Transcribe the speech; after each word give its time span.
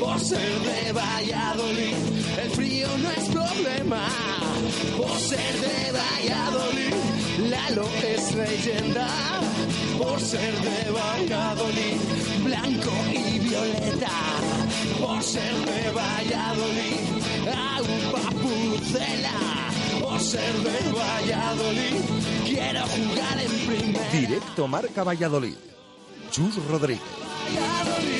Por 0.00 0.18
ser 0.18 0.58
de 0.60 0.92
Valladolid, 0.92 1.94
el 2.42 2.50
frío 2.50 2.88
no 2.98 3.10
es 3.10 3.28
problema. 3.28 4.08
Por 4.96 5.18
ser 5.18 5.60
de 5.60 5.92
Valladolid, 5.92 6.94
Lalo 7.50 7.86
es 8.02 8.34
leyenda. 8.34 9.06
Por 9.98 10.18
ser 10.20 10.54
de 10.60 10.90
Valladolid, 10.90 12.00
blanco 12.42 12.92
y 13.12 13.38
violeta. 13.40 14.10
Por 14.98 15.22
ser 15.22 15.54
de 15.54 15.90
Valladolid, 15.90 17.00
agua 17.46 18.30
pucela. 18.40 19.70
Por 20.00 20.20
ser 20.20 20.54
de 20.54 20.92
Valladolid, 20.92 21.96
quiero 22.46 22.80
jugar 22.86 23.38
en 23.38 23.66
primera. 23.66 24.12
Directo 24.12 24.66
Marca 24.66 25.04
Valladolid. 25.04 25.56
Chus 26.30 26.56
Rodríguez. 26.68 27.02
Valladolid. 27.54 28.19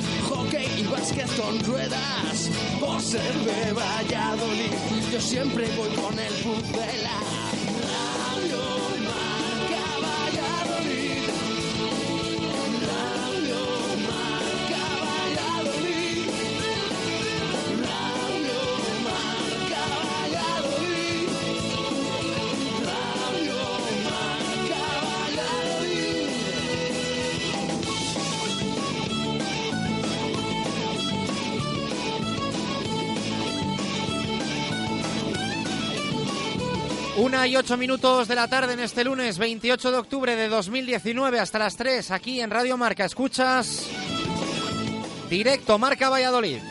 y 0.81 1.41
con 1.41 1.59
ruedas. 1.65 2.49
Por 2.79 3.01
ser 3.01 3.33
de 3.33 3.73
Valladolid, 3.73 5.11
yo 5.11 5.21
siempre 5.21 5.67
voy 5.77 5.89
con 5.89 6.17
el 6.17 6.33
pucela. 6.33 7.40
Y 37.47 37.55
ocho 37.55 37.75
minutos 37.75 38.27
de 38.27 38.35
la 38.35 38.47
tarde 38.47 38.73
en 38.73 38.81
este 38.81 39.03
lunes 39.03 39.39
28 39.39 39.91
de 39.91 39.97
octubre 39.97 40.35
de 40.35 40.47
2019 40.47 41.39
hasta 41.39 41.57
las 41.57 41.75
3 41.75 42.11
aquí 42.11 42.39
en 42.39 42.51
Radio 42.51 42.77
Marca. 42.77 43.03
Escuchas 43.03 43.87
directo 45.27 45.79
Marca 45.79 46.09
Valladolid. 46.09 46.70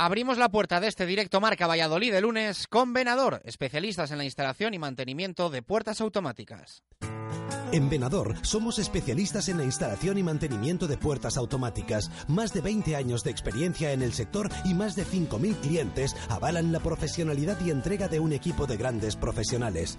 Abrimos 0.00 0.38
la 0.38 0.48
puerta 0.48 0.78
de 0.78 0.86
este 0.86 1.06
directo 1.06 1.40
Marca 1.40 1.66
Valladolid 1.66 2.12
de 2.12 2.20
lunes 2.20 2.68
con 2.68 2.92
Venador, 2.92 3.42
especialistas 3.44 4.12
en 4.12 4.18
la 4.18 4.24
instalación 4.24 4.72
y 4.72 4.78
mantenimiento 4.78 5.50
de 5.50 5.60
puertas 5.60 6.00
automáticas. 6.00 6.84
En 7.72 7.90
Venador 7.90 8.36
somos 8.42 8.78
especialistas 8.78 9.48
en 9.48 9.58
la 9.58 9.64
instalación 9.64 10.16
y 10.16 10.22
mantenimiento 10.22 10.86
de 10.86 10.98
puertas 10.98 11.36
automáticas. 11.36 12.12
Más 12.28 12.52
de 12.54 12.60
20 12.60 12.94
años 12.94 13.24
de 13.24 13.32
experiencia 13.32 13.90
en 13.92 14.02
el 14.02 14.12
sector 14.12 14.48
y 14.64 14.72
más 14.72 14.94
de 14.94 15.04
5.000 15.04 15.56
clientes 15.56 16.14
avalan 16.28 16.70
la 16.70 16.78
profesionalidad 16.78 17.58
y 17.66 17.70
entrega 17.70 18.06
de 18.06 18.20
un 18.20 18.32
equipo 18.32 18.68
de 18.68 18.76
grandes 18.76 19.16
profesionales. 19.16 19.98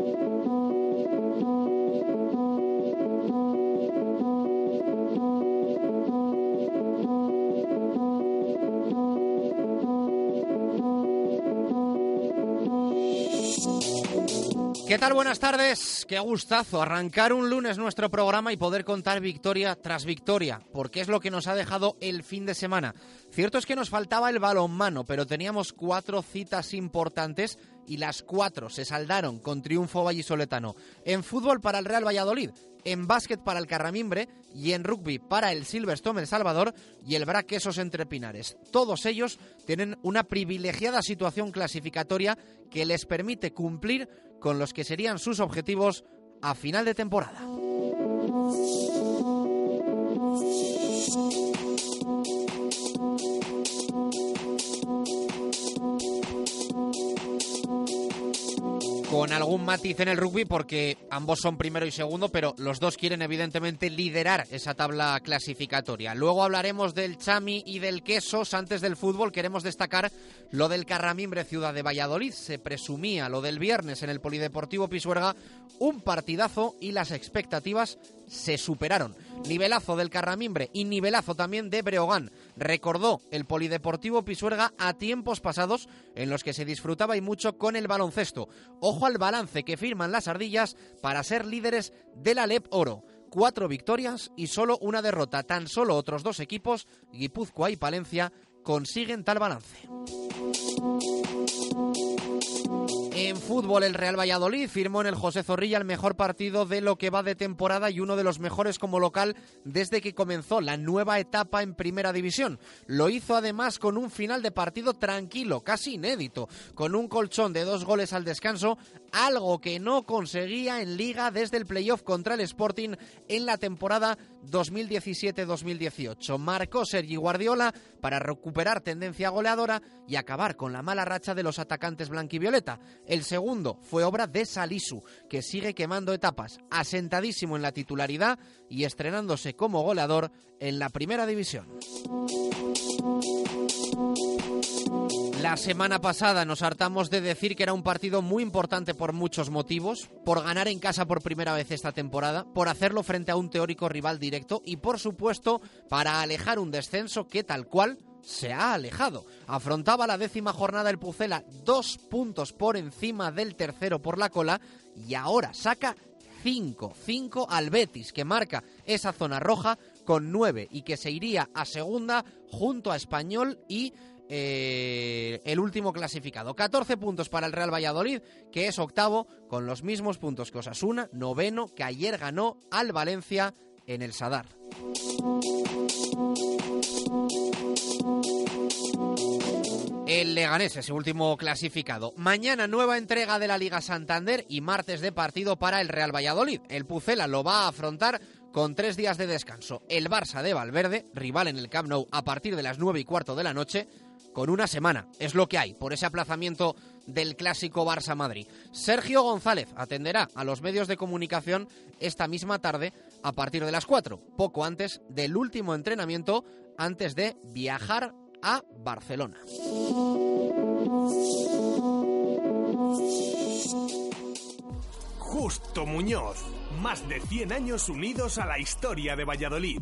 ¿Qué 14.91 14.99
tal? 14.99 15.13
Buenas 15.13 15.39
tardes. 15.39 16.05
Qué 16.05 16.19
gustazo 16.19 16.81
arrancar 16.81 17.31
un 17.31 17.49
lunes 17.49 17.77
nuestro 17.77 18.09
programa 18.09 18.51
y 18.51 18.57
poder 18.57 18.83
contar 18.83 19.21
victoria 19.21 19.77
tras 19.77 20.03
victoria, 20.03 20.59
porque 20.73 20.99
es 20.99 21.07
lo 21.07 21.21
que 21.21 21.31
nos 21.31 21.47
ha 21.47 21.55
dejado 21.55 21.95
el 22.01 22.23
fin 22.23 22.45
de 22.45 22.53
semana. 22.53 22.93
Cierto 23.31 23.57
es 23.57 23.65
que 23.65 23.77
nos 23.77 23.89
faltaba 23.89 24.29
el 24.29 24.39
balonmano, 24.39 25.05
pero 25.05 25.25
teníamos 25.25 25.71
cuatro 25.71 26.21
citas 26.21 26.73
importantes 26.73 27.57
y 27.87 27.95
las 27.95 28.21
cuatro 28.21 28.69
se 28.69 28.83
saldaron 28.83 29.39
con 29.39 29.61
triunfo 29.61 30.03
vallisoletano. 30.03 30.75
En 31.05 31.23
fútbol 31.23 31.61
para 31.61 31.79
el 31.79 31.85
Real 31.85 32.05
Valladolid, 32.05 32.49
en 32.83 33.07
básquet 33.07 33.41
para 33.41 33.59
el 33.59 33.67
Carramimbre 33.67 34.27
y 34.53 34.73
en 34.73 34.83
rugby 34.83 35.19
para 35.19 35.53
el 35.53 35.63
Silverstone 35.63 36.19
El 36.19 36.27
Salvador 36.27 36.73
y 37.07 37.15
el 37.15 37.23
Braquesos 37.23 37.77
Entre 37.77 38.05
Pinares. 38.05 38.57
Todos 38.71 39.05
ellos 39.05 39.39
tienen 39.65 39.97
una 40.03 40.25
privilegiada 40.25 41.01
situación 41.01 41.51
clasificatoria 41.51 42.37
que 42.69 42.85
les 42.85 43.05
permite 43.05 43.53
cumplir 43.53 44.09
con 44.41 44.59
los 44.59 44.73
que 44.73 44.83
serían 44.83 45.19
sus 45.19 45.39
objetivos 45.39 46.03
a 46.41 46.53
final 46.55 46.83
de 46.83 46.95
temporada. 46.95 47.39
Con 59.21 59.33
algún 59.33 59.63
matiz 59.63 59.99
en 59.99 60.07
el 60.07 60.17
rugby 60.17 60.45
porque 60.45 60.97
ambos 61.11 61.41
son 61.41 61.55
primero 61.55 61.85
y 61.85 61.91
segundo, 61.91 62.29
pero 62.29 62.55
los 62.57 62.79
dos 62.79 62.97
quieren 62.97 63.21
evidentemente 63.21 63.91
liderar 63.91 64.47
esa 64.49 64.73
tabla 64.73 65.19
clasificatoria. 65.23 66.15
Luego 66.15 66.43
hablaremos 66.43 66.95
del 66.95 67.19
chami 67.19 67.61
y 67.67 67.77
del 67.77 68.01
quesos. 68.01 68.55
Antes 68.55 68.81
del 68.81 68.95
fútbol 68.95 69.31
queremos 69.31 69.61
destacar 69.61 70.11
lo 70.49 70.69
del 70.69 70.87
Carramimbre 70.87 71.43
Ciudad 71.43 71.71
de 71.71 71.83
Valladolid. 71.83 72.33
Se 72.33 72.57
presumía 72.57 73.29
lo 73.29 73.41
del 73.41 73.59
viernes 73.59 74.01
en 74.01 74.09
el 74.09 74.21
Polideportivo 74.21 74.87
Pisuerga, 74.87 75.35
un 75.77 76.01
partidazo 76.01 76.75
y 76.81 76.91
las 76.91 77.11
expectativas 77.11 77.99
se 78.27 78.57
superaron. 78.57 79.15
Nivelazo 79.47 79.95
del 79.97 80.09
Carramimbre 80.09 80.71
y 80.73 80.85
nivelazo 80.85 81.35
también 81.35 81.69
de 81.69 81.83
Breogán. 81.83 82.31
Recordó 82.61 83.21
el 83.31 83.45
Polideportivo 83.45 84.23
Pisuerga 84.23 84.71
a 84.77 84.93
tiempos 84.93 85.39
pasados 85.41 85.89
en 86.13 86.29
los 86.29 86.43
que 86.43 86.53
se 86.53 86.63
disfrutaba 86.63 87.17
y 87.17 87.21
mucho 87.21 87.57
con 87.57 87.75
el 87.75 87.87
baloncesto. 87.87 88.49
Ojo 88.79 89.07
al 89.07 89.17
balance 89.17 89.63
que 89.63 89.77
firman 89.77 90.11
las 90.11 90.27
ardillas 90.27 90.77
para 91.01 91.23
ser 91.23 91.47
líderes 91.47 91.91
de 92.13 92.35
la 92.35 92.45
LEP 92.45 92.67
Oro. 92.69 93.03
Cuatro 93.31 93.67
victorias 93.67 94.31
y 94.37 94.45
solo 94.45 94.77
una 94.79 95.01
derrota. 95.01 95.41
Tan 95.41 95.67
solo 95.67 95.95
otros 95.95 96.21
dos 96.21 96.39
equipos, 96.39 96.85
Guipúzcoa 97.11 97.71
y 97.71 97.77
Palencia, 97.77 98.31
consiguen 98.61 99.23
tal 99.23 99.39
balance. 99.39 99.89
En 103.31 103.37
fútbol, 103.37 103.83
el 103.83 103.93
Real 103.93 104.19
Valladolid 104.19 104.67
firmó 104.67 104.99
en 104.99 105.07
el 105.07 105.15
José 105.15 105.41
Zorrilla 105.41 105.77
el 105.77 105.85
mejor 105.85 106.17
partido 106.17 106.65
de 106.65 106.81
lo 106.81 106.97
que 106.97 107.09
va 107.09 107.23
de 107.23 107.33
temporada 107.33 107.89
y 107.89 108.01
uno 108.01 108.17
de 108.17 108.25
los 108.25 108.39
mejores 108.39 108.77
como 108.77 108.99
local 108.99 109.37
desde 109.63 110.01
que 110.01 110.13
comenzó 110.13 110.59
la 110.59 110.75
nueva 110.75 111.17
etapa 111.17 111.63
en 111.63 111.73
Primera 111.73 112.11
División. 112.11 112.59
Lo 112.87 113.07
hizo 113.07 113.37
además 113.37 113.79
con 113.79 113.95
un 113.95 114.11
final 114.11 114.41
de 114.41 114.51
partido 114.51 114.95
tranquilo, 114.95 115.61
casi 115.61 115.93
inédito, 115.93 116.49
con 116.75 116.93
un 116.93 117.07
colchón 117.07 117.53
de 117.53 117.63
dos 117.63 117.85
goles 117.85 118.11
al 118.11 118.25
descanso, 118.25 118.77
algo 119.13 119.61
que 119.61 119.79
no 119.79 120.03
conseguía 120.03 120.81
en 120.81 120.97
Liga 120.97 121.31
desde 121.31 121.55
el 121.55 121.65
playoff 121.65 122.03
contra 122.03 122.33
el 122.33 122.41
Sporting 122.41 122.95
en 123.29 123.45
la 123.45 123.57
temporada 123.57 124.17
2017-2018. 124.43 126.37
Marcó 126.37 126.85
Sergi 126.85 127.15
Guardiola 127.15 127.73
para 127.99 128.19
recuperar 128.19 128.81
tendencia 128.81 129.29
goleadora 129.29 129.81
y 130.07 130.15
acabar 130.15 130.55
con 130.55 130.73
la 130.73 130.81
mala 130.81 131.05
racha 131.05 131.35
de 131.35 131.43
los 131.43 131.59
atacantes 131.59 132.09
blanquivioleta. 132.09 132.79
El 133.05 133.23
segundo 133.23 133.79
fue 133.81 134.03
obra 134.03 134.27
de 134.27 134.45
Salisu, 134.45 135.03
que 135.29 135.41
sigue 135.41 135.73
quemando 135.73 136.13
etapas, 136.13 136.59
asentadísimo 136.69 137.55
en 137.55 137.61
la 137.61 137.71
titularidad 137.71 138.39
y 138.69 138.83
estrenándose 138.83 139.55
como 139.55 139.83
goleador 139.83 140.31
en 140.59 140.79
la 140.79 140.89
primera 140.89 141.25
división. 141.25 141.67
La 145.41 145.57
semana 145.57 145.99
pasada 145.99 146.45
nos 146.45 146.61
hartamos 146.61 147.09
de 147.09 147.19
decir 147.19 147.55
que 147.55 147.63
era 147.63 147.73
un 147.73 147.81
partido 147.81 148.21
muy 148.21 148.43
importante 148.43 148.93
por 148.93 149.11
muchos 149.11 149.49
motivos, 149.49 150.07
por 150.23 150.43
ganar 150.43 150.67
en 150.67 150.77
casa 150.77 151.07
por 151.07 151.23
primera 151.23 151.55
vez 151.55 151.71
esta 151.71 151.91
temporada, 151.91 152.45
por 152.53 152.69
hacerlo 152.69 153.01
frente 153.01 153.31
a 153.31 153.35
un 153.35 153.49
teórico 153.49 153.89
rival 153.89 154.19
directo 154.19 154.61
y 154.63 154.77
por 154.77 154.99
supuesto 154.99 155.59
para 155.89 156.21
alejar 156.21 156.59
un 156.59 156.69
descenso 156.69 157.27
que 157.27 157.43
tal 157.43 157.65
cual 157.65 157.97
se 158.21 158.53
ha 158.53 158.75
alejado. 158.75 159.25
Afrontaba 159.47 160.05
la 160.05 160.19
décima 160.19 160.53
jornada 160.53 160.91
el 160.91 160.99
Pucela 160.99 161.43
dos 161.65 161.97
puntos 161.97 162.53
por 162.53 162.77
encima 162.77 163.31
del 163.31 163.55
tercero 163.55 163.99
por 163.99 164.19
la 164.19 164.29
cola 164.29 164.61
y 164.95 165.15
ahora 165.15 165.55
saca 165.55 165.95
cinco, 166.43 166.93
cinco 167.03 167.47
al 167.49 167.71
Betis 167.71 168.13
que 168.13 168.25
marca 168.25 168.63
esa 168.85 169.11
zona 169.11 169.39
roja 169.39 169.77
con 170.05 170.31
nueve 170.31 170.67
y 170.71 170.83
que 170.83 170.97
se 170.97 171.11
iría 171.11 171.49
a 171.53 171.65
segunda 171.65 172.25
junto 172.49 172.91
a 172.91 172.95
Español 172.95 173.59
y 173.67 173.93
eh, 174.33 175.41
el 175.43 175.59
último 175.59 175.91
clasificado. 175.91 176.55
14 176.55 176.95
puntos 176.95 177.27
para 177.27 177.47
el 177.47 177.51
Real 177.51 177.73
Valladolid, 177.73 178.21
que 178.49 178.67
es 178.67 178.79
octavo, 178.79 179.27
con 179.49 179.65
los 179.65 179.83
mismos 179.83 180.17
puntos 180.17 180.51
que 180.51 180.59
Osasuna, 180.59 181.09
noveno, 181.11 181.67
que 181.67 181.83
ayer 181.83 182.17
ganó 182.17 182.57
al 182.71 182.93
Valencia 182.93 183.53
en 183.85 184.01
el 184.01 184.13
Sadar. 184.13 184.45
El 190.07 190.35
Leganés, 190.35 190.77
ese 190.77 190.93
último 190.93 191.35
clasificado. 191.35 192.13
Mañana 192.15 192.67
nueva 192.67 192.97
entrega 192.97 193.37
de 193.37 193.47
la 193.47 193.57
Liga 193.57 193.81
Santander 193.81 194.45
y 194.47 194.61
martes 194.61 195.01
de 195.01 195.11
partido 195.11 195.57
para 195.57 195.81
el 195.81 195.89
Real 195.89 196.15
Valladolid. 196.15 196.61
El 196.69 196.85
Pucela 196.85 197.27
lo 197.27 197.43
va 197.43 197.63
a 197.63 197.67
afrontar 197.67 198.21
con 198.53 198.75
tres 198.75 198.95
días 198.95 199.17
de 199.17 199.27
descanso. 199.27 199.83
El 199.89 200.09
Barça 200.09 200.41
de 200.41 200.53
Valverde, 200.53 201.05
rival 201.13 201.47
en 201.47 201.57
el 201.57 201.69
Camp 201.69 201.89
Nou 201.89 202.07
a 202.11 202.23
partir 202.23 202.55
de 202.55 202.63
las 202.63 202.79
nueve 202.79 202.99
y 202.99 203.05
cuarto 203.05 203.35
de 203.35 203.43
la 203.43 203.53
noche, 203.53 203.87
con 204.33 204.49
una 204.49 204.67
semana. 204.67 205.07
Es 205.19 205.35
lo 205.35 205.47
que 205.47 205.57
hay 205.57 205.73
por 205.73 205.93
ese 205.93 206.05
aplazamiento 206.05 206.75
del 207.05 207.35
clásico 207.35 207.85
Barça-Madrid. 207.85 208.47
Sergio 208.71 209.23
González 209.23 209.69
atenderá 209.75 210.27
a 210.35 210.43
los 210.43 210.61
medios 210.61 210.87
de 210.87 210.97
comunicación 210.97 211.67
esta 211.99 212.27
misma 212.27 212.59
tarde 212.59 212.93
a 213.23 213.31
partir 213.31 213.65
de 213.65 213.71
las 213.71 213.85
4, 213.85 214.19
poco 214.37 214.65
antes 214.65 215.01
del 215.09 215.35
último 215.35 215.75
entrenamiento 215.75 216.45
antes 216.77 217.15
de 217.15 217.35
viajar 217.43 218.13
a 218.41 218.63
Barcelona. 218.77 219.37
Justo 225.19 225.85
Muñoz, 225.85 226.43
más 226.81 227.07
de 227.07 227.19
100 227.21 227.53
años 227.53 227.89
unidos 227.89 228.37
a 228.37 228.45
la 228.45 228.59
historia 228.59 229.15
de 229.15 229.25
Valladolid. 229.25 229.81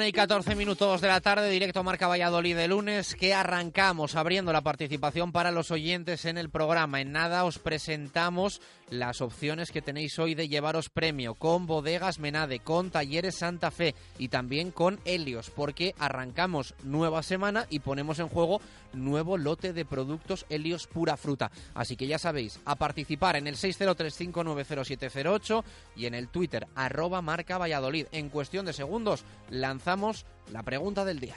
Y 0.00 0.12
14 0.12 0.54
minutos 0.54 1.00
de 1.00 1.08
la 1.08 1.20
tarde, 1.20 1.50
directo 1.50 1.82
Marca 1.82 2.06
Valladolid 2.06 2.54
de 2.54 2.68
lunes, 2.68 3.16
que 3.16 3.34
arrancamos 3.34 4.14
abriendo 4.14 4.52
la 4.52 4.62
participación 4.62 5.32
para 5.32 5.50
los 5.50 5.72
oyentes 5.72 6.24
en 6.24 6.38
el 6.38 6.50
programa. 6.50 7.00
En 7.00 7.10
nada 7.10 7.44
os 7.44 7.58
presentamos 7.58 8.60
las 8.90 9.20
opciones 9.20 9.70
que 9.70 9.82
tenéis 9.82 10.18
hoy 10.18 10.34
de 10.34 10.48
llevaros 10.48 10.88
premio 10.88 11.34
con 11.34 11.66
Bodegas 11.66 12.18
Menade, 12.18 12.60
con 12.60 12.90
Talleres 12.90 13.36
Santa 13.36 13.70
Fe 13.70 13.94
y 14.18 14.28
también 14.28 14.70
con 14.70 14.98
Helios, 15.04 15.50
porque 15.50 15.94
arrancamos 15.98 16.74
nueva 16.82 17.22
semana 17.22 17.66
y 17.70 17.80
ponemos 17.80 18.18
en 18.18 18.28
juego 18.28 18.60
nuevo 18.92 19.36
lote 19.36 19.72
de 19.72 19.84
productos 19.84 20.46
Helios 20.48 20.86
pura 20.86 21.16
fruta. 21.16 21.50
Así 21.74 21.96
que 21.96 22.06
ya 22.06 22.18
sabéis, 22.18 22.60
a 22.64 22.76
participar 22.76 23.36
en 23.36 23.46
el 23.46 23.56
603590708 23.56 25.64
y 25.96 26.06
en 26.06 26.14
el 26.14 26.28
Twitter 26.28 26.66
arroba 26.74 27.22
Marca 27.22 27.58
Valladolid. 27.58 28.06
En 28.12 28.30
cuestión 28.30 28.66
de 28.66 28.72
segundos 28.72 29.24
lanzamos 29.50 30.26
la 30.52 30.62
pregunta 30.62 31.04
del 31.04 31.20
día. 31.20 31.36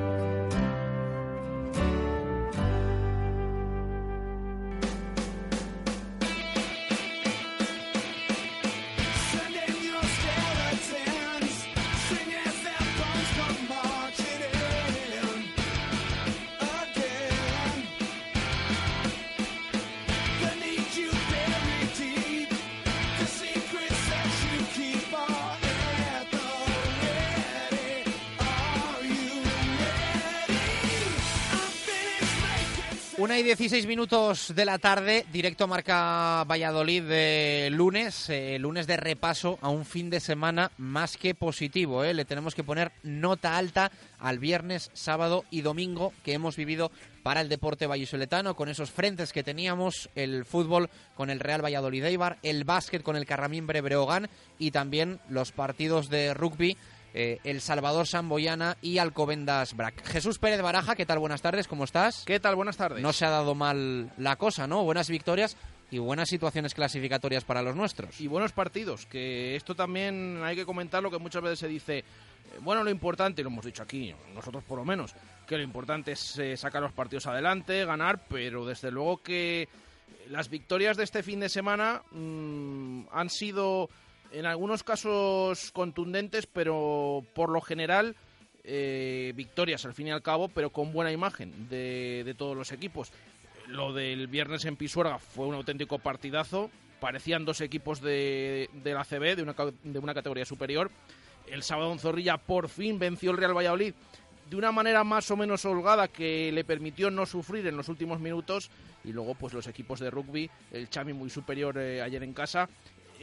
Una 33.31 33.39
y 33.39 33.43
16 33.43 33.87
minutos 33.87 34.53
de 34.53 34.65
la 34.65 34.77
tarde, 34.77 35.25
directo 35.31 35.65
marca 35.65 36.43
Valladolid 36.43 37.03
de 37.03 37.69
lunes, 37.71 38.29
eh, 38.29 38.59
lunes 38.59 38.87
de 38.87 38.97
repaso 38.97 39.57
a 39.61 39.69
un 39.69 39.85
fin 39.85 40.09
de 40.09 40.19
semana 40.19 40.69
más 40.77 41.15
que 41.15 41.33
positivo. 41.33 42.03
eh. 42.03 42.13
Le 42.13 42.25
tenemos 42.25 42.55
que 42.55 42.65
poner 42.65 42.91
nota 43.03 43.55
alta 43.55 43.89
al 44.19 44.37
viernes, 44.37 44.91
sábado 44.91 45.45
y 45.49 45.61
domingo 45.61 46.11
que 46.25 46.33
hemos 46.33 46.57
vivido 46.57 46.91
para 47.23 47.39
el 47.39 47.47
deporte 47.47 47.87
vallisoletano, 47.87 48.57
con 48.57 48.67
esos 48.67 48.91
frentes 48.91 49.31
que 49.31 49.43
teníamos, 49.43 50.09
el 50.15 50.43
fútbol 50.43 50.89
con 51.15 51.29
el 51.29 51.39
Real 51.39 51.63
Valladolid 51.63 52.03
Eibar, 52.03 52.37
el 52.43 52.65
básquet 52.65 53.01
con 53.01 53.15
el 53.15 53.25
Carramimbre 53.25 53.79
Breogán 53.79 54.29
y 54.59 54.71
también 54.71 55.21
los 55.29 55.53
partidos 55.53 56.09
de 56.09 56.33
rugby 56.33 56.75
eh, 57.13 57.39
El 57.43 57.61
Salvador 57.61 58.07
Samboyana 58.07 58.77
y 58.81 58.97
Alcobendas 58.97 59.75
Brac. 59.75 60.05
Jesús 60.07 60.39
Pérez 60.39 60.61
Baraja, 60.61 60.95
¿qué 60.95 61.05
tal? 61.05 61.19
Buenas 61.19 61.41
tardes, 61.41 61.67
¿cómo 61.67 61.83
estás? 61.83 62.23
¿Qué 62.25 62.39
tal? 62.39 62.55
Buenas 62.55 62.77
tardes. 62.77 63.01
No 63.01 63.13
se 63.13 63.25
ha 63.25 63.29
dado 63.29 63.55
mal 63.55 64.11
la 64.17 64.35
cosa, 64.35 64.67
¿no? 64.67 64.83
Buenas 64.83 65.09
victorias 65.09 65.57
y 65.91 65.97
buenas 65.97 66.29
situaciones 66.29 66.73
clasificatorias 66.73 67.43
para 67.43 67.61
los 67.61 67.75
nuestros. 67.75 68.21
Y 68.21 68.27
buenos 68.27 68.53
partidos, 68.53 69.05
que 69.05 69.55
esto 69.55 69.75
también 69.75 70.41
hay 70.43 70.55
que 70.55 70.65
comentar 70.65 71.03
lo 71.03 71.11
que 71.11 71.17
muchas 71.19 71.43
veces 71.43 71.59
se 71.59 71.67
dice. 71.67 71.97
eh, 71.99 72.03
Bueno, 72.61 72.83
lo 72.83 72.89
importante, 72.89 73.41
y 73.41 73.43
lo 73.43 73.49
hemos 73.49 73.65
dicho 73.65 73.83
aquí, 73.83 74.15
nosotros 74.33 74.63
por 74.63 74.77
lo 74.77 74.85
menos, 74.85 75.13
que 75.45 75.57
lo 75.57 75.63
importante 75.63 76.13
es 76.13 76.37
eh, 76.39 76.55
sacar 76.55 76.81
los 76.81 76.93
partidos 76.93 77.27
adelante, 77.27 77.83
ganar, 77.83 78.23
pero 78.29 78.65
desde 78.65 78.89
luego 78.89 79.21
que 79.21 79.67
las 80.29 80.47
victorias 80.49 80.95
de 80.95 81.03
este 81.03 81.23
fin 81.23 81.41
de 81.41 81.49
semana 81.49 82.03
mm, 82.11 83.07
han 83.11 83.29
sido 83.29 83.89
en 84.31 84.45
algunos 84.45 84.83
casos 84.83 85.71
contundentes, 85.71 86.47
pero 86.47 87.23
por 87.33 87.49
lo 87.49 87.61
general 87.61 88.15
eh, 88.63 89.33
victorias 89.35 89.85
al 89.85 89.93
fin 89.93 90.07
y 90.07 90.11
al 90.11 90.21
cabo, 90.21 90.47
pero 90.47 90.69
con 90.69 90.93
buena 90.93 91.11
imagen 91.11 91.69
de, 91.69 92.35
todos 92.37 92.55
los 92.55 92.71
equipos. 92.71 93.11
Lo 93.67 93.93
del 93.93 94.27
viernes 94.27 94.65
en 94.65 94.75
Pisuerga 94.75 95.19
fue 95.19 95.45
un 95.47 95.55
auténtico 95.55 95.99
partidazo. 95.99 96.69
Parecían 96.99 97.45
dos 97.45 97.61
equipos 97.61 98.01
de, 98.01 98.69
de 98.83 98.93
la 98.93 99.03
CB, 99.03 99.35
de 99.35 99.43
una, 99.43 99.55
de 99.83 99.99
una 99.99 100.13
categoría 100.13 100.45
superior. 100.45 100.91
El 101.47 101.63
sábado 101.63 101.91
en 101.91 101.99
Zorrilla 101.99 102.37
por 102.37 102.69
fin 102.69 102.99
venció 102.99 103.31
el 103.31 103.37
Real 103.37 103.57
Valladolid 103.57 103.93
de 104.51 104.57
una 104.57 104.73
manera 104.73 105.05
más 105.05 105.31
o 105.31 105.37
menos 105.37 105.63
holgada 105.63 106.09
que 106.09 106.51
le 106.51 106.65
permitió 106.65 107.09
no 107.09 107.25
sufrir 107.25 107.65
en 107.67 107.77
los 107.77 107.87
últimos 107.87 108.19
minutos. 108.19 108.69
Y 109.05 109.13
luego, 109.13 109.33
pues 109.33 109.53
los 109.53 109.65
equipos 109.65 110.01
de 110.01 110.11
rugby, 110.11 110.49
el 110.71 110.89
Chami 110.89 111.13
muy 111.13 111.29
superior 111.29 111.77
eh, 111.77 112.01
ayer 112.01 112.21
en 112.21 112.33
casa. 112.33 112.67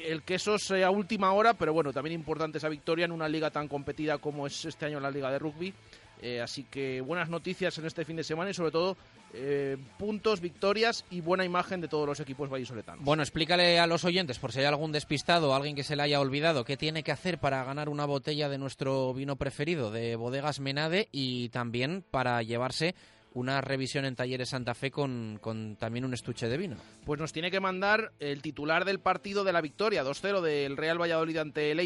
El 0.05 0.23
Quesos 0.23 0.71
eh, 0.71 0.85
a 0.85 0.91
última 0.91 1.33
hora, 1.33 1.55
pero 1.55 1.73
bueno, 1.73 1.93
también 1.93 2.15
importante 2.15 2.59
esa 2.59 2.69
victoria 2.69 3.05
en 3.05 3.13
una 3.13 3.29
liga 3.29 3.51
tan 3.51 3.69
competida 3.69 4.19
como 4.19 4.47
es 4.47 4.65
este 4.65 4.87
año 4.87 5.01
la 5.01 5.11
Liga 5.11 5.31
de 5.31 5.39
Rugby. 5.39 5.75
Eh, 6.21 6.41
así 6.41 6.65
que 6.65 7.01
buenas 7.01 7.29
noticias 7.29 7.79
en 7.79 7.87
este 7.87 8.05
fin 8.05 8.17
de 8.17 8.25
semana 8.25 8.51
y 8.51 8.55
sobre 8.55 8.73
todo 8.73 8.97
eh, 9.33 9.77
puntos, 9.99 10.41
victorias 10.41 11.05
y 11.11 11.21
buena 11.21 11.45
imagen 11.45 11.81
de 11.81 11.89
todos 11.89 12.07
los 12.07 12.19
equipos 12.19 12.51
vallisoletanos. 12.51 13.05
Bueno, 13.05 13.23
explícale 13.23 13.79
a 13.79 13.87
los 13.87 14.05
oyentes, 14.05 14.39
por 14.39 14.53
si 14.53 14.61
hay 14.61 14.65
algún 14.65 14.91
despistado 14.91 15.55
alguien 15.55 15.77
que 15.77 15.85
se 15.85 15.95
le 15.95 16.03
haya 16.03 16.21
olvidado, 16.21 16.65
qué 16.65 16.77
tiene 16.77 17.03
que 17.03 17.13
hacer 17.13 17.39
para 17.39 17.63
ganar 17.65 17.89
una 17.89 18.05
botella 18.05 18.49
de 18.49 18.59
nuestro 18.59 19.15
vino 19.15 19.37
preferido, 19.37 19.91
de 19.91 20.17
Bodegas 20.17 20.59
Menade, 20.61 21.09
y 21.13 21.51
también 21.51 22.05
para 22.11 22.43
llevarse 22.43 22.95
una 23.39 23.61
revisión 23.61 24.05
en 24.05 24.17
Talleres 24.17 24.51
Santa 24.51 24.75
Fe 24.75 24.91
con, 24.91 25.39
también 25.79 26.05
un 26.05 26.15
estuche 26.15 26.49
de 26.49 26.57
vino. 26.57 26.77
Pues 27.05 27.21
nos 27.21 27.33
tiene 27.33 27.51
que 27.51 27.61
mandar 27.61 28.13
el 28.19 28.43
titular 28.43 28.85
del 28.85 28.99
partido 28.99 29.45
de 29.45 29.53
la 29.53 29.61
victoria 29.61 30.05
2-0 30.05 30.41
del 30.41 30.77
Real 30.77 31.01
Valladolid 31.01 31.37
ante 31.37 31.71
el. 31.71 31.79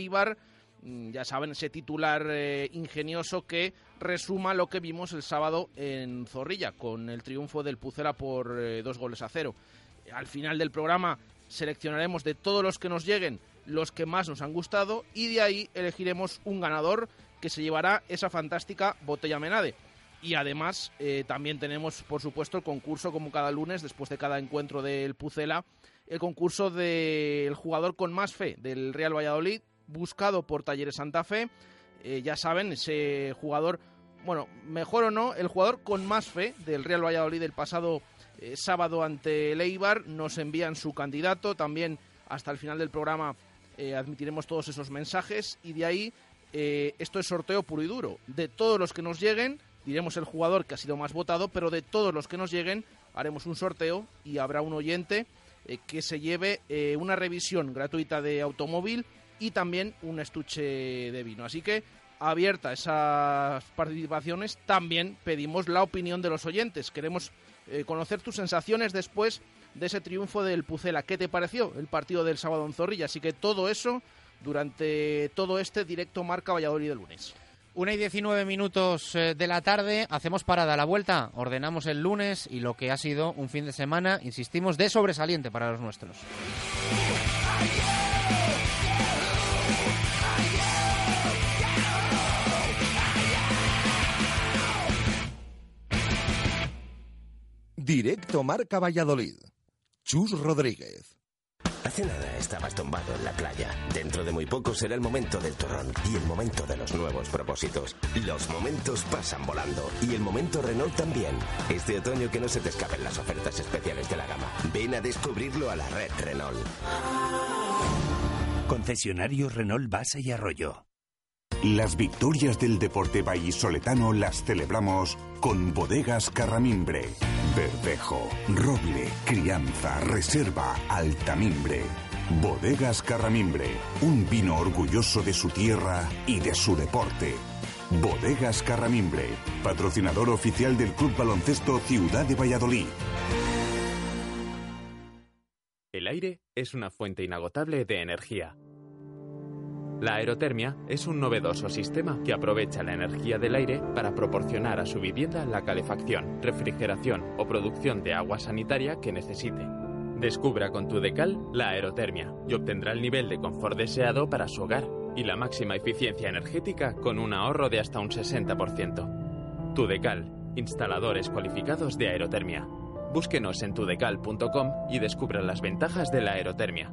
Mm, 0.82 1.10
Ya 1.10 1.24
saben, 1.24 1.50
ese 1.50 1.70
titular 1.70 2.26
eh, 2.28 2.68
ingenioso 2.72 3.46
que 3.46 3.72
resuma 4.00 4.54
lo 4.54 4.68
que 4.68 4.80
vimos 4.80 5.12
el 5.12 5.22
sábado 5.22 5.68
en 5.76 6.26
Zorrilla, 6.26 6.72
con 6.72 7.10
el 7.10 7.22
triunfo 7.22 7.62
del 7.62 7.76
Pucela 7.76 8.14
por 8.14 8.58
eh, 8.58 8.82
dos 8.82 8.98
goles 8.98 9.22
a 9.22 9.28
cero. 9.28 9.54
Al 10.12 10.26
final 10.26 10.58
del 10.58 10.70
programa 10.70 11.18
seleccionaremos 11.48 12.24
de 12.24 12.34
todos 12.34 12.64
los 12.64 12.78
que 12.78 12.88
nos 12.88 13.04
lleguen 13.04 13.38
los 13.66 13.92
que 13.92 14.06
más 14.06 14.28
nos 14.28 14.42
han 14.42 14.52
gustado 14.52 15.04
y 15.14 15.32
de 15.34 15.40
ahí 15.40 15.70
elegiremos 15.74 16.40
un 16.44 16.60
ganador 16.60 17.08
que 17.40 17.50
se 17.50 17.62
llevará 17.62 18.02
esa 18.08 18.30
fantástica 18.30 18.96
botella 19.04 19.38
Menade. 19.38 19.74
Y 20.22 20.34
además 20.34 20.92
eh, 21.00 21.24
también 21.26 21.58
tenemos, 21.58 22.04
por 22.04 22.22
supuesto, 22.22 22.56
el 22.56 22.62
concurso 22.62 23.10
como 23.10 23.32
cada 23.32 23.50
lunes, 23.50 23.82
después 23.82 24.08
de 24.08 24.18
cada 24.18 24.38
encuentro 24.38 24.80
del 24.80 25.16
Pucela, 25.16 25.64
el 26.06 26.20
concurso 26.20 26.70
del 26.70 27.54
jugador 27.54 27.96
con 27.96 28.12
más 28.12 28.32
fe 28.32 28.54
del 28.58 28.94
Real 28.94 29.16
Valladolid, 29.16 29.62
buscado 29.88 30.44
por 30.44 30.62
Talleres 30.62 30.94
Santa 30.94 31.24
Fe. 31.24 31.50
Eh, 32.04 32.22
ya 32.22 32.36
saben, 32.36 32.70
ese 32.70 33.34
jugador, 33.40 33.80
bueno, 34.24 34.46
mejor 34.64 35.04
o 35.04 35.10
no, 35.10 35.34
el 35.34 35.48
jugador 35.48 35.82
con 35.82 36.06
más 36.06 36.28
fe 36.28 36.54
del 36.64 36.84
Real 36.84 37.04
Valladolid 37.04 37.42
el 37.42 37.52
pasado 37.52 38.00
eh, 38.38 38.54
sábado 38.56 39.02
ante 39.02 39.50
el 39.50 39.90
nos 40.06 40.38
envían 40.38 40.76
su 40.76 40.94
candidato. 40.94 41.56
También 41.56 41.98
hasta 42.28 42.52
el 42.52 42.58
final 42.58 42.78
del 42.78 42.90
programa 42.90 43.34
admitiremos 43.96 44.46
todos 44.46 44.68
esos 44.68 44.90
mensajes 44.90 45.58
y 45.64 45.72
de 45.72 45.84
ahí 45.84 46.12
esto 46.52 47.18
es 47.18 47.26
sorteo 47.26 47.64
puro 47.64 47.82
y 47.82 47.88
duro. 47.88 48.18
De 48.28 48.46
todos 48.46 48.78
los 48.78 48.92
que 48.92 49.02
nos 49.02 49.18
lleguen, 49.18 49.58
diremos 49.84 50.16
el 50.16 50.24
jugador 50.24 50.66
que 50.66 50.74
ha 50.74 50.78
sido 50.78 50.96
más 50.96 51.12
votado, 51.12 51.48
pero 51.48 51.70
de 51.70 51.82
todos 51.82 52.14
los 52.14 52.28
que 52.28 52.36
nos 52.36 52.50
lleguen 52.50 52.84
haremos 53.14 53.46
un 53.46 53.56
sorteo 53.56 54.06
y 54.24 54.38
habrá 54.38 54.62
un 54.62 54.72
oyente 54.72 55.26
eh, 55.66 55.78
que 55.86 56.02
se 56.02 56.20
lleve 56.20 56.60
eh, 56.68 56.96
una 56.98 57.16
revisión 57.16 57.72
gratuita 57.72 58.20
de 58.22 58.40
automóvil 58.40 59.04
y 59.38 59.50
también 59.50 59.94
un 60.02 60.20
estuche 60.20 60.62
de 60.62 61.22
vino. 61.22 61.44
Así 61.44 61.62
que 61.62 61.84
abierta 62.18 62.72
esas 62.72 63.64
participaciones, 63.76 64.58
también 64.66 65.16
pedimos 65.24 65.68
la 65.68 65.82
opinión 65.82 66.22
de 66.22 66.30
los 66.30 66.46
oyentes. 66.46 66.90
Queremos 66.90 67.32
eh, 67.66 67.84
conocer 67.84 68.20
tus 68.20 68.36
sensaciones 68.36 68.92
después 68.92 69.42
de 69.74 69.86
ese 69.86 70.00
triunfo 70.00 70.42
del 70.42 70.64
Pucela. 70.64 71.02
¿Qué 71.02 71.18
te 71.18 71.28
pareció 71.28 71.72
el 71.76 71.86
partido 71.86 72.24
del 72.24 72.38
sábado 72.38 72.66
en 72.66 72.72
Zorrilla? 72.72 73.06
Así 73.06 73.20
que 73.20 73.32
todo 73.32 73.68
eso 73.68 74.02
durante 74.42 75.30
todo 75.34 75.58
este 75.58 75.84
directo 75.84 76.24
Marca 76.24 76.52
Valladolid 76.52 76.88
de 76.88 76.94
lunes. 76.94 77.34
Una 77.74 77.94
y 77.94 77.96
19 77.96 78.44
minutos 78.44 79.14
eh, 79.14 79.34
de 79.34 79.46
la 79.46 79.62
tarde, 79.62 80.06
hacemos 80.10 80.44
parada 80.44 80.74
a 80.74 80.76
la 80.76 80.84
vuelta, 80.84 81.30
ordenamos 81.34 81.86
el 81.86 82.02
lunes 82.02 82.46
y 82.50 82.60
lo 82.60 82.74
que 82.74 82.90
ha 82.90 82.98
sido 82.98 83.32
un 83.32 83.48
fin 83.48 83.64
de 83.64 83.72
semana, 83.72 84.20
insistimos, 84.22 84.76
de 84.76 84.90
sobresaliente 84.90 85.50
para 85.50 85.72
los 85.72 85.80
nuestros. 85.80 86.18
Directo 97.76 98.44
Marca 98.44 98.78
Valladolid. 98.78 99.36
Chus 100.04 100.38
Rodríguez. 100.38 101.11
Hace 101.92 102.06
nada 102.06 102.38
estabas 102.38 102.74
tumbado 102.74 103.14
en 103.14 103.22
la 103.22 103.32
playa. 103.32 103.68
Dentro 103.92 104.24
de 104.24 104.32
muy 104.32 104.46
poco 104.46 104.74
será 104.74 104.94
el 104.94 105.02
momento 105.02 105.38
del 105.38 105.52
turrón 105.52 105.92
y 106.10 106.16
el 106.16 106.24
momento 106.24 106.64
de 106.66 106.78
los 106.78 106.94
nuevos 106.94 107.28
propósitos. 107.28 107.94
Los 108.24 108.48
momentos 108.48 109.04
pasan 109.10 109.44
volando 109.44 109.90
y 110.00 110.14
el 110.14 110.22
momento 110.22 110.62
Renault 110.62 110.96
también. 110.96 111.36
Este 111.68 111.98
otoño 111.98 112.30
que 112.30 112.40
no 112.40 112.48
se 112.48 112.60
te 112.60 112.70
escapen 112.70 113.04
las 113.04 113.18
ofertas 113.18 113.60
especiales 113.60 114.08
de 114.08 114.16
la 114.16 114.26
gama. 114.26 114.50
Ven 114.72 114.94
a 114.94 115.02
descubrirlo 115.02 115.70
a 115.70 115.76
la 115.76 115.86
red 115.90 116.10
Renault. 116.18 116.66
Concesionario 118.68 119.50
Renault 119.50 119.90
Base 119.90 120.18
y 120.22 120.30
Arroyo. 120.30 120.86
Las 121.62 121.96
victorias 121.96 122.58
del 122.58 122.78
deporte 122.78 123.20
vallisoletano 123.20 124.14
las 124.14 124.42
celebramos 124.44 125.18
con 125.40 125.74
bodegas 125.74 126.30
Carramimbre. 126.30 127.10
Verdejo, 127.56 128.30
roble, 128.48 129.08
crianza, 129.26 130.00
reserva, 130.00 130.74
altamimbre. 130.88 131.82
Bodegas 132.40 133.02
Carramimbre, 133.02 133.66
un 134.00 134.28
vino 134.30 134.56
orgulloso 134.56 135.22
de 135.22 135.34
su 135.34 135.50
tierra 135.50 136.08
y 136.26 136.40
de 136.40 136.54
su 136.54 136.74
deporte. 136.76 137.34
Bodegas 138.00 138.62
Carramimbre, 138.62 139.26
patrocinador 139.62 140.30
oficial 140.30 140.78
del 140.78 140.92
Club 140.94 141.14
Baloncesto 141.14 141.78
Ciudad 141.80 142.24
de 142.24 142.36
Valladolid. 142.36 142.86
El 145.92 146.06
aire 146.06 146.40
es 146.54 146.72
una 146.72 146.88
fuente 146.88 147.22
inagotable 147.22 147.84
de 147.84 148.00
energía. 148.00 148.56
La 150.02 150.16
aerotermia 150.16 150.76
es 150.88 151.06
un 151.06 151.20
novedoso 151.20 151.68
sistema 151.68 152.18
que 152.24 152.32
aprovecha 152.32 152.82
la 152.82 152.92
energía 152.92 153.38
del 153.38 153.54
aire 153.54 153.80
para 153.94 154.16
proporcionar 154.16 154.80
a 154.80 154.84
su 154.84 154.98
vivienda 154.98 155.46
la 155.46 155.62
calefacción, 155.62 156.42
refrigeración 156.42 157.22
o 157.38 157.46
producción 157.46 158.02
de 158.02 158.12
agua 158.12 158.40
sanitaria 158.40 158.98
que 159.00 159.12
necesite. 159.12 159.64
Descubra 160.18 160.72
con 160.72 160.88
tu 160.88 160.98
decal 160.98 161.38
la 161.52 161.68
aerotermia 161.68 162.34
y 162.48 162.54
obtendrá 162.54 162.90
el 162.90 163.00
nivel 163.00 163.28
de 163.28 163.38
confort 163.38 163.78
deseado 163.78 164.28
para 164.28 164.48
su 164.48 164.64
hogar 164.64 164.88
y 165.14 165.22
la 165.22 165.36
máxima 165.36 165.76
eficiencia 165.76 166.30
energética 166.30 166.96
con 166.96 167.20
un 167.20 167.32
ahorro 167.32 167.68
de 167.68 167.78
hasta 167.78 168.00
un 168.00 168.08
60%. 168.08 169.72
Tudecal, 169.76 170.32
instaladores 170.56 171.30
cualificados 171.30 171.96
de 171.96 172.08
aerotermia. 172.08 172.66
Búsquenos 173.14 173.62
en 173.62 173.72
tudecal.com 173.72 174.72
y 174.90 174.98
descubra 174.98 175.42
las 175.42 175.60
ventajas 175.60 176.10
de 176.10 176.22
la 176.22 176.32
aerotermia. 176.32 176.92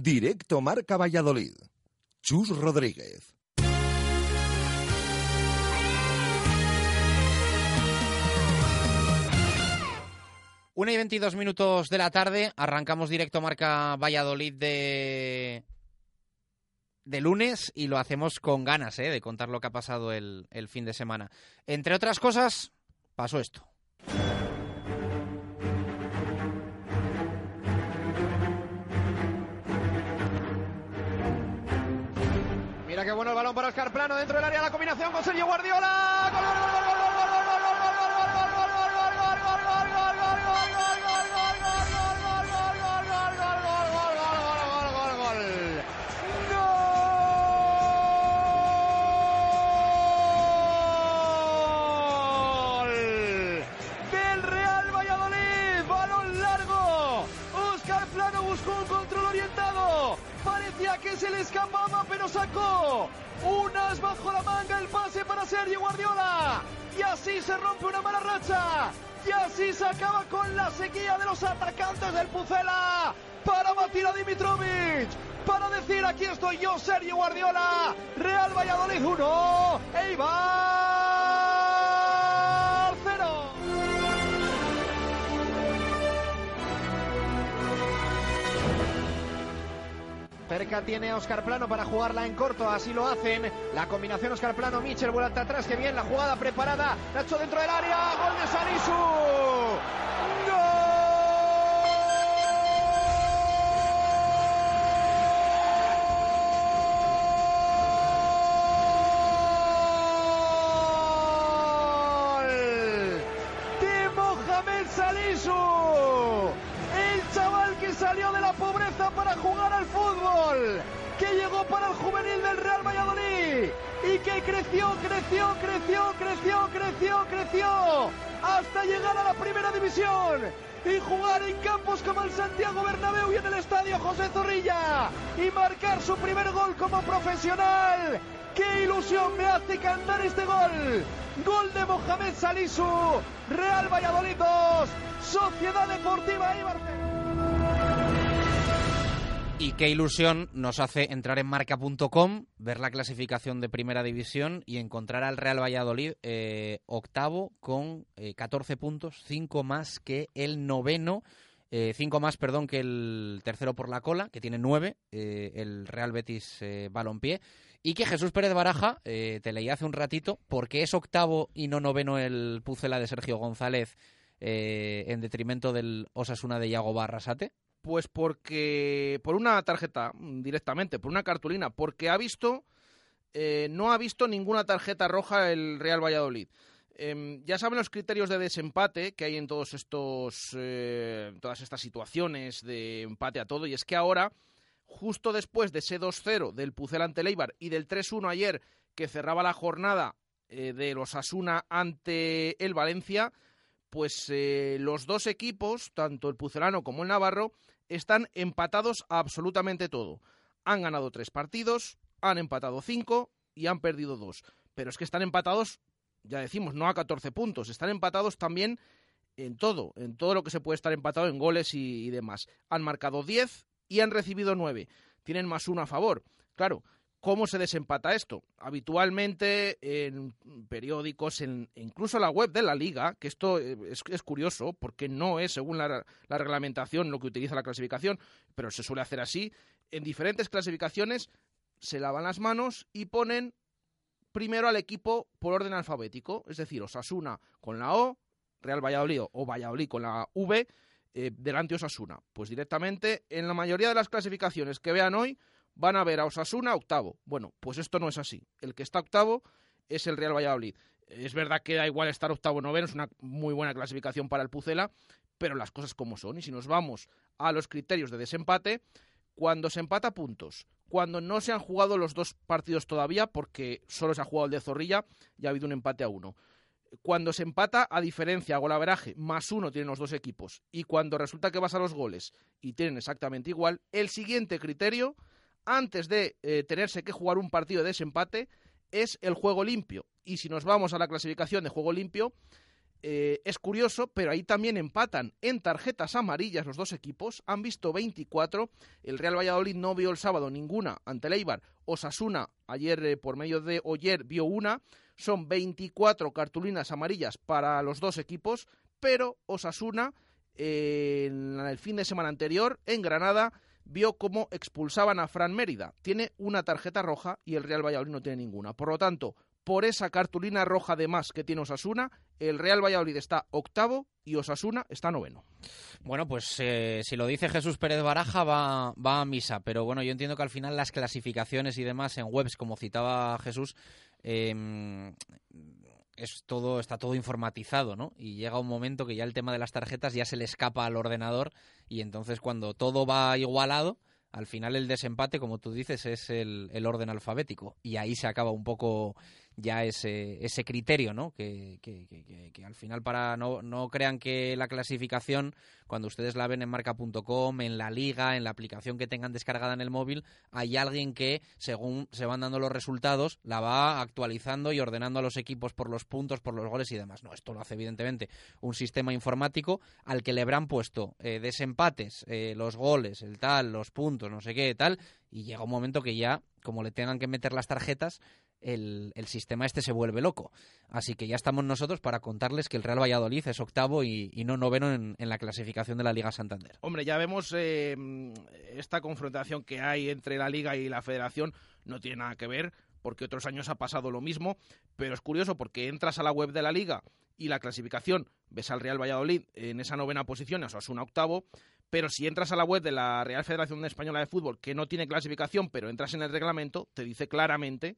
Directo 0.00 0.60
Marca 0.60 0.96
Valladolid. 0.96 1.56
Chus 2.22 2.56
Rodríguez. 2.56 3.34
Una 10.74 10.92
y 10.92 10.96
22 10.96 11.34
minutos 11.34 11.88
de 11.88 11.98
la 11.98 12.12
tarde, 12.12 12.52
arrancamos 12.54 13.10
directo 13.10 13.40
Marca 13.40 13.96
Valladolid 13.96 14.54
de, 14.54 15.64
de 17.04 17.20
lunes 17.20 17.72
y 17.74 17.88
lo 17.88 17.98
hacemos 17.98 18.38
con 18.38 18.62
ganas 18.62 19.00
¿eh? 19.00 19.10
de 19.10 19.20
contar 19.20 19.48
lo 19.48 19.60
que 19.60 19.66
ha 19.66 19.72
pasado 19.72 20.12
el, 20.12 20.46
el 20.52 20.68
fin 20.68 20.84
de 20.84 20.92
semana. 20.92 21.28
Entre 21.66 21.92
otras 21.92 22.20
cosas, 22.20 22.70
pasó 23.16 23.40
esto. 23.40 23.66
Mira 32.98 33.06
qué 33.06 33.12
bueno 33.12 33.30
el 33.30 33.36
balón 33.36 33.54
para 33.54 33.68
Oscar 33.68 33.92
Plano 33.92 34.16
dentro 34.16 34.34
del 34.34 34.44
área, 34.44 34.60
la 34.60 34.72
combinación 34.72 35.12
con 35.12 35.22
Sergio 35.22 35.46
Guardiola. 35.46 36.32
¡Gol, 36.32 36.42
gol, 36.42 36.42
gol, 36.42 36.58
gol, 36.58 36.62
gol, 36.62 36.72
gol, 36.72 36.77
se 61.18 61.30
le 61.30 61.40
escapaba, 61.40 62.04
pero 62.08 62.28
sacó 62.28 63.08
unas 63.44 64.00
bajo 64.00 64.32
la 64.32 64.42
manga 64.42 64.78
el 64.78 64.86
pase 64.86 65.24
para 65.24 65.44
Sergio 65.44 65.80
Guardiola. 65.80 66.62
Y 66.96 67.02
así 67.02 67.40
se 67.42 67.56
rompe 67.56 67.86
una 67.86 68.00
mala 68.02 68.20
racha. 68.20 68.90
Y 69.26 69.30
así 69.32 69.72
se 69.72 69.84
acaba 69.84 70.24
con 70.30 70.54
la 70.54 70.70
sequía 70.70 71.18
de 71.18 71.24
los 71.24 71.42
atacantes 71.42 72.12
del 72.12 72.28
Pucela. 72.28 73.14
Para 73.44 73.72
batir 73.72 74.06
a 74.06 74.12
Dimitrovic. 74.12 75.08
Para 75.44 75.68
decir 75.70 76.04
aquí 76.04 76.24
estoy 76.24 76.58
yo, 76.58 76.78
Sergio 76.78 77.16
Guardiola. 77.16 77.94
Real 78.16 78.52
Valladolid 78.56 79.04
1. 79.04 79.80
Eibar 79.94 80.77
Cerca 90.58 90.82
tiene 90.82 91.10
a 91.10 91.16
Oscar 91.16 91.44
Plano 91.44 91.68
para 91.68 91.84
jugarla 91.84 92.26
en 92.26 92.34
corto, 92.34 92.68
así 92.68 92.92
lo 92.92 93.06
hacen. 93.06 93.42
La 93.76 93.86
combinación 93.86 94.32
Oscar 94.32 94.56
Plano, 94.56 94.80
Michel 94.80 95.12
vuelta 95.12 95.42
atrás, 95.42 95.68
que 95.68 95.76
bien, 95.76 95.94
la 95.94 96.02
jugada 96.02 96.34
preparada. 96.34 96.96
Nacho 97.14 97.38
dentro 97.38 97.60
del 97.60 97.70
área, 97.70 97.96
gol 98.18 98.34
de 98.40 98.46
Salisu. 98.48 98.92
Y 124.38 124.40
creció, 124.40 124.94
creció, 125.02 125.56
creció, 125.60 126.14
creció, 126.18 126.68
creció, 126.72 127.26
creció 127.28 128.10
hasta 128.40 128.84
llegar 128.84 129.16
a 129.16 129.24
la 129.24 129.34
primera 129.34 129.72
división 129.72 130.42
y 130.84 131.00
jugar 131.00 131.42
en 131.42 131.56
campos 131.56 132.02
como 132.02 132.22
el 132.22 132.30
Santiago 132.30 132.84
Bernabéu 132.84 133.32
y 133.32 133.36
en 133.36 133.46
el 133.46 133.54
estadio 133.54 133.98
José 133.98 134.28
Zorrilla 134.32 135.10
y 135.36 135.50
marcar 135.50 136.00
su 136.00 136.14
primer 136.16 136.52
gol 136.52 136.76
como 136.76 137.00
profesional. 137.02 138.20
¡Qué 138.54 138.84
ilusión 138.84 139.36
me 139.36 139.44
hace 139.44 139.78
cantar 139.78 140.24
este 140.24 140.44
gol! 140.44 141.04
Gol 141.44 141.72
de 141.72 141.84
Mohamed 141.84 142.34
Salisu, 142.34 143.20
Real 143.50 143.88
Valladolid 143.92 144.36
2, 144.36 144.88
Sociedad 145.22 145.88
Deportiva 145.88 146.54
Eibar. 146.54 147.07
Y 149.60 149.72
qué 149.72 149.88
ilusión 149.88 150.48
nos 150.52 150.78
hace 150.78 151.12
entrar 151.12 151.38
en 151.38 151.46
marca.com, 151.46 152.46
ver 152.58 152.78
la 152.78 152.90
clasificación 152.90 153.60
de 153.60 153.68
primera 153.68 154.04
división 154.04 154.62
y 154.66 154.76
encontrar 154.76 155.24
al 155.24 155.36
Real 155.36 155.60
Valladolid 155.60 156.12
eh, 156.22 156.78
octavo 156.86 157.52
con 157.58 158.06
eh, 158.16 158.34
14 158.34 158.76
puntos, 158.76 159.24
5 159.26 159.64
más 159.64 159.98
que 159.98 160.30
el 160.34 160.66
noveno 160.66 161.22
eh, 161.70 161.92
cinco 161.94 162.20
más, 162.20 162.36
perdón, 162.36 162.66
que 162.66 162.80
el 162.80 163.40
tercero 163.44 163.74
por 163.74 163.88
la 163.88 164.00
cola, 164.00 164.28
que 164.30 164.40
tiene 164.40 164.58
nueve, 164.58 164.96
eh, 165.12 165.52
el 165.56 165.86
Real 165.86 166.12
Betis 166.12 166.58
eh, 166.60 166.88
Balompié. 166.90 167.40
Y 167.82 167.94
que 167.94 168.06
Jesús 168.06 168.32
Pérez 168.32 168.54
Baraja, 168.54 169.00
eh, 169.04 169.40
te 169.42 169.52
leí 169.52 169.68
hace 169.68 169.84
un 169.84 169.92
ratito, 169.92 170.40
porque 170.48 170.82
es 170.82 170.94
octavo 170.94 171.50
y 171.54 171.68
no 171.68 171.80
noveno 171.80 172.18
el 172.18 172.62
Pucela 172.64 172.98
de 172.98 173.06
Sergio 173.06 173.36
González 173.36 173.96
eh, 174.40 175.04
en 175.08 175.20
detrimento 175.20 175.72
del 175.72 176.08
Osasuna 176.12 176.58
de 176.58 176.68
Iago 176.68 176.92
Barrasate. 176.92 177.52
Pues 177.80 178.08
porque, 178.08 179.20
por 179.22 179.34
una 179.34 179.62
tarjeta 179.62 180.12
mm, 180.14 180.42
directamente, 180.42 180.98
por 180.98 181.10
una 181.10 181.22
cartulina, 181.22 181.70
porque 181.70 182.08
ha 182.08 182.16
visto, 182.16 182.64
eh, 183.32 183.68
no 183.70 183.92
ha 183.92 183.98
visto 183.98 184.26
ninguna 184.26 184.64
tarjeta 184.64 185.08
roja 185.08 185.52
el 185.52 185.78
Real 185.78 186.02
Valladolid. 186.02 186.48
Em, 187.00 187.44
ya 187.44 187.58
saben 187.58 187.78
los 187.78 187.90
criterios 187.90 188.28
de 188.28 188.38
desempate 188.38 189.12
que 189.12 189.24
hay 189.24 189.36
en 189.36 189.46
todos 189.46 189.72
estos, 189.72 190.50
eh, 190.58 191.32
todas 191.40 191.60
estas 191.60 191.80
situaciones 191.80 192.64
de 192.64 193.02
empate 193.02 193.38
a 193.38 193.46
todo, 193.46 193.68
y 193.68 193.74
es 193.74 193.84
que 193.84 193.94
ahora, 193.94 194.32
justo 194.84 195.32
después 195.32 195.70
de 195.70 195.78
ese 195.78 196.00
2-0 196.00 196.50
del 196.52 196.72
Pucel 196.72 197.02
ante 197.02 197.22
Leibar 197.22 197.54
y 197.60 197.68
del 197.68 197.86
3-1 197.86 198.28
ayer 198.28 198.62
que 198.96 199.06
cerraba 199.06 199.44
la 199.44 199.52
jornada 199.52 200.16
eh, 200.48 200.72
de 200.72 200.92
los 200.94 201.14
Asuna 201.14 201.66
ante 201.68 202.62
el 202.64 202.74
Valencia, 202.74 203.32
pues 203.90 204.28
eh, 204.28 204.76
los 204.80 205.06
dos 205.06 205.26
equipos, 205.26 205.92
tanto 205.94 206.28
el 206.28 206.36
Pucelano 206.36 206.82
como 206.82 207.02
el 207.02 207.08
Navarro, 207.08 207.52
están 207.88 208.28
empatados 208.34 209.04
a 209.08 209.18
absolutamente 209.18 209.88
todo. 209.88 210.20
Han 210.64 210.82
ganado 210.82 211.10
tres 211.10 211.30
partidos, 211.30 211.98
han 212.20 212.38
empatado 212.38 212.82
cinco 212.82 213.30
y 213.54 213.66
han 213.66 213.80
perdido 213.80 214.16
dos. 214.16 214.44
Pero 214.74 214.90
es 214.90 214.98
que 214.98 215.04
están 215.04 215.22
empatados, 215.22 215.80
ya 216.22 216.40
decimos, 216.40 216.74
no 216.74 216.86
a 216.86 216.94
14 216.94 217.32
puntos, 217.32 217.68
están 217.68 217.90
empatados 217.90 218.38
también 218.38 218.78
en 219.36 219.56
todo, 219.56 219.92
en 219.96 220.16
todo 220.16 220.34
lo 220.34 220.42
que 220.42 220.50
se 220.50 220.60
puede 220.60 220.74
estar 220.74 220.92
empatado 220.92 221.28
en 221.28 221.38
goles 221.38 221.74
y, 221.74 222.10
demás. 222.10 222.48
Han 222.68 222.82
marcado 222.82 223.22
10 223.22 223.66
y 223.88 224.00
han 224.00 224.10
recibido 224.10 224.54
9. 224.54 224.88
Tienen 225.22 225.46
más 225.46 225.68
uno 225.68 225.82
a 225.82 225.86
favor. 225.86 226.24
Claro, 226.54 226.82
¿Cómo 227.20 227.48
se 227.48 227.58
desempata 227.58 228.14
esto? 228.14 228.44
Habitualmente 228.58 229.78
en 229.80 230.34
periódicos, 230.68 231.40
en, 231.40 231.68
incluso 231.74 232.18
la 232.20 232.30
web 232.30 232.52
de 232.52 232.62
la 232.62 232.76
liga, 232.76 233.16
que 233.18 233.26
esto 233.26 233.58
eh, 233.58 233.76
es, 233.90 234.22
curioso 234.22 234.72
porque 234.72 235.08
no 235.08 235.40
es 235.40 235.52
según 235.52 235.78
la, 235.78 236.04
la, 236.28 236.38
reglamentación 236.38 237.10
lo 237.10 237.18
que 237.18 237.26
utiliza 237.26 237.56
la 237.56 237.64
clasificación, 237.64 238.20
pero 238.54 238.70
se 238.70 238.84
suele 238.84 239.02
hacer 239.02 239.18
así, 239.18 239.52
en 239.90 240.04
diferentes 240.04 240.48
clasificaciones 240.48 241.28
se 241.80 241.98
lavan 241.98 242.24
las 242.24 242.38
manos 242.38 242.86
y 242.92 243.06
ponen 243.06 243.52
primero 244.30 244.68
al 244.68 244.76
equipo 244.76 245.28
por 245.40 245.54
orden 245.54 245.72
alfabético, 245.72 246.44
es 246.48 246.56
decir, 246.58 246.82
Osasuna 246.82 247.40
con 247.60 247.78
la 247.80 247.94
O, 247.94 248.18
Real 248.60 248.84
Valladolid 248.84 249.22
o 249.32 249.46
Valladolid 249.46 249.88
con 249.88 250.02
la 250.02 250.28
V, 250.34 250.68
eh, 251.14 251.30
delante 251.36 251.74
Osasuna. 251.74 252.20
Pues 252.32 252.50
directamente 252.50 253.24
en 253.28 253.48
la 253.48 253.54
mayoría 253.54 253.88
de 253.88 253.94
las 253.94 254.08
clasificaciones 254.08 254.78
que 254.78 254.92
vean 254.92 255.14
hoy, 255.14 255.38
van 255.78 255.96
a 255.96 256.04
ver 256.04 256.20
a 256.20 256.26
Osasuna 256.26 256.74
octavo. 256.74 257.18
Bueno, 257.24 257.54
pues 257.60 257.78
esto 257.78 257.98
no 257.98 258.08
es 258.08 258.18
así. 258.18 258.42
El 258.60 258.74
que 258.74 258.82
está 258.82 258.98
octavo 258.98 259.42
es 259.88 260.06
el 260.06 260.16
Real 260.16 260.34
Valladolid. 260.34 260.74
Es 261.06 261.32
verdad 261.32 261.62
que 261.62 261.76
da 261.76 261.86
igual 261.86 262.08
estar 262.08 262.30
octavo 262.30 262.58
o 262.58 262.60
noveno, 262.60 262.84
es 262.84 262.94
una 262.94 263.08
muy 263.20 263.54
buena 263.54 263.72
clasificación 263.72 264.28
para 264.28 264.42
el 264.42 264.50
Pucela, 264.50 264.90
pero 265.38 265.54
las 265.54 265.70
cosas 265.70 265.94
como 265.94 266.18
son. 266.18 266.36
Y 266.36 266.42
si 266.42 266.50
nos 266.50 266.66
vamos 266.66 267.08
a 267.38 267.52
los 267.52 267.68
criterios 267.68 268.10
de 268.10 268.18
desempate, 268.18 268.82
cuando 269.34 269.70
se 269.70 269.80
empata 269.80 270.12
puntos, 270.12 270.66
cuando 270.88 271.20
no 271.20 271.40
se 271.40 271.52
han 271.52 271.60
jugado 271.60 271.96
los 271.96 272.12
dos 272.12 272.34
partidos 272.34 272.86
todavía, 272.86 273.28
porque 273.28 273.82
solo 273.86 274.14
se 274.14 274.20
ha 274.20 274.24
jugado 274.24 274.46
el 274.46 274.50
de 274.50 274.60
Zorrilla 274.60 275.06
y 275.38 275.46
ha 275.46 275.50
habido 275.50 275.66
un 275.66 275.72
empate 275.72 276.02
a 276.02 276.08
uno. 276.08 276.34
Cuando 277.02 277.32
se 277.32 277.44
empata 277.44 277.86
a 277.88 278.00
diferencia, 278.00 278.56
a 278.56 278.58
golaveraje, 278.58 279.14
más 279.16 279.52
uno 279.52 279.70
tienen 279.70 279.88
los 279.88 279.98
dos 279.98 280.12
equipos. 280.12 280.62
Y 280.72 280.84
cuando 280.84 281.18
resulta 281.18 281.50
que 281.52 281.60
vas 281.60 281.74
a 281.74 281.78
los 281.78 281.94
goles 281.94 282.32
y 282.60 282.72
tienen 282.72 282.96
exactamente 282.96 283.50
igual, 283.50 283.80
el 283.92 284.08
siguiente 284.08 284.58
criterio 284.58 285.14
antes 285.68 286.08
de 286.08 286.36
eh, 286.42 286.64
tenerse 286.66 287.04
que 287.04 287.12
jugar 287.12 287.36
un 287.38 287.50
partido 287.50 287.82
de 287.82 287.88
desempate 287.88 288.48
es 288.90 289.18
el 289.20 289.34
juego 289.34 289.64
limpio. 289.64 290.06
Y 290.24 290.38
si 290.38 290.48
nos 290.48 290.64
vamos 290.64 290.94
a 290.94 290.98
la 290.98 291.08
clasificación 291.08 291.62
de 291.62 291.70
juego 291.70 291.92
limpio, 291.92 292.32
eh, 293.02 293.40
es 293.44 293.58
curioso, 293.58 294.08
pero 294.08 294.30
ahí 294.30 294.42
también 294.42 294.78
empatan 294.78 295.34
en 295.42 295.60
tarjetas 295.60 296.16
amarillas 296.16 296.66
los 296.66 296.78
dos 296.78 296.92
equipos. 296.92 297.42
Han 297.46 297.60
visto 297.60 297.92
24. 297.92 298.70
El 299.02 299.18
Real 299.18 299.36
Valladolid 299.36 299.76
no 299.76 299.94
vio 299.94 300.10
el 300.10 300.16
sábado 300.16 300.50
ninguna 300.50 300.98
ante 301.04 301.28
el. 301.28 301.62
Osasuna, 301.84 302.48
ayer 302.66 303.04
eh, 303.04 303.16
por 303.18 303.36
medio 303.36 303.60
de 303.60 303.82
Oyer, 303.84 304.24
vio 304.24 304.46
una. 304.46 304.80
Son 305.16 305.48
24 305.48 306.32
cartulinas 306.32 306.92
amarillas 306.92 307.36
para 307.36 307.82
los 307.82 308.00
dos 308.00 308.16
equipos, 308.16 308.68
pero 309.00 309.36
Osasuna 309.46 310.14
en 310.54 311.60
el 311.60 311.78
fin 311.78 311.94
de 311.94 312.04
semana 312.04 312.28
anterior 312.28 312.80
en 312.86 313.00
Granada 313.00 313.52
vio 313.88 314.12
cómo 314.14 314.48
expulsaban 314.52 315.18
a 315.18 315.26
Fran 315.28 315.54
Mérida. 315.54 315.94
Tiene 316.02 316.32
una 316.38 316.62
tarjeta 316.62 317.02
roja 317.02 317.40
y 317.44 317.56
el 317.56 317.64
Real 317.64 317.84
Valladolid 317.84 318.12
no 318.12 318.22
tiene 318.22 318.36
ninguna. 318.36 318.74
Por 318.74 318.88
lo 318.88 318.98
tanto, 318.98 319.34
por 319.64 319.84
esa 319.84 320.10
cartulina 320.10 320.64
roja 320.64 320.96
de 320.96 321.08
más 321.08 321.32
que 321.32 321.44
tiene 321.44 321.62
Osasuna, 321.62 322.10
el 322.38 322.58
Real 322.58 322.82
Valladolid 322.82 323.16
está 323.16 323.46
octavo 323.50 324.06
y 324.24 324.36
Osasuna 324.36 324.86
está 324.88 325.10
noveno. 325.10 325.44
Bueno, 326.00 326.26
pues 326.28 326.56
eh, 326.60 327.00
si 327.02 327.16
lo 327.16 327.26
dice 327.26 327.48
Jesús 327.48 327.78
Pérez 327.78 328.02
Baraja 328.02 328.44
va, 328.44 328.92
va 328.92 329.20
a 329.20 329.24
misa, 329.24 329.60
pero 329.60 329.84
bueno, 329.84 330.02
yo 330.02 330.12
entiendo 330.12 330.36
que 330.36 330.42
al 330.42 330.50
final 330.50 330.76
las 330.76 330.92
clasificaciones 330.92 331.76
y 331.78 331.84
demás 331.84 332.16
en 332.18 332.26
webs, 332.30 332.56
como 332.56 332.76
citaba 332.76 333.38
Jesús, 333.40 333.74
eh, 334.22 335.12
es 336.18 336.42
todo, 336.44 336.80
está 336.80 336.98
todo 336.98 337.14
informatizado, 337.14 337.96
¿no? 337.96 338.12
Y 338.16 338.34
llega 338.34 338.58
un 338.58 338.66
momento 338.66 339.06
que 339.06 339.14
ya 339.14 339.24
el 339.24 339.34
tema 339.34 339.52
de 339.52 339.58
las 339.58 339.72
tarjetas 339.72 340.14
ya 340.14 340.24
se 340.24 340.36
le 340.36 340.44
escapa 340.44 340.84
al 340.84 340.96
ordenador 340.96 341.52
y 341.88 342.00
entonces 342.00 342.40
cuando 342.40 342.74
todo 342.74 343.06
va 343.06 343.38
igualado, 343.38 343.98
al 344.32 344.46
final 344.46 344.76
el 344.76 344.88
desempate, 344.88 345.38
como 345.38 345.58
tú 345.58 345.72
dices, 345.72 346.04
es 346.06 346.28
el, 346.30 346.70
el 346.72 346.86
orden 346.86 347.08
alfabético 347.08 347.76
y 347.82 347.96
ahí 347.96 348.14
se 348.14 348.26
acaba 348.26 348.50
un 348.50 348.64
poco 348.64 349.16
ya 349.60 349.84
ese, 349.84 350.44
ese 350.44 350.64
criterio, 350.64 351.12
¿no? 351.12 351.32
Que, 351.32 351.78
que, 351.82 352.06
que, 352.06 352.50
que, 352.52 352.64
al 352.64 352.76
final 352.76 353.02
para 353.02 353.36
no, 353.36 353.60
no 353.60 353.88
crean 353.88 354.20
que 354.20 354.54
la 354.56 354.68
clasificación, 354.68 355.54
cuando 355.88 356.06
ustedes 356.06 356.36
la 356.36 356.46
ven 356.46 356.62
en 356.62 356.68
marca.com, 356.68 357.60
en 357.60 357.76
la 357.76 357.90
liga, 357.90 358.36
en 358.36 358.44
la 358.44 358.50
aplicación 358.50 358.98
que 358.98 359.08
tengan 359.08 359.32
descargada 359.32 359.74
en 359.74 359.80
el 359.80 359.90
móvil, 359.90 360.24
hay 360.52 360.76
alguien 360.76 361.12
que, 361.12 361.42
según 361.58 362.08
se 362.12 362.24
van 362.24 362.40
dando 362.40 362.60
los 362.60 362.70
resultados, 362.70 363.40
la 363.42 363.60
va 363.60 364.00
actualizando 364.00 364.72
y 364.72 364.78
ordenando 364.78 365.18
a 365.18 365.22
los 365.22 365.36
equipos 365.36 365.72
por 365.72 365.90
los 365.90 366.04
puntos, 366.04 366.40
por 366.40 366.54
los 366.54 366.68
goles 366.68 366.92
y 366.92 366.96
demás. 366.96 367.24
No, 367.24 367.34
esto 367.34 367.52
lo 367.52 367.60
hace 367.60 367.74
evidentemente 367.74 368.28
un 368.60 368.74
sistema 368.74 369.12
informático 369.12 369.80
al 370.04 370.22
que 370.22 370.32
le 370.32 370.42
habrán 370.42 370.68
puesto 370.68 371.16
eh, 371.18 371.40
desempates, 371.40 372.24
eh, 372.28 372.54
los 372.56 372.76
goles, 372.76 373.22
el 373.22 373.38
tal, 373.40 373.72
los 373.72 373.90
puntos, 373.90 374.30
no 374.30 374.40
sé 374.40 374.54
qué, 374.54 374.72
tal, 374.76 375.00
y 375.32 375.42
llega 375.42 375.64
un 375.64 375.70
momento 375.70 376.00
que 376.00 376.14
ya, 376.14 376.42
como 376.62 376.84
le 376.84 376.92
tengan 376.92 377.18
que 377.18 377.26
meter 377.26 377.52
las 377.52 377.66
tarjetas, 377.66 378.20
el, 378.60 379.12
el, 379.14 379.26
sistema 379.26 379.66
este 379.66 379.82
se 379.82 379.92
vuelve 379.92 380.20
loco. 380.20 380.52
Así 380.88 381.14
que 381.14 381.26
ya 381.26 381.36
estamos 381.36 381.64
nosotros 381.64 382.00
para 382.00 382.20
contarles 382.20 382.68
que 382.68 382.76
el 382.76 382.82
Real 382.82 383.00
Valladolid 383.00 383.46
es 383.46 383.60
octavo 383.60 384.04
y, 384.04 384.30
y 384.32 384.44
no 384.44 384.56
noveno 384.56 384.92
en, 384.92 385.14
en, 385.18 385.28
la 385.28 385.38
clasificación 385.38 385.98
de 385.98 386.04
la 386.04 386.12
Liga 386.12 386.32
Santander. 386.32 386.78
Hombre, 386.80 387.04
ya 387.04 387.16
vemos 387.16 387.54
eh, 387.56 387.96
esta 388.74 389.00
confrontación 389.00 389.64
que 389.64 389.80
hay 389.80 390.10
entre 390.10 390.38
la 390.38 390.48
Liga 390.48 390.76
y 390.76 390.88
la 390.88 391.02
Federación, 391.02 391.52
no 391.84 392.00
tiene 392.00 392.16
nada 392.16 392.36
que 392.36 392.46
ver, 392.46 392.72
porque 393.02 393.24
otros 393.24 393.46
años 393.46 393.68
ha 393.68 393.76
pasado 393.76 394.10
lo 394.10 394.20
mismo, 394.20 394.56
pero 394.96 395.14
es 395.14 395.20
curioso 395.20 395.56
porque 395.56 395.88
entras 395.88 396.18
a 396.18 396.22
la 396.22 396.32
web 396.32 396.52
de 396.52 396.62
la 396.62 396.72
Liga 396.72 397.02
y 397.36 397.48
la 397.48 397.60
clasificación, 397.60 398.28
ves 398.50 398.70
al 398.70 398.80
Real 398.80 399.00
Valladolid 399.00 399.42
en 399.54 399.80
esa 399.80 399.96
novena 399.96 400.24
posición, 400.24 400.64
eso 400.64 400.78
es 400.78 400.88
un 400.88 400.98
octavo, 400.98 401.44
pero 401.90 402.10
si 402.10 402.26
entras 402.26 402.52
a 402.52 402.56
la 402.56 402.64
web 402.64 402.82
de 402.82 402.92
la 402.92 403.24
Real 403.24 403.44
Federación 403.44 403.84
Española 403.84 404.20
de 404.20 404.26
Fútbol, 404.26 404.58
que 404.58 404.74
no 404.74 404.86
tiene 404.86 405.08
clasificación, 405.08 405.70
pero 405.70 405.88
entras 405.88 406.14
en 406.14 406.22
el 406.22 406.32
reglamento, 406.32 406.88
te 406.94 407.04
dice 407.04 407.28
claramente 407.28 407.96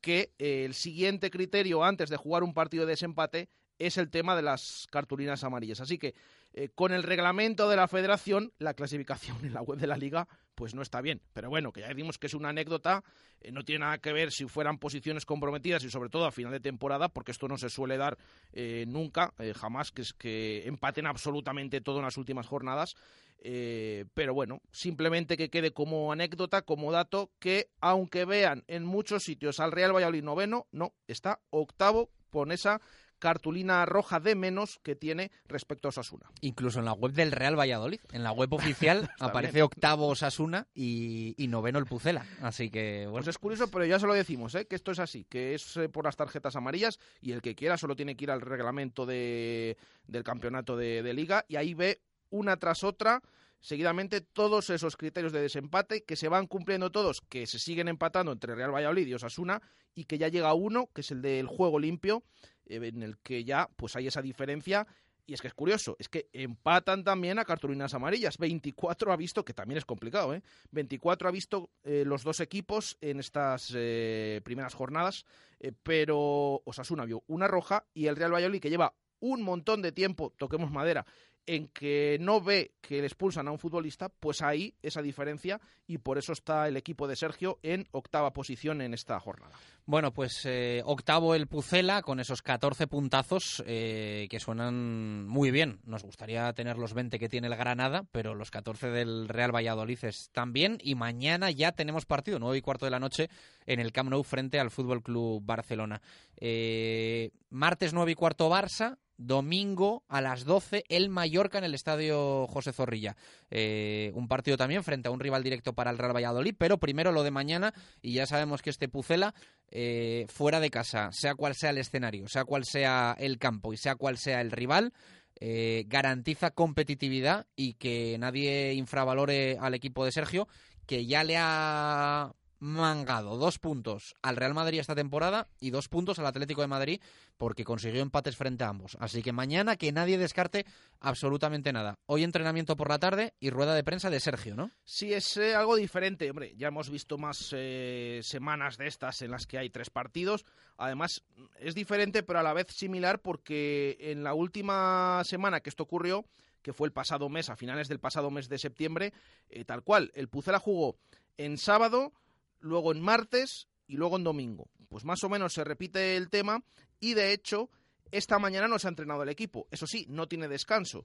que 0.00 0.32
eh, 0.38 0.64
el 0.64 0.74
siguiente 0.74 1.30
criterio 1.30 1.84
antes 1.84 2.10
de 2.10 2.16
jugar 2.16 2.42
un 2.42 2.54
partido 2.54 2.86
de 2.86 2.90
desempate 2.90 3.48
es 3.80 3.96
el 3.96 4.10
tema 4.10 4.36
de 4.36 4.42
las 4.42 4.86
cartulinas 4.90 5.42
amarillas. 5.42 5.80
Así 5.80 5.98
que 5.98 6.14
eh, 6.52 6.68
con 6.68 6.92
el 6.92 7.02
reglamento 7.02 7.68
de 7.68 7.76
la 7.76 7.88
federación, 7.88 8.52
la 8.58 8.74
clasificación 8.74 9.38
en 9.44 9.54
la 9.54 9.62
web 9.62 9.78
de 9.80 9.88
la 9.88 9.96
liga 9.96 10.28
pues 10.54 10.74
no 10.74 10.82
está 10.82 11.00
bien. 11.00 11.22
Pero 11.32 11.48
bueno, 11.48 11.72
que 11.72 11.80
ya 11.80 11.88
decimos 11.88 12.18
que 12.18 12.26
es 12.26 12.34
una 12.34 12.50
anécdota, 12.50 13.02
eh, 13.40 13.50
no 13.50 13.64
tiene 13.64 13.86
nada 13.86 13.98
que 13.98 14.12
ver 14.12 14.30
si 14.30 14.44
fueran 14.46 14.76
posiciones 14.76 15.24
comprometidas 15.24 15.82
y 15.84 15.90
sobre 15.90 16.10
todo 16.10 16.26
a 16.26 16.32
final 16.32 16.52
de 16.52 16.60
temporada, 16.60 17.08
porque 17.08 17.32
esto 17.32 17.48
no 17.48 17.56
se 17.56 17.70
suele 17.70 17.96
dar 17.96 18.18
eh, 18.52 18.84
nunca, 18.86 19.32
jamás, 19.56 19.90
que, 19.90 20.02
es 20.02 20.12
que 20.12 20.68
empaten 20.68 21.06
absolutamente 21.06 21.80
todo 21.80 22.00
en 22.00 22.04
las 22.04 22.18
últimas 22.18 22.46
jornadas. 22.46 22.94
Pero 23.42 24.34
bueno, 24.34 24.60
simplemente 24.70 25.38
que 25.38 25.48
quede 25.48 25.72
como 25.72 26.12
anécdota, 26.12 26.60
como 26.60 26.92
dato, 26.92 27.30
que 27.38 27.70
aunque 27.80 28.26
vean 28.26 28.64
en 28.66 28.84
muchos 28.84 29.22
sitios 29.22 29.60
al 29.60 29.72
Real 29.72 29.94
Valladolid 29.94 30.22
noveno, 30.22 30.66
no, 30.72 30.92
está 31.06 31.40
octavo 31.48 32.10
con 32.28 32.52
esa 32.52 32.82
cartulina 33.20 33.86
roja 33.86 34.18
de 34.18 34.34
menos 34.34 34.80
que 34.82 34.96
tiene 34.96 35.30
respecto 35.46 35.86
a 35.86 35.90
Osasuna. 35.90 36.26
Incluso 36.40 36.80
en 36.80 36.86
la 36.86 36.92
web 36.92 37.12
del 37.12 37.30
Real 37.30 37.56
Valladolid, 37.56 38.00
en 38.12 38.24
la 38.24 38.32
web 38.32 38.52
oficial 38.54 39.08
aparece 39.20 39.54
bien. 39.54 39.66
octavo 39.66 40.08
Osasuna 40.08 40.66
y, 40.74 41.34
y, 41.38 41.46
noveno 41.46 41.78
el 41.78 41.86
Pucela. 41.86 42.26
Así 42.42 42.70
que 42.70 43.06
bueno. 43.06 43.24
Pues 43.24 43.28
es 43.28 43.38
curioso, 43.38 43.70
pero 43.70 43.84
ya 43.84 44.00
se 44.00 44.06
lo 44.08 44.14
decimos, 44.14 44.54
¿eh? 44.56 44.66
que 44.66 44.74
esto 44.74 44.90
es 44.90 44.98
así, 44.98 45.24
que 45.24 45.54
es 45.54 45.76
eh, 45.76 45.88
por 45.88 46.04
las 46.04 46.16
tarjetas 46.16 46.56
amarillas 46.56 46.98
y 47.20 47.30
el 47.30 47.42
que 47.42 47.54
quiera 47.54 47.76
solo 47.76 47.94
tiene 47.94 48.16
que 48.16 48.24
ir 48.24 48.30
al 48.32 48.40
reglamento 48.40 49.06
de, 49.06 49.76
del 50.06 50.24
campeonato 50.24 50.76
de, 50.76 51.02
de 51.02 51.14
liga 51.14 51.44
y 51.46 51.56
ahí 51.56 51.74
ve 51.74 52.00
una 52.30 52.56
tras 52.56 52.82
otra 52.82 53.22
seguidamente 53.60 54.20
todos 54.20 54.70
esos 54.70 54.96
criterios 54.96 55.32
de 55.32 55.42
desempate 55.42 56.02
que 56.02 56.16
se 56.16 56.28
van 56.28 56.46
cumpliendo 56.46 56.90
todos, 56.90 57.20
que 57.20 57.46
se 57.46 57.58
siguen 57.58 57.88
empatando 57.88 58.32
entre 58.32 58.54
Real 58.54 58.74
Valladolid 58.74 59.06
y 59.06 59.14
Osasuna 59.14 59.60
y 59.94 60.04
que 60.04 60.18
ya 60.18 60.28
llega 60.28 60.54
uno, 60.54 60.88
que 60.94 61.02
es 61.02 61.10
el 61.10 61.22
del 61.22 61.46
juego 61.46 61.78
limpio, 61.78 62.22
en 62.70 63.02
el 63.02 63.18
que 63.18 63.44
ya 63.44 63.68
pues 63.76 63.96
hay 63.96 64.06
esa 64.06 64.22
diferencia 64.22 64.86
y 65.30 65.34
es 65.34 65.40
que 65.40 65.46
es 65.46 65.54
curioso, 65.54 65.94
es 66.00 66.08
que 66.08 66.28
empatan 66.32 67.04
también 67.04 67.38
a 67.38 67.44
cartulinas 67.44 67.94
amarillas. 67.94 68.36
24 68.36 69.12
ha 69.12 69.16
visto, 69.16 69.44
que 69.44 69.54
también 69.54 69.78
es 69.78 69.84
complicado, 69.84 70.34
¿eh? 70.34 70.42
24 70.72 71.28
ha 71.28 71.30
visto 71.30 71.70
eh, 71.84 72.02
los 72.04 72.24
dos 72.24 72.40
equipos 72.40 72.98
en 73.00 73.20
estas 73.20 73.72
eh, 73.76 74.40
primeras 74.42 74.74
jornadas, 74.74 75.24
eh, 75.60 75.70
pero 75.84 76.62
Osasuna 76.64 77.04
vio 77.04 77.22
una 77.28 77.46
roja 77.46 77.86
y 77.94 78.08
el 78.08 78.16
Real 78.16 78.34
Valladolid, 78.34 78.60
que 78.60 78.70
lleva 78.70 78.92
un 79.20 79.42
montón 79.42 79.82
de 79.82 79.92
tiempo, 79.92 80.34
toquemos 80.36 80.72
madera, 80.72 81.06
en 81.46 81.68
que 81.68 82.18
no 82.20 82.40
ve 82.40 82.72
que 82.80 83.00
le 83.00 83.06
expulsan 83.06 83.48
a 83.48 83.50
un 83.50 83.58
futbolista, 83.58 84.08
pues 84.08 84.42
ahí 84.42 84.74
esa 84.82 85.02
diferencia 85.02 85.60
y 85.86 85.98
por 85.98 86.18
eso 86.18 86.32
está 86.32 86.68
el 86.68 86.76
equipo 86.76 87.08
de 87.08 87.16
Sergio 87.16 87.58
en 87.62 87.86
octava 87.92 88.32
posición 88.32 88.80
en 88.80 88.94
esta 88.94 89.18
jornada. 89.18 89.56
Bueno, 89.86 90.12
pues 90.12 90.42
eh, 90.44 90.82
octavo 90.84 91.34
el 91.34 91.48
Pucela 91.48 92.02
con 92.02 92.20
esos 92.20 92.42
14 92.42 92.86
puntazos 92.86 93.62
eh, 93.66 94.28
que 94.30 94.38
suenan 94.38 95.26
muy 95.26 95.50
bien. 95.50 95.80
Nos 95.84 96.04
gustaría 96.04 96.52
tener 96.52 96.78
los 96.78 96.94
20 96.94 97.18
que 97.18 97.28
tiene 97.28 97.48
el 97.48 97.56
Granada, 97.56 98.04
pero 98.12 98.34
los 98.34 98.50
14 98.50 98.90
del 98.90 99.28
Real 99.28 99.54
Valladolid 99.54 99.98
están 100.04 100.52
bien 100.52 100.78
y 100.80 100.94
mañana 100.94 101.50
ya 101.50 101.72
tenemos 101.72 102.06
partido, 102.06 102.38
9 102.38 102.58
y 102.58 102.60
cuarto 102.60 102.84
de 102.84 102.92
la 102.92 103.00
noche 103.00 103.30
en 103.66 103.80
el 103.80 103.92
Camp 103.92 104.10
Nou 104.10 104.22
frente 104.22 104.60
al 104.60 104.70
Fútbol 104.70 105.02
Club 105.02 105.42
Barcelona. 105.44 106.00
Eh, 106.36 107.30
martes 107.50 107.92
9 107.92 108.12
y 108.12 108.14
cuarto 108.14 108.48
Barça, 108.48 108.96
domingo 109.20 110.02
a 110.08 110.20
las 110.20 110.44
12 110.44 110.84
el 110.88 111.10
Mallorca 111.10 111.58
en 111.58 111.64
el 111.64 111.74
estadio 111.74 112.46
José 112.46 112.72
Zorrilla. 112.72 113.16
Eh, 113.50 114.10
un 114.14 114.28
partido 114.28 114.56
también 114.56 114.82
frente 114.82 115.08
a 115.08 115.10
un 115.10 115.20
rival 115.20 115.42
directo 115.42 115.74
para 115.74 115.90
el 115.90 115.98
Real 115.98 116.16
Valladolid, 116.16 116.54
pero 116.58 116.78
primero 116.78 117.12
lo 117.12 117.22
de 117.22 117.30
mañana 117.30 117.74
y 118.00 118.14
ya 118.14 118.26
sabemos 118.26 118.62
que 118.62 118.70
este 118.70 118.88
Pucela 118.88 119.34
eh, 119.70 120.26
fuera 120.28 120.58
de 120.58 120.70
casa, 120.70 121.10
sea 121.12 121.34
cual 121.34 121.54
sea 121.54 121.70
el 121.70 121.78
escenario, 121.78 122.28
sea 122.28 122.44
cual 122.44 122.64
sea 122.64 123.14
el 123.18 123.38
campo 123.38 123.72
y 123.72 123.76
sea 123.76 123.94
cual 123.94 124.16
sea 124.16 124.40
el 124.40 124.50
rival, 124.50 124.92
eh, 125.38 125.84
garantiza 125.86 126.50
competitividad 126.50 127.46
y 127.56 127.74
que 127.74 128.16
nadie 128.18 128.72
infravalore 128.74 129.58
al 129.60 129.74
equipo 129.74 130.04
de 130.04 130.12
Sergio, 130.12 130.48
que 130.86 131.06
ya 131.06 131.24
le 131.24 131.36
ha 131.38 132.32
mangado 132.60 133.36
dos 133.38 133.58
puntos 133.58 134.14
al 134.22 134.36
Real 134.36 134.54
Madrid 134.54 134.78
esta 134.78 134.94
temporada 134.94 135.48
y 135.58 135.70
dos 135.70 135.88
puntos 135.88 136.18
al 136.18 136.26
Atlético 136.26 136.60
de 136.60 136.68
Madrid 136.68 137.00
porque 137.38 137.64
consiguió 137.64 138.02
empates 138.02 138.36
frente 138.36 138.64
a 138.64 138.68
ambos. 138.68 138.96
Así 139.00 139.22
que 139.22 139.32
mañana 139.32 139.76
que 139.76 139.90
nadie 139.92 140.18
descarte 140.18 140.66
absolutamente 141.00 141.72
nada. 141.72 141.98
Hoy 142.06 142.22
entrenamiento 142.22 142.76
por 142.76 142.90
la 142.90 142.98
tarde 142.98 143.34
y 143.40 143.50
rueda 143.50 143.74
de 143.74 143.82
prensa 143.82 144.10
de 144.10 144.20
Sergio, 144.20 144.54
¿no? 144.54 144.70
Sí, 144.84 145.12
es 145.12 145.36
eh, 145.38 145.54
algo 145.54 145.74
diferente. 145.76 146.30
Hombre, 146.30 146.54
ya 146.56 146.68
hemos 146.68 146.90
visto 146.90 147.18
más 147.18 147.52
eh, 147.56 148.20
semanas 148.22 148.76
de 148.76 148.86
estas 148.86 149.22
en 149.22 149.30
las 149.30 149.46
que 149.46 149.58
hay 149.58 149.70
tres 149.70 149.90
partidos. 149.90 150.44
Además, 150.76 151.24
es 151.58 151.74
diferente 151.74 152.22
pero 152.22 152.38
a 152.38 152.42
la 152.42 152.52
vez 152.52 152.68
similar 152.68 153.20
porque 153.20 153.96
en 154.00 154.22
la 154.22 154.34
última 154.34 155.22
semana 155.24 155.60
que 155.60 155.70
esto 155.70 155.84
ocurrió, 155.84 156.26
que 156.62 156.74
fue 156.74 156.86
el 156.86 156.92
pasado 156.92 157.28
mes, 157.28 157.48
a 157.48 157.56
finales 157.56 157.88
del 157.88 158.00
pasado 158.00 158.30
mes 158.30 158.48
de 158.48 158.58
septiembre, 158.58 159.12
eh, 159.48 159.64
tal 159.64 159.82
cual, 159.82 160.10
el 160.14 160.28
Pucela 160.28 160.58
jugó 160.58 160.96
en 161.38 161.56
sábado 161.56 162.12
luego 162.60 162.92
en 162.92 163.00
martes 163.00 163.68
y 163.86 163.96
luego 163.96 164.16
en 164.16 164.24
domingo. 164.24 164.68
Pues 164.88 165.04
más 165.04 165.22
o 165.24 165.28
menos 165.28 165.52
se 165.52 165.64
repite 165.64 166.16
el 166.16 166.30
tema 166.30 166.62
y 166.98 167.14
de 167.14 167.32
hecho 167.32 167.70
esta 168.10 168.38
mañana 168.38 168.68
no 168.68 168.78
se 168.78 168.88
ha 168.88 168.90
entrenado 168.90 169.22
el 169.22 169.28
equipo. 169.28 169.66
Eso 169.70 169.86
sí, 169.86 170.06
no 170.08 170.28
tiene 170.28 170.48
descanso. 170.48 171.04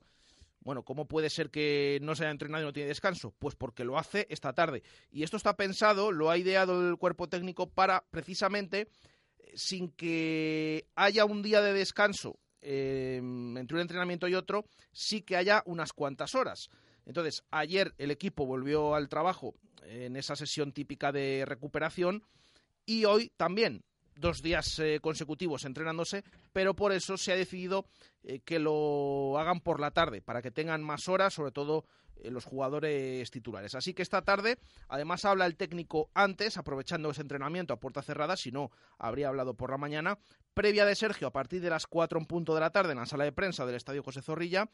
Bueno, 0.59 0.83
¿cómo 0.83 1.07
puede 1.07 1.29
ser 1.29 1.51
que 1.51 1.99
no 2.01 2.15
se 2.15 2.23
haya 2.23 2.31
entrenado 2.31 2.63
y 2.63 2.65
no 2.65 2.73
tiene 2.73 2.89
descanso? 2.89 3.35
Pues 3.37 3.55
porque 3.55 3.83
lo 3.83 3.99
hace 3.99 4.25
esta 4.31 4.53
tarde. 4.53 4.81
Y 5.11 5.21
esto 5.21 5.37
está 5.37 5.55
pensado, 5.55 6.11
lo 6.11 6.31
ha 6.31 6.37
ideado 6.39 6.89
el 6.89 6.97
cuerpo 6.97 7.29
técnico 7.29 7.69
para 7.69 8.03
precisamente, 8.09 8.89
sin 9.53 9.91
que 9.91 10.87
haya 10.95 11.25
un 11.25 11.43
día 11.43 11.61
de 11.61 11.73
descanso 11.73 12.39
eh, 12.61 13.17
entre 13.17 13.75
un 13.75 13.81
entrenamiento 13.81 14.27
y 14.27 14.33
otro, 14.33 14.65
sí 14.91 15.21
que 15.21 15.35
haya 15.35 15.61
unas 15.67 15.93
cuantas 15.93 16.33
horas. 16.33 16.69
Entonces, 17.05 17.43
ayer 17.51 17.93
el 17.99 18.09
equipo 18.09 18.47
volvió 18.47 18.95
al 18.95 19.07
trabajo 19.07 19.53
en 19.85 20.15
esa 20.15 20.35
sesión 20.35 20.71
típica 20.71 21.11
de 21.11 21.43
recuperación 21.45 22.23
y 22.85 23.05
hoy 23.05 23.31
también 23.37 23.83
dos 24.15 24.41
días 24.41 24.79
eh, 24.79 24.99
consecutivos 25.01 25.65
entrenándose, 25.65 26.23
pero 26.53 26.75
por 26.75 26.91
eso 26.91 27.17
se 27.17 27.31
ha 27.31 27.35
decidido 27.35 27.85
eh, 28.23 28.39
que 28.39 28.59
lo 28.59 29.37
hagan 29.37 29.59
por 29.59 29.79
la 29.79 29.91
tarde, 29.91 30.21
para 30.21 30.41
que 30.41 30.51
tengan 30.51 30.83
más 30.83 31.07
horas, 31.09 31.33
sobre 31.33 31.51
todo 31.51 31.85
eh, 32.17 32.31
los 32.31 32.45
jugadores 32.45 33.29
titulares. 33.29 33.75
Así 33.75 33.93
que 33.93 34.01
esta 34.01 34.21
tarde, 34.21 34.57
además 34.87 35.25
habla 35.25 35.45
el 35.45 35.57
técnico 35.57 36.09
antes, 36.13 36.57
aprovechando 36.57 37.09
ese 37.09 37.21
entrenamiento 37.21 37.73
a 37.73 37.79
puerta 37.79 38.01
cerrada, 38.01 38.37
si 38.37 38.51
no, 38.51 38.71
habría 38.97 39.27
hablado 39.27 39.55
por 39.55 39.71
la 39.71 39.77
mañana, 39.77 40.17
previa 40.53 40.85
de 40.85 40.95
Sergio 40.95 41.27
a 41.27 41.33
partir 41.33 41.61
de 41.61 41.69
las 41.69 41.85
cuatro 41.85 42.19
en 42.19 42.25
punto 42.25 42.53
de 42.53 42.61
la 42.61 42.69
tarde 42.69 42.93
en 42.93 42.99
la 42.99 43.05
sala 43.05 43.25
de 43.25 43.33
prensa 43.33 43.65
del 43.65 43.75
Estadio 43.75 44.03
José 44.03 44.21
Zorrilla, 44.21 44.69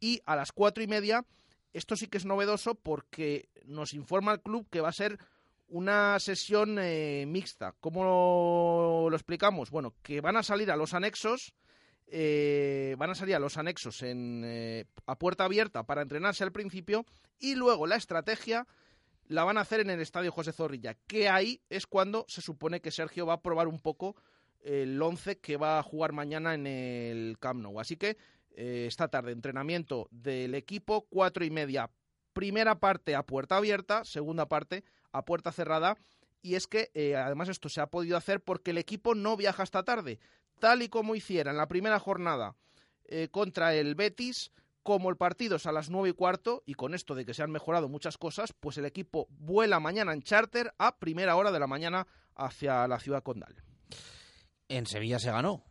y 0.00 0.20
a 0.26 0.34
las 0.34 0.50
cuatro 0.50 0.82
y 0.82 0.86
media 0.86 1.24
esto 1.72 1.96
sí 1.96 2.06
que 2.08 2.18
es 2.18 2.24
novedoso 2.24 2.74
porque 2.74 3.48
nos 3.64 3.94
informa 3.94 4.32
el 4.32 4.40
club 4.40 4.66
que 4.70 4.80
va 4.80 4.88
a 4.88 4.92
ser 4.92 5.18
una 5.68 6.18
sesión 6.18 6.78
eh, 6.80 7.24
mixta. 7.26 7.74
¿Cómo 7.80 9.08
lo, 9.08 9.16
explicamos? 9.16 9.70
Bueno, 9.70 9.94
que 10.02 10.20
van 10.20 10.36
a 10.36 10.42
salir 10.42 10.70
a 10.70 10.76
los 10.76 10.94
anexos, 10.94 11.54
eh, 12.06 12.96
van 12.98 13.10
a 13.10 13.14
salir 13.14 13.36
a 13.36 13.38
los 13.38 13.56
anexos 13.56 14.02
en, 14.02 14.42
eh, 14.44 14.84
a 15.06 15.16
puerta 15.16 15.44
abierta 15.44 15.84
para 15.84 16.02
entrenarse 16.02 16.42
al 16.42 16.52
principio 16.52 17.06
y 17.38 17.54
luego 17.54 17.86
la 17.86 17.96
estrategia 17.96 18.66
la 19.28 19.44
van 19.44 19.58
a 19.58 19.60
hacer 19.60 19.78
en 19.78 19.90
el 19.90 20.00
Estadio 20.00 20.32
José 20.32 20.52
Zorrilla, 20.52 20.96
que 21.06 21.28
ahí 21.28 21.62
es 21.70 21.86
cuando 21.86 22.24
se 22.28 22.42
supone 22.42 22.80
que 22.80 22.90
Sergio 22.90 23.26
va 23.26 23.34
a 23.34 23.42
probar 23.42 23.68
un 23.68 23.78
poco 23.78 24.16
el 24.60 25.00
once 25.00 25.38
que 25.38 25.56
va 25.56 25.78
a 25.78 25.82
jugar 25.84 26.12
mañana 26.12 26.54
en 26.54 26.66
el 26.66 27.38
Camp 27.38 27.62
Nou. 27.62 27.78
Así 27.78 27.96
que 27.96 28.16
eh, 28.56 28.86
esta 28.86 29.08
tarde 29.08 29.32
entrenamiento 29.32 30.08
del 30.10 30.54
equipo, 30.54 31.06
cuatro 31.08 31.44
y 31.44 31.50
media, 31.50 31.90
primera 32.32 32.78
parte 32.78 33.14
a 33.14 33.24
puerta 33.24 33.56
abierta, 33.56 34.04
segunda 34.04 34.48
parte 34.48 34.84
a 35.12 35.24
puerta 35.24 35.52
cerrada. 35.52 35.96
Y 36.42 36.54
es 36.54 36.66
que 36.66 36.90
eh, 36.94 37.16
además 37.16 37.48
esto 37.48 37.68
se 37.68 37.80
ha 37.80 37.88
podido 37.88 38.16
hacer 38.16 38.40
porque 38.40 38.70
el 38.70 38.78
equipo 38.78 39.14
no 39.14 39.36
viaja 39.36 39.62
esta 39.62 39.82
tarde, 39.82 40.18
tal 40.58 40.82
y 40.82 40.88
como 40.88 41.14
hiciera 41.14 41.50
en 41.50 41.58
la 41.58 41.68
primera 41.68 41.98
jornada 41.98 42.56
eh, 43.04 43.28
contra 43.30 43.74
el 43.74 43.94
Betis, 43.94 44.50
como 44.82 45.10
el 45.10 45.16
partido 45.16 45.56
es 45.56 45.66
a 45.66 45.72
las 45.72 45.90
nueve 45.90 46.10
y 46.10 46.12
cuarto, 46.12 46.62
y 46.64 46.74
con 46.74 46.94
esto 46.94 47.14
de 47.14 47.26
que 47.26 47.34
se 47.34 47.42
han 47.42 47.50
mejorado 47.50 47.88
muchas 47.88 48.16
cosas, 48.16 48.54
pues 48.58 48.78
el 48.78 48.86
equipo 48.86 49.26
vuela 49.30 49.80
mañana 49.80 50.14
en 50.14 50.22
charter 50.22 50.72
a 50.78 50.98
primera 50.98 51.36
hora 51.36 51.52
de 51.52 51.58
la 51.58 51.66
mañana 51.66 52.06
hacia 52.34 52.88
la 52.88 52.98
ciudad 52.98 53.22
condal. 53.22 53.62
En 54.68 54.86
Sevilla 54.86 55.18
se 55.18 55.30
ganó. 55.30 55.64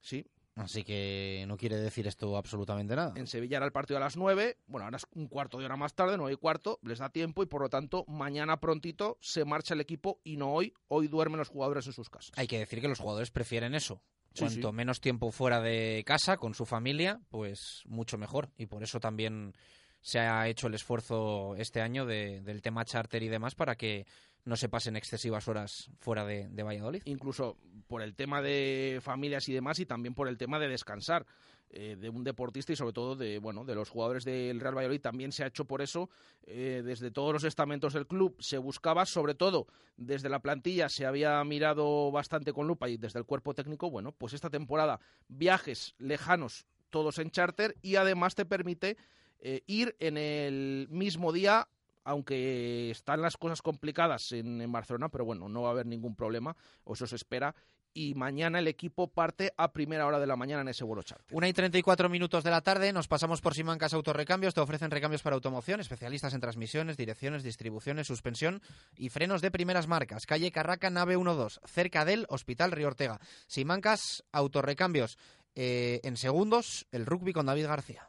Sí, 0.00 0.26
Así 0.62 0.84
que 0.84 1.44
no 1.48 1.56
quiere 1.56 1.76
decir 1.76 2.06
esto 2.06 2.36
absolutamente 2.36 2.96
nada. 2.96 3.12
En 3.16 3.26
Sevilla 3.26 3.58
era 3.58 3.66
el 3.66 3.72
partido 3.72 3.98
a 3.98 4.00
las 4.00 4.16
9, 4.16 4.58
bueno, 4.66 4.84
ahora 4.84 4.96
es 4.96 5.06
un 5.14 5.26
cuarto 5.26 5.58
de 5.58 5.64
hora 5.64 5.76
más 5.76 5.94
tarde, 5.94 6.16
9 6.16 6.32
y 6.32 6.36
cuarto, 6.36 6.78
les 6.82 6.98
da 6.98 7.10
tiempo 7.10 7.42
y 7.42 7.46
por 7.46 7.62
lo 7.62 7.68
tanto 7.68 8.04
mañana 8.06 8.60
prontito 8.60 9.18
se 9.20 9.44
marcha 9.44 9.74
el 9.74 9.80
equipo 9.80 10.20
y 10.24 10.36
no 10.36 10.52
hoy, 10.52 10.74
hoy 10.88 11.08
duermen 11.08 11.38
los 11.38 11.48
jugadores 11.48 11.86
en 11.86 11.92
sus 11.92 12.10
casas. 12.10 12.32
Hay 12.36 12.46
que 12.46 12.58
decir 12.58 12.80
que 12.80 12.88
los 12.88 12.98
jugadores 12.98 13.30
prefieren 13.30 13.74
eso. 13.74 14.02
Cuanto 14.38 14.72
menos 14.72 15.00
tiempo 15.00 15.32
fuera 15.32 15.60
de 15.60 16.04
casa 16.06 16.36
con 16.36 16.54
su 16.54 16.64
familia, 16.64 17.20
pues 17.30 17.82
mucho 17.86 18.16
mejor. 18.16 18.50
Y 18.56 18.66
por 18.66 18.82
eso 18.84 19.00
también 19.00 19.54
se 20.00 20.20
ha 20.20 20.48
hecho 20.48 20.68
el 20.68 20.74
esfuerzo 20.74 21.54
este 21.56 21.80
año 21.80 22.06
del 22.06 22.62
tema 22.62 22.84
charter 22.84 23.22
y 23.22 23.28
demás 23.28 23.54
para 23.54 23.76
que 23.76 24.06
no 24.44 24.56
se 24.56 24.68
pasen 24.68 24.96
excesivas 24.96 25.48
horas 25.48 25.90
fuera 25.98 26.24
de, 26.24 26.62
Valladolid. 26.62 27.02
Incluso 27.04 27.56
por 27.86 28.02
el 28.02 28.14
tema 28.14 28.42
de 28.42 29.00
familias 29.02 29.48
y 29.48 29.52
demás 29.52 29.78
y 29.78 29.86
también 29.86 30.14
por 30.14 30.28
el 30.28 30.38
tema 30.38 30.58
de 30.58 30.68
descansar. 30.68 31.26
Eh, 31.72 31.94
de 31.94 32.08
un 32.08 32.24
deportista 32.24 32.72
y 32.72 32.76
sobre 32.76 32.92
todo 32.92 33.14
de 33.14 33.38
bueno 33.38 33.64
de 33.64 33.76
los 33.76 33.88
jugadores 33.88 34.24
del 34.24 34.58
Real 34.58 34.76
Valladolid 34.76 35.00
también 35.00 35.30
se 35.30 35.44
ha 35.44 35.46
hecho 35.46 35.66
por 35.66 35.82
eso 35.82 36.10
eh, 36.42 36.82
desde 36.84 37.12
todos 37.12 37.32
los 37.32 37.44
estamentos 37.44 37.92
del 37.92 38.08
club 38.08 38.34
se 38.40 38.58
buscaba 38.58 39.06
sobre 39.06 39.36
todo 39.36 39.68
desde 39.96 40.28
la 40.28 40.40
plantilla 40.40 40.88
se 40.88 41.06
había 41.06 41.44
mirado 41.44 42.10
bastante 42.10 42.52
con 42.52 42.66
lupa 42.66 42.88
y 42.88 42.96
desde 42.96 43.20
el 43.20 43.24
cuerpo 43.24 43.54
técnico 43.54 43.88
bueno 43.88 44.10
pues 44.10 44.32
esta 44.32 44.50
temporada 44.50 44.98
viajes 45.28 45.94
lejanos 45.98 46.66
todos 46.90 47.20
en 47.20 47.30
charter 47.30 47.76
y 47.82 47.94
además 47.94 48.34
te 48.34 48.44
permite 48.44 48.96
eh, 49.38 49.62
ir 49.68 49.94
en 50.00 50.16
el 50.16 50.88
mismo 50.90 51.32
día 51.32 51.68
aunque 52.04 52.90
están 52.90 53.22
las 53.22 53.36
cosas 53.36 53.62
complicadas 53.62 54.32
en, 54.32 54.70
Barcelona, 54.70 55.08
pero 55.08 55.24
bueno, 55.24 55.48
no 55.48 55.62
va 55.62 55.68
a 55.68 55.72
haber 55.72 55.86
ningún 55.86 56.14
problema, 56.14 56.56
o 56.84 56.94
eso 56.94 57.06
se 57.06 57.16
espera. 57.16 57.54
Y 57.92 58.14
mañana 58.14 58.60
el 58.60 58.68
equipo 58.68 59.08
parte 59.08 59.52
a 59.56 59.72
primera 59.72 60.06
hora 60.06 60.20
de 60.20 60.26
la 60.28 60.36
mañana 60.36 60.62
en 60.62 60.68
ese 60.68 60.84
vuelo. 60.84 61.02
Una 61.32 61.48
y 61.48 61.52
34 61.52 62.08
minutos 62.08 62.44
de 62.44 62.50
la 62.50 62.60
tarde, 62.60 62.92
nos 62.92 63.08
pasamos 63.08 63.40
por 63.40 63.54
Simancas 63.54 63.94
Autorrecambios. 63.94 64.54
Te 64.54 64.60
ofrecen 64.60 64.92
recambios 64.92 65.22
para 65.22 65.34
automoción, 65.34 65.80
especialistas 65.80 66.32
en 66.32 66.40
transmisiones, 66.40 66.96
direcciones, 66.96 67.42
distribuciones, 67.42 68.06
suspensión 68.06 68.62
y 68.96 69.08
frenos 69.08 69.42
de 69.42 69.50
primeras 69.50 69.88
marcas. 69.88 70.24
Calle 70.26 70.52
Carraca, 70.52 70.88
nave 70.88 71.14
12, 71.14 71.60
cerca 71.64 72.04
del 72.04 72.26
Hospital 72.28 72.70
Río 72.70 72.86
Ortega. 72.86 73.18
Simancas 73.48 74.22
Autorrecambios. 74.30 75.18
Eh, 75.56 76.00
en 76.04 76.16
segundos, 76.16 76.86
el 76.92 77.06
rugby 77.06 77.32
con 77.32 77.46
David 77.46 77.66
García. 77.66 78.08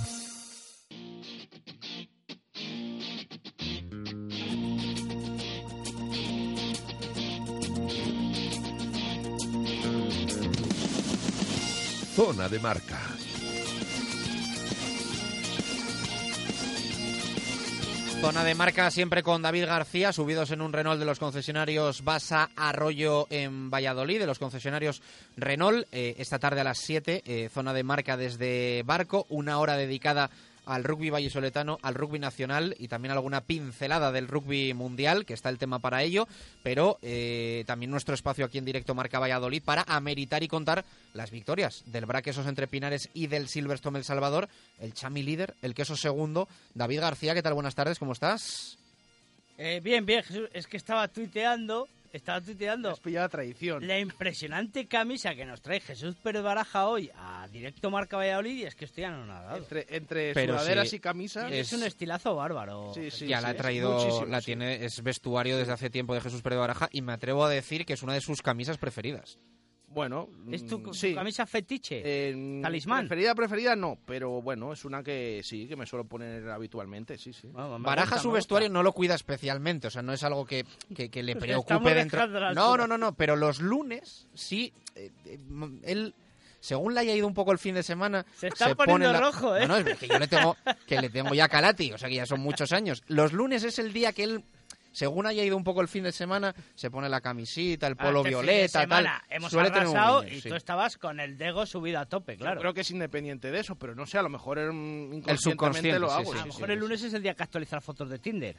Zona 12.23 12.47
de 12.47 12.59
marca. 12.59 12.99
Zona 18.21 18.43
de 18.43 18.53
marca 18.53 18.91
siempre 18.91 19.23
con 19.23 19.41
David 19.41 19.65
García, 19.65 20.13
subidos 20.13 20.51
en 20.51 20.61
un 20.61 20.71
Renault 20.71 20.99
de 20.99 21.05
los 21.05 21.17
concesionarios 21.17 22.03
Basa 22.03 22.51
Arroyo 22.55 23.25
en 23.31 23.71
Valladolid, 23.71 24.19
de 24.19 24.27
los 24.27 24.37
concesionarios 24.37 25.01
Renault. 25.35 25.87
Eh, 25.91 26.13
esta 26.19 26.37
tarde 26.37 26.61
a 26.61 26.63
las 26.63 26.77
7, 26.77 27.23
eh, 27.25 27.49
zona 27.51 27.73
de 27.73 27.83
marca 27.83 28.17
desde 28.17 28.83
Barco, 28.85 29.25
una 29.29 29.57
hora 29.57 29.75
dedicada 29.75 30.29
al 30.65 30.83
rugby 30.83 31.09
vallisoletano, 31.09 31.77
al 31.81 31.95
rugby 31.95 32.19
nacional 32.19 32.75
y 32.79 32.87
también 32.87 33.11
alguna 33.11 33.41
pincelada 33.41 34.11
del 34.11 34.27
rugby 34.27 34.73
mundial, 34.73 35.25
que 35.25 35.33
está 35.33 35.49
el 35.49 35.57
tema 35.57 35.79
para 35.79 36.03
ello, 36.03 36.27
pero 36.63 36.97
eh, 37.01 37.63
también 37.67 37.91
nuestro 37.91 38.13
espacio 38.13 38.45
aquí 38.45 38.57
en 38.57 38.65
directo 38.65 38.95
Marca 38.95 39.19
Valladolid 39.19 39.63
para 39.63 39.83
ameritar 39.87 40.43
y 40.43 40.47
contar 40.47 40.85
las 41.13 41.31
victorias 41.31 41.83
del 41.87 42.05
Braquesos 42.05 42.47
entre 42.47 42.67
Pinares 42.67 43.09
y 43.13 43.27
del 43.27 43.47
Silverstone 43.47 43.97
El 43.97 44.05
Salvador, 44.05 44.49
el 44.79 44.93
Chami 44.93 45.23
líder, 45.23 45.55
el 45.61 45.73
queso 45.73 45.95
segundo, 45.95 46.47
David 46.73 47.01
García, 47.01 47.33
¿qué 47.33 47.41
tal? 47.41 47.53
Buenas 47.53 47.75
tardes, 47.75 47.99
¿cómo 47.99 48.13
estás? 48.13 48.77
Eh, 49.57 49.79
bien, 49.83 50.05
bien, 50.05 50.23
Jesús, 50.23 50.49
es 50.53 50.67
que 50.67 50.77
estaba 50.77 51.07
tuiteando 51.07 51.87
estaba 52.13 52.41
tuiteando 52.41 52.93
la 53.05 53.29
tradición. 53.29 53.87
La 53.87 53.99
impresionante 53.99 54.87
camisa 54.87 55.35
que 55.35 55.45
nos 55.45 55.61
trae 55.61 55.79
Jesús 55.79 56.15
Pérez 56.15 56.43
Baraja 56.43 56.87
hoy 56.87 57.09
a 57.15 57.47
directo 57.51 57.89
Marca 57.89 58.17
Valladolid 58.17 58.57
y 58.57 58.63
es 58.63 58.75
que 58.75 58.85
estoy 58.85 59.03
anonadado. 59.05 59.57
Entre, 59.57 59.85
entre 59.89 60.33
sudaderas 60.33 60.93
y 60.93 60.99
camisas. 60.99 61.51
Es, 61.51 61.73
un 61.73 61.83
estilazo 61.83 62.35
bárbaro. 62.35 62.93
Sí, 62.93 63.11
sí, 63.11 63.27
ya 63.27 63.41
la 63.41 63.49
ha 63.49 63.53
traído, 63.53 64.25
la 64.25 64.41
tiene, 64.41 64.85
es 64.85 65.01
vestuario 65.01 65.57
desde 65.57 65.73
hace 65.73 65.89
tiempo 65.89 66.13
de 66.13 66.21
Jesús 66.21 66.41
Pérez 66.41 66.59
Baraja 66.59 66.89
y 66.91 67.01
me 67.01 67.13
atrevo 67.13 67.45
a 67.45 67.49
decir 67.49 67.85
que 67.85 67.93
es 67.93 68.03
una 68.03 68.13
de 68.13 68.21
sus 68.21 68.41
camisas 68.41 68.77
preferidas. 68.77 69.39
Bueno, 69.93 70.29
¿es 70.49 70.65
tu, 70.65 70.79
mm, 70.79 71.15
camisa 71.15 71.45
fetiche? 71.45 72.01
¿Talismán? 72.61 73.07
Preferida, 73.07 73.35
preferida 73.35 73.75
no, 73.75 73.97
pero 74.05 74.41
bueno, 74.41 74.71
es 74.71 74.85
una 74.85 75.03
que 75.03 75.41
sí, 75.43 75.67
que 75.67 75.75
me 75.75 75.85
suelo 75.85 76.05
poner 76.05 76.49
habitualmente, 76.49 77.17
sí, 77.17 77.33
sí. 77.33 77.49
Baraja 77.51 78.17
su 78.17 78.31
vestuario 78.31 78.69
no 78.69 78.83
lo 78.83 78.93
cuida 78.93 79.15
especialmente, 79.15 79.87
o 79.87 79.91
sea, 79.91 80.01
no 80.01 80.13
es 80.13 80.23
algo 80.23 80.45
que, 80.45 80.65
que, 80.95 81.23
le 81.23 81.35
preocupe 81.37 81.93
dentro. 81.93 82.25
No, 82.53 82.77
no, 82.77 82.87
no, 82.87 82.97
no, 82.97 83.13
pero 83.13 83.35
los 83.35 83.59
lunes 83.59 84.27
sí, 84.33 84.73
eh, 84.95 85.11
eh, 85.25 85.39
él 85.83 86.13
según 86.61 86.93
le 86.93 87.01
haya 87.01 87.15
ido 87.15 87.27
un 87.27 87.33
poco 87.33 87.51
el 87.51 87.57
fin 87.57 87.75
de 87.75 87.83
semana, 87.83 88.25
se 88.37 88.47
está 88.47 88.73
poniendo 88.75 89.19
rojo, 89.19 89.57
¿eh? 89.57 89.67
No, 89.67 89.81
no, 89.81 89.89
es 89.89 89.97
que 89.97 90.07
yo 90.07 90.19
le 90.19 90.27
tengo, 90.27 90.55
que 90.85 91.01
le 91.01 91.09
tengo 91.09 91.33
ya 91.33 91.49
calati, 91.49 91.91
o 91.91 91.97
sea 91.97 92.07
que 92.07 92.15
ya 92.15 92.25
son 92.25 92.39
muchos 92.39 92.71
años. 92.71 93.03
Los 93.07 93.33
lunes 93.33 93.63
es 93.63 93.79
el 93.79 93.91
día 93.91 94.13
que 94.13 94.23
él 94.23 94.43
según 94.91 95.25
haya 95.25 95.43
ido 95.43 95.57
un 95.57 95.63
poco 95.63 95.81
el 95.81 95.87
fin 95.87 96.03
de 96.03 96.11
semana, 96.11 96.53
se 96.75 96.91
pone 96.91 97.09
la 97.09 97.21
camisita, 97.21 97.87
el 97.87 97.95
polo 97.95 98.23
violeta, 98.23 98.85
tal. 98.87 99.07
Hemos 99.29 99.53
arrasado 99.53 100.23
y 100.27 100.41
tú 100.41 100.55
estabas 100.55 100.97
con 100.97 101.19
el 101.19 101.37
Dego 101.37 101.65
subido 101.65 101.99
a 101.99 102.05
tope, 102.05 102.37
claro. 102.37 102.59
creo 102.59 102.73
que 102.73 102.81
es 102.81 102.91
independiente 102.91 103.51
de 103.51 103.59
eso, 103.59 103.75
pero 103.75 103.95
no 103.95 104.05
sé, 104.05 104.17
a 104.17 104.21
lo 104.21 104.29
mejor 104.29 104.59
inconscientemente 104.59 105.31
el 105.31 105.37
subconsciente 105.39 105.99
lo 105.99 106.11
hago. 106.11 106.33
a 106.33 106.35
lo 106.37 106.45
mejor 106.45 106.71
el 106.71 106.79
lunes 106.79 107.01
es 107.03 107.13
el 107.13 107.23
día 107.23 107.33
que 107.33 107.43
actualizar 107.43 107.81
fotos 107.81 108.09
de 108.09 108.19
Tinder. 108.19 108.57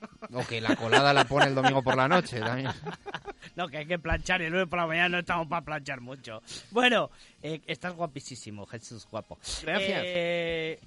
O 0.32 0.46
que 0.46 0.60
la 0.60 0.76
colada 0.76 1.12
la 1.12 1.24
pone 1.24 1.46
el 1.46 1.56
domingo 1.56 1.82
por 1.82 1.96
la 1.96 2.06
noche 2.06 2.40
también. 2.40 2.70
No, 3.56 3.66
que 3.66 3.78
hay 3.78 3.86
que 3.86 3.98
planchar 3.98 4.40
y 4.40 4.44
el 4.44 4.52
lunes 4.52 4.68
por 4.68 4.78
la 4.78 4.86
mañana 4.86 5.08
no 5.08 5.18
estamos 5.18 5.48
para 5.48 5.64
planchar 5.64 6.00
mucho. 6.00 6.42
Bueno, 6.70 7.10
eh, 7.42 7.60
estás 7.66 7.92
guapísimo, 7.92 8.66
Jesús 8.66 9.04
guapo. 9.10 9.36
Gracias. 9.62 10.02
Eh, 10.04 10.80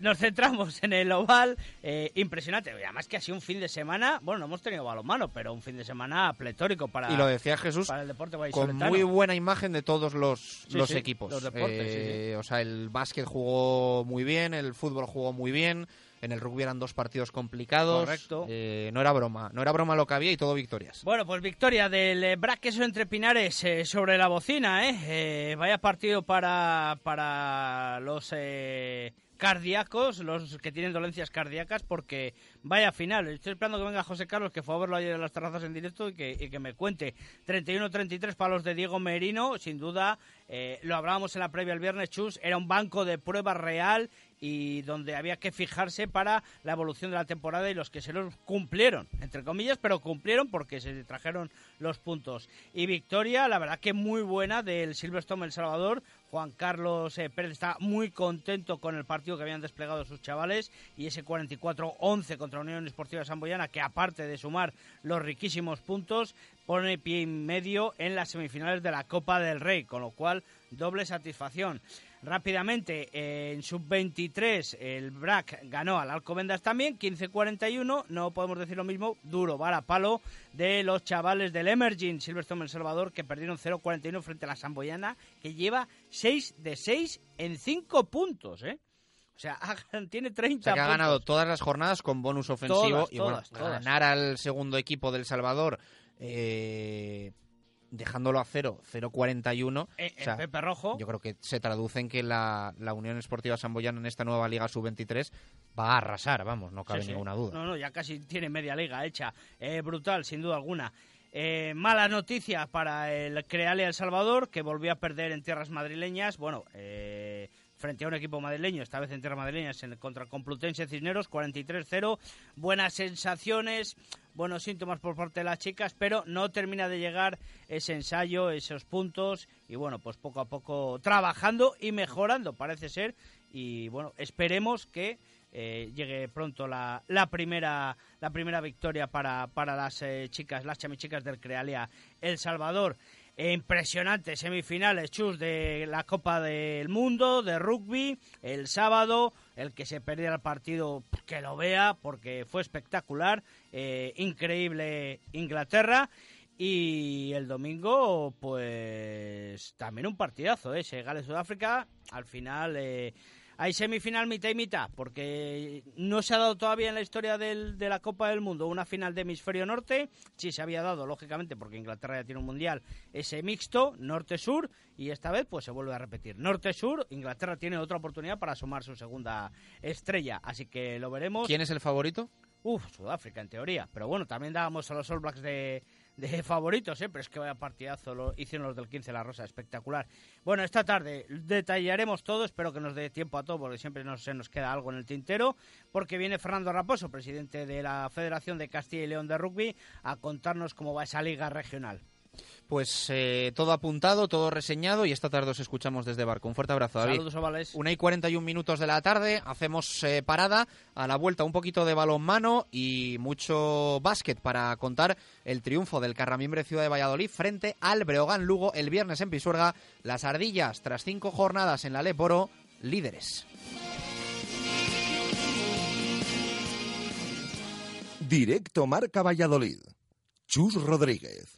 nos 0.00 0.18
centramos 0.18 0.82
en 0.82 0.92
el 0.92 1.10
oval, 1.12 1.56
eh, 1.82 2.10
impresionante. 2.14 2.70
Además 2.70 3.08
que 3.08 3.16
ha 3.16 3.20
sido 3.20 3.36
un 3.36 3.42
fin 3.42 3.60
de 3.60 3.68
semana, 3.68 4.20
bueno, 4.22 4.40
no 4.40 4.46
hemos 4.46 4.62
tenido 4.62 4.84
balonmano, 4.84 5.28
pero 5.28 5.52
un 5.52 5.62
fin 5.62 5.76
de 5.76 5.84
semana 5.84 6.32
pletórico 6.32 6.88
para, 6.88 7.12
y 7.12 7.16
lo 7.16 7.26
decía 7.26 7.56
Jesús, 7.56 7.90
el 7.90 8.08
deporte 8.08 8.36
con 8.50 8.76
muy 8.76 9.02
buena 9.02 9.34
imagen 9.34 9.72
de 9.72 9.82
todos 9.82 10.14
los, 10.14 10.66
los 10.70 10.90
equipos. 10.92 11.30
Los 11.30 11.42
deportes, 11.42 11.86
eh, 11.88 12.36
o 12.38 12.42
sea, 12.42 12.60
el 12.60 12.88
básquet 12.88 13.24
jugó 13.24 14.04
muy 14.04 14.24
bien, 14.24 14.54
el 14.54 14.74
fútbol 14.74 15.06
jugó 15.06 15.32
muy 15.32 15.50
bien. 15.50 15.86
En 16.20 16.32
el 16.32 16.40
rugby 16.40 16.64
eran 16.64 16.80
dos 16.80 16.94
partidos 16.94 17.30
complicados. 17.30 18.00
Correcto. 18.00 18.44
Eh, 18.48 18.90
no 18.92 19.00
era 19.00 19.12
broma, 19.12 19.50
no 19.54 19.62
era 19.62 19.70
broma 19.70 19.94
lo 19.94 20.04
que 20.04 20.14
había 20.14 20.32
y 20.32 20.36
todo 20.36 20.52
victorias. 20.52 21.04
Bueno, 21.04 21.24
pues 21.24 21.40
victoria 21.40 21.88
del 21.88 22.36
Braqueso 22.36 22.82
entre 22.82 23.06
Pinares 23.06 23.64
sobre 23.84 24.18
la 24.18 24.26
bocina, 24.26 24.88
¿eh? 24.88 25.54
vaya 25.54 25.78
partido 25.78 26.22
para, 26.22 26.98
para 27.04 28.00
los 28.00 28.32
cardíacos, 29.38 30.18
los 30.18 30.58
que 30.58 30.72
tienen 30.72 30.92
dolencias 30.92 31.30
cardíacas, 31.30 31.82
porque 31.82 32.34
vaya 32.62 32.92
final. 32.92 33.28
Estoy 33.28 33.52
esperando 33.52 33.78
que 33.78 33.84
venga 33.84 34.02
José 34.02 34.26
Carlos, 34.26 34.52
que 34.52 34.62
fue 34.62 34.74
a 34.74 34.78
verlo 34.78 34.96
ayer 34.96 35.14
en 35.14 35.20
las 35.20 35.32
terrazas 35.32 35.62
en 35.62 35.72
directo 35.72 36.08
y 36.08 36.14
que, 36.14 36.50
que 36.50 36.58
me 36.58 36.74
cuente. 36.74 37.14
31-33 37.46 38.34
para 38.34 38.54
los 38.54 38.64
de 38.64 38.74
Diego 38.74 38.98
Merino, 38.98 39.56
sin 39.56 39.78
duda, 39.78 40.18
eh, 40.48 40.80
lo 40.82 40.96
hablábamos 40.96 41.34
en 41.36 41.40
la 41.40 41.50
previa 41.50 41.72
el 41.72 41.80
viernes, 41.80 42.10
Chus, 42.10 42.38
era 42.42 42.56
un 42.56 42.68
banco 42.68 43.04
de 43.04 43.16
prueba 43.16 43.54
real 43.54 44.10
y 44.40 44.82
donde 44.82 45.16
había 45.16 45.36
que 45.36 45.52
fijarse 45.52 46.08
para 46.08 46.42
la 46.64 46.72
evolución 46.72 47.10
de 47.10 47.16
la 47.16 47.24
temporada 47.24 47.70
y 47.70 47.74
los 47.74 47.90
que 47.90 48.00
se 48.00 48.12
los 48.12 48.34
cumplieron, 48.44 49.08
entre 49.20 49.44
comillas, 49.44 49.78
pero 49.78 50.00
cumplieron 50.00 50.48
porque 50.48 50.80
se 50.80 51.04
trajeron 51.04 51.50
los 51.78 51.98
puntos. 51.98 52.48
Y 52.74 52.86
victoria, 52.86 53.48
la 53.48 53.58
verdad 53.58 53.80
que 53.80 53.92
muy 53.92 54.22
buena 54.22 54.62
del 54.62 54.94
Silverstone 54.94 55.44
El 55.44 55.52
Salvador. 55.52 56.02
Juan 56.30 56.50
Carlos 56.50 57.16
eh, 57.16 57.30
Pérez 57.30 57.52
está 57.52 57.76
muy 57.80 58.10
contento 58.10 58.78
con 58.78 58.94
el 58.94 59.06
partido 59.06 59.38
que 59.38 59.44
habían 59.44 59.62
desplegado 59.62 60.04
sus 60.04 60.20
chavales 60.20 60.70
y 60.94 61.06
ese 61.06 61.24
44-11 61.24 62.36
contra 62.36 62.60
Unión 62.60 62.86
Esportiva 62.86 63.24
Samboyana, 63.24 63.68
que 63.68 63.80
aparte 63.80 64.26
de 64.26 64.36
sumar 64.36 64.74
los 65.02 65.22
riquísimos 65.22 65.80
puntos, 65.80 66.34
pone 66.66 66.98
pie 66.98 67.22
y 67.22 67.26
medio 67.26 67.94
en 67.96 68.14
las 68.14 68.28
semifinales 68.28 68.82
de 68.82 68.90
la 68.90 69.04
Copa 69.04 69.40
del 69.40 69.60
Rey, 69.60 69.84
con 69.84 70.02
lo 70.02 70.10
cual 70.10 70.44
doble 70.70 71.06
satisfacción. 71.06 71.80
Rápidamente, 72.22 73.08
en 73.12 73.62
sub-23 73.62 74.76
el 74.80 75.10
BRAC 75.12 75.60
ganó 75.64 75.98
al 75.98 76.10
Alcobendas 76.10 76.62
también, 76.62 76.98
15-41, 76.98 78.06
no 78.08 78.30
podemos 78.32 78.58
decir 78.58 78.76
lo 78.76 78.84
mismo, 78.84 79.16
duro, 79.22 79.56
vara 79.56 79.82
palo 79.82 80.20
de 80.52 80.82
los 80.82 81.04
chavales 81.04 81.52
del 81.52 81.68
Emerging 81.68 82.20
Silverstone 82.20 82.62
El 82.62 82.68
Salvador 82.68 83.12
que 83.12 83.24
perdieron 83.24 83.56
0-41 83.56 84.20
frente 84.22 84.46
a 84.46 84.48
la 84.48 84.56
Samboyana, 84.56 85.16
que 85.40 85.54
lleva 85.54 85.88
6 86.10 86.56
de 86.58 86.76
6 86.76 87.20
en 87.38 87.56
5 87.56 88.04
puntos, 88.04 88.62
¿eh? 88.64 88.78
O 89.36 89.38
sea, 89.38 89.56
tiene 90.10 90.32
30 90.32 90.60
o 90.60 90.64
sea, 90.64 90.74
que 90.74 90.80
ha 90.80 90.88
ganado 90.88 91.20
todas 91.20 91.46
las 91.46 91.60
jornadas 91.60 92.02
con 92.02 92.22
bonus 92.22 92.50
ofensivo 92.50 93.08
y 93.12 93.20
bueno, 93.20 93.40
ganar 93.52 94.02
al 94.02 94.38
segundo 94.38 94.76
equipo 94.76 95.12
del 95.12 95.24
Salvador 95.24 95.78
eh, 96.18 97.32
dejándolo 97.90 98.40
a 98.40 98.44
cero, 98.44 98.80
0.41. 98.92 99.88
Eh, 99.98 100.14
o 100.20 100.36
Pepe 100.36 100.60
Rojo. 100.60 100.98
Yo 100.98 101.06
creo 101.06 101.20
que 101.20 101.36
se 101.40 101.60
traduce 101.60 102.00
en 102.00 102.08
que 102.08 102.22
la, 102.22 102.74
Unión 102.94 103.18
Esportiva 103.18 103.56
Samboyana 103.56 104.00
en 104.00 104.06
esta 104.06 104.24
nueva 104.24 104.48
Liga 104.48 104.68
Sub-23 104.68 105.30
va 105.78 105.92
a 105.92 105.98
arrasar, 105.98 106.44
vamos, 106.44 106.72
no 106.72 106.84
cabe 106.84 107.04
ninguna 107.04 107.34
duda. 107.34 107.54
No, 107.54 107.64
no, 107.64 107.76
ya 107.76 107.90
casi 107.90 108.20
tiene 108.20 108.48
media 108.48 108.74
liga 108.74 109.04
hecha. 109.04 109.32
Eh, 109.58 109.80
brutal, 109.82 110.24
sin 110.24 110.42
duda 110.42 110.56
alguna. 110.56 110.92
Eh, 111.30 111.74
mala 111.76 112.08
noticia 112.08 112.66
para 112.66 113.12
el 113.12 113.44
Creale 113.44 113.84
El 113.84 113.94
Salvador, 113.94 114.48
que 114.48 114.62
volvió 114.62 114.92
a 114.92 114.96
perder 114.96 115.32
en 115.32 115.42
tierras 115.42 115.70
madrileñas. 115.70 116.38
Bueno, 116.38 116.64
eh, 116.72 117.50
frente 117.78 118.04
a 118.04 118.08
un 118.08 118.14
equipo 118.14 118.40
madrileño, 118.40 118.82
esta 118.82 119.00
vez 119.00 119.10
en 119.12 119.20
tierras 119.20 119.38
madrileñas, 119.38 119.82
en, 119.82 119.96
contra 119.96 120.26
Complutense 120.26 120.86
Cisneros, 120.86 121.30
43-0. 121.30 122.18
Buenas 122.56 122.94
sensaciones, 122.94 123.96
buenos 124.34 124.64
síntomas 124.64 124.98
por 125.00 125.16
parte 125.16 125.40
de 125.40 125.44
las 125.44 125.58
chicas, 125.58 125.94
pero 125.96 126.24
no 126.26 126.50
termina 126.50 126.88
de 126.88 126.98
llegar 126.98 127.38
ese 127.68 127.94
ensayo, 127.94 128.50
esos 128.50 128.84
puntos, 128.84 129.48
y 129.68 129.76
bueno, 129.76 129.98
pues 130.00 130.16
poco 130.16 130.40
a 130.40 130.44
poco 130.46 130.98
trabajando 131.00 131.74
y 131.80 131.92
mejorando, 131.92 132.52
parece 132.52 132.88
ser, 132.88 133.14
y 133.50 133.88
bueno, 133.88 134.12
esperemos 134.18 134.86
que 134.86 135.18
eh, 135.50 135.90
llegue 135.94 136.28
pronto 136.28 136.66
la, 136.66 137.02
la, 137.08 137.26
primera 137.26 137.96
la 138.20 138.30
primera 138.30 138.60
victoria 138.60 139.06
para, 139.06 139.46
para 139.46 139.74
las 139.76 140.02
eh, 140.02 140.26
chicas, 140.30 140.64
las 140.64 140.76
chamichicas 140.76 141.24
del 141.24 141.40
Crealia 141.40 141.88
El 142.20 142.36
Salvador. 142.36 142.96
Impresionantes 143.40 144.40
semifinales, 144.40 145.12
chus, 145.12 145.38
de 145.38 145.86
la 145.88 146.02
Copa 146.02 146.40
del 146.40 146.88
Mundo, 146.88 147.44
de 147.44 147.60
rugby, 147.60 148.18
el 148.42 148.66
sábado, 148.66 149.32
el 149.54 149.72
que 149.74 149.86
se 149.86 150.00
perdiera 150.00 150.34
el 150.34 150.40
partido, 150.40 151.04
que 151.24 151.40
lo 151.40 151.56
vea, 151.56 151.96
porque 152.02 152.44
fue 152.48 152.62
espectacular, 152.62 153.44
eh, 153.70 154.12
increíble 154.16 155.20
Inglaterra. 155.30 156.10
Y 156.56 157.32
el 157.34 157.46
domingo, 157.46 158.34
pues 158.40 159.72
también 159.76 160.08
un 160.08 160.16
partidazo, 160.16 160.74
¿eh? 160.74 160.82
Senegal-Sudáfrica, 160.82 161.86
al 162.10 162.24
final... 162.24 162.74
Eh, 162.76 163.14
hay 163.58 163.72
semifinal 163.72 164.28
mitad 164.28 164.50
y 164.50 164.54
mitad, 164.54 164.88
porque 164.94 165.82
no 165.96 166.22
se 166.22 166.32
ha 166.32 166.38
dado 166.38 166.56
todavía 166.56 166.90
en 166.90 166.94
la 166.94 167.00
historia 167.00 167.36
del, 167.38 167.76
de 167.76 167.88
la 167.88 167.98
Copa 167.98 168.30
del 168.30 168.40
Mundo 168.40 168.68
una 168.68 168.86
final 168.86 169.16
de 169.16 169.22
hemisferio 169.22 169.66
norte. 169.66 170.10
Sí 170.36 170.52
se 170.52 170.62
había 170.62 170.80
dado, 170.80 171.08
lógicamente, 171.08 171.56
porque 171.56 171.76
Inglaterra 171.76 172.20
ya 172.20 172.24
tiene 172.24 172.38
un 172.38 172.46
mundial, 172.46 172.82
ese 173.12 173.42
mixto, 173.42 173.96
norte-sur, 173.98 174.70
y 174.96 175.10
esta 175.10 175.32
vez 175.32 175.44
pues 175.44 175.64
se 175.64 175.72
vuelve 175.72 175.92
a 175.92 175.98
repetir. 175.98 176.38
Norte-sur, 176.38 177.08
Inglaterra 177.10 177.56
tiene 177.56 177.78
otra 177.78 177.96
oportunidad 177.96 178.38
para 178.38 178.54
sumar 178.54 178.84
su 178.84 178.94
segunda 178.94 179.50
estrella, 179.82 180.40
así 180.44 180.66
que 180.66 181.00
lo 181.00 181.10
veremos. 181.10 181.48
¿Quién 181.48 181.60
es 181.60 181.70
el 181.70 181.80
favorito? 181.80 182.30
Uf, 182.62 182.88
Sudáfrica 182.92 183.40
en 183.40 183.48
teoría, 183.48 183.88
pero 183.92 184.06
bueno, 184.06 184.26
también 184.26 184.52
dábamos 184.52 184.88
a 184.90 184.94
los 184.94 185.10
All 185.10 185.18
Blacks 185.18 185.42
de, 185.42 185.82
de 186.18 186.42
favoritos, 186.42 187.00
¿eh? 187.00 187.08
pero 187.08 187.20
es 187.20 187.28
que 187.28 187.38
vaya 187.38 187.54
partidazo, 187.54 188.14
lo 188.14 188.34
hicieron 188.36 188.66
los 188.66 188.76
del 188.76 188.88
15 188.88 189.12
La 189.12 189.22
Rosa, 189.22 189.44
espectacular. 189.44 190.06
Bueno, 190.44 190.64
esta 190.64 190.82
tarde 190.82 191.26
detallaremos 191.28 192.24
todo, 192.24 192.44
espero 192.44 192.72
que 192.72 192.80
nos 192.80 192.94
dé 192.94 193.08
tiempo 193.08 193.38
a 193.38 193.44
todo, 193.44 193.60
porque 193.60 193.78
siempre 193.78 194.02
nos, 194.02 194.22
se 194.22 194.34
nos 194.34 194.48
queda 194.48 194.72
algo 194.72 194.90
en 194.90 194.98
el 194.98 195.06
tintero, 195.06 195.56
porque 195.92 196.18
viene 196.18 196.38
Fernando 196.38 196.72
Raposo, 196.72 197.08
presidente 197.08 197.66
de 197.66 197.82
la 197.84 198.10
Federación 198.12 198.58
de 198.58 198.68
Castilla 198.68 199.04
y 199.04 199.06
León 199.06 199.28
de 199.28 199.38
Rugby, 199.38 199.76
a 200.02 200.16
contarnos 200.16 200.74
cómo 200.74 200.92
va 200.92 201.04
esa 201.04 201.22
liga 201.22 201.50
regional. 201.50 202.02
Pues 202.68 203.06
eh, 203.08 203.52
todo 203.54 203.72
apuntado, 203.72 204.28
todo 204.28 204.50
reseñado 204.50 205.06
y 205.06 205.12
esta 205.12 205.30
tarde 205.30 205.52
os 205.52 205.60
escuchamos 205.60 206.04
desde 206.04 206.24
Barco. 206.24 206.48
Un 206.48 206.54
fuerte 206.54 206.74
abrazo, 206.74 206.98
David. 206.98 207.14
Saludos, 207.14 207.34
Ovales. 207.34 207.74
Una 207.74 207.90
y 207.90 207.96
41 207.96 208.44
minutos 208.44 208.78
de 208.78 208.86
la 208.86 209.00
tarde, 209.00 209.42
hacemos 209.46 210.02
eh, 210.04 210.22
parada, 210.22 210.68
a 210.94 211.06
la 211.06 211.16
vuelta 211.16 211.44
un 211.44 211.52
poquito 211.52 211.86
de 211.86 211.94
balonmano 211.94 212.66
y 212.70 213.16
mucho 213.20 214.00
básquet 214.02 214.38
para 214.38 214.76
contar 214.76 215.16
el 215.44 215.62
triunfo 215.62 215.98
del 216.00 216.14
Carramimbre 216.14 216.64
Ciudad 216.64 216.82
de 216.82 216.88
Valladolid 216.88 217.30
frente 217.30 217.76
al 217.80 218.04
Breogán 218.04 218.44
Lugo 218.44 218.74
el 218.74 218.90
viernes 218.90 219.22
en 219.22 219.30
Pisuerga. 219.30 219.74
Las 220.02 220.24
ardillas, 220.24 220.82
tras 220.82 221.04
cinco 221.04 221.30
jornadas 221.30 221.86
en 221.86 221.94
la 221.94 222.02
Leporo, 222.02 222.50
líderes. 222.82 223.46
Directo 228.28 228.86
Marca 228.86 229.22
Valladolid. 229.22 229.78
Chus 230.46 230.74
Rodríguez. 230.74 231.57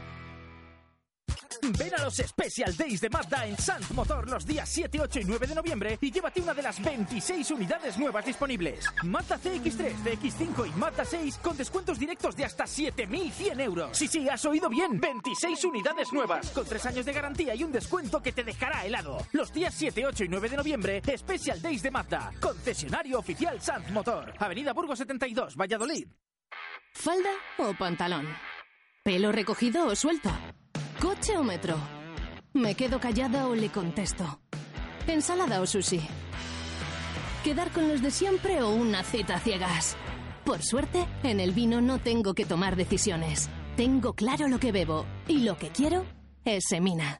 Ven 1.77 1.93
a 1.97 2.03
los 2.03 2.15
Special 2.15 2.75
Days 2.75 3.01
de 3.01 3.09
Mazda 3.09 3.45
en 3.45 3.57
Sant 3.57 3.89
Motor 3.91 4.29
los 4.29 4.45
días 4.45 4.67
7, 4.69 4.99
8 4.99 5.19
y 5.19 5.23
9 5.25 5.47
de 5.47 5.55
noviembre 5.55 5.97
y 6.01 6.11
llévate 6.11 6.41
una 6.41 6.53
de 6.53 6.61
las 6.61 6.81
26 6.81 7.51
unidades 7.51 7.97
nuevas 7.97 8.25
disponibles. 8.25 8.85
Mazda 9.03 9.37
CX3, 9.37 9.95
CX5 10.03 10.67
y 10.67 10.79
Mazda 10.79 11.05
6 11.05 11.37
con 11.37 11.57
descuentos 11.57 11.99
directos 11.99 12.35
de 12.35 12.45
hasta 12.45 12.65
7.100 12.65 13.61
euros. 13.61 13.97
Sí, 13.97 14.07
sí, 14.07 14.27
has 14.29 14.43
oído 14.45 14.69
bien. 14.69 14.99
26 14.99 15.63
unidades 15.65 16.11
nuevas 16.13 16.49
con 16.51 16.65
3 16.65 16.85
años 16.87 17.05
de 17.05 17.13
garantía 17.13 17.55
y 17.55 17.63
un 17.63 17.71
descuento 17.71 18.21
que 18.21 18.31
te 18.31 18.43
dejará 18.43 18.85
helado. 18.85 19.17
Los 19.31 19.51
días 19.53 19.73
7, 19.77 20.05
8 20.05 20.23
y 20.25 20.29
9 20.29 20.49
de 20.49 20.57
noviembre, 20.57 21.01
Special 21.17 21.61
Days 21.61 21.83
de 21.83 21.91
Mazda. 21.91 22.31
Concesionario 22.39 23.19
oficial 23.19 23.61
Sant 23.61 23.89
Motor. 23.89 24.33
Avenida 24.39 24.73
Burgos 24.73 24.99
72, 24.99 25.55
Valladolid. 25.55 26.07
¿Falda 26.93 27.29
o 27.57 27.73
pantalón? 27.73 28.27
¿Pelo 29.03 29.31
recogido 29.31 29.87
o 29.87 29.95
suelto? 29.95 30.29
¿Coche 30.99 31.37
o 31.37 31.43
metro? 31.43 31.77
¿Me 32.53 32.75
quedo 32.75 32.99
callada 32.99 33.47
o 33.47 33.55
le 33.55 33.69
contesto? 33.69 34.39
¿Ensalada 35.07 35.61
o 35.61 35.65
sushi? 35.65 36.01
¿Quedar 37.43 37.71
con 37.71 37.87
los 37.87 38.01
de 38.01 38.11
siempre 38.11 38.61
o 38.61 38.69
una 38.69 39.03
cita 39.03 39.39
ciegas? 39.39 39.95
Por 40.45 40.61
suerte, 40.61 41.07
en 41.23 41.39
el 41.39 41.51
vino 41.51 41.81
no 41.81 41.99
tengo 41.99 42.33
que 42.33 42.45
tomar 42.45 42.75
decisiones. 42.75 43.49
Tengo 43.77 44.13
claro 44.13 44.47
lo 44.47 44.59
que 44.59 44.71
bebo 44.71 45.05
y 45.27 45.39
lo 45.39 45.57
que 45.57 45.69
quiero 45.69 46.05
es 46.45 46.65
Semina. 46.67 47.19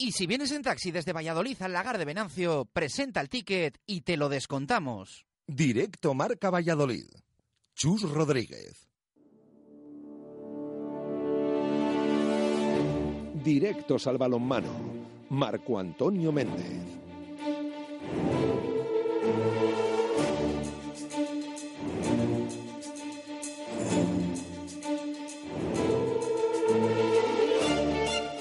Y 0.00 0.12
si 0.12 0.28
vienes 0.28 0.52
en 0.52 0.62
taxi 0.62 0.92
desde 0.92 1.12
Valladolid 1.12 1.60
al 1.60 1.72
lagar 1.72 1.98
de 1.98 2.04
Venancio, 2.04 2.66
presenta 2.72 3.20
el 3.20 3.28
ticket 3.28 3.78
y 3.84 4.02
te 4.02 4.16
lo 4.16 4.28
descontamos. 4.28 5.26
Directo 5.44 6.14
Marca 6.14 6.50
Valladolid. 6.50 7.06
Chus 7.74 8.08
Rodríguez. 8.08 8.88
Directos 13.42 14.06
al 14.06 14.18
balonmano. 14.18 14.70
Marco 15.30 15.80
Antonio 15.80 16.30
Méndez. 16.30 16.98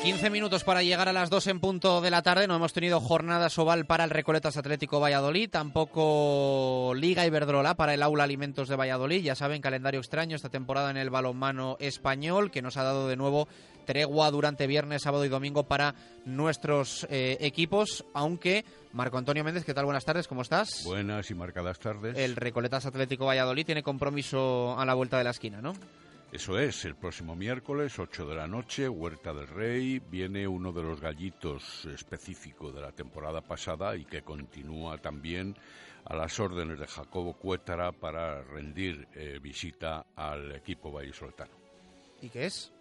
Quince 0.07 0.29
minutos 0.29 0.63
para 0.63 0.83
llegar 0.83 1.09
a 1.09 1.11
las 1.11 1.29
dos 1.29 1.47
en 1.47 1.59
punto 1.59 1.99
de 1.99 2.09
la 2.09 2.21
tarde. 2.21 2.47
No 2.47 2.55
hemos 2.55 2.71
tenido 2.71 3.01
jornada 3.01 3.49
oval 3.57 3.85
para 3.85 4.05
el 4.05 4.09
Recoletas 4.09 4.55
Atlético 4.55 5.01
Valladolid, 5.01 5.49
tampoco 5.49 6.93
Liga 6.95 7.25
Iberdrola 7.25 7.75
para 7.75 7.93
el 7.93 8.01
Aula 8.01 8.23
Alimentos 8.23 8.69
de 8.69 8.77
Valladolid. 8.77 9.21
Ya 9.21 9.35
saben, 9.35 9.61
calendario 9.61 9.99
extraño 9.99 10.37
esta 10.37 10.47
temporada 10.47 10.91
en 10.91 10.95
el 10.95 11.09
balonmano 11.09 11.75
español, 11.81 12.51
que 12.51 12.61
nos 12.61 12.77
ha 12.77 12.83
dado 12.83 13.09
de 13.09 13.17
nuevo 13.17 13.49
tregua 13.85 14.31
durante 14.31 14.65
viernes, 14.65 15.01
sábado 15.01 15.25
y 15.25 15.29
domingo 15.29 15.63
para 15.63 15.93
nuestros 16.23 17.05
eh, 17.09 17.35
equipos, 17.41 18.05
aunque 18.13 18.63
Marco 18.93 19.17
Antonio 19.17 19.43
Méndez, 19.43 19.65
¿qué 19.65 19.73
tal? 19.73 19.83
Buenas 19.83 20.05
tardes, 20.05 20.29
¿cómo 20.29 20.41
estás? 20.41 20.83
Buenas 20.85 21.29
y 21.31 21.35
marcadas 21.35 21.79
tardes. 21.79 22.17
El 22.17 22.37
Recoletas 22.37 22.85
Atlético 22.85 23.25
Valladolid 23.25 23.65
tiene 23.65 23.83
compromiso 23.83 24.79
a 24.79 24.85
la 24.85 24.93
vuelta 24.93 25.17
de 25.17 25.25
la 25.25 25.31
esquina, 25.31 25.61
¿no? 25.61 25.73
Eso 26.31 26.59
es, 26.59 26.83
el 26.83 26.95
próximo 26.95 27.37
miércoles, 27.37 27.97
8 27.97 28.27
de 28.27 28.35
la 28.35 28.47
noche, 28.47 28.89
Huerta 28.89 29.33
del 29.33 29.47
Rey, 29.47 29.99
viene 29.99 30.45
uno 30.45 30.73
de 30.73 30.83
los 30.83 30.99
gallitos 30.99 31.85
específico 31.85 32.69
de 32.71 32.81
la 32.81 32.91
temporada 32.91 33.39
pasada 33.39 33.95
y 33.95 34.03
que 34.03 34.23
continúa 34.23 34.97
también 34.97 35.55
a 36.03 36.15
las 36.15 36.37
órdenes 36.41 36.79
de 36.79 36.87
Jacobo 36.87 37.33
Cuétara 37.33 37.93
para 37.93 38.43
rendir 38.43 39.07
eh, 39.13 39.39
visita 39.41 40.05
al 40.15 40.53
equipo 40.53 40.91
vallisoletano. 40.91 41.53
¿Y 42.21 42.29
qué 42.29 42.45
es? 42.45 42.73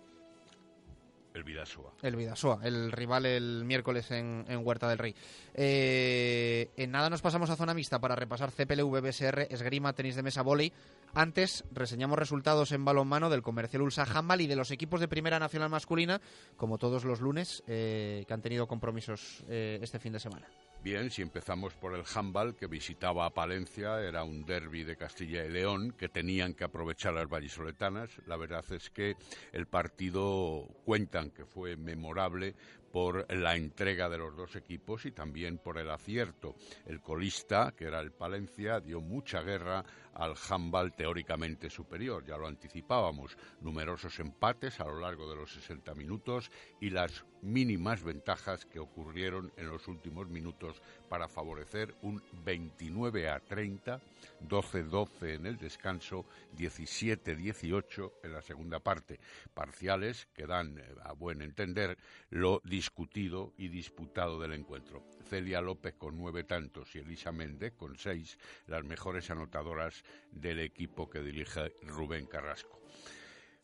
El 1.33 1.45
Vidasoa. 1.45 1.93
El 2.03 2.17
Vidasoa, 2.17 2.61
el 2.65 2.91
rival 2.91 3.27
el 3.27 3.65
miércoles 3.65 4.11
en, 4.11 4.45
Huerta 4.65 4.89
del 4.89 4.99
Rey. 4.99 5.15
Eh, 5.55 6.71
en 6.77 6.91
nada 6.91 7.11
nos 7.11 7.23
pasamos 7.23 7.51
a 7.51 7.57
zona 7.57 7.75
mixta 7.75 8.01
para 8.01 8.17
repasar 8.17 8.51
CPLV, 8.51 9.03
BSR, 9.03 9.47
esgrima, 9.51 9.93
tenis 9.93 10.17
de 10.17 10.23
mesa, 10.23 10.43
volei. 10.43 10.73
Antes 11.15 11.65
reseñamos 11.73 12.19
resultados 12.19 12.73
en 12.73 12.85
balonmano 12.85 13.31
del 13.31 13.43
Comercial 13.43 13.83
Ulsa 13.83 14.05
Handball 14.05 14.43
y 14.43 14.47
de 14.47 14.57
los 14.57 14.71
equipos 14.71 15.01
de 15.01 15.09
Primera 15.09 15.39
Nacional 15.39 15.71
Masculina, 15.71 16.21
como 16.57 16.79
todos 16.79 17.05
los 17.05 17.21
lunes, 17.21 17.63
eh, 17.67 18.25
que 18.27 18.35
han 18.35 18.43
tenido 18.43 18.67
compromisos 18.67 19.45
este 19.49 19.99
fin 19.99 20.13
de 20.13 20.21
semana. 20.21 20.47
Bien, 20.87 21.11
si 21.11 21.21
empezamos 21.21 21.75
por 21.75 21.95
el 21.97 22.05
handball 22.15 22.55
que 22.55 22.69
visitaba 22.69 23.27
a 23.27 23.35
Palencia, 23.35 24.01
era 24.01 24.23
un 24.23 24.45
derby 24.45 24.85
de 24.85 24.95
Castilla 24.95 25.45
y 25.45 25.49
León 25.49 25.93
que 25.99 26.09
tenían 26.09 26.55
que 26.55 26.63
aprovechar 26.63 27.15
las 27.15 27.29
vallisoletanas. 27.29 28.11
La 28.27 28.37
verdad 28.37 28.65
es 28.71 28.91
que 28.91 29.17
el 29.51 29.67
partido 29.67 30.69
cuentan 30.85 31.33
que 31.33 31.45
fue 31.45 31.77
memorable 31.77 32.55
por 32.97 33.31
la 33.31 33.57
entrega 33.57 34.09
de 34.09 34.17
los 34.17 34.35
dos 34.35 34.57
equipos 34.57 35.05
y 35.05 35.11
también 35.11 35.59
por 35.59 35.77
el 35.77 35.91
acierto. 35.91 36.55
El 36.87 37.03
colista, 37.03 37.75
que 37.77 37.85
era 37.85 38.01
el 38.01 38.11
Palencia, 38.11 38.81
dio 38.81 39.03
mucha 39.03 39.43
guerra 39.43 39.85
al 40.15 40.33
handball 40.49 40.95
teóricamente 40.95 41.69
superior, 41.69 42.25
ya 42.25 42.39
lo 42.39 42.47
anticipábamos, 42.47 43.37
numerosos 43.61 44.19
empates 44.19 44.81
a 44.81 44.87
lo 44.87 44.99
largo 44.99 45.29
de 45.29 45.37
los 45.37 45.53
60 45.53 45.95
minutos 45.95 46.51
y 46.81 46.89
las 46.89 47.27
mínimas 47.43 48.03
ventajas 48.03 48.65
que 48.65 48.79
ocurrieron 48.79 49.53
en 49.59 49.69
los 49.69 49.87
últimos 49.89 50.31
minutos 50.31 50.81
para 51.11 51.29
favorecer 51.29 51.95
un 52.01 52.23
29 52.47 53.29
a 53.29 53.41
30, 53.41 54.01
12-12 54.49 55.35
en 55.35 55.47
el 55.47 55.57
descanso, 55.57 56.27
17-18 56.57 58.13
en 58.23 58.33
la 58.33 58.43
segunda 58.43 58.81
parte. 58.81 59.21
Parciales 59.55 60.27
que 60.35 60.47
dan, 60.47 60.79
eh, 60.79 60.85
a 61.03 61.13
buen 61.13 61.43
entender, 61.43 61.99
lo 62.31 62.61
discutido 62.65 63.53
y 63.57 63.69
disputado 63.69 64.41
del 64.41 64.53
encuentro. 64.53 65.05
Celia 65.29 65.61
López 65.61 65.95
con 65.95 66.17
nueve 66.17 66.45
tantos 66.45 66.95
y 66.95 66.99
Elisa 66.99 67.33
Méndez 67.33 67.73
con 67.75 67.97
seis, 67.97 68.39
las 68.67 68.85
mejores 68.85 69.31
anotadoras 69.31 70.05
del 70.31 70.61
equipo 70.61 71.09
que 71.11 71.21
dirige 71.21 71.73
Rubén 71.83 72.27
Carrasco. 72.27 72.81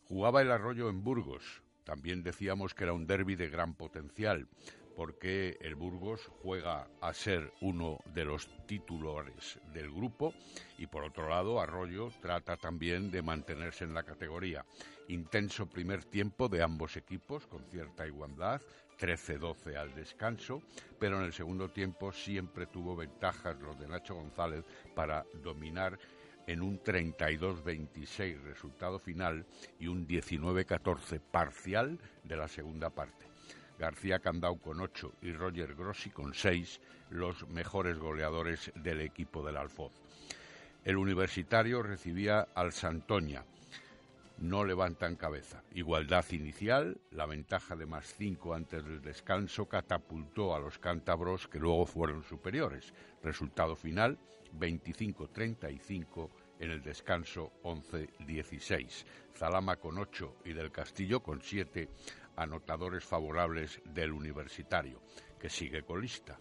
Jugaba 0.05 0.43
el 0.43 0.51
Arroyo 0.51 0.89
en 0.89 1.03
Burgos. 1.03 1.63
También 1.85 2.23
decíamos 2.23 2.75
que 2.75 2.85
era 2.85 2.93
un 2.93 3.07
derby 3.07 3.35
de 3.35 3.49
gran 3.49 3.75
potencial 3.75 4.49
porque 4.97 5.57
el 5.61 5.75
Burgos 5.75 6.31
juega 6.43 6.89
a 7.01 7.13
ser 7.13 7.53
uno 7.61 7.99
de 8.15 8.25
los 8.25 8.49
titulares 8.67 9.59
del 9.73 9.91
grupo 9.91 10.35
y 10.79 10.87
por 10.87 11.05
otro 11.05 11.29
lado 11.29 11.61
Arroyo 11.61 12.11
trata 12.21 12.57
también 12.57 13.11
de 13.11 13.23
mantenerse 13.23 13.85
en 13.85 13.95
la 13.95 14.03
categoría. 14.03 14.65
Intenso 15.09 15.67
primer 15.67 16.05
tiempo 16.05 16.49
de 16.49 16.63
ambos 16.63 16.97
equipos 16.97 17.47
con 17.47 17.65
cierta 17.71 18.07
igualdad, 18.07 18.61
13-12 18.99 19.77
al 19.77 19.95
descanso, 19.95 20.63
pero 20.99 21.19
en 21.19 21.25
el 21.25 21.33
segundo 21.33 21.71
tiempo 21.71 22.13
siempre 22.13 22.67
tuvo 22.67 22.95
ventajas 22.95 23.59
los 23.61 23.79
de 23.79 23.89
Nacho 23.89 24.15
González 24.15 24.65
para 24.95 25.25
dominar 25.43 25.99
en 26.47 26.63
un 26.63 26.83
32-26 26.83 28.43
resultado 28.43 28.99
final 28.99 29.47
y 29.79 29.87
un 29.87 30.07
19-14 30.07 31.21
parcial 31.21 31.99
de 32.25 32.37
la 32.37 32.49
segunda 32.49 32.91
parte. 32.91 33.32
García 33.83 34.21
Candau 34.21 34.61
con 34.61 34.79
8 34.79 35.15
y 35.23 35.33
Roger 35.33 35.75
Grossi 35.75 36.11
con 36.11 36.35
6, 36.35 36.81
los 37.11 37.49
mejores 37.49 37.99
goleadores 37.99 38.71
del 38.77 39.01
equipo 39.01 39.45
del 39.45 39.57
Alfoz. 39.57 39.91
El 40.85 40.97
universitario 40.97 41.83
recibía 41.83 42.47
al 42.55 42.73
Santoña. 42.73 43.45
No 44.39 44.65
levantan 44.65 45.17
cabeza. 45.17 45.65
Igualdad 45.75 46.25
inicial, 46.31 47.01
la 47.11 47.27
ventaja 47.27 47.75
de 47.75 47.87
más 47.87 48.15
5 48.17 48.55
antes 48.55 48.85
del 48.85 49.03
descanso 49.03 49.67
catapultó 49.67 50.55
a 50.55 50.61
los 50.61 50.79
cántabros 50.79 51.49
que 51.49 51.59
luego 51.59 51.85
fueron 51.85 52.23
superiores. 52.23 52.95
Resultado 53.21 53.75
final, 53.75 54.17
25-35 54.61 56.31
en 56.61 56.71
el 56.71 56.83
descanso 56.83 57.51
11-16. 57.65 59.05
Zalama 59.35 59.77
con 59.77 59.99
8 59.99 60.37
y 60.45 60.53
del 60.53 60.71
Castillo 60.71 61.21
con 61.21 61.43
7 61.43 61.89
anotadores 62.37 63.05
favorables 63.05 63.81
del 63.85 64.13
universitario, 64.13 65.01
que 65.39 65.49
sigue 65.49 65.83
colista. 65.83 66.39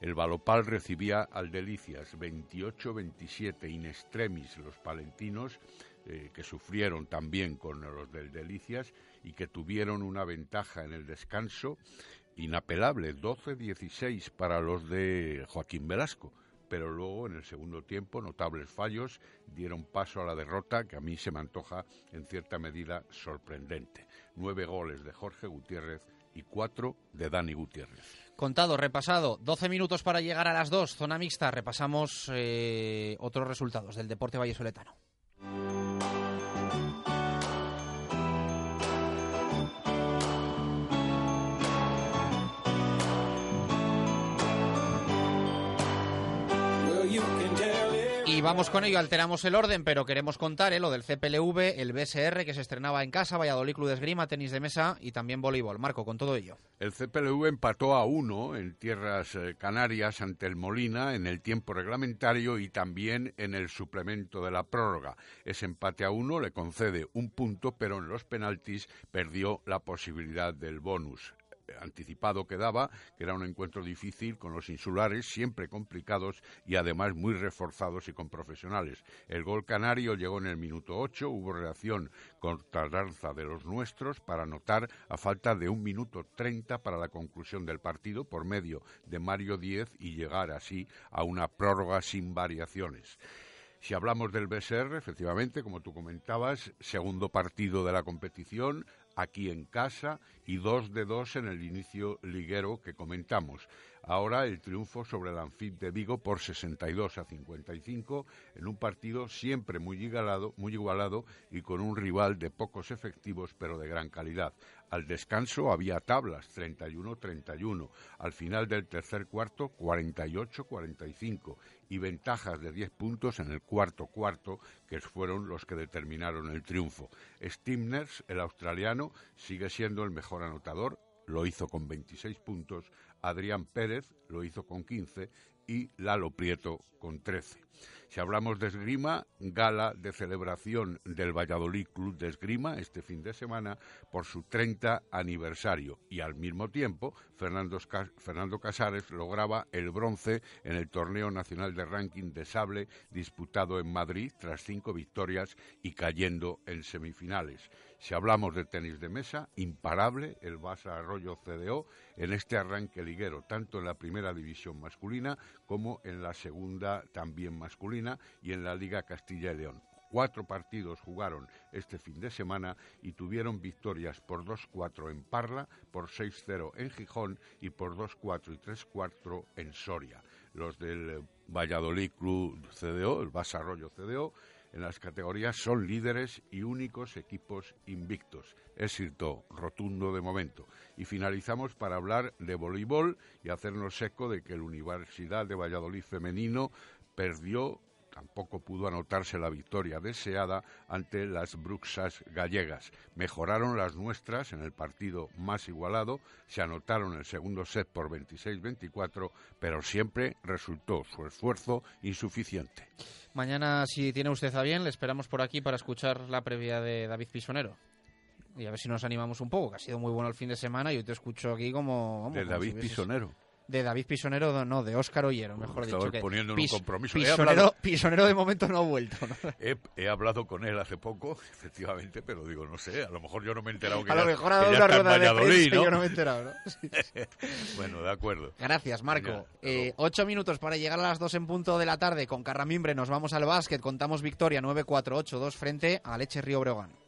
El 0.00 0.14
Balopal 0.14 0.64
recibía 0.64 1.22
al 1.22 1.50
Delicias 1.50 2.16
28-27 2.18 3.68
in 3.68 3.86
extremis 3.86 4.56
los 4.58 4.78
palentinos, 4.78 5.58
eh, 6.06 6.30
que 6.32 6.44
sufrieron 6.44 7.06
también 7.06 7.56
con 7.56 7.80
los 7.80 8.10
del 8.12 8.30
Delicias 8.30 8.94
y 9.24 9.32
que 9.32 9.48
tuvieron 9.48 10.02
una 10.02 10.24
ventaja 10.24 10.84
en 10.84 10.92
el 10.92 11.06
descanso 11.06 11.78
inapelable, 12.36 13.16
12-16 13.16 14.30
para 14.30 14.60
los 14.60 14.88
de 14.88 15.44
Joaquín 15.48 15.88
Velasco 15.88 16.32
pero 16.68 16.90
luego 16.90 17.26
en 17.26 17.36
el 17.36 17.44
segundo 17.44 17.82
tiempo 17.82 18.20
notables 18.20 18.68
fallos 18.68 19.20
dieron 19.46 19.84
paso 19.84 20.20
a 20.20 20.26
la 20.26 20.34
derrota 20.34 20.84
que 20.84 20.96
a 20.96 21.00
mí 21.00 21.16
se 21.16 21.30
me 21.30 21.40
antoja 21.40 21.84
en 22.12 22.26
cierta 22.26 22.58
medida 22.58 23.04
sorprendente. 23.10 24.06
Nueve 24.38 24.66
goles 24.66 25.04
de 25.04 25.12
Jorge 25.12 25.46
Gutiérrez 25.46 26.00
y 26.34 26.42
cuatro 26.42 26.96
de 27.12 27.28
Dani 27.28 27.52
Gutiérrez. 27.52 28.32
Contado, 28.36 28.76
repasado, 28.76 29.36
12 29.42 29.68
minutos 29.68 30.04
para 30.04 30.20
llegar 30.20 30.46
a 30.46 30.52
las 30.52 30.70
dos, 30.70 30.94
zona 30.94 31.18
mixta, 31.18 31.50
repasamos 31.50 32.30
eh, 32.32 33.16
otros 33.18 33.48
resultados 33.48 33.96
del 33.96 34.06
deporte 34.06 34.38
vallesoletano. 34.38 34.96
Y 48.38 48.40
vamos 48.40 48.70
con 48.70 48.84
ello, 48.84 49.00
alteramos 49.00 49.44
el 49.44 49.56
orden, 49.56 49.82
pero 49.82 50.04
queremos 50.04 50.38
contar 50.38 50.72
eh, 50.72 50.78
lo 50.78 50.92
del 50.92 51.02
CPLV, 51.02 51.80
el 51.80 51.92
BSR 51.92 52.44
que 52.44 52.54
se 52.54 52.60
estrenaba 52.60 53.02
en 53.02 53.10
casa, 53.10 53.36
Valladolid 53.36 53.74
Club 53.74 53.88
de 53.88 53.94
Esgrima, 53.94 54.28
tenis 54.28 54.52
de 54.52 54.60
mesa 54.60 54.96
y 55.00 55.10
también 55.10 55.40
voleibol. 55.40 55.80
Marco, 55.80 56.04
con 56.04 56.18
todo 56.18 56.36
ello. 56.36 56.56
El 56.78 56.92
CPLV 56.92 57.46
empató 57.46 57.96
a 57.96 58.04
uno 58.04 58.54
en 58.54 58.76
tierras 58.76 59.34
eh, 59.34 59.56
canarias 59.58 60.20
ante 60.20 60.46
el 60.46 60.54
Molina 60.54 61.16
en 61.16 61.26
el 61.26 61.40
tiempo 61.40 61.74
reglamentario 61.74 62.60
y 62.60 62.68
también 62.68 63.34
en 63.38 63.56
el 63.56 63.68
suplemento 63.68 64.44
de 64.44 64.52
la 64.52 64.62
prórroga. 64.62 65.16
Ese 65.44 65.64
empate 65.64 66.04
a 66.04 66.12
uno 66.12 66.38
le 66.38 66.52
concede 66.52 67.08
un 67.14 67.30
punto, 67.30 67.72
pero 67.72 67.98
en 67.98 68.06
los 68.06 68.22
penaltis 68.22 68.88
perdió 69.10 69.62
la 69.66 69.80
posibilidad 69.80 70.54
del 70.54 70.78
bonus 70.78 71.34
anticipado 71.80 72.46
que 72.46 72.56
daba, 72.56 72.90
que 73.16 73.24
era 73.24 73.34
un 73.34 73.44
encuentro 73.44 73.82
difícil 73.82 74.38
con 74.38 74.52
los 74.52 74.68
insulares, 74.68 75.26
siempre 75.26 75.68
complicados 75.68 76.42
y 76.66 76.76
además 76.76 77.14
muy 77.14 77.34
reforzados 77.34 78.08
y 78.08 78.12
con 78.12 78.28
profesionales. 78.28 79.04
El 79.28 79.44
gol 79.44 79.64
canario 79.64 80.14
llegó 80.14 80.38
en 80.38 80.46
el 80.46 80.56
minuto 80.56 80.98
8, 80.98 81.28
hubo 81.28 81.52
reacción 81.52 82.10
contra 82.38 82.88
danza 82.88 83.32
de 83.32 83.44
los 83.44 83.64
nuestros 83.64 84.20
para 84.20 84.44
anotar 84.44 84.88
a 85.08 85.16
falta 85.16 85.54
de 85.54 85.68
un 85.68 85.82
minuto 85.82 86.26
30 86.36 86.78
para 86.82 86.96
la 86.96 87.08
conclusión 87.08 87.66
del 87.66 87.80
partido 87.80 88.24
por 88.24 88.44
medio 88.44 88.82
de 89.06 89.18
Mario 89.18 89.56
Diez 89.56 89.90
y 89.98 90.14
llegar 90.14 90.50
así 90.50 90.88
a 91.10 91.22
una 91.22 91.48
prórroga 91.48 92.02
sin 92.02 92.34
variaciones. 92.34 93.18
Si 93.80 93.94
hablamos 93.94 94.32
del 94.32 94.48
BSR, 94.48 94.96
efectivamente, 94.96 95.62
como 95.62 95.80
tú 95.80 95.94
comentabas, 95.94 96.72
segundo 96.80 97.28
partido 97.28 97.84
de 97.84 97.92
la 97.92 98.02
competición, 98.02 98.84
aquí 99.18 99.50
en 99.50 99.64
casa 99.64 100.20
y 100.46 100.56
dos 100.58 100.92
de 100.94 101.04
dos 101.04 101.34
en 101.34 101.48
el 101.48 101.62
inicio 101.64 102.20
liguero 102.22 102.80
que 102.80 102.94
comentamos. 102.94 103.68
Ahora 104.08 104.46
el 104.46 104.62
triunfo 104.62 105.04
sobre 105.04 105.32
el 105.32 105.38
Anfit 105.38 105.78
de 105.78 105.90
Vigo 105.90 106.16
por 106.16 106.40
62 106.40 107.18
a 107.18 107.24
55 107.26 108.24
en 108.54 108.66
un 108.66 108.78
partido 108.78 109.28
siempre 109.28 109.78
muy 109.78 110.02
igualado, 110.02 110.54
muy 110.56 110.72
igualado 110.72 111.26
y 111.50 111.60
con 111.60 111.82
un 111.82 111.94
rival 111.94 112.38
de 112.38 112.48
pocos 112.48 112.90
efectivos 112.90 113.54
pero 113.58 113.76
de 113.76 113.86
gran 113.86 114.08
calidad. 114.08 114.54
Al 114.88 115.06
descanso 115.06 115.70
había 115.70 116.00
tablas 116.00 116.48
31-31, 116.56 117.90
al 118.18 118.32
final 118.32 118.66
del 118.66 118.86
tercer 118.86 119.26
cuarto 119.26 119.76
48-45 119.76 121.58
y 121.90 121.98
ventajas 121.98 122.58
de 122.62 122.72
10 122.72 122.88
puntos 122.92 123.40
en 123.40 123.52
el 123.52 123.60
cuarto 123.60 124.06
cuarto 124.06 124.58
que 124.86 125.02
fueron 125.02 125.48
los 125.48 125.66
que 125.66 125.74
determinaron 125.74 126.48
el 126.48 126.62
triunfo. 126.62 127.10
Stimners, 127.44 128.24
el 128.26 128.40
australiano, 128.40 129.12
sigue 129.36 129.68
siendo 129.68 130.02
el 130.02 130.12
mejor 130.12 130.44
anotador, 130.44 130.98
lo 131.28 131.44
hizo 131.44 131.68
con 131.68 131.86
26 131.86 132.38
puntos, 132.38 132.90
Adrián 133.22 133.64
Pérez 133.64 134.14
lo 134.28 134.44
hizo 134.44 134.66
con 134.66 134.84
15 134.84 135.30
y 135.66 135.90
Lalo 135.96 136.30
Prieto 136.30 136.84
con 136.98 137.22
13. 137.22 137.60
Si 138.08 138.20
hablamos 138.20 138.58
de 138.58 138.68
esgrima, 138.68 139.26
gala 139.38 139.92
de 139.92 140.12
celebración 140.12 140.98
del 141.04 141.36
Valladolid 141.36 141.86
Club 141.88 142.16
de 142.16 142.28
Esgrima 142.28 142.78
este 142.78 143.02
fin 143.02 143.22
de 143.22 143.34
semana 143.34 143.78
por 144.10 144.24
su 144.24 144.44
30 144.44 145.02
aniversario 145.12 145.98
y 146.08 146.20
al 146.20 146.34
mismo 146.34 146.70
tiempo 146.70 147.14
Fernando, 147.36 148.58
Casares 148.60 149.10
lograba 149.10 149.66
el 149.72 149.90
bronce 149.90 150.40
en 150.64 150.76
el 150.76 150.88
torneo 150.88 151.30
nacional 151.30 151.74
de 151.74 151.84
ranking 151.84 152.32
de 152.32 152.46
sable 152.46 152.88
disputado 153.10 153.78
en 153.78 153.92
Madrid 153.92 154.32
tras 154.40 154.62
cinco 154.62 154.94
victorias 154.94 155.54
y 155.82 155.92
cayendo 155.92 156.60
en 156.64 156.84
semifinales. 156.84 157.70
Si 157.98 158.14
hablamos 158.14 158.54
de 158.54 158.64
tenis 158.64 159.00
de 159.00 159.08
mesa, 159.08 159.50
imparable 159.56 160.38
el 160.40 160.56
Basa 160.56 160.96
Arroyo 160.96 161.36
CDO 161.36 161.86
en 162.16 162.32
este 162.32 162.56
arranque 162.56 163.02
liguero, 163.02 163.42
tanto 163.42 163.78
en 163.80 163.84
la 163.84 163.98
primera 163.98 164.32
división 164.32 164.80
masculina 164.80 165.36
como 165.66 166.00
en 166.04 166.22
la 166.22 166.32
segunda 166.32 167.04
también 167.12 167.58
masculina 167.58 167.97
y 168.42 168.52
en 168.52 168.64
la 168.64 168.74
Liga 168.74 169.02
Castilla 169.02 169.52
y 169.52 169.56
León. 169.56 169.82
Cuatro 170.10 170.44
partidos 170.44 171.00
jugaron 171.02 171.46
este 171.70 171.98
fin 171.98 172.18
de 172.18 172.30
semana 172.30 172.76
y 173.02 173.12
tuvieron 173.12 173.60
victorias 173.60 174.20
por 174.22 174.42
2-4 174.42 175.10
en 175.10 175.22
Parla, 175.22 175.68
por 175.90 176.08
6-0 176.08 176.72
en 176.76 176.90
Gijón 176.90 177.38
y 177.60 177.68
por 177.70 177.94
2-4 177.94 178.54
y 178.54 178.58
3-4 178.58 179.44
en 179.56 179.72
Soria. 179.74 180.22
Los 180.54 180.78
del 180.78 181.22
Valladolid 181.48 182.10
Club 182.12 182.58
CDO, 182.70 183.20
el 183.20 183.28
Basa 183.28 183.58
Arroyo 183.58 183.90
CDO, 183.90 184.32
en 184.72 184.82
las 184.82 184.98
categorías 184.98 185.56
son 185.56 185.86
líderes 185.86 186.42
y 186.50 186.62
únicos 186.62 187.16
equipos 187.16 187.74
invictos. 187.86 188.54
Éxito 188.76 189.44
rotundo 189.50 190.12
de 190.12 190.20
momento. 190.20 190.66
Y 190.96 191.04
finalizamos 191.04 191.74
para 191.74 191.96
hablar 191.96 192.34
de 192.38 192.54
voleibol 192.54 193.16
y 193.42 193.48
hacernos 193.48 194.00
eco 194.02 194.28
de 194.28 194.42
que 194.42 194.56
la 194.56 194.62
Universidad 194.62 195.46
de 195.46 195.54
Valladolid 195.54 196.02
Femenino 196.02 196.70
perdió 197.14 197.80
tampoco 198.18 198.58
pudo 198.58 198.88
anotarse 198.88 199.38
la 199.38 199.48
victoria 199.48 200.00
deseada 200.00 200.64
ante 200.88 201.24
las 201.24 201.54
Bruxas 201.54 202.24
gallegas. 202.34 202.90
Mejoraron 203.14 203.76
las 203.76 203.94
nuestras 203.94 204.52
en 204.52 204.60
el 204.60 204.72
partido 204.72 205.28
más 205.36 205.68
igualado, 205.68 206.18
se 206.48 206.60
anotaron 206.60 207.14
el 207.14 207.24
segundo 207.24 207.64
set 207.64 207.86
por 207.86 208.10
26-24, 208.10 209.30
pero 209.60 209.82
siempre 209.82 210.36
resultó 210.42 211.04
su 211.04 211.26
esfuerzo 211.26 211.84
insuficiente. 212.02 212.88
Mañana, 213.34 213.84
si 213.86 214.12
tiene 214.12 214.30
usted 214.30 214.52
a 214.56 214.62
bien, 214.62 214.82
le 214.82 214.90
esperamos 214.90 215.28
por 215.28 215.40
aquí 215.40 215.60
para 215.60 215.76
escuchar 215.76 216.28
la 216.28 216.42
previa 216.42 216.80
de 216.80 217.06
David 217.06 217.28
Pisonero. 217.30 217.76
Y 218.56 218.66
a 218.66 218.70
ver 218.70 218.80
si 218.80 218.88
nos 218.88 219.04
animamos 219.04 219.40
un 219.40 219.48
poco, 219.48 219.70
que 219.70 219.76
ha 219.76 219.78
sido 219.78 220.00
muy 220.00 220.10
bueno 220.10 220.28
el 220.28 220.34
fin 220.34 220.48
de 220.48 220.56
semana 220.56 220.92
y 220.92 220.96
yo 220.96 221.04
te 221.04 221.12
escucho 221.12 221.52
aquí 221.52 221.70
como... 221.70 222.32
de 222.34 222.44
David 222.44 222.80
Pisonero 222.80 223.32
de 223.68 223.82
David 223.82 224.06
Pisonero, 224.06 224.64
no, 224.64 224.82
de 224.82 224.96
Óscar 224.96 225.26
Ollero, 225.26 225.56
mejor 225.58 225.84
dicho. 225.84 226.10
Que 226.10 226.20
poniendo 226.20 226.54
un 226.54 226.66
compromiso. 226.66 227.18
Pisonero, 227.82 228.26
de 228.26 228.34
momento 228.34 228.66
no 228.66 228.78
ha 228.78 228.80
vuelto. 228.80 229.16
He, 229.96 230.08
hablado 230.08 230.46
con 230.46 230.64
él 230.64 230.78
hace 230.78 230.96
poco, 230.96 231.38
efectivamente, 231.52 232.22
pero 232.22 232.44
digo, 232.44 232.66
no 232.66 232.78
sé, 232.78 233.04
a 233.04 233.10
lo 233.10 233.20
mejor 233.20 233.44
yo 233.44 233.54
no 233.54 233.62
me 233.62 233.70
he 233.70 233.74
enterado 233.74 234.02
que 234.02 234.10
A 234.10 234.14
lo 234.14 234.24
mejor 234.24 234.52
ha 234.52 234.56
dado 234.56 234.70
una 234.70 234.86
rueda 234.86 235.18
de 235.18 235.44
prensa 235.44 235.76
¿no? 235.76 235.84
yo 235.84 235.90
no 235.90 235.98
me 235.98 236.04
he 236.04 236.08
enterado, 236.08 236.44
¿no? 236.44 236.52
bueno, 237.76 238.02
de 238.02 238.10
acuerdo. 238.10 238.52
Gracias, 238.58 239.02
Marco. 239.02 239.46
Eh, 239.60 239.92
ocho 239.96 240.24
minutos 240.24 240.58
para 240.58 240.76
llegar 240.78 240.98
a 240.98 241.02
las 241.02 241.18
dos 241.18 241.34
en 241.34 241.46
punto 241.46 241.78
de 241.78 241.86
la 241.86 241.98
tarde. 241.98 242.26
Con 242.26 242.42
Carramimbre 242.42 242.94
nos 242.94 243.10
vamos 243.10 243.34
al 243.34 243.44
básquet. 243.44 243.80
Contamos 243.80 244.22
victoria 244.22 244.62
9-4-8-2 244.62 245.52
frente 245.52 246.00
a 246.02 246.16
Leche 246.16 246.40
Río 246.40 246.60
Breogán. 246.60 247.07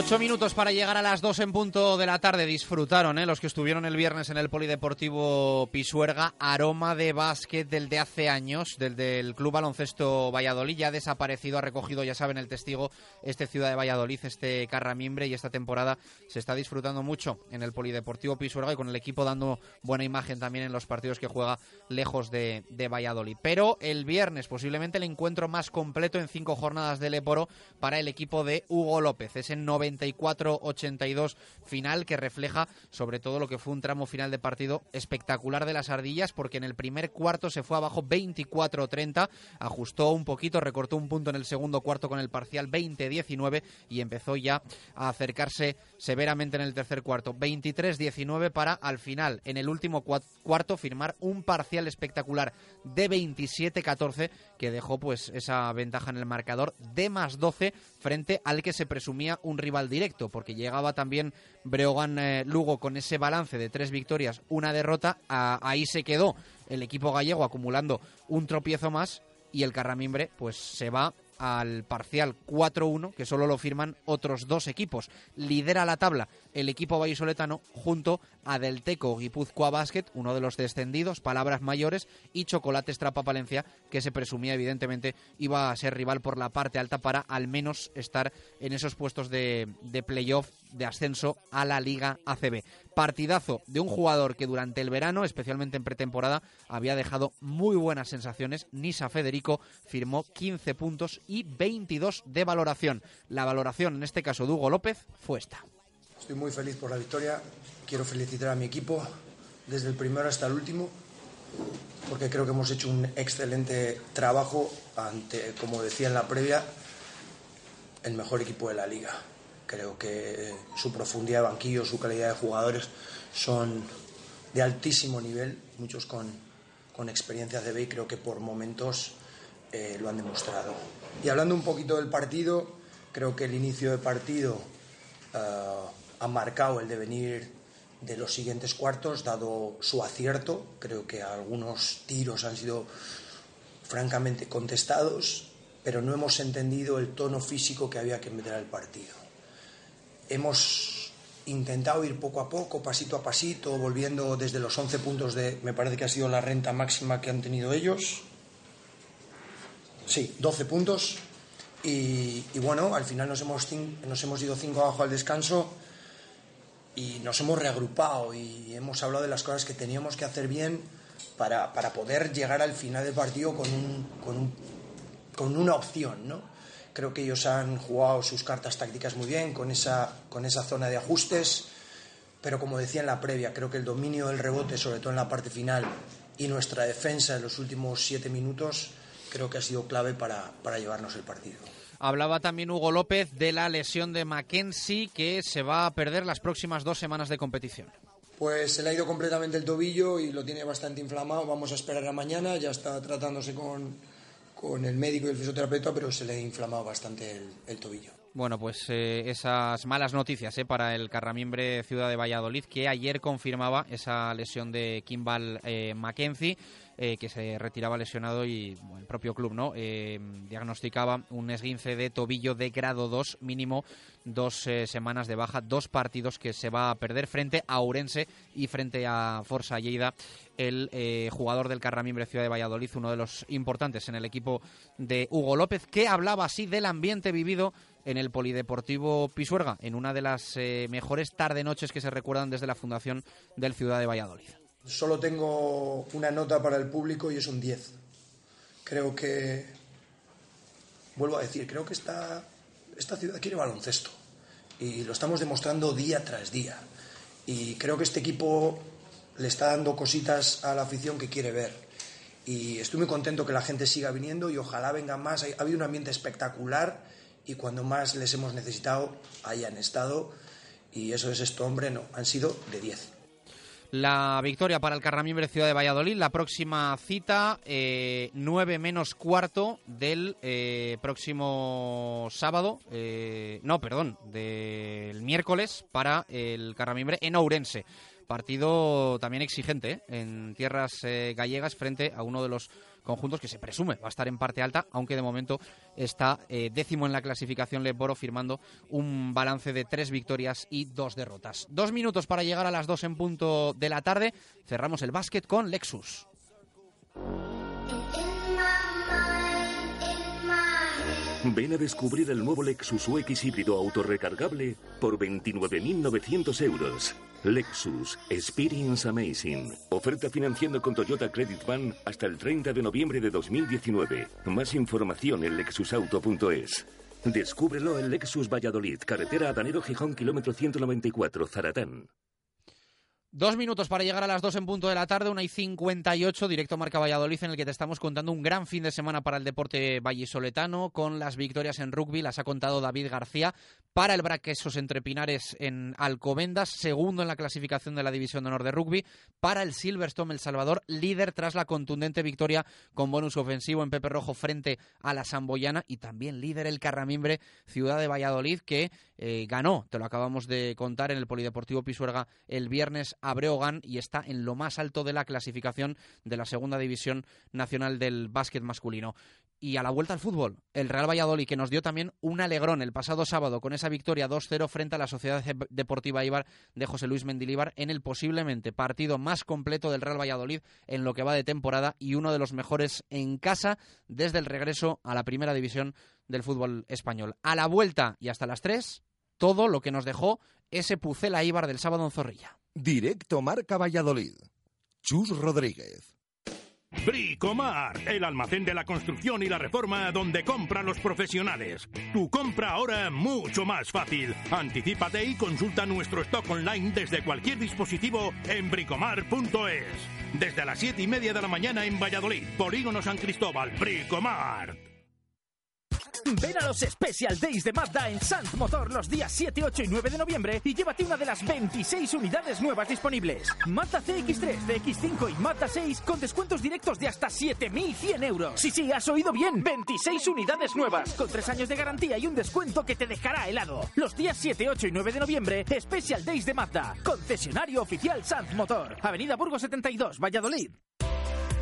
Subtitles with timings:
[0.00, 2.46] Ocho minutos para llegar a las dos en punto de la tarde.
[2.46, 3.26] Disfrutaron ¿eh?
[3.26, 6.34] los que estuvieron el viernes en el Polideportivo Pisuerga.
[6.38, 10.78] Aroma de básquet del de hace años, del del Club Baloncesto Valladolid.
[10.78, 12.90] Ya ha desaparecido, ha recogido, ya saben, el testigo,
[13.22, 15.26] este Ciudad de Valladolid, este Carramimbre.
[15.26, 15.98] Y esta temporada
[16.28, 20.40] se está disfrutando mucho en el Polideportivo Pisuerga y con el equipo dando buena imagen
[20.40, 21.58] también en los partidos que juega
[21.90, 23.36] lejos de, Valladolid.
[23.42, 28.08] Pero el viernes, posiblemente el encuentro más completo en cinco jornadas del Leporo para el
[28.08, 29.36] equipo de Hugo López.
[29.36, 34.30] Es en 90 84-82 final que refleja sobre todo lo que fue un tramo final
[34.30, 39.28] de partido espectacular de las ardillas porque en el primer cuarto se fue abajo 24-30,
[39.58, 44.00] ajustó un poquito, recortó un punto en el segundo cuarto con el parcial 20-19 y
[44.00, 44.62] empezó ya
[44.94, 47.34] a acercarse severamente en el tercer cuarto.
[47.34, 52.52] 23-19 para al final, en el último cuarto, firmar un parcial espectacular
[52.84, 58.62] de 27-14 que dejó pues esa ventaja en el marcador de más 12 frente al
[58.62, 61.32] que se presumía un rival directo, porque llegaba también
[61.64, 66.34] Breogán eh, Lugo con ese balance de tres victorias, una derrota, ahí se quedó
[66.68, 69.22] el equipo gallego acumulando un tropiezo más
[69.52, 74.66] y el Carramimbre pues se va al parcial 4-1, que solo lo firman otros dos
[74.66, 75.10] equipos.
[75.36, 81.20] Lidera la tabla el equipo vallisoletano junto a Delteco Guipúzcoa Basket, uno de los descendidos,
[81.20, 86.38] palabras mayores, y Chocolate Trapa Palencia, que se presumía evidentemente iba a ser rival por
[86.38, 91.36] la parte alta para al menos estar en esos puestos de, de playoff de ascenso
[91.50, 92.62] a la Liga ACB.
[92.94, 98.08] Partidazo de un jugador que durante el verano, especialmente en pretemporada, había dejado muy buenas
[98.08, 98.66] sensaciones.
[98.72, 103.02] Nisa Federico firmó 15 puntos y 22 de valoración.
[103.28, 105.64] La valoración, en este caso de Hugo López, fue esta.
[106.20, 107.40] Estoy muy feliz por la victoria.
[107.86, 109.02] Quiero felicitar a mi equipo
[109.66, 110.88] desde el primero hasta el último.
[112.08, 116.62] porque creo que hemos hecho un excelente trabajo ante, como decía en la previa,
[118.02, 119.10] el mejor equipo de la liga.
[119.66, 122.88] Creo que su profundidad de banquillo, su calidad de jugadores
[123.34, 123.82] son
[124.52, 126.28] de altísimo nivel, muchos con,
[126.94, 129.12] con experiencia de B y creo que por momentos
[129.72, 130.74] eh, lo han demostrado.
[131.24, 132.72] Y hablando un poquito del partido,
[133.12, 134.60] creo que el inicio de partido
[135.32, 137.50] eh, ha marcado el devenir
[138.02, 140.64] de los siguientes cuartos, dado su acierto.
[140.78, 142.86] Creo que algunos tiros han sido
[143.82, 145.48] francamente contestados,
[145.82, 149.14] pero no hemos entendido el tono físico que había que meter al partido.
[150.28, 151.10] Hemos
[151.46, 155.72] intentado ir poco a poco, pasito a pasito, volviendo desde los 11 puntos de, me
[155.72, 158.22] parece que ha sido la renta máxima que han tenido ellos.
[160.06, 161.16] Sí, 12 puntos.
[161.82, 163.66] Y, y bueno, al final nos hemos,
[164.06, 165.74] nos hemos ido 5 abajo al descanso
[167.00, 170.82] y nos hemos reagrupado y hemos hablado de las cosas que teníamos que hacer bien
[171.38, 174.54] para, para poder llegar al final del partido con, un, con, un,
[175.34, 176.42] con una opción, ¿no?
[176.92, 180.88] Creo que ellos han jugado sus cartas tácticas muy bien con esa, con esa zona
[180.88, 181.68] de ajustes,
[182.42, 185.16] pero como decía en la previa, creo que el dominio del rebote, sobre todo en
[185.16, 185.86] la parte final,
[186.36, 188.90] y nuestra defensa en los últimos siete minutos,
[189.30, 191.58] creo que ha sido clave para, para llevarnos el partido.
[192.02, 196.40] Hablaba también Hugo López de la lesión de Mackenzie, que se va a perder las
[196.40, 197.88] próximas dos semanas de competición.
[198.38, 201.46] Pues se le ha ido completamente el tobillo y lo tiene bastante inflamado.
[201.46, 202.56] Vamos a esperar a mañana.
[202.56, 203.96] Ya está tratándose con,
[204.54, 208.12] con el médico y el fisioterapeuta, pero se le ha inflamado bastante el, el tobillo.
[208.32, 213.20] Bueno, pues eh, esas malas noticias eh, para el Carramimbre Ciudad de Valladolid, que ayer
[213.20, 216.56] confirmaba esa lesión de Kimball eh, Mackenzie.
[217.02, 220.20] Eh, que se retiraba lesionado y bueno, el propio club no eh,
[220.50, 223.86] diagnosticaba un esguince de tobillo de grado 2 mínimo
[224.26, 228.28] dos eh, semanas de baja dos partidos que se va a perder frente a Ourense
[228.54, 230.12] y frente a Forza Lleida.
[230.58, 230.90] El
[231.32, 234.60] jugador del Carramimbre Ciudad de Valladolid uno de los importantes en el equipo
[234.98, 237.72] de Hugo López que hablaba así del ambiente vivido
[238.04, 242.66] en el Polideportivo Pisuerga en una de las eh, mejores tarde-noches que se recuerdan desde
[242.66, 243.24] la fundación
[243.56, 247.90] del Ciudad de Valladolid Solo tengo una nota para el público y es un 10.
[248.82, 249.66] Creo que,
[251.16, 252.42] vuelvo a decir, creo que esta,
[252.96, 254.10] esta ciudad quiere baloncesto
[254.78, 256.78] y lo estamos demostrando día tras día.
[257.46, 258.78] Y creo que este equipo
[259.36, 261.72] le está dando cositas a la afición que quiere ver.
[262.46, 265.44] Y estoy muy contento que la gente siga viniendo y ojalá vengan más.
[265.44, 267.04] Ha habido un ambiente espectacular
[267.44, 270.32] y cuando más les hemos necesitado, hayan estado.
[270.90, 273.19] Y eso es esto, hombre, no, han sido de 10
[273.90, 276.16] la victoria para el Carramimbre Ciudad de Valladolid.
[276.16, 285.22] La próxima cita, eh, 9 menos cuarto del eh, próximo sábado, eh, no, perdón, del
[285.22, 287.84] miércoles para el Carramimbre en Ourense.
[288.30, 290.02] Partido también exigente ¿eh?
[290.06, 292.70] en tierras eh, gallegas frente a uno de los
[293.02, 295.58] conjuntos que se presume va a estar en parte alta, aunque de momento
[295.96, 301.16] está eh, décimo en la clasificación Leboro firmando un balance de tres victorias y dos
[301.16, 301.66] derrotas.
[301.70, 304.32] Dos minutos para llegar a las dos en punto de la tarde.
[304.64, 306.28] Cerramos el básquet con Lexus.
[311.42, 317.14] Ven a descubrir el nuevo Lexus UX híbrido autorrecargable por 29.900 euros.
[317.44, 319.72] Lexus Experience Amazing.
[319.88, 324.28] Oferta financiando con Toyota Credit Van hasta el 30 de noviembre de 2019.
[324.44, 326.86] Más información en lexusauto.es.
[327.24, 332.08] Descúbrelo en Lexus Valladolid, carretera Adanero Gijón, kilómetro 194, Zaratán.
[333.32, 336.48] Dos minutos para llegar a las dos en punto de la tarde, una y 58,
[336.48, 339.36] directo Marca Valladolid, en el que te estamos contando un gran fin de semana para
[339.36, 343.54] el deporte vallisoletano, con las victorias en rugby, las ha contado David García,
[343.92, 348.48] para el Braquesos entre Pinares en Alcobendas, segundo en la clasificación de la División de
[348.48, 349.06] Honor de Rugby,
[349.38, 354.08] para el Silverstone El Salvador, líder tras la contundente victoria con bonus ofensivo en Pepe
[354.08, 358.90] Rojo frente a la Samboyana, y también líder el Carramimbre Ciudad de Valladolid, que
[359.22, 363.34] eh, ganó, te lo acabamos de contar, en el Polideportivo Pisuerga el viernes a
[363.82, 368.28] y está en lo más alto de la clasificación de la Segunda División Nacional del
[368.28, 369.14] Básquet Masculino.
[369.62, 372.80] Y a la vuelta al fútbol, el Real Valladolid, que nos dio también un alegrón
[372.80, 377.06] el pasado sábado con esa victoria 2-0 frente a la Sociedad Deportiva Ibar de José
[377.06, 381.34] Luis Mendilíbar en el posiblemente partido más completo del Real Valladolid en lo que va
[381.34, 383.76] de temporada y uno de los mejores en casa
[384.08, 385.94] desde el regreso a la Primera División
[386.26, 387.36] del fútbol español.
[387.42, 389.02] A la vuelta y hasta las 3,
[389.40, 390.38] todo lo que nos dejó
[390.70, 392.58] ese Pucela Ibar del sábado en Zorrilla.
[392.74, 394.34] Directo Marca Valladolid.
[395.02, 396.14] Chus Rodríguez.
[397.06, 401.88] Bricomar, el almacén de la construcción y la reforma donde compran los profesionales.
[402.12, 404.34] Tu compra ahora mucho más fácil.
[404.50, 410.38] Anticípate y consulta nuestro stock online desde cualquier dispositivo en bricomar.es.
[410.38, 414.89] Desde las 7 y media de la mañana en Valladolid, Polígono San Cristóbal, Bricomar.
[416.24, 419.88] Ven a los Special Days de Mazda en Sant Motor los días 7, 8 y
[419.88, 423.48] 9 de noviembre y llévate una de las 26 unidades nuevas disponibles.
[423.66, 428.60] Mazda CX3, CX5 y Mazda 6 con descuentos directos de hasta 7.100 euros.
[428.60, 429.62] Sí, sí, has oído bien.
[429.62, 433.88] 26 unidades nuevas con 3 años de garantía y un descuento que te dejará helado.
[433.96, 436.94] Los días 7, 8 y 9 de noviembre, Special Days de Mazda.
[437.02, 438.96] Concesionario oficial Sant Motor.
[439.02, 440.70] Avenida Burgos 72, Valladolid.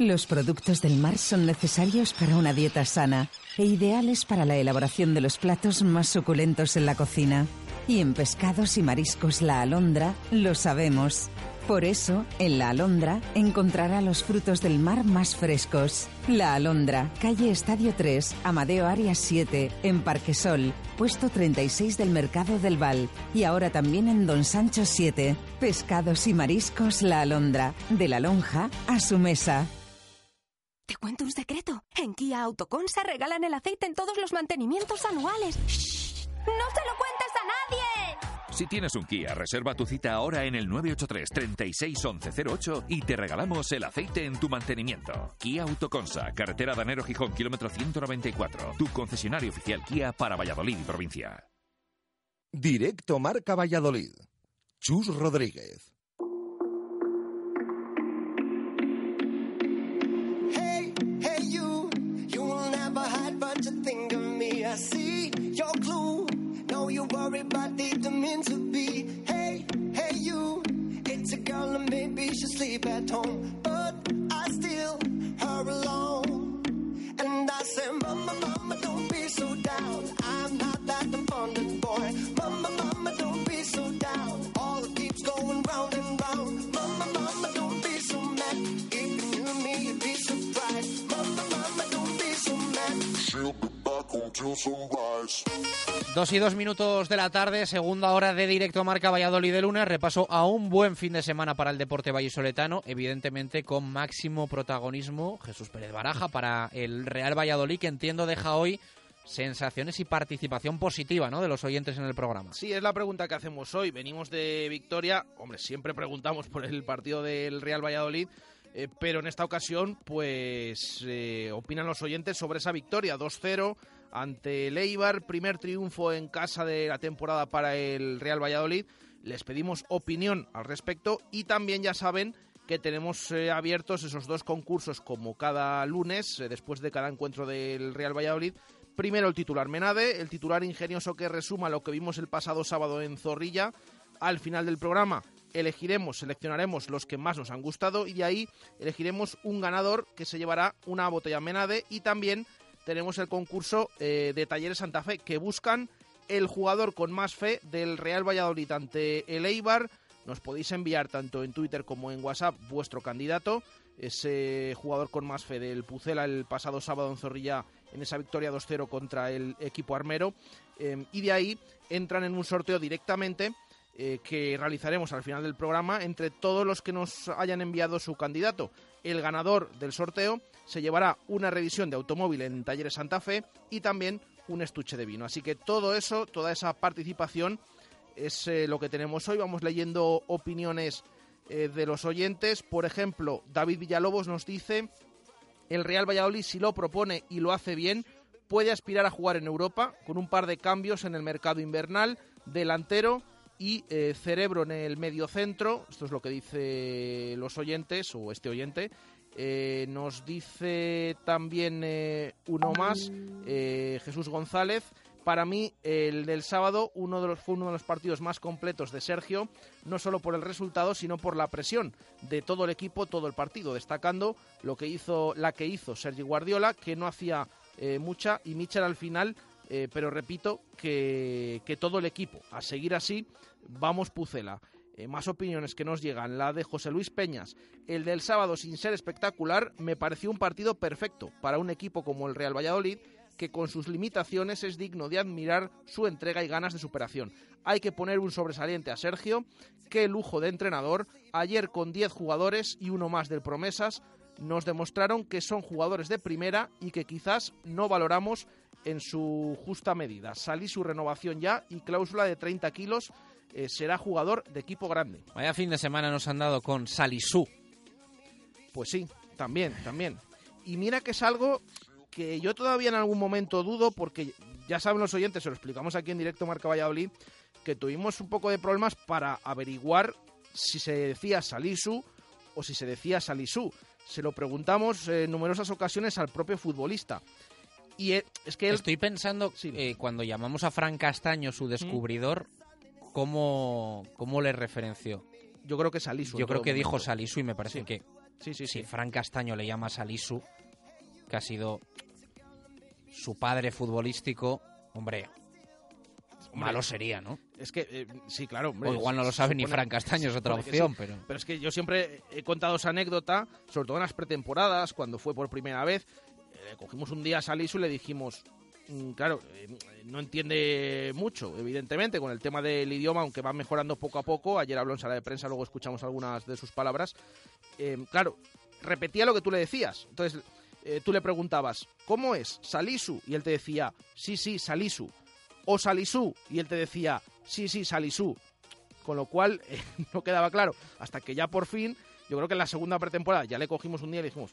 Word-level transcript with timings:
Los 0.00 0.24
productos 0.24 0.80
del 0.80 0.96
mar 0.96 1.18
son 1.18 1.44
necesarios 1.44 2.14
para 2.14 2.34
una 2.34 2.54
dieta 2.54 2.86
sana 2.86 3.28
e 3.58 3.66
ideales 3.66 4.24
para 4.24 4.46
la 4.46 4.56
elaboración 4.56 5.12
de 5.12 5.20
los 5.20 5.36
platos 5.36 5.82
más 5.82 6.08
suculentos 6.08 6.78
en 6.78 6.86
la 6.86 6.94
cocina. 6.94 7.46
Y 7.86 8.00
en 8.00 8.14
pescados 8.14 8.78
y 8.78 8.82
mariscos 8.82 9.42
La 9.42 9.60
Alondra 9.60 10.14
lo 10.30 10.54
sabemos. 10.54 11.28
Por 11.68 11.84
eso, 11.84 12.24
en 12.38 12.58
La 12.58 12.70
Alondra 12.70 13.20
encontrará 13.34 14.00
los 14.00 14.24
frutos 14.24 14.62
del 14.62 14.78
mar 14.78 15.04
más 15.04 15.36
frescos. 15.36 16.08
La 16.28 16.54
Alondra, 16.54 17.12
calle 17.20 17.50
Estadio 17.50 17.92
3, 17.94 18.36
Amadeo 18.42 18.86
Arias 18.86 19.18
7, 19.18 19.70
en 19.82 20.00
Parquesol, 20.00 20.72
puesto 20.96 21.28
36 21.28 21.98
del 21.98 22.08
Mercado 22.08 22.58
del 22.58 22.78
Val. 22.78 23.10
Y 23.34 23.44
ahora 23.44 23.68
también 23.68 24.08
en 24.08 24.26
Don 24.26 24.44
Sancho 24.46 24.86
7. 24.86 25.36
Pescados 25.60 26.26
y 26.26 26.32
mariscos 26.32 27.02
La 27.02 27.20
Alondra, 27.20 27.74
de 27.90 28.08
la 28.08 28.18
lonja 28.18 28.70
a 28.86 28.98
su 28.98 29.18
mesa. 29.18 29.66
Te 30.90 30.96
cuento 30.96 31.22
un 31.22 31.30
secreto. 31.30 31.84
En 31.94 32.14
Kia 32.14 32.42
Autoconsa 32.42 33.04
regalan 33.04 33.44
el 33.44 33.54
aceite 33.54 33.86
en 33.86 33.94
todos 33.94 34.16
los 34.16 34.32
mantenimientos 34.32 35.04
anuales. 35.04 35.56
¡Shh! 35.68 36.26
¡No 36.26 36.66
se 36.74 36.82
lo 36.84 36.96
cuentes 36.98 37.30
a 37.36 37.46
nadie! 37.46 38.18
Si 38.50 38.66
tienes 38.66 38.96
un 38.96 39.04
Kia, 39.04 39.32
reserva 39.32 39.76
tu 39.76 39.86
cita 39.86 40.14
ahora 40.14 40.46
en 40.46 40.56
el 40.56 40.68
983 40.68 41.28
361108 41.32 42.86
y 42.88 43.02
te 43.02 43.14
regalamos 43.14 43.70
el 43.70 43.84
aceite 43.84 44.24
en 44.24 44.40
tu 44.40 44.48
mantenimiento. 44.48 45.36
Kia 45.38 45.62
Autoconsa, 45.62 46.32
carretera 46.32 46.74
Danero 46.74 47.04
Gijón, 47.04 47.34
kilómetro 47.34 47.68
194. 47.68 48.72
Tu 48.76 48.88
concesionario 48.88 49.50
oficial 49.50 49.84
Kia 49.84 50.10
para 50.10 50.34
Valladolid 50.34 50.76
y 50.76 50.82
provincia. 50.82 51.48
Directo 52.50 53.20
Marca 53.20 53.54
Valladolid. 53.54 54.10
Chus 54.80 55.06
Rodríguez. 55.06 55.89
Your 65.60 65.72
clue. 65.84 66.26
Know 66.70 66.88
you 66.88 67.04
worry, 67.04 67.42
but 67.42 67.76
didn't 67.76 68.18
mean 68.18 68.42
to 68.44 68.56
be. 68.72 69.06
Hey, 69.26 69.66
hey, 69.92 70.12
you, 70.14 70.62
it's 71.04 71.32
a 71.34 71.36
girl 71.36 71.74
and 71.76 71.88
maybe 71.90 72.28
she 72.28 72.46
sleep 72.56 72.86
at 72.86 73.10
home, 73.10 73.58
but 73.62 73.94
I 74.30 74.44
still 74.58 74.98
her 75.44 75.62
alone. 75.76 76.62
And 77.18 77.50
I 77.50 77.62
say, 77.74 77.88
Mama, 78.02 78.34
Mama, 78.40 78.76
don't 78.80 79.12
be 79.12 79.28
so 79.28 79.54
down. 79.56 80.19
Dos 96.14 96.32
y 96.32 96.38
dos 96.38 96.56
minutos 96.56 97.08
de 97.08 97.16
la 97.16 97.30
tarde, 97.30 97.66
segunda 97.66 98.10
hora 98.10 98.34
de 98.34 98.48
directo 98.48 98.82
Marca 98.82 99.10
Valladolid 99.10 99.52
de 99.52 99.62
lunes. 99.62 99.86
Repaso 99.86 100.26
a 100.30 100.46
un 100.46 100.68
buen 100.68 100.96
fin 100.96 101.12
de 101.12 101.22
semana 101.22 101.54
para 101.54 101.70
el 101.70 101.78
deporte 101.78 102.10
vallisoletano, 102.10 102.82
evidentemente 102.86 103.62
con 103.62 103.84
máximo 103.84 104.48
protagonismo 104.48 105.38
Jesús 105.38 105.68
Pérez 105.68 105.92
Baraja 105.92 106.26
para 106.26 106.68
el 106.72 107.06
Real 107.06 107.38
Valladolid, 107.38 107.78
que 107.78 107.86
entiendo 107.86 108.26
deja 108.26 108.56
hoy 108.56 108.80
sensaciones 109.24 110.00
y 110.00 110.04
participación 110.04 110.80
positiva 110.80 111.30
¿no? 111.30 111.40
de 111.40 111.46
los 111.46 111.62
oyentes 111.62 111.96
en 111.96 112.04
el 112.04 112.14
programa. 112.14 112.52
Sí, 112.52 112.72
es 112.72 112.82
la 112.82 112.92
pregunta 112.92 113.28
que 113.28 113.36
hacemos 113.36 113.72
hoy. 113.76 113.92
Venimos 113.92 114.28
de 114.28 114.66
victoria. 114.68 115.24
Hombre, 115.38 115.58
siempre 115.58 115.94
preguntamos 115.94 116.48
por 116.48 116.64
el 116.64 116.82
partido 116.82 117.22
del 117.22 117.60
Real 117.60 117.84
Valladolid. 117.84 118.28
eh, 118.74 118.88
pero 118.98 119.20
en 119.20 119.28
esta 119.28 119.44
ocasión, 119.44 119.96
pues 120.04 121.04
eh, 121.06 121.50
opinan 121.52 121.86
los 121.86 122.02
oyentes 122.02 122.36
sobre 122.36 122.58
esa 122.58 122.72
victoria 122.72 123.16
2-0 123.16 123.76
ante 124.12 124.68
el 124.68 125.22
primer 125.26 125.58
triunfo 125.58 126.12
en 126.12 126.28
casa 126.28 126.64
de 126.64 126.88
la 126.88 126.98
temporada 126.98 127.46
para 127.46 127.76
el 127.76 128.20
Real 128.20 128.42
Valladolid. 128.42 128.86
Les 129.22 129.44
pedimos 129.44 129.84
opinión 129.88 130.48
al 130.52 130.64
respecto 130.64 131.18
y 131.30 131.44
también 131.44 131.82
ya 131.82 131.94
saben 131.94 132.34
que 132.66 132.78
tenemos 132.78 133.30
eh, 133.32 133.50
abiertos 133.50 134.04
esos 134.04 134.26
dos 134.26 134.44
concursos 134.44 135.00
como 135.00 135.36
cada 135.36 135.84
lunes, 135.86 136.38
eh, 136.38 136.48
después 136.48 136.80
de 136.80 136.90
cada 136.90 137.08
encuentro 137.08 137.44
del 137.44 137.94
Real 137.94 138.16
Valladolid. 138.16 138.54
Primero 138.96 139.28
el 139.28 139.34
titular 139.34 139.68
Menade, 139.68 140.20
el 140.20 140.28
titular 140.28 140.62
ingenioso 140.62 141.14
que 141.14 141.28
resuma 141.28 141.68
lo 141.68 141.82
que 141.82 141.90
vimos 141.90 142.18
el 142.18 142.28
pasado 142.28 142.64
sábado 142.64 143.02
en 143.02 143.16
Zorrilla. 143.16 143.72
Al 144.20 144.38
final 144.38 144.66
del 144.66 144.78
programa 144.78 145.22
elegiremos, 145.52 146.18
seleccionaremos 146.18 146.90
los 146.90 147.06
que 147.06 147.18
más 147.18 147.38
nos 147.38 147.50
han 147.50 147.62
gustado 147.62 148.06
y 148.06 148.12
de 148.12 148.24
ahí 148.24 148.48
elegiremos 148.78 149.38
un 149.42 149.60
ganador 149.60 150.06
que 150.14 150.24
se 150.24 150.38
llevará 150.38 150.74
una 150.86 151.08
botella 151.08 151.40
Menade 151.40 151.84
y 151.88 152.00
también 152.00 152.46
tenemos 152.84 153.18
el 153.18 153.28
concurso 153.28 153.90
eh, 153.98 154.32
de 154.34 154.46
Talleres 154.46 154.78
Santa 154.78 155.02
Fe 155.02 155.18
que 155.18 155.38
buscan 155.38 155.88
el 156.28 156.46
jugador 156.46 156.94
con 156.94 157.12
más 157.12 157.34
fe 157.34 157.60
del 157.62 157.98
Real 157.98 158.26
Valladolid 158.26 158.70
ante 158.72 159.36
el 159.36 159.46
Eibar. 159.46 159.90
Nos 160.26 160.40
podéis 160.40 160.70
enviar 160.72 161.08
tanto 161.08 161.42
en 161.42 161.52
Twitter 161.52 161.84
como 161.84 162.12
en 162.12 162.22
WhatsApp 162.24 162.54
vuestro 162.68 163.00
candidato, 163.00 163.62
ese 163.98 164.74
jugador 164.76 165.10
con 165.10 165.26
más 165.26 165.44
fe 165.44 165.58
del 165.58 165.84
Pucela 165.84 166.24
el 166.24 166.44
pasado 166.44 166.80
sábado 166.80 167.10
en 167.10 167.16
Zorrilla 167.16 167.64
en 167.92 168.02
esa 168.02 168.18
victoria 168.18 168.52
2-0 168.52 168.88
contra 168.88 169.30
el 169.32 169.56
equipo 169.58 169.96
armero. 169.96 170.32
Eh, 170.78 171.04
y 171.12 171.20
de 171.20 171.32
ahí 171.32 171.58
entran 171.88 172.24
en 172.24 172.34
un 172.34 172.44
sorteo 172.44 172.78
directamente 172.78 173.52
eh, 173.98 174.20
que 174.22 174.56
realizaremos 174.58 175.12
al 175.12 175.22
final 175.22 175.42
del 175.42 175.56
programa 175.56 176.02
entre 176.02 176.30
todos 176.30 176.64
los 176.64 176.80
que 176.80 176.92
nos 176.92 177.28
hayan 177.28 177.60
enviado 177.60 177.98
su 177.98 178.14
candidato. 178.14 178.70
El 179.02 179.20
ganador 179.20 179.70
del 179.78 179.92
sorteo 179.92 180.40
se 180.70 180.80
llevará 180.80 181.18
una 181.26 181.50
revisión 181.50 181.90
de 181.90 181.96
automóvil 181.96 182.42
en 182.42 182.62
Talleres 182.62 182.94
Santa 182.94 183.20
Fe 183.20 183.42
y 183.70 183.80
también 183.80 184.20
un 184.46 184.62
estuche 184.62 184.96
de 184.96 185.04
vino. 185.04 185.24
Así 185.24 185.42
que 185.42 185.56
todo 185.56 185.96
eso, 185.96 186.26
toda 186.26 186.52
esa 186.52 186.72
participación 186.74 187.58
es 188.14 188.46
eh, 188.46 188.68
lo 188.68 188.78
que 188.78 188.88
tenemos 188.88 189.28
hoy. 189.28 189.38
Vamos 189.38 189.64
leyendo 189.64 190.22
opiniones 190.28 191.02
eh, 191.48 191.68
de 191.74 191.86
los 191.86 192.04
oyentes. 192.04 192.62
Por 192.62 192.84
ejemplo, 192.84 193.42
David 193.52 193.80
Villalobos 193.80 194.28
nos 194.28 194.46
dice, 194.46 194.90
el 195.68 195.82
Real 195.82 196.08
Valladolid 196.08 196.42
si 196.42 196.60
lo 196.60 196.72
propone 196.72 197.24
y 197.28 197.40
lo 197.40 197.50
hace 197.50 197.74
bien, 197.74 198.06
puede 198.46 198.70
aspirar 198.70 199.06
a 199.06 199.10
jugar 199.10 199.36
en 199.36 199.48
Europa 199.48 199.96
con 200.06 200.18
un 200.18 200.28
par 200.28 200.46
de 200.46 200.56
cambios 200.56 201.04
en 201.04 201.16
el 201.16 201.24
mercado 201.24 201.60
invernal 201.60 202.16
delantero 202.46 203.24
y 203.58 203.84
eh, 203.90 204.14
Cerebro 204.14 204.62
en 204.62 204.70
el 204.70 204.98
medio 204.98 205.26
centro. 205.26 205.84
Esto 205.90 206.04
es 206.04 206.12
lo 206.12 206.22
que 206.22 206.28
dice 206.28 207.34
los 207.36 207.58
oyentes 207.58 208.14
o 208.14 208.30
este 208.30 208.48
oyente. 208.48 208.92
Eh, 209.36 209.86
nos 209.88 210.24
dice 210.24 211.16
también 211.24 211.82
eh, 211.84 212.34
uno 212.46 212.72
más, 212.72 213.10
eh, 213.46 214.00
Jesús 214.04 214.28
González. 214.28 214.84
Para 215.24 215.44
mí, 215.44 215.72
el 215.82 216.24
del 216.24 216.42
sábado 216.42 216.90
uno 216.94 217.20
de 217.20 217.28
los, 217.28 217.40
fue 217.40 217.54
uno 217.54 217.66
de 217.66 217.72
los 217.72 217.82
partidos 217.82 218.20
más 218.20 218.40
completos 218.40 218.90
de 218.90 219.00
Sergio, 219.00 219.48
no 219.84 219.98
solo 219.98 220.18
por 220.18 220.34
el 220.34 220.42
resultado, 220.42 220.94
sino 220.94 221.18
por 221.18 221.36
la 221.36 221.46
presión 221.46 221.94
de 222.22 222.42
todo 222.42 222.64
el 222.64 222.70
equipo, 222.70 223.06
todo 223.06 223.26
el 223.26 223.34
partido, 223.34 223.74
destacando 223.74 224.34
lo 224.62 224.76
que 224.76 224.86
hizo, 224.86 225.34
la 225.36 225.52
que 225.52 225.66
hizo 225.66 225.94
Sergio 225.94 226.26
Guardiola, 226.26 226.72
que 226.74 226.96
no 226.96 227.06
hacía 227.06 227.46
mucha, 228.00 228.40
y 228.44 228.54
Michel 228.54 228.82
al 228.82 228.96
final, 228.96 229.36
pero 229.68 230.10
repito, 230.10 230.62
que, 230.76 231.60
que 231.66 231.76
todo 231.76 231.98
el 231.98 232.06
equipo, 232.06 232.40
a 232.50 232.62
seguir 232.62 232.94
así, 232.94 233.26
vamos 233.68 234.10
Pucela. 234.10 234.58
Eh, 235.00 235.08
más 235.08 235.28
opiniones 235.28 235.74
que 235.74 235.86
nos 235.86 236.02
llegan. 236.02 236.36
La 236.36 236.52
de 236.52 236.62
José 236.62 236.90
Luis 236.90 237.08
Peñas. 237.08 237.56
El 237.86 238.04
del 238.04 238.20
sábado, 238.20 238.54
sin 238.54 238.76
ser 238.76 238.92
espectacular, 238.92 239.72
me 239.78 239.96
pareció 239.96 240.30
un 240.30 240.36
partido 240.36 240.74
perfecto 240.74 241.32
para 241.40 241.58
un 241.58 241.70
equipo 241.70 242.04
como 242.04 242.28
el 242.28 242.34
Real 242.34 242.54
Valladolid, 242.54 242.98
que 243.38 243.50
con 243.50 243.68
sus 243.68 243.88
limitaciones 243.88 244.62
es 244.62 244.76
digno 244.76 245.08
de 245.08 245.18
admirar 245.18 245.70
su 245.86 246.06
entrega 246.06 246.44
y 246.44 246.48
ganas 246.48 246.74
de 246.74 246.78
superación. 246.78 247.32
Hay 247.64 247.80
que 247.80 247.92
poner 247.92 248.18
un 248.18 248.30
sobresaliente 248.30 248.90
a 248.90 248.98
Sergio. 248.98 249.46
Qué 249.88 250.06
lujo 250.06 250.38
de 250.38 250.48
entrenador. 250.48 251.06
Ayer 251.32 251.70
con 251.70 251.92
10 251.92 252.12
jugadores 252.12 252.76
y 252.78 252.90
uno 252.90 253.08
más 253.08 253.30
del 253.30 253.40
Promesas 253.40 254.02
nos 254.38 254.66
demostraron 254.66 255.24
que 255.24 255.40
son 255.40 255.62
jugadores 255.62 256.08
de 256.08 256.18
primera 256.18 256.68
y 256.78 256.90
que 256.90 257.06
quizás 257.06 257.54
no 257.64 257.88
valoramos 257.88 258.46
en 258.84 259.00
su 259.00 259.56
justa 259.64 259.94
medida. 259.94 260.34
Salí 260.34 260.68
su 260.68 260.84
renovación 260.84 261.40
ya 261.40 261.64
y 261.70 261.80
cláusula 261.80 262.24
de 262.24 262.36
30 262.36 262.70
kilos 262.72 263.12
eh, 263.54 263.68
será 263.68 263.98
jugador 263.98 264.44
de 264.44 264.60
equipo 264.60 264.88
grande. 264.88 265.22
Vaya 265.34 265.54
fin 265.54 265.70
de 265.70 265.78
semana 265.78 266.10
nos 266.10 266.28
han 266.28 266.38
dado 266.38 266.60
con 266.60 266.86
Salisú. 266.86 267.48
Pues 268.72 268.90
sí, 268.90 269.06
también, 269.36 269.74
también. 269.82 270.18
Y 270.64 270.76
mira 270.76 271.00
que 271.00 271.10
es 271.10 271.22
algo 271.22 271.62
que 272.10 272.40
yo 272.40 272.54
todavía 272.54 272.90
en 272.90 272.94
algún 272.94 273.18
momento 273.18 273.62
dudo, 273.62 273.90
porque 273.90 274.32
ya 274.68 274.78
saben 274.80 275.00
los 275.00 275.14
oyentes, 275.14 275.42
se 275.42 275.48
lo 275.48 275.54
explicamos 275.54 275.94
aquí 275.94 276.10
en 276.10 276.18
directo 276.18 276.46
Marca 276.46 276.68
Valladolid, 276.68 277.10
que 277.64 277.76
tuvimos 277.76 278.20
un 278.20 278.28
poco 278.28 278.50
de 278.50 278.58
problemas 278.58 278.94
para 278.94 279.40
averiguar 279.44 280.14
si 280.52 280.78
se 280.78 280.92
decía 280.92 281.42
Salisu 281.42 282.04
o 282.54 282.62
si 282.62 282.74
se 282.74 282.86
decía 282.86 283.20
Salisú. 283.20 283.72
Se 284.06 284.22
lo 284.22 284.32
preguntamos 284.32 285.08
en 285.08 285.30
numerosas 285.30 285.70
ocasiones 285.70 286.18
al 286.18 286.28
propio 286.28 286.58
futbolista. 286.58 287.22
Y 287.96 288.12
eh, 288.12 288.24
es 288.44 288.56
que 288.56 288.68
él... 288.68 288.76
Estoy 288.76 288.96
pensando, 288.96 289.52
eh, 289.62 289.94
cuando 289.96 290.22
llamamos 290.22 290.64
a 290.64 290.70
Fran 290.70 290.98
Castaño, 290.98 291.52
su 291.52 291.68
descubridor, 291.68 292.48
¿cómo, 293.12 294.04
¿cómo 294.16 294.40
le 294.40 294.52
referenció? 294.52 295.24
Yo 295.64 295.76
creo 295.78 295.90
que 295.90 296.00
Salisu. 296.00 296.38
Yo 296.38 296.46
creo 296.46 296.62
que 296.62 296.72
dijo. 296.74 296.98
Salisu 296.98 297.40
y 297.40 297.42
me 297.44 297.54
parece 297.54 297.80
Sí. 297.80 297.84
que 297.84 298.02
Sí, 298.40 298.54
sí, 298.54 298.66
si 298.66 298.80
sí. 298.80 298.84
Fran 298.84 299.10
Castaño 299.10 299.54
le 299.54 299.66
llama 299.66 299.90
Salisu, 299.90 300.42
que 301.28 301.36
ha 301.36 301.40
sido 301.42 301.80
su 303.12 303.38
padre 303.38 303.70
futbolístico, 303.70 304.62
hombre, 304.94 305.28
malo 306.54 306.80
sería, 306.80 307.20
¿no? 307.20 307.38
Es 307.58 307.70
que, 307.70 307.86
eh, 307.90 308.06
sí, 308.28 308.46
claro. 308.46 308.70
hombre, 308.70 308.88
O 308.90 308.94
igual 308.94 309.16
no 309.16 309.24
lo 309.24 309.30
sabe 309.32 309.54
ni 309.54 309.66
Fran 309.66 309.88
Castaño, 309.90 310.30
es 310.30 310.36
otra 310.36 310.54
opción, 310.54 310.92
sí. 310.92 310.94
pero... 310.98 311.16
Pero 311.26 311.36
es 311.36 311.44
que 311.44 311.60
yo 311.60 311.70
siempre 311.70 312.22
he 312.30 312.42
contado 312.42 312.76
esa 312.76 312.88
anécdota, 312.90 313.46
sobre 313.68 313.86
todo 313.88 313.98
en 313.98 314.02
las 314.02 314.14
pretemporadas, 314.14 314.94
cuando 314.94 315.18
fue 315.18 315.34
por 315.34 315.50
primera 315.50 315.84
vez. 315.84 316.06
eh, 316.54 316.76
cogimos 316.78 317.10
un 317.10 317.22
día 317.22 317.38
a 317.38 317.42
Salisu 317.42 317.76
y 317.78 317.82
le 317.82 317.88
dijimos, 317.90 318.42
claro, 319.14 319.40
eh, 319.54 319.68
no 320.04 320.18
entiende 320.18 321.12
mucho, 321.14 321.56
evidentemente, 321.58 322.18
con 322.18 322.32
el 322.32 322.40
tema 322.40 322.60
del 322.60 322.92
idioma, 322.92 323.20
aunque 323.20 323.42
va 323.42 323.52
mejorando 323.52 323.96
poco 323.96 324.18
a 324.18 324.22
poco. 324.22 324.58
Ayer 324.58 324.78
habló 324.78 324.94
en 324.94 324.98
sala 324.98 325.14
de 325.14 325.22
prensa, 325.22 325.48
luego 325.48 325.62
escuchamos 325.62 326.02
algunas 326.02 326.46
de 326.46 326.56
sus 326.56 326.72
palabras. 326.72 327.14
Eh, 327.78 327.96
claro, 328.10 328.36
repetía 328.82 329.26
lo 329.26 329.34
que 329.34 329.40
tú 329.40 329.50
le 329.50 329.58
decías. 329.58 330.06
Entonces, 330.10 330.42
eh, 330.84 331.00
tú 331.04 331.12
le 331.12 331.20
preguntabas, 331.20 331.86
¿cómo 332.06 332.34
es 332.34 332.58
Salisu? 332.62 333.20
Y 333.26 333.34
él 333.34 333.42
te 333.42 333.50
decía, 333.50 333.92
sí, 334.14 334.36
sí, 334.36 334.58
Salisu. 334.58 335.10
O 335.66 335.78
Salisú. 335.78 336.34
Y 336.48 336.58
él 336.58 336.66
te 336.66 336.76
decía, 336.76 337.22
sí, 337.44 337.68
sí, 337.68 337.84
Salisú. 337.84 338.36
Con 339.04 339.16
lo 339.16 339.26
cual, 339.26 339.60
eh, 339.68 339.80
no 340.12 340.22
quedaba 340.22 340.50
claro. 340.50 340.74
Hasta 340.98 341.20
que 341.20 341.34
ya 341.34 341.48
por 341.48 341.66
fin, 341.66 341.96
yo 342.28 342.36
creo 342.36 342.48
que 342.48 342.54
en 342.54 342.58
la 342.58 342.66
segunda 342.66 342.98
pretemporada 342.98 343.44
ya 343.44 343.58
le 343.58 343.68
cogimos 343.68 344.02
un 344.02 344.10
día 344.10 344.20
y 344.20 344.22
le 344.22 344.28
dijimos, 344.28 344.52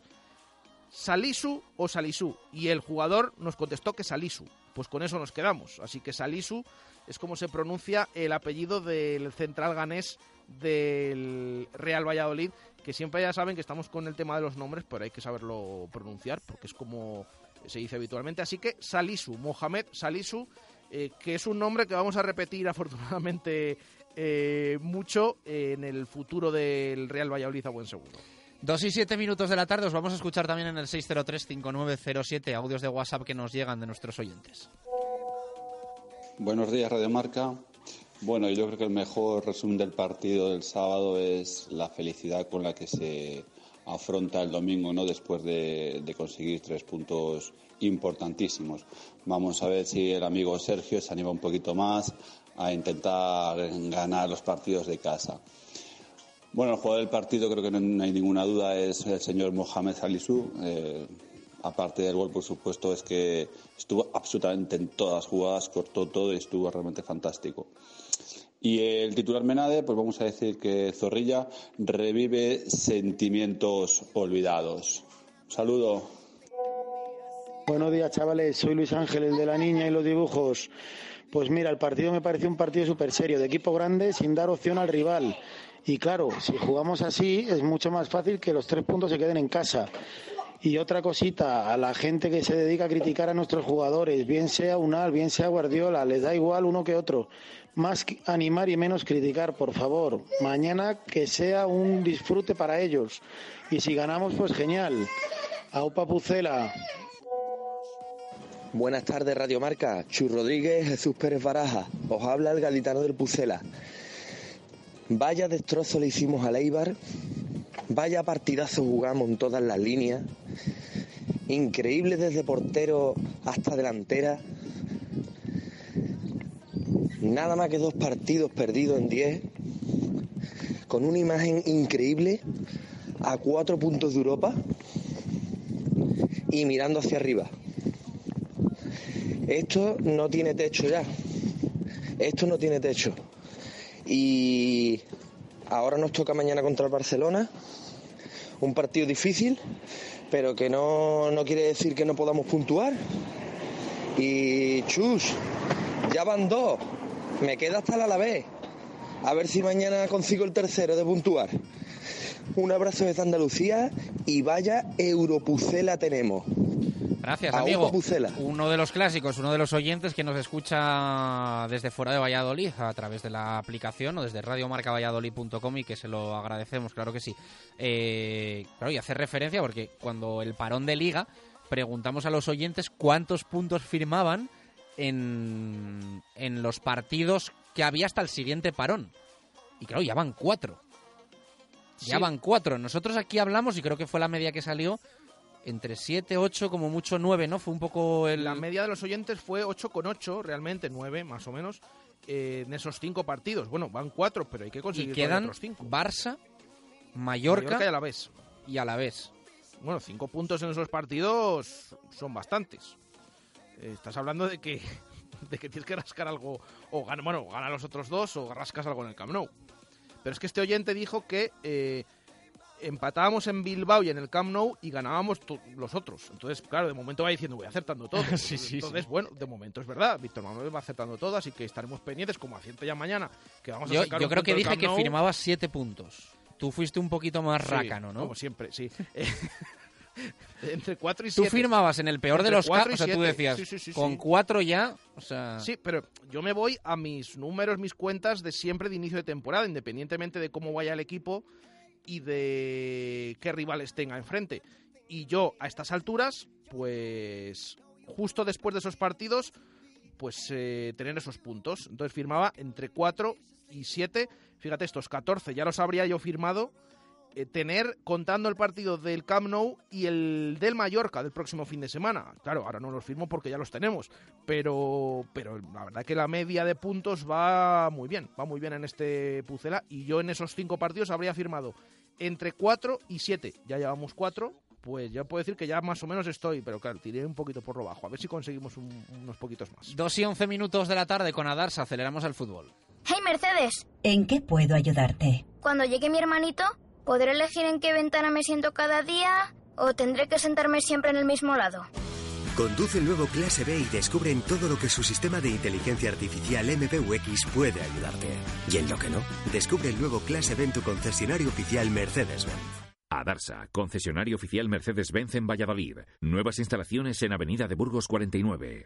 Salisu 0.89 1.61
o 1.75 1.88
Salisú. 1.88 2.38
Y 2.51 2.69
el 2.69 2.79
jugador 2.79 3.33
nos 3.38 3.55
contestó 3.55 3.93
que 3.93 4.03
Salisu. 4.03 4.45
Pues 4.73 4.88
con 4.88 5.03
eso 5.03 5.19
nos 5.19 5.31
quedamos. 5.31 5.79
Así 5.79 5.99
que 5.99 6.13
Salisu 6.13 6.63
es 7.07 7.19
como 7.19 7.35
se 7.35 7.49
pronuncia 7.49 8.09
el 8.13 8.31
apellido 8.31 8.81
del 8.81 9.31
central 9.31 9.73
ganés 9.73 10.19
del 10.47 11.67
Real 11.73 12.07
Valladolid, 12.07 12.51
que 12.83 12.93
siempre 12.93 13.21
ya 13.21 13.33
saben 13.33 13.55
que 13.55 13.61
estamos 13.61 13.89
con 13.89 14.07
el 14.07 14.15
tema 14.15 14.35
de 14.35 14.41
los 14.41 14.57
nombres, 14.57 14.85
pero 14.88 15.03
hay 15.03 15.11
que 15.11 15.21
saberlo 15.21 15.89
pronunciar, 15.91 16.41
porque 16.41 16.67
es 16.67 16.73
como 16.73 17.25
se 17.65 17.79
dice 17.79 17.95
habitualmente. 17.95 18.41
Así 18.41 18.57
que 18.57 18.77
Salisu, 18.79 19.38
Mohamed 19.38 19.88
Salisu, 19.91 20.47
eh, 20.91 21.11
que 21.19 21.35
es 21.35 21.47
un 21.47 21.59
nombre 21.59 21.85
que 21.85 21.95
vamos 21.95 22.15
a 22.15 22.21
repetir 22.21 22.67
afortunadamente 22.69 23.77
eh, 24.15 24.77
mucho 24.81 25.38
en 25.45 25.83
el 25.83 26.07
futuro 26.07 26.51
del 26.51 27.09
Real 27.09 27.31
Valladolid 27.31 27.65
a 27.65 27.69
buen 27.69 27.88
seguro. 27.88 28.36
Dos 28.62 28.84
y 28.84 28.91
siete 28.91 29.18
minutos 29.18 29.49
de 29.49 29.55
la 29.55 29.68
tarde 29.68 29.88
os 29.88 29.93
vamos 29.93 30.12
a 30.14 30.16
escuchar 30.16 30.47
también 30.47 30.70
en 30.70 30.78
el 30.78 30.88
603-5907 30.88 32.55
audios 32.55 32.82
de 32.82 32.88
WhatsApp 32.88 33.24
que 33.24 33.36
nos 33.36 33.53
llegan 33.53 33.80
de 33.80 33.86
nuestros 33.86 34.18
oyentes. 34.18 34.70
Buenos 36.39 36.72
días, 36.72 36.91
Radio 36.91 37.10
Marca. 37.10 37.53
Bueno, 38.22 38.49
yo 38.49 38.66
creo 38.66 38.78
que 38.80 38.84
el 38.86 38.89
mejor 38.89 39.45
resumen 39.45 39.78
del 39.78 39.91
partido 39.91 40.49
del 40.49 40.64
sábado 40.64 41.20
es 41.20 41.68
la 41.72 41.89
felicidad 41.89 42.49
con 42.49 42.64
la 42.64 42.74
que 42.74 42.88
se 42.88 43.45
afronta 43.86 44.41
el 44.41 44.51
domingo, 44.51 44.91
¿no? 44.91 45.05
Después 45.05 45.43
de, 45.43 46.01
de 46.03 46.14
conseguir 46.16 46.60
tres 46.62 46.84
puntos 46.84 47.53
importantísimos. 47.80 48.86
Vamos 49.26 49.62
a 49.62 49.68
ver 49.68 49.86
si 49.86 50.12
el 50.12 50.24
amigo 50.24 50.58
Sergio 50.58 50.99
se 50.99 51.14
anima 51.14 51.30
un 51.30 51.38
poquito 51.38 51.76
más 51.76 52.12
a 52.58 52.74
intentar 52.74 53.58
ganar 53.89 54.28
los 54.28 54.41
partidos 54.41 54.88
de 54.88 54.97
casa. 54.97 55.39
Bueno, 56.58 56.74
el 56.74 56.80
jugador 56.80 57.01
del 57.01 57.10
partido 57.12 57.51
creo 57.51 57.62
que 57.62 57.70
no, 57.70 58.03
hay 58.03 58.12
ninguna 58.12 58.43
duda 58.43 58.76
es 58.76 59.05
el 59.05 59.22
señor 59.22 59.51
Mohamed 59.51 59.93
Salisu. 59.93 60.49
Eh, 60.64 61.05
aparte 61.62 62.01
del 62.01 62.16
gol, 62.16 62.32
por 62.32 62.41
supuesto, 62.41 62.91
es 62.91 63.03
que 63.03 63.47
estuvo 63.78 64.10
absolutamente 64.12 64.76
en 64.76 64.88
todas 64.88 65.14
las 65.18 65.28
jugadas, 65.28 65.70
cortó 65.70 66.08
todo 66.08 66.34
y 66.34 66.38
estuvo 66.38 66.72
realmente 66.72 67.03
fantástico. 67.03 67.68
Y 68.60 68.80
el 68.80 69.14
titular 69.14 69.43
Menade, 69.43 69.84
pues 69.84 69.95
vamos 69.95 70.20
a 70.20 70.24
decir 70.24 70.58
que 70.58 70.91
Zorrilla 70.93 71.47
revive 71.78 72.68
sentimientos 72.68 74.05
olvidados. 74.14 75.03
Saludo. 75.49 76.10
Buenos 77.68 77.91
días, 77.91 78.10
chavales. 78.10 78.58
Soy 78.58 78.74
Luis 78.74 78.93
Ángel, 78.93 79.26
el 79.26 79.38
de 79.38 79.45
la 79.45 79.60
niña 79.60 79.86
y 79.86 79.91
los 79.91 80.03
dibujos. 80.03 80.72
Pues 81.30 81.51
mira, 81.51 81.70
el 81.70 81.78
partido 81.78 82.12
me 82.12 82.22
pareció 82.22 82.49
un 82.49 82.58
partido 82.58 82.88
súper 82.88 83.12
serio, 83.12 83.38
de 83.38 83.45
equipo 83.45 83.74
grande, 83.74 84.12
sin 84.12 84.34
dar 84.34 84.49
opción 84.49 84.80
al 84.80 84.88
rival. 84.88 85.38
Y 85.88 85.99
claro, 85.99 86.27
si 86.41 86.51
jugamos 86.57 87.01
así, 87.01 87.47
es 87.49 87.63
mucho 87.63 87.89
más 87.89 88.09
fácil 88.09 88.41
que 88.41 88.51
los 88.51 88.67
tres 88.67 88.83
puntos 88.83 89.09
se 89.09 89.17
queden 89.17 89.38
en 89.38 89.47
casa. 89.47 89.88
Y 90.61 90.77
otra 90.79 91.01
cosita, 91.01 91.71
a 91.71 91.77
la 91.77 91.93
gente 91.93 92.29
que 92.29 92.43
se 92.43 92.57
dedica 92.57 92.85
a 92.85 92.89
criticar 92.89 93.29
a 93.29 93.33
nuestros 93.33 93.63
jugadores, 93.63 94.27
bien 94.27 94.49
sea 94.49 94.77
Unal, 94.77 95.13
bien 95.13 95.29
sea 95.29 95.47
Guardiola, 95.47 96.03
les 96.03 96.23
da 96.23 96.35
igual 96.35 96.65
uno 96.65 96.83
que 96.83 96.93
otro. 96.93 97.29
Más 97.75 98.05
animar 98.25 98.67
y 98.67 98.75
menos 98.75 99.05
criticar, 99.05 99.55
por 99.55 99.71
favor. 99.71 100.19
Mañana 100.41 101.05
que 101.05 101.25
sea 101.25 101.67
un 101.67 102.03
disfrute 102.03 102.53
para 102.53 102.81
ellos. 102.81 103.21
Y 103.71 103.79
si 103.79 103.95
ganamos, 103.95 104.33
pues 104.33 104.51
genial. 104.51 105.07
Aupa 105.71 106.05
Pucela. 106.05 106.73
Buenas 108.73 109.05
tardes, 109.05 109.38
Radio 109.38 109.61
Marca. 109.61 110.03
Chu 110.09 110.27
Rodríguez, 110.27 110.85
Jesús 110.85 111.15
Pérez 111.15 111.41
Baraja. 111.41 111.88
Os 112.09 112.23
habla 112.23 112.51
el 112.51 112.59
gaditano 112.59 112.99
del 112.99 113.15
Pucela. 113.15 113.61
Vaya 115.10 115.47
destrozo 115.47 116.01
le 116.01 116.08
hicimos 116.08 116.45
a 116.45 116.51
Eibar. 116.60 116.93
Vaya 117.88 118.24
partidazo 118.24 118.84
jugamos 118.84 119.30
en 119.30 119.38
todas 119.38 119.64
las 119.64 119.80
líneas. 119.80 120.22
Increíble 121.47 122.18
desde 122.18 122.43
portero 122.43 123.16
hasta 123.45 123.78
delantera. 123.78 124.38
Nada 127.22 127.55
más 127.55 127.70
que 127.70 127.78
dos 127.78 127.93
partidos 127.93 128.51
perdidos 128.51 128.99
en 128.99 129.08
diez. 129.08 129.41
Con 130.89 131.05
una 131.05 131.20
imagen 131.20 131.64
increíble 131.66 132.41
a 133.22 133.38
cuatro 133.38 133.80
puntos 133.80 134.12
de 134.14 134.20
Europa 134.20 134.53
y 136.51 136.66
mirando 136.66 136.99
hacia 136.99 137.16
arriba. 137.16 137.49
Esto 139.47 139.95
no 140.01 140.28
tiene 140.30 140.53
techo 140.53 140.84
ya. 140.89 141.03
Esto 142.20 142.45
no 142.45 142.58
tiene 142.58 142.82
techo. 142.82 143.16
Y 144.08 145.01
ahora 145.70 145.97
nos 145.97 146.12
toca 146.12 146.34
mañana 146.34 146.62
contra 146.62 146.86
el 146.86 146.91
Barcelona. 146.91 147.49
Un 148.62 148.74
partido 148.74 149.05
difícil, 149.05 149.60
pero 150.32 150.55
que 150.55 150.70
no, 150.70 151.30
no 151.32 151.45
quiere 151.45 151.64
decir 151.64 151.93
que 151.93 152.05
no 152.05 152.16
podamos 152.16 152.45
puntuar. 152.45 152.93
Y 154.18 154.82
chus, 154.84 155.34
ya 156.14 156.24
van 156.24 156.49
dos. 156.49 156.80
Me 157.41 157.58
queda 157.58 157.80
hasta 157.80 157.95
el 157.95 158.01
Alavés. 158.01 158.45
A 159.24 159.34
ver 159.34 159.47
si 159.47 159.62
mañana 159.62 160.08
consigo 160.08 160.45
el 160.45 160.53
tercero 160.53 160.95
de 160.95 161.03
puntuar. 161.03 161.49
Un 162.55 162.72
abrazo 162.72 163.05
desde 163.05 163.22
Andalucía 163.22 163.91
y 164.26 164.41
vaya 164.41 164.86
Europucela 164.97 165.97
tenemos. 165.97 166.43
Gracias, 167.28 167.53
amigo. 167.53 167.91
Uno 168.38 168.69
de 168.69 168.78
los 168.78 168.93
clásicos, 168.93 169.38
uno 169.38 169.51
de 169.51 169.57
los 169.57 169.73
oyentes 169.73 170.13
que 170.13 170.23
nos 170.23 170.38
escucha 170.38 171.67
desde 171.69 171.91
fuera 171.91 172.13
de 172.13 172.19
Valladolid 172.19 172.71
a 172.80 172.93
través 172.93 173.21
de 173.21 173.30
la 173.30 173.57
aplicación 173.57 174.17
o 174.17 174.23
desde 174.23 174.41
radiomarcavalladolid.com 174.41 175.78
y 175.78 175.84
que 175.84 175.97
se 175.97 176.07
lo 176.07 176.36
agradecemos, 176.38 176.93
claro 176.93 177.11
que 177.11 177.19
sí. 177.19 177.36
Eh, 177.78 178.65
claro, 178.78 178.91
y 178.91 178.97
hace 178.97 179.13
referencia 179.13 179.59
porque 179.59 179.89
cuando 179.99 180.41
el 180.41 180.53
parón 180.53 180.86
de 180.86 180.95
liga 180.95 181.28
preguntamos 181.69 182.25
a 182.25 182.30
los 182.30 182.47
oyentes 182.47 182.89
cuántos 182.89 183.43
puntos 183.43 183.82
firmaban 183.82 184.49
en, 184.95 186.23
en 186.36 186.61
los 186.63 186.80
partidos 186.80 187.51
que 187.75 187.84
había 187.84 188.05
hasta 188.05 188.21
el 188.21 188.30
siguiente 188.30 188.71
parón. 188.71 189.11
Y 189.82 189.86
claro, 189.86 190.01
ya 190.01 190.13
van 190.13 190.32
cuatro. 190.32 190.82
Ya 191.99 192.15
Sí. 192.17 192.21
van 192.21 192.38
cuatro. 192.38 192.78
Nosotros 192.78 193.17
aquí 193.17 193.39
hablamos, 193.39 193.75
y 193.78 193.82
creo 193.82 193.97
que 193.97 194.07
fue 194.07 194.19
la 194.19 194.28
media 194.28 194.51
que 194.51 194.61
salió, 194.61 194.99
entre 195.68 195.97
7, 195.97 196.38
8, 196.38 196.70
como 196.70 196.89
mucho 196.89 197.20
9, 197.20 197.45
¿no? 197.45 197.59
Fue 197.59 197.74
un 197.74 197.80
poco 197.80 198.30
el... 198.30 198.45
La 198.45 198.55
media 198.55 198.84
de 198.84 198.88
los 198.88 199.03
oyentes 199.03 199.41
fue 199.41 199.65
8,8, 199.65 200.41
realmente 200.41 200.89
9 200.89 201.26
más 201.26 201.45
o 201.45 201.51
menos, 201.51 201.82
eh, 202.26 202.63
en 202.65 202.74
esos 202.74 202.99
cinco 203.01 203.26
partidos. 203.26 203.68
Bueno, 203.68 203.89
van 203.89 204.09
cuatro, 204.09 204.49
pero 204.49 204.63
hay 204.63 204.72
que 204.72 204.80
Y 204.80 204.82
conseguir 204.82 205.13
quedan 205.13 205.43
otros 205.43 205.59
cinco. 205.59 205.84
Barça, 205.84 206.38
Mallorca, 207.15 207.63
Mallorca 207.63 207.84
y 207.84 207.88
Alavés. 207.88 208.32
y 208.65 208.78
Alavés. 208.78 209.34
Bueno, 209.82 209.99
cinco 209.99 210.30
puntos 210.30 210.61
en 210.61 210.70
esos 210.70 210.88
partidos 210.88 211.95
son 212.11 212.34
bastantes. 212.34 212.95
Eh, 213.82 213.91
estás 213.93 214.15
hablando 214.15 214.47
de 214.47 214.59
que, 214.59 214.82
de 215.49 215.57
que 215.57 215.68
tienes 215.68 215.86
que 215.86 215.97
rascar 215.97 216.30
algo, 216.30 216.61
o 216.91 217.03
gana, 217.03 217.22
bueno, 217.24 217.45
gana 217.45 217.70
los 217.70 217.84
otros 217.84 218.07
dos, 218.07 218.38
o 218.38 218.53
rascas 218.53 218.88
algo 218.88 219.03
en 219.03 219.09
el 219.09 219.15
Camp 219.15 219.34
Nou. 219.34 219.49
Pero 220.24 220.34
es 220.34 220.39
que 220.39 220.47
este 220.47 220.61
oyente 220.61 220.93
dijo 220.93 221.28
que 221.28 221.51
eh, 221.63 222.05
empatábamos 222.82 223.47
en 223.47 223.63
Bilbao 223.63 224.03
y 224.03 224.09
en 224.09 224.17
el 224.17 224.30
Camp 224.30 224.51
Nou 224.51 224.78
y 224.82 224.89
ganábamos 224.91 225.39
los 225.75 225.93
otros. 225.95 226.30
Entonces, 226.32 226.61
claro, 226.67 226.88
de 226.88 226.93
momento 226.93 227.23
va 227.23 227.30
diciendo, 227.30 227.55
voy 227.57 227.65
acertando 227.67 228.07
todo. 228.07 228.23
Sí, 228.38 228.57
sí, 228.57 228.75
Entonces, 228.75 229.03
sí. 229.03 229.09
bueno, 229.09 229.30
de 229.32 229.45
momento 229.45 229.82
es 229.82 229.88
verdad. 229.88 230.19
Víctor 230.19 230.43
Manuel 230.43 230.73
va 230.73 230.80
acertando 230.80 231.17
todo, 231.17 231.36
así 231.38 231.51
que 231.51 231.65
estaremos 231.65 231.99
pendientes, 232.01 232.38
como 232.38 232.55
acierto 232.57 232.86
ya 232.86 232.95
mañana, 232.95 233.30
que 233.63 233.71
vamos 233.71 233.89
a 233.91 233.93
Yo, 233.93 234.03
sacar 234.03 234.19
yo 234.21 234.28
un 234.28 234.32
creo 234.32 234.43
que 234.43 234.53
dije 234.55 234.78
que 234.78 234.86
Nou. 234.88 234.95
firmaba 234.95 235.34
7 235.34 235.69
puntos. 235.69 236.30
Tú 236.57 236.71
fuiste 236.71 236.99
un 236.99 237.07
poquito 237.09 237.41
más 237.43 237.61
rácano, 237.67 238.11
¿no? 238.11 238.21
Como 238.21 238.36
siempre, 238.36 238.71
sí. 238.71 238.89
Entre 240.63 240.95
4 240.95 241.28
y 241.28 241.30
Tú 241.30 241.43
7. 241.43 241.49
firmabas 241.51 241.99
en 241.99 242.07
el 242.07 242.19
peor 242.19 242.41
de 242.41 242.49
los 242.49 242.67
casos, 242.67 242.93
o 242.93 242.97
sea, 242.97 243.05
tú 243.05 243.21
siete. 243.21 243.28
decías, 243.28 243.57
Sí, 243.57 243.65
sí, 243.67 243.78
sí, 243.78 243.93
con 243.93 244.13
sí. 244.13 244.17
4 244.17 244.61
ya, 244.61 244.95
o 245.15 245.21
sea... 245.21 245.59
Sí, 245.59 245.78
pero 245.78 246.03
yo 246.32 246.41
me 246.41 246.53
voy 246.53 246.75
a 246.84 246.95
mis 246.97 247.38
números, 247.38 247.78
mis 247.78 247.93
cuentas 247.93 248.41
de 248.41 248.51
siempre 248.51 248.89
de 248.89 248.95
inicio 248.95 249.17
de 249.17 249.23
temporada, 249.23 249.67
independientemente 249.67 250.39
de 250.39 250.49
cómo 250.49 250.73
vaya 250.73 250.93
el 250.93 250.99
equipo 250.99 251.43
y 252.08 252.22
de 252.22 253.38
qué 253.39 253.51
rivales 253.51 253.93
tenga 253.93 254.18
enfrente. 254.18 254.64
Y 255.08 255.28
yo, 255.28 255.53
a 255.60 255.68
estas 255.68 255.91
alturas, 255.91 256.47
pues 256.72 257.78
justo 258.08 258.45
después 258.45 258.74
de 258.74 258.80
esos 258.80 258.95
partidos, 258.95 259.53
pues 260.16 260.47
eh, 260.49 260.93
tener 260.97 261.16
esos 261.18 261.38
puntos. 261.38 261.88
Entonces 261.91 262.14
firmaba 262.14 262.53
entre 262.55 262.89
4 262.89 263.36
y 263.70 263.84
7. 263.84 264.30
Fíjate, 264.58 264.86
estos 264.86 265.10
14 265.10 265.53
ya 265.53 265.66
los 265.66 265.80
habría 265.80 266.05
yo 266.05 266.18
firmado. 266.18 266.72
Eh, 267.39 267.45
tener 267.45 267.97
contando 268.03 268.49
el 268.49 268.55
partido 268.55 268.97
del 268.97 269.23
Camp 269.25 269.47
Nou 269.47 269.77
y 269.91 270.05
el 270.07 270.57
del 270.59 270.73
Mallorca 270.75 271.21
del 271.21 271.31
próximo 271.31 271.65
fin 271.65 271.81
de 271.81 271.88
semana. 271.89 272.33
Claro, 272.43 272.65
ahora 272.65 272.79
no 272.79 272.89
los 272.91 273.03
firmo 273.05 273.27
porque 273.27 273.49
ya 273.49 273.57
los 273.57 273.69
tenemos, 273.69 274.09
pero, 274.45 275.25
pero 275.33 275.59
la 275.73 275.85
verdad 275.85 276.03
que 276.03 276.15
la 276.15 276.27
media 276.27 276.65
de 276.65 276.73
puntos 276.75 277.29
va 277.29 277.89
muy 277.91 278.07
bien, 278.07 278.29
va 278.39 278.45
muy 278.45 278.59
bien 278.59 278.73
en 278.73 278.83
este 278.85 279.43
Pucela 279.43 279.83
y 279.89 280.05
yo 280.05 280.19
en 280.19 280.29
esos 280.29 280.55
cinco 280.55 280.77
partidos 280.77 281.11
habría 281.11 281.33
firmado 281.33 281.73
entre 282.17 282.53
4 282.53 282.97
y 283.09 283.19
7. 283.19 283.53
Ya 283.67 283.77
llevamos 283.77 284.13
4, 284.13 284.53
pues 284.81 285.11
ya 285.11 285.23
puedo 285.25 285.39
decir 285.41 285.55
que 285.55 285.67
ya 285.67 285.81
más 285.81 286.01
o 286.01 286.07
menos 286.07 286.25
estoy, 286.27 286.61
pero 286.61 286.79
claro, 286.79 286.97
tiré 286.99 287.25
un 287.25 287.35
poquito 287.35 287.61
por 287.61 287.77
lo 287.77 287.83
bajo, 287.83 288.07
a 288.07 288.09
ver 288.09 288.19
si 288.19 288.27
conseguimos 288.27 288.77
un- 288.77 289.05
unos 289.21 289.38
poquitos 289.38 289.69
más. 289.75 289.95
2 289.95 290.17
y 290.17 290.25
11 290.25 290.47
minutos 290.47 290.88
de 290.88 290.95
la 290.95 291.05
tarde 291.05 291.33
con 291.33 291.45
Adarsa, 291.45 291.83
aceleramos 291.83 292.23
al 292.23 292.33
fútbol. 292.33 292.71
Hey 293.05 293.17
Mercedes, 293.23 293.85
¿En 294.03 294.25
qué 294.25 294.41
puedo 294.41 294.73
ayudarte? 294.75 295.45
cuando 295.61 295.83
llegue 295.85 296.09
mi 296.09 296.17
hermanito, 296.17 296.63
¿podré 297.08 297.32
elegir 297.32 297.66
en 297.66 297.80
qué 297.80 297.93
ventana 297.93 298.30
me 298.30 298.43
siento 298.43 298.74
cada 298.74 299.01
día 299.01 299.55
o 299.78 299.93
tendré 299.93 300.28
que 300.28 300.38
sentarme 300.38 300.82
siempre 300.82 301.10
en 301.10 301.16
el 301.16 301.26
mismo 301.26 301.55
lado? 301.55 301.86
Conduce 302.58 302.97
el 302.97 303.05
nuevo 303.05 303.28
Clase 303.28 303.64
B 303.64 303.78
y 303.78 303.86
descubre 303.86 304.30
en 304.30 304.41
todo 304.41 304.68
lo 304.68 304.78
que 304.78 304.89
su 304.89 305.03
sistema 305.03 305.39
de 305.39 305.49
inteligencia 305.49 306.10
artificial 306.10 306.66
MBUX 306.66 307.45
puede 307.55 307.82
ayudarte. 307.82 308.28
Y 308.70 308.78
en 308.78 308.89
lo 308.89 308.97
que 308.97 309.10
no, 309.10 309.22
descubre 309.53 309.89
el 309.89 309.99
nuevo 309.99 310.20
Clase 310.20 310.55
B 310.55 310.66
en 310.66 310.74
tu 310.74 310.82
concesionario 310.82 311.47
oficial 311.47 311.89
Mercedes-Benz. 311.89 312.88
Adarsa, 313.10 313.70
concesionario 313.72 314.36
oficial 314.36 314.68
Mercedes-Benz 314.68 315.36
en 315.36 315.47
Valladolid. 315.47 315.99
Nuevas 316.20 316.60
instalaciones 316.60 317.22
en 317.22 317.32
Avenida 317.32 317.68
de 317.68 317.76
Burgos 317.76 318.05
49. 318.08 318.86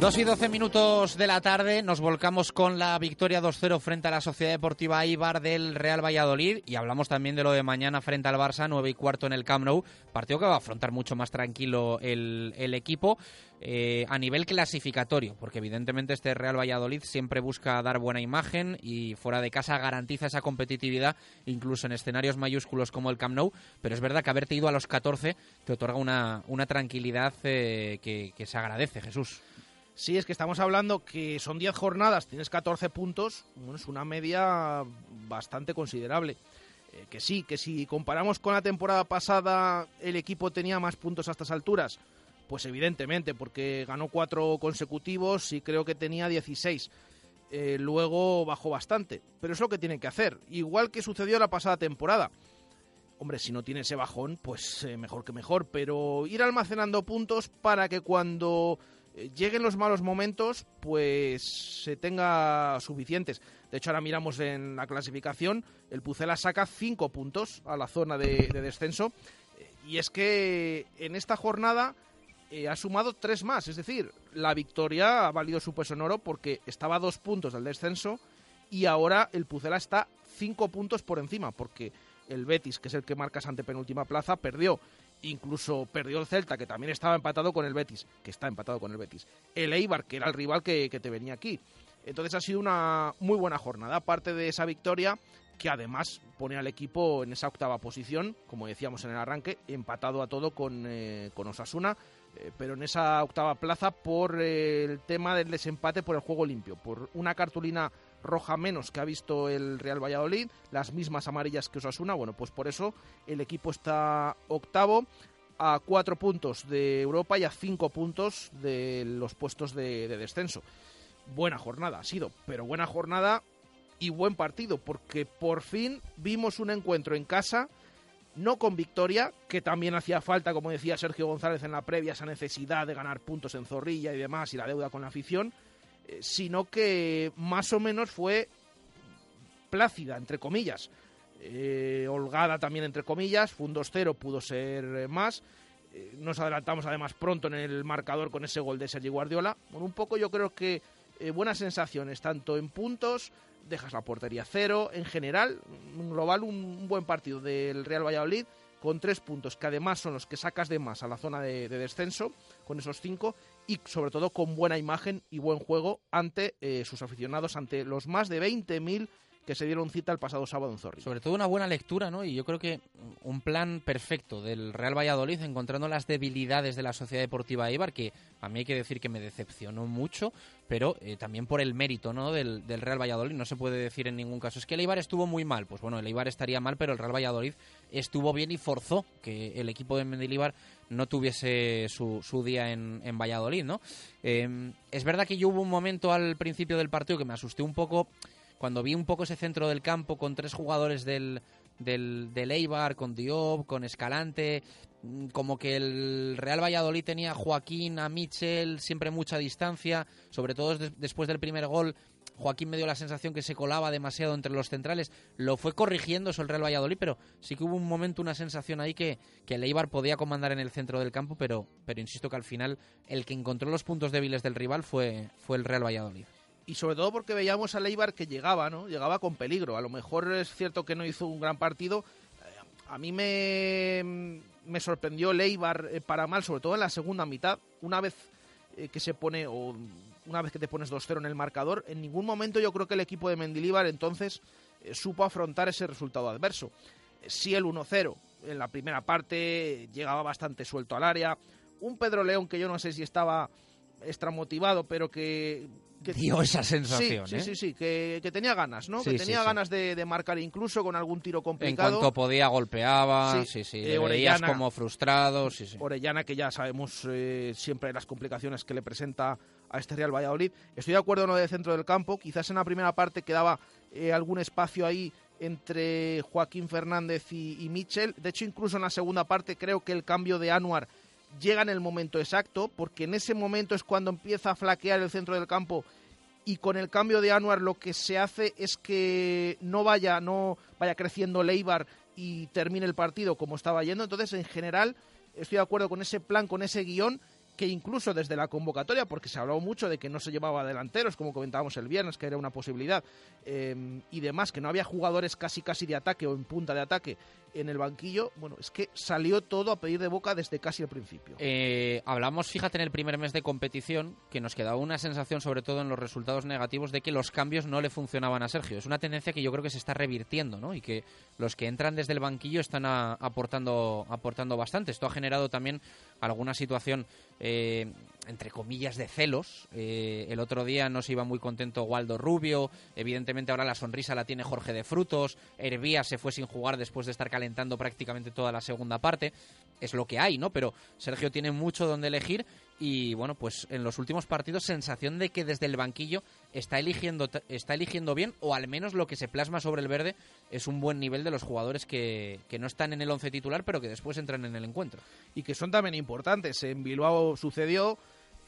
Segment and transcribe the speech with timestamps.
[0.00, 4.10] Dos y 12 minutos de la tarde nos volcamos con la victoria 2-0 frente a
[4.10, 8.28] la Sociedad Deportiva Ibar del Real Valladolid y hablamos también de lo de mañana frente
[8.28, 11.16] al Barça, 9 y cuarto en el Camp Nou, partido que va a afrontar mucho
[11.16, 13.16] más tranquilo el, el equipo
[13.62, 19.14] eh, a nivel clasificatorio, porque evidentemente este Real Valladolid siempre busca dar buena imagen y
[19.14, 21.16] fuera de casa garantiza esa competitividad
[21.46, 24.72] incluso en escenarios mayúsculos como el Camp Nou, pero es verdad que haberte ido a
[24.72, 29.40] los 14 te otorga una, una tranquilidad eh, que, que se agradece, Jesús.
[29.96, 34.04] Sí, es que estamos hablando que son 10 jornadas, tienes 14 puntos, bueno, es una
[34.04, 34.84] media
[35.26, 36.36] bastante considerable.
[36.92, 41.28] Eh, que sí, que si comparamos con la temporada pasada, el equipo tenía más puntos
[41.28, 41.98] a estas alturas,
[42.46, 46.90] pues evidentemente, porque ganó cuatro consecutivos y creo que tenía 16.
[47.50, 51.48] Eh, luego bajó bastante, pero es lo que tiene que hacer, igual que sucedió la
[51.48, 52.30] pasada temporada.
[53.18, 57.48] Hombre, si no tiene ese bajón, pues eh, mejor que mejor, pero ir almacenando puntos
[57.48, 58.78] para que cuando
[59.34, 61.42] lleguen los malos momentos, pues
[61.84, 63.40] se tenga suficientes.
[63.70, 68.18] De hecho, ahora miramos en la clasificación, el Pucela saca 5 puntos a la zona
[68.18, 69.12] de, de descenso.
[69.86, 71.94] Y es que en esta jornada
[72.50, 76.18] eh, ha sumado tres más, es decir, la victoria ha valido su peso en oro
[76.18, 78.20] porque estaba a dos puntos del descenso
[78.70, 81.92] y ahora el Pucela está cinco puntos por encima porque
[82.28, 84.78] el Betis, que es el que marca esa antepenúltima plaza, perdió.
[85.22, 88.92] Incluso perdió el Celta, que también estaba empatado con el Betis, que está empatado con
[88.92, 89.26] el Betis.
[89.54, 91.58] El Eibar, que era el rival que, que te venía aquí.
[92.04, 95.18] Entonces ha sido una muy buena jornada, aparte de esa victoria
[95.58, 100.22] que además pone al equipo en esa octava posición, como decíamos en el arranque, empatado
[100.22, 101.96] a todo con, eh, con Osasuna,
[102.36, 106.44] eh, pero en esa octava plaza por eh, el tema del desempate por el juego
[106.44, 107.90] limpio, por una cartulina
[108.26, 112.50] roja menos que ha visto el Real Valladolid, las mismas amarillas que Osasuna, bueno, pues
[112.50, 112.94] por eso
[113.26, 115.06] el equipo está octavo
[115.58, 120.62] a cuatro puntos de Europa y a cinco puntos de los puestos de, de descenso.
[121.34, 123.42] Buena jornada ha sido, pero buena jornada
[123.98, 127.68] y buen partido, porque por fin vimos un encuentro en casa,
[128.34, 132.26] no con victoria, que también hacía falta, como decía Sergio González en la previa, esa
[132.26, 135.54] necesidad de ganar puntos en Zorrilla y demás, y la deuda con la afición,
[136.20, 138.48] sino que más o menos fue
[139.70, 140.90] plácida, entre comillas.
[141.40, 145.42] Eh, holgada también, entre comillas, fue un 2-0, pudo ser eh, más.
[145.92, 149.56] Eh, nos adelantamos además pronto en el marcador con ese gol de Sergi Guardiola.
[149.70, 150.82] Bueno, un poco yo creo que
[151.20, 153.32] eh, buenas sensaciones, tanto en puntos,
[153.68, 155.58] dejas la portería cero, en general,
[155.98, 158.46] en global un, un buen partido del Real Valladolid
[158.80, 161.68] con tres puntos, que además son los que sacas de más a la zona de,
[161.68, 162.32] de descenso,
[162.66, 163.34] con esos cinco,
[163.66, 168.06] y sobre todo con buena imagen y buen juego ante eh, sus aficionados, ante los
[168.06, 169.08] más de 20.000
[169.46, 171.04] que se dieron cita el pasado sábado en Zorrilla.
[171.04, 172.24] Sobre todo una buena lectura, ¿no?
[172.24, 172.80] Y yo creo que
[173.22, 178.12] un plan perfecto del Real Valladolid, encontrando las debilidades de la Sociedad Deportiva Eibar, que
[178.40, 180.32] a mí hay que decir que me decepcionó mucho,
[180.66, 182.32] pero eh, también por el mérito, ¿no?
[182.32, 183.36] Del, del, Real Valladolid.
[183.36, 184.58] No se puede decir en ningún caso.
[184.58, 185.66] Es que el Eibar estuvo muy mal.
[185.66, 187.54] Pues bueno, el Eibar estaría mal, pero el Real Valladolid
[187.92, 190.54] estuvo bien y forzó que el equipo de Mendilibar
[190.88, 193.80] no tuviese su, su día en, en, Valladolid, ¿no?
[194.22, 197.62] Eh, es verdad que yo hubo un momento al principio del partido que me asusté
[197.62, 198.08] un poco
[198.58, 201.42] cuando vi un poco ese centro del campo con tres jugadores del,
[201.78, 204.62] del, del Eibar, con Diop, con Escalante,
[205.02, 210.54] mm, como que el Real Valladolid tenía a Joaquín, a Michel, siempre mucha distancia, sobre
[210.54, 211.94] todo des después del primer gol.
[212.36, 215.10] Joaquín me dio la sensación que se colaba demasiado entre los centrales.
[215.36, 218.80] Lo fue corrigiendo eso el Real Valladolid, pero sí que hubo un momento, una sensación
[218.80, 222.36] ahí que, que el podía comandar en el centro del campo, pero, pero insisto que
[222.36, 226.24] al final el que encontró los puntos débiles del rival fue, fue el Real Valladolid
[226.66, 228.88] y sobre todo porque veíamos a Leibar que llegaba, ¿no?
[228.88, 229.76] Llegaba con peligro.
[229.76, 232.04] A lo mejor es cierto que no hizo un gran partido.
[232.88, 237.60] A mí me, me sorprendió Leibar eh, para mal, sobre todo en la segunda mitad.
[237.82, 238.14] Una vez
[238.76, 239.46] eh, que se pone,
[240.26, 242.94] una vez que te pones 2-0 en el marcador, en ningún momento yo creo que
[242.94, 244.40] el equipo de Mendilíbar entonces
[244.82, 246.70] eh, supo afrontar ese resultado adverso.
[247.26, 251.36] Sí el 1-0 en la primera parte llegaba bastante suelto al área.
[251.80, 253.50] Un Pedro León que yo no sé si estaba
[254.02, 255.66] extramotivado, pero que
[256.02, 257.26] que dio esa sensación.
[257.26, 257.40] Sí, ¿eh?
[257.40, 259.02] sí, sí, sí, que, que, tenía ganas, ¿no?
[259.02, 261.88] Sí, que tenía sí, ganas de, de, marcar incluso con algún tiro complicado.
[261.88, 265.76] En cuanto podía golpeaba, sí, sí, eh, veías como frustrado, sí, sí.
[265.80, 269.38] Orellana, que ya sabemos eh, siempre las complicaciones que le presenta
[269.70, 270.52] a este Real Valladolid.
[270.74, 273.58] Estoy de acuerdo en lo de centro del campo, quizás en la primera parte quedaba
[273.92, 278.14] eh, algún espacio ahí entre Joaquín Fernández y, y Michel.
[278.16, 280.88] De hecho, incluso en la segunda parte creo que el cambio de Anuar
[281.40, 285.10] llega en el momento exacto, porque en ese momento es cuando empieza a flaquear el
[285.10, 285.84] centro del campo
[286.44, 290.56] y con el cambio de Anuar lo que se hace es que no vaya, no
[290.78, 294.04] vaya creciendo Leibar y termine el partido como estaba yendo.
[294.04, 294.94] Entonces, en general,
[295.34, 297.20] estoy de acuerdo con ese plan, con ese guion
[297.56, 301.16] que incluso desde la convocatoria, porque se habló mucho de que no se llevaba delanteros,
[301.16, 303.02] como comentábamos el viernes, que era una posibilidad,
[303.44, 306.80] eh, y demás, que no había jugadores casi casi de ataque o en punta de
[306.80, 307.16] ataque
[307.60, 310.88] en el banquillo, bueno, es que salió todo a pedir de boca desde casi el
[310.88, 311.36] principio.
[311.38, 315.62] Eh, hablamos, fíjate, en el primer mes de competición, que nos quedaba una sensación, sobre
[315.62, 318.78] todo en los resultados negativos, de que los cambios no le funcionaban a Sergio.
[318.78, 320.74] Es una tendencia que yo creo que se está revirtiendo, ¿no?
[320.74, 321.04] Y que
[321.38, 324.90] los que entran desde el banquillo están aportando, aportando bastante.
[324.90, 325.80] Esto ha generado también
[326.20, 327.06] alguna situación
[327.40, 327.92] eh,
[328.26, 329.68] entre comillas, de celos.
[329.72, 334.14] Eh, el otro día no se iba muy contento Waldo Rubio, evidentemente ahora la sonrisa
[334.14, 338.30] la tiene Jorge de Frutos, Hervía se fue sin jugar después de estar calentando prácticamente
[338.30, 339.32] toda la segunda parte.
[339.80, 340.50] Es lo que hay, ¿no?
[340.50, 342.46] Pero Sergio tiene mucho donde elegir
[342.78, 346.22] y bueno, pues en los últimos partidos sensación de que desde el banquillo
[346.52, 350.14] está eligiendo, está eligiendo bien o al menos lo que se plasma sobre el verde
[350.50, 353.64] es un buen nivel de los jugadores que, que no están en el once titular
[353.64, 355.00] pero que después entran en el encuentro.
[355.34, 356.62] Y que son también importantes.
[356.62, 357.98] En Bilbao sucedió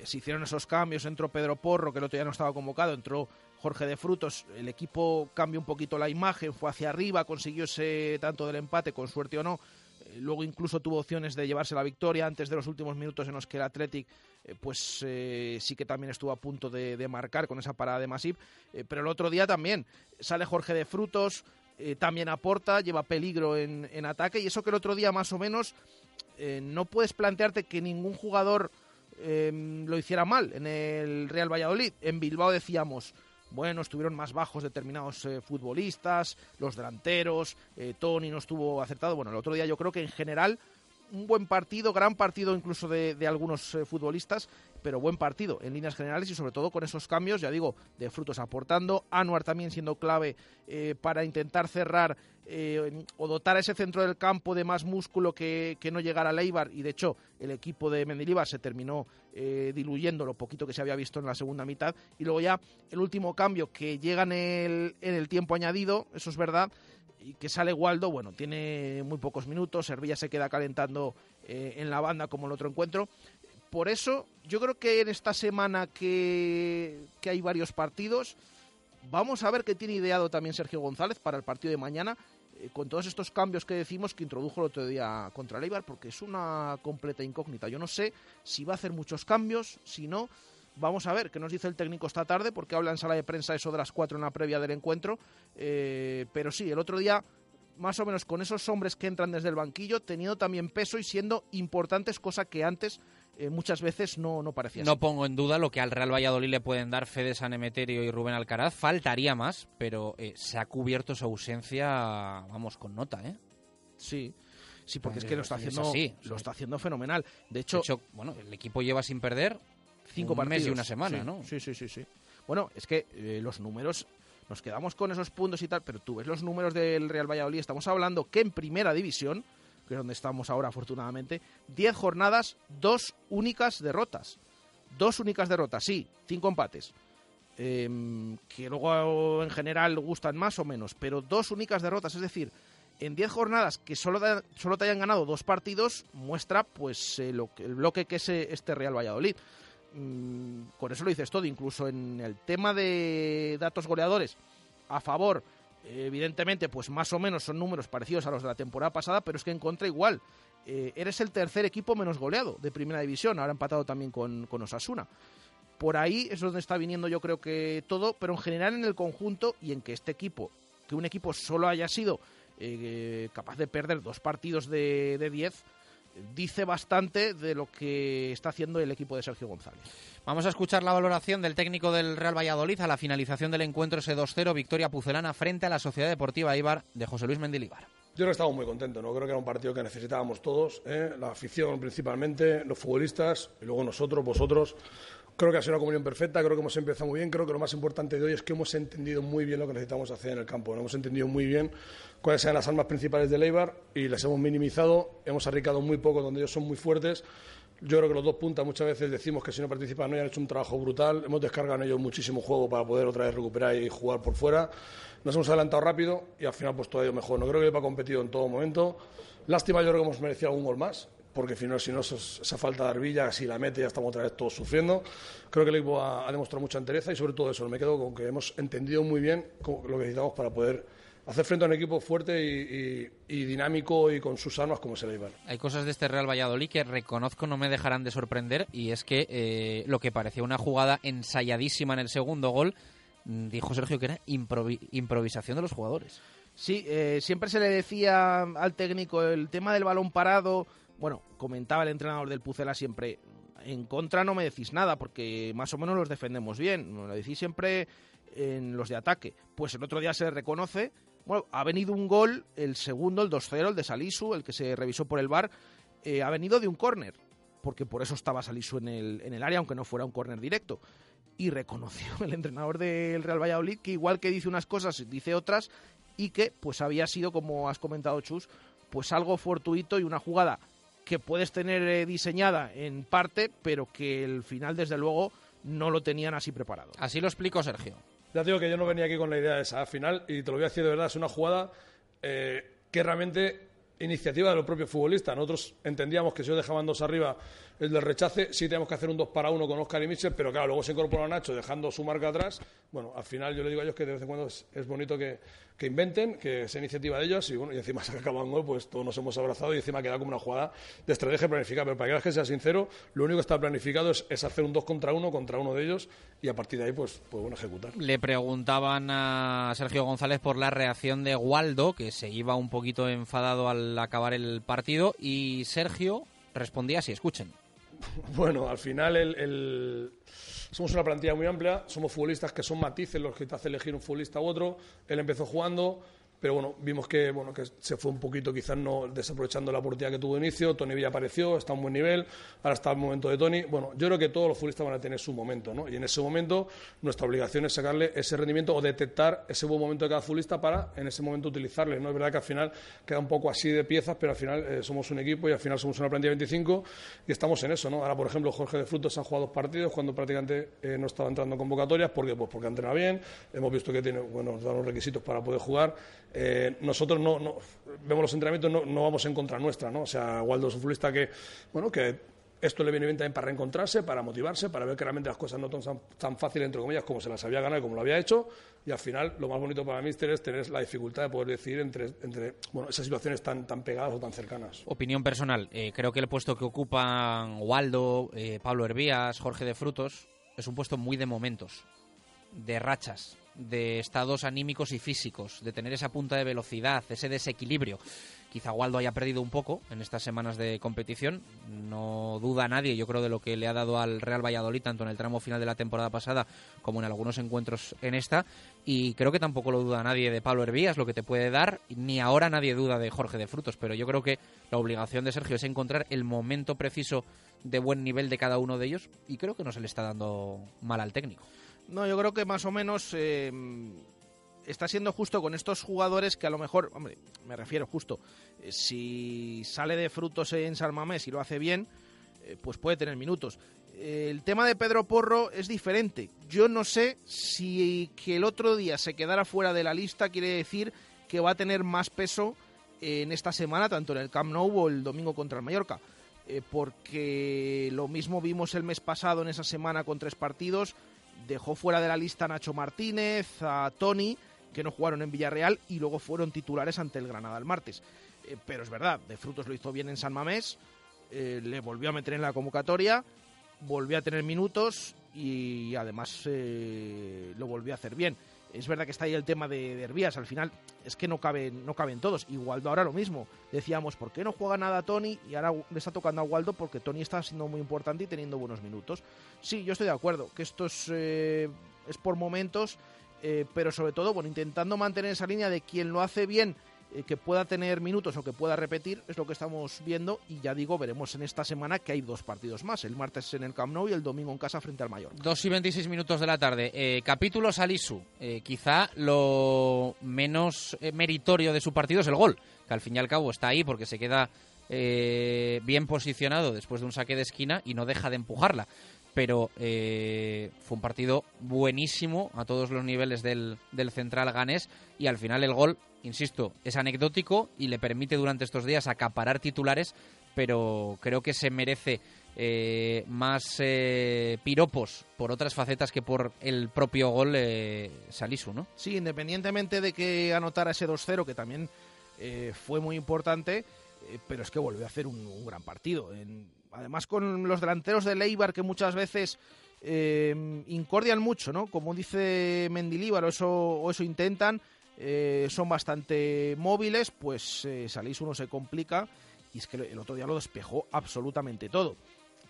[0.03, 3.29] se hicieron esos cambios, entró Pedro Porro, que el otro día no estaba convocado, entró
[3.61, 8.19] Jorge de Frutos, el equipo cambió un poquito la imagen, fue hacia arriba, consiguió ese
[8.21, 9.59] tanto del empate, con suerte o no,
[10.01, 13.35] eh, luego incluso tuvo opciones de llevarse la victoria antes de los últimos minutos en
[13.35, 14.07] los que el Athletic
[14.45, 18.07] eh, pues eh, sí que también estuvo a punto de, marcar con esa parada de
[18.07, 18.37] Masip,
[18.87, 19.87] pero el otro día también
[20.21, 21.45] sale Jorge de Frutos,
[21.99, 25.39] también aporta, lleva peligro en, en, ataque y eso que el otro día más o
[25.39, 25.75] menos
[26.61, 28.71] no puedes plantearte que ningún jugador
[29.21, 31.93] eh, lo hiciera mal en el Real Valladolid.
[32.01, 33.15] En Bilbao decíamos,
[33.51, 39.17] bueno, estuvieron más bajos determinados eh, futbolistas, los delanteros, eh, Tony no estuvo acertado.
[39.17, 40.59] Bueno, el otro día yo creo que en general
[41.13, 44.49] un buen partido, gran partido incluso de, de algunos eh, futbolistas,
[44.83, 48.11] pero buen partido en líneas generales y sobre todo con esos cambios, ya digo, de
[48.11, 50.37] frutos aportando, Anuar también siendo clave
[50.67, 55.35] eh, para intentar cerrar eh, o dotar a ese centro del campo de más músculo
[55.35, 59.73] que, que no llegara Leibar y de hecho el equipo de Mendilibar se terminó eh,
[59.75, 61.95] diluyendo lo poquito que se había visto en la segunda mitad.
[62.19, 62.59] Y luego ya
[62.91, 66.73] el último cambio que llega en el, en el tiempo añadido, eso es verdad,
[67.21, 71.15] y que sale Waldo, bueno, tiene muy pocos minutos, Servilla se queda calentando
[71.47, 73.09] en la banda como el otro encuentro.
[73.71, 78.37] Por eso, yo creo que en esta semana que, que hay varios partidos,
[79.11, 82.17] vamos a ver qué tiene ideado también Sergio González para el partido de mañana,
[82.59, 85.85] eh, con todos estos cambios que decimos que introdujo el otro día contra el Eibar,
[85.85, 87.69] porque es una completa incógnita.
[87.69, 88.13] Yo no sé
[88.43, 90.29] si va a hacer muchos cambios, si no,
[90.81, 93.25] Vamos a ver qué nos dice el técnico esta tarde, porque habla en sala de
[93.25, 95.19] prensa eso de las cuatro en la previa del encuentro.
[95.57, 97.25] Eh, pero sí, el otro día,
[97.79, 101.03] más o menos con esos hombres que entran desde el banquillo, teniendo también peso y
[101.03, 103.01] siendo importantes, cosa que antes
[103.39, 104.99] eh, muchas veces no, no parecía No así.
[105.01, 108.11] pongo en duda lo que al Real Valladolid le pueden dar Fede San Emeterio y
[108.11, 108.75] Rubén Alcaraz.
[108.75, 113.37] Faltaría más, pero eh, se ha cubierto su ausencia, vamos, con nota, ¿eh?
[113.97, 114.35] Sí.
[114.85, 117.25] Sí, porque es que lo está es haciendo, así, lo está haciendo fenomenal.
[117.51, 119.59] De hecho, De hecho, bueno, el equipo lleva sin perder
[120.07, 120.59] cinco un partidos.
[120.61, 121.45] mes y una semana, Sí, ¿no?
[121.45, 122.07] Sí, sí, sí, sí.
[122.47, 124.07] Bueno, es que eh, los números,
[124.49, 127.59] nos quedamos con esos puntos y tal, pero tú ves los números del Real Valladolid,
[127.59, 129.45] estamos hablando que en primera división,
[129.89, 131.41] que es donde estamos ahora afortunadamente,
[131.75, 134.39] 10 jornadas, dos únicas derrotas.
[134.97, 136.93] Dos únicas derrotas, sí, cinco empates.
[137.57, 142.53] Em, que luego en general gustan más o menos, pero dos únicas derrotas, es decir,
[143.01, 144.21] en 10 jornadas que solo,
[144.55, 148.49] solo te hayan ganado dos partidos, muestra pues eh, lo el bloque que es eh,
[148.53, 149.35] este Real Valladolid.
[149.95, 154.37] Mm, con eso lo dices todo, incluso en el tema de datos goleadores
[154.89, 155.43] a favor,
[155.89, 159.37] evidentemente, pues más o menos son números parecidos a los de la temporada pasada, pero
[159.37, 160.21] es que en contra igual.
[160.67, 164.61] Eh, eres el tercer equipo menos goleado de primera división, ahora empatado también con, con
[164.61, 165.07] Osasuna.
[165.79, 168.95] Por ahí es donde está viniendo yo creo que todo, pero en general en el
[168.95, 170.51] conjunto y en que este equipo,
[170.87, 172.21] que un equipo solo haya sido
[172.59, 175.65] eh, capaz de perder dos partidos de de 10,
[176.35, 179.81] dice bastante de lo que está haciendo el equipo de Sergio González.
[180.25, 184.01] Vamos a escuchar la valoración del técnico del Real Valladolid a la finalización del encuentro
[184.01, 187.87] ese 2-0, victoria pucelana frente a la Sociedad Deportiva Ibar de José Luis Mendilibar.
[188.19, 189.11] Yo creo que estamos muy contentos, ¿no?
[189.11, 191.15] Creo que era un partido que necesitábamos todos, ¿eh?
[191.21, 194.75] la afición principalmente, los futbolistas y luego nosotros, vosotros.
[195.39, 197.53] Creo que ha sido una comunión perfecta, creo que hemos empezado muy bien, creo que
[197.53, 200.33] lo más importante de hoy es que hemos entendido muy bien lo que necesitamos hacer
[200.33, 201.71] en el campo, hemos entendido muy bien
[202.21, 206.23] cuáles eran las armas principales de Leibar y las hemos minimizado, hemos arriesgado muy poco
[206.23, 207.23] donde ellos son muy fuertes.
[207.81, 210.27] Yo creo que los dos puntas muchas veces decimos que si no participan no han
[210.27, 211.23] hecho un trabajo brutal.
[211.25, 214.69] Hemos descargado en ellos muchísimo juego para poder otra vez recuperar y jugar por fuera.
[215.23, 217.39] Nos hemos adelantado rápido y al final pues todavía mejor.
[217.39, 218.99] No creo que Leibar ha competido en todo momento.
[219.47, 221.09] Lástima, yo creo que hemos merecido algún gol más
[221.39, 224.23] porque si no, si no esa falta de arbilla, si la mete, ya estamos otra
[224.25, 225.05] vez todos sufriendo.
[225.51, 227.97] Creo que el equipo ha, ha demostrado mucha entereza y sobre todo eso, me quedo
[227.97, 230.85] con que hemos entendido muy bien lo que necesitamos para poder
[231.27, 233.11] hacer frente a un equipo fuerte y, y-
[233.41, 235.31] y dinámico y con sus armas como es el Eibar.
[235.47, 239.05] Hay cosas de este Real Valladolid que reconozco no me dejarán de sorprender y es
[239.05, 242.75] que eh, lo que parecía una jugada ensayadísima en el segundo gol,
[243.27, 246.21] mm, dijo Sergio que era improvi- improvisación de los jugadores.
[246.57, 250.67] Sí, eh, siempre se le decía al técnico el tema del balón parado.
[250.99, 253.21] Bueno, comentaba el entrenador del Pucela siempre,
[253.65, 256.93] en contra no me decís nada porque más o menos los defendemos bien.
[256.93, 257.87] Me lo decís siempre
[258.35, 259.35] en los de ataque.
[259.55, 260.93] Pues el otro día se reconoce.
[261.25, 264.75] Bueno, ha venido un gol, el segundo, el 2-0, el de Salisu, el que se
[264.75, 265.51] revisó por el bar,
[266.03, 267.15] eh, ha venido de un córner,
[267.63, 270.41] porque por eso estaba Salisu en el, en el área, aunque no fuera un córner
[270.41, 270.81] directo.
[271.37, 275.71] Y reconoció el entrenador del Real Valladolid que igual que dice unas cosas, dice otras,
[276.17, 278.49] y que pues había sido, como has comentado Chus,
[278.91, 280.59] pues algo fortuito y una jugada
[281.09, 285.33] que puedes tener eh, diseñada en parte, pero que el final, desde luego,
[285.65, 286.93] no lo tenían así preparado.
[286.99, 287.95] Así lo explicó Sergio.
[288.35, 290.43] Ya te digo que yo no venía aquí con la idea de esa final y
[290.43, 291.73] te lo voy a decir de verdad, es una jugada
[292.21, 293.69] eh, que realmente
[294.01, 295.35] iniciativa de los propios futbolistas.
[295.35, 297.39] Nosotros entendíamos que si ellos dejaban dos arriba
[297.81, 300.33] el del rechace, sí tenemos que hacer un 2 para 1 con Oscar y Mitchell,
[300.33, 302.61] pero claro, luego se incorpora Nacho dejando su marca atrás.
[302.91, 305.17] Bueno, al final yo le digo a ellos que de vez en cuando es, bonito
[305.17, 305.39] que,
[305.77, 308.65] que inventen, que sea iniciativa de ellos y bueno, y encima se acaba un gol,
[308.65, 310.73] pues todos nos hemos abrazado y encima queda como una jugada
[311.07, 311.85] de estrategia planificada.
[311.85, 314.65] Pero para que la gente sea sincero, lo único que está planificado es, es hacer
[314.65, 316.09] un 2 contra 1 contra uno de ellos
[316.43, 317.97] y a partir de ahí, pues, pues bueno, ejecutar.
[317.97, 323.09] Le preguntaban a Sergio González por la reacción de Waldo, que se iba un poquito
[323.09, 326.25] enfadado al acabar el partido, y Sergio
[326.55, 327.53] respondía así, escuchen.
[328.37, 330.13] Bueno, al final el, el-
[330.71, 333.95] somos una plantilla muy amplia, somos futbolistas que son matices los que te hacen elegir
[333.95, 334.77] un futbolista u otro.
[335.07, 336.03] Él empezó jugando,
[336.41, 340.11] pero bueno, vimos que, bueno, que se fue un poquito quizás no desaprovechando la oportunidad
[340.13, 340.75] que tuvo de inicio.
[340.75, 342.25] Tony Villa apareció, está a un buen nivel,
[342.63, 343.63] ahora está el momento de Tony.
[343.65, 345.89] Bueno, yo creo que todos los futbolistas van a tener su momento, ¿no?
[345.89, 346.69] Y en ese momento
[347.03, 350.93] nuestra obligación es sacarle ese rendimiento o detectar ese buen momento de cada futbolista para
[350.97, 352.09] en ese momento utilizarle, ¿no?
[352.09, 352.73] Es verdad que al final
[353.05, 355.59] queda un poco así de piezas, pero al final eh, somos un equipo y al
[355.59, 356.85] final somos una plantilla de 25
[357.27, 358.03] y estamos en eso, ¿no?
[358.03, 361.29] Ahora, por ejemplo, Jorge de Frutos ha jugado dos partidos cuando prácticamente eh, no estaba
[361.29, 363.21] entrando en convocatorias, porque pues porque entrena bien,
[363.53, 365.95] hemos visto que tiene, bueno, nos da los requisitos para poder jugar.
[366.33, 367.57] Eh, nosotros no, no,
[368.07, 370.03] vemos los entrenamientos, no, no, vamos en contra nuestra, ¿no?
[370.03, 371.31] O sea, Waldo es un futbolista que,
[371.73, 375.31] bueno, que esto le viene bien también para reencontrarse, para motivarse, para ver que realmente
[375.31, 377.95] las cosas no son tan fáciles, entre comillas, como se las había ganado y como
[377.95, 378.49] lo había hecho.
[378.85, 381.81] Y al final, lo más bonito para Mister es tener la dificultad de poder decidir
[381.81, 384.83] entre, entre bueno, esas situaciones tan, tan pegadas o tan cercanas.
[384.87, 385.69] Opinión personal.
[385.73, 390.67] Eh, creo que el puesto que ocupan Waldo, eh, Pablo Hervías, Jorge de Frutos, es
[390.67, 391.85] un puesto muy de momentos,
[392.53, 397.99] de rachas de estados anímicos y físicos, de tener esa punta de velocidad, ese desequilibrio.
[398.51, 403.07] Quizá Waldo haya perdido un poco en estas semanas de competición, no duda nadie, yo
[403.07, 405.61] creo, de lo que le ha dado al Real Valladolid, tanto en el tramo final
[405.61, 406.47] de la temporada pasada
[406.81, 408.47] como en algunos encuentros en esta,
[408.87, 411.83] y creo que tampoco lo duda nadie de Pablo Hervías, lo que te puede dar,
[411.91, 414.39] ni ahora nadie duda de Jorge de Frutos, pero yo creo que
[414.71, 417.25] la obligación de Sergio es encontrar el momento preciso
[417.65, 420.03] de buen nivel de cada uno de ellos, y creo que no se le está
[420.03, 421.45] dando mal al técnico.
[421.89, 423.51] No, yo creo que más o menos eh,
[424.67, 427.17] está siendo justo con estos jugadores que a lo mejor, hombre,
[427.47, 428.21] me refiero justo,
[428.63, 431.87] eh, si sale de frutos en San Mamés y lo hace bien,
[432.45, 433.59] eh, pues puede tener minutos.
[433.99, 436.29] el tema de Pedro Porro es diferente.
[436.47, 440.49] Yo no sé si que el otro día se quedara fuera de la lista quiere
[440.49, 440.93] decir
[441.27, 442.55] que va a tener más peso
[443.01, 445.99] en esta semana, tanto en el Camp Nou o el domingo contra el Mallorca.
[446.71, 450.95] porque lo mismo vimos el mes pasado en esa semana con tres partidos,
[451.47, 454.37] dejó fuera de la lista a Nacho Martínez, a Tony,
[454.73, 458.03] que no jugaron en Villarreal y luego fueron titulares ante el Granada el martes.
[458.47, 460.79] Eh, pero es verdad, De Frutos lo hizo bien en San Mamés,
[461.31, 463.25] eh, le volvió a meter en la convocatoria,
[463.81, 468.37] volvió a tener minutos y además eh, lo volvió a hacer bien.
[468.73, 470.71] Es verdad que está ahí el tema de, de Hervías, al final
[471.05, 472.47] es que no caben, no caben todos.
[472.51, 473.47] Y Waldo ahora lo mismo.
[473.73, 475.39] Decíamos, ¿por qué no juega nada Tony?
[475.49, 478.59] Y ahora le está tocando a Waldo porque Tony está siendo muy importante y teniendo
[478.59, 479.23] buenos minutos.
[479.63, 481.69] Sí, yo estoy de acuerdo, que esto es, eh,
[482.07, 482.99] es por momentos,
[483.43, 486.77] eh, pero sobre todo, bueno, intentando mantener esa línea de quien lo hace bien
[487.15, 490.61] eh, que pueda tener minutos o que pueda repetir, es lo que estamos viendo y
[490.61, 493.75] ya digo, veremos en esta semana que hay dos partidos más, el martes en el
[493.75, 495.33] Camp Nou y el domingo en casa frente al Mayor.
[495.37, 496.91] Dos y 26 minutos de la tarde.
[496.93, 498.23] Eh, capítulo Salisu.
[498.41, 503.17] Eh, quizá lo menos eh, meritorio de su partido es el gol, que al fin
[503.17, 504.51] y al cabo está ahí porque se queda
[504.91, 508.89] bien posicionado después de un saque de esquina y no deja de empujarla.
[509.35, 515.37] Pero fue un partido buenísimo a todos los niveles del, del central ganés y al
[515.37, 520.15] final el gol insisto, es anecdótico y le permite durante estos días acaparar titulares,
[520.55, 522.21] pero creo que se merece
[522.61, 528.89] eh, más eh, piropos por otras facetas que por el propio gol eh, Salisu, ¿no?
[528.97, 531.89] Sí, independientemente de que anotara ese 2-0, que también
[532.73, 533.85] fue muy importante,
[534.47, 536.31] pero es que volvió a hacer un, gran partido.
[536.93, 539.59] Además, con los delanteros de Leibar, que muchas veces
[540.87, 541.89] incordian mucho, ¿no?
[541.89, 544.81] Como dice Mendilíbar, o eso, o eso intentan,
[545.21, 549.29] eh, son bastante móviles, pues eh, Salís uno se complica
[549.75, 552.17] y es que el otro día lo despejó absolutamente todo.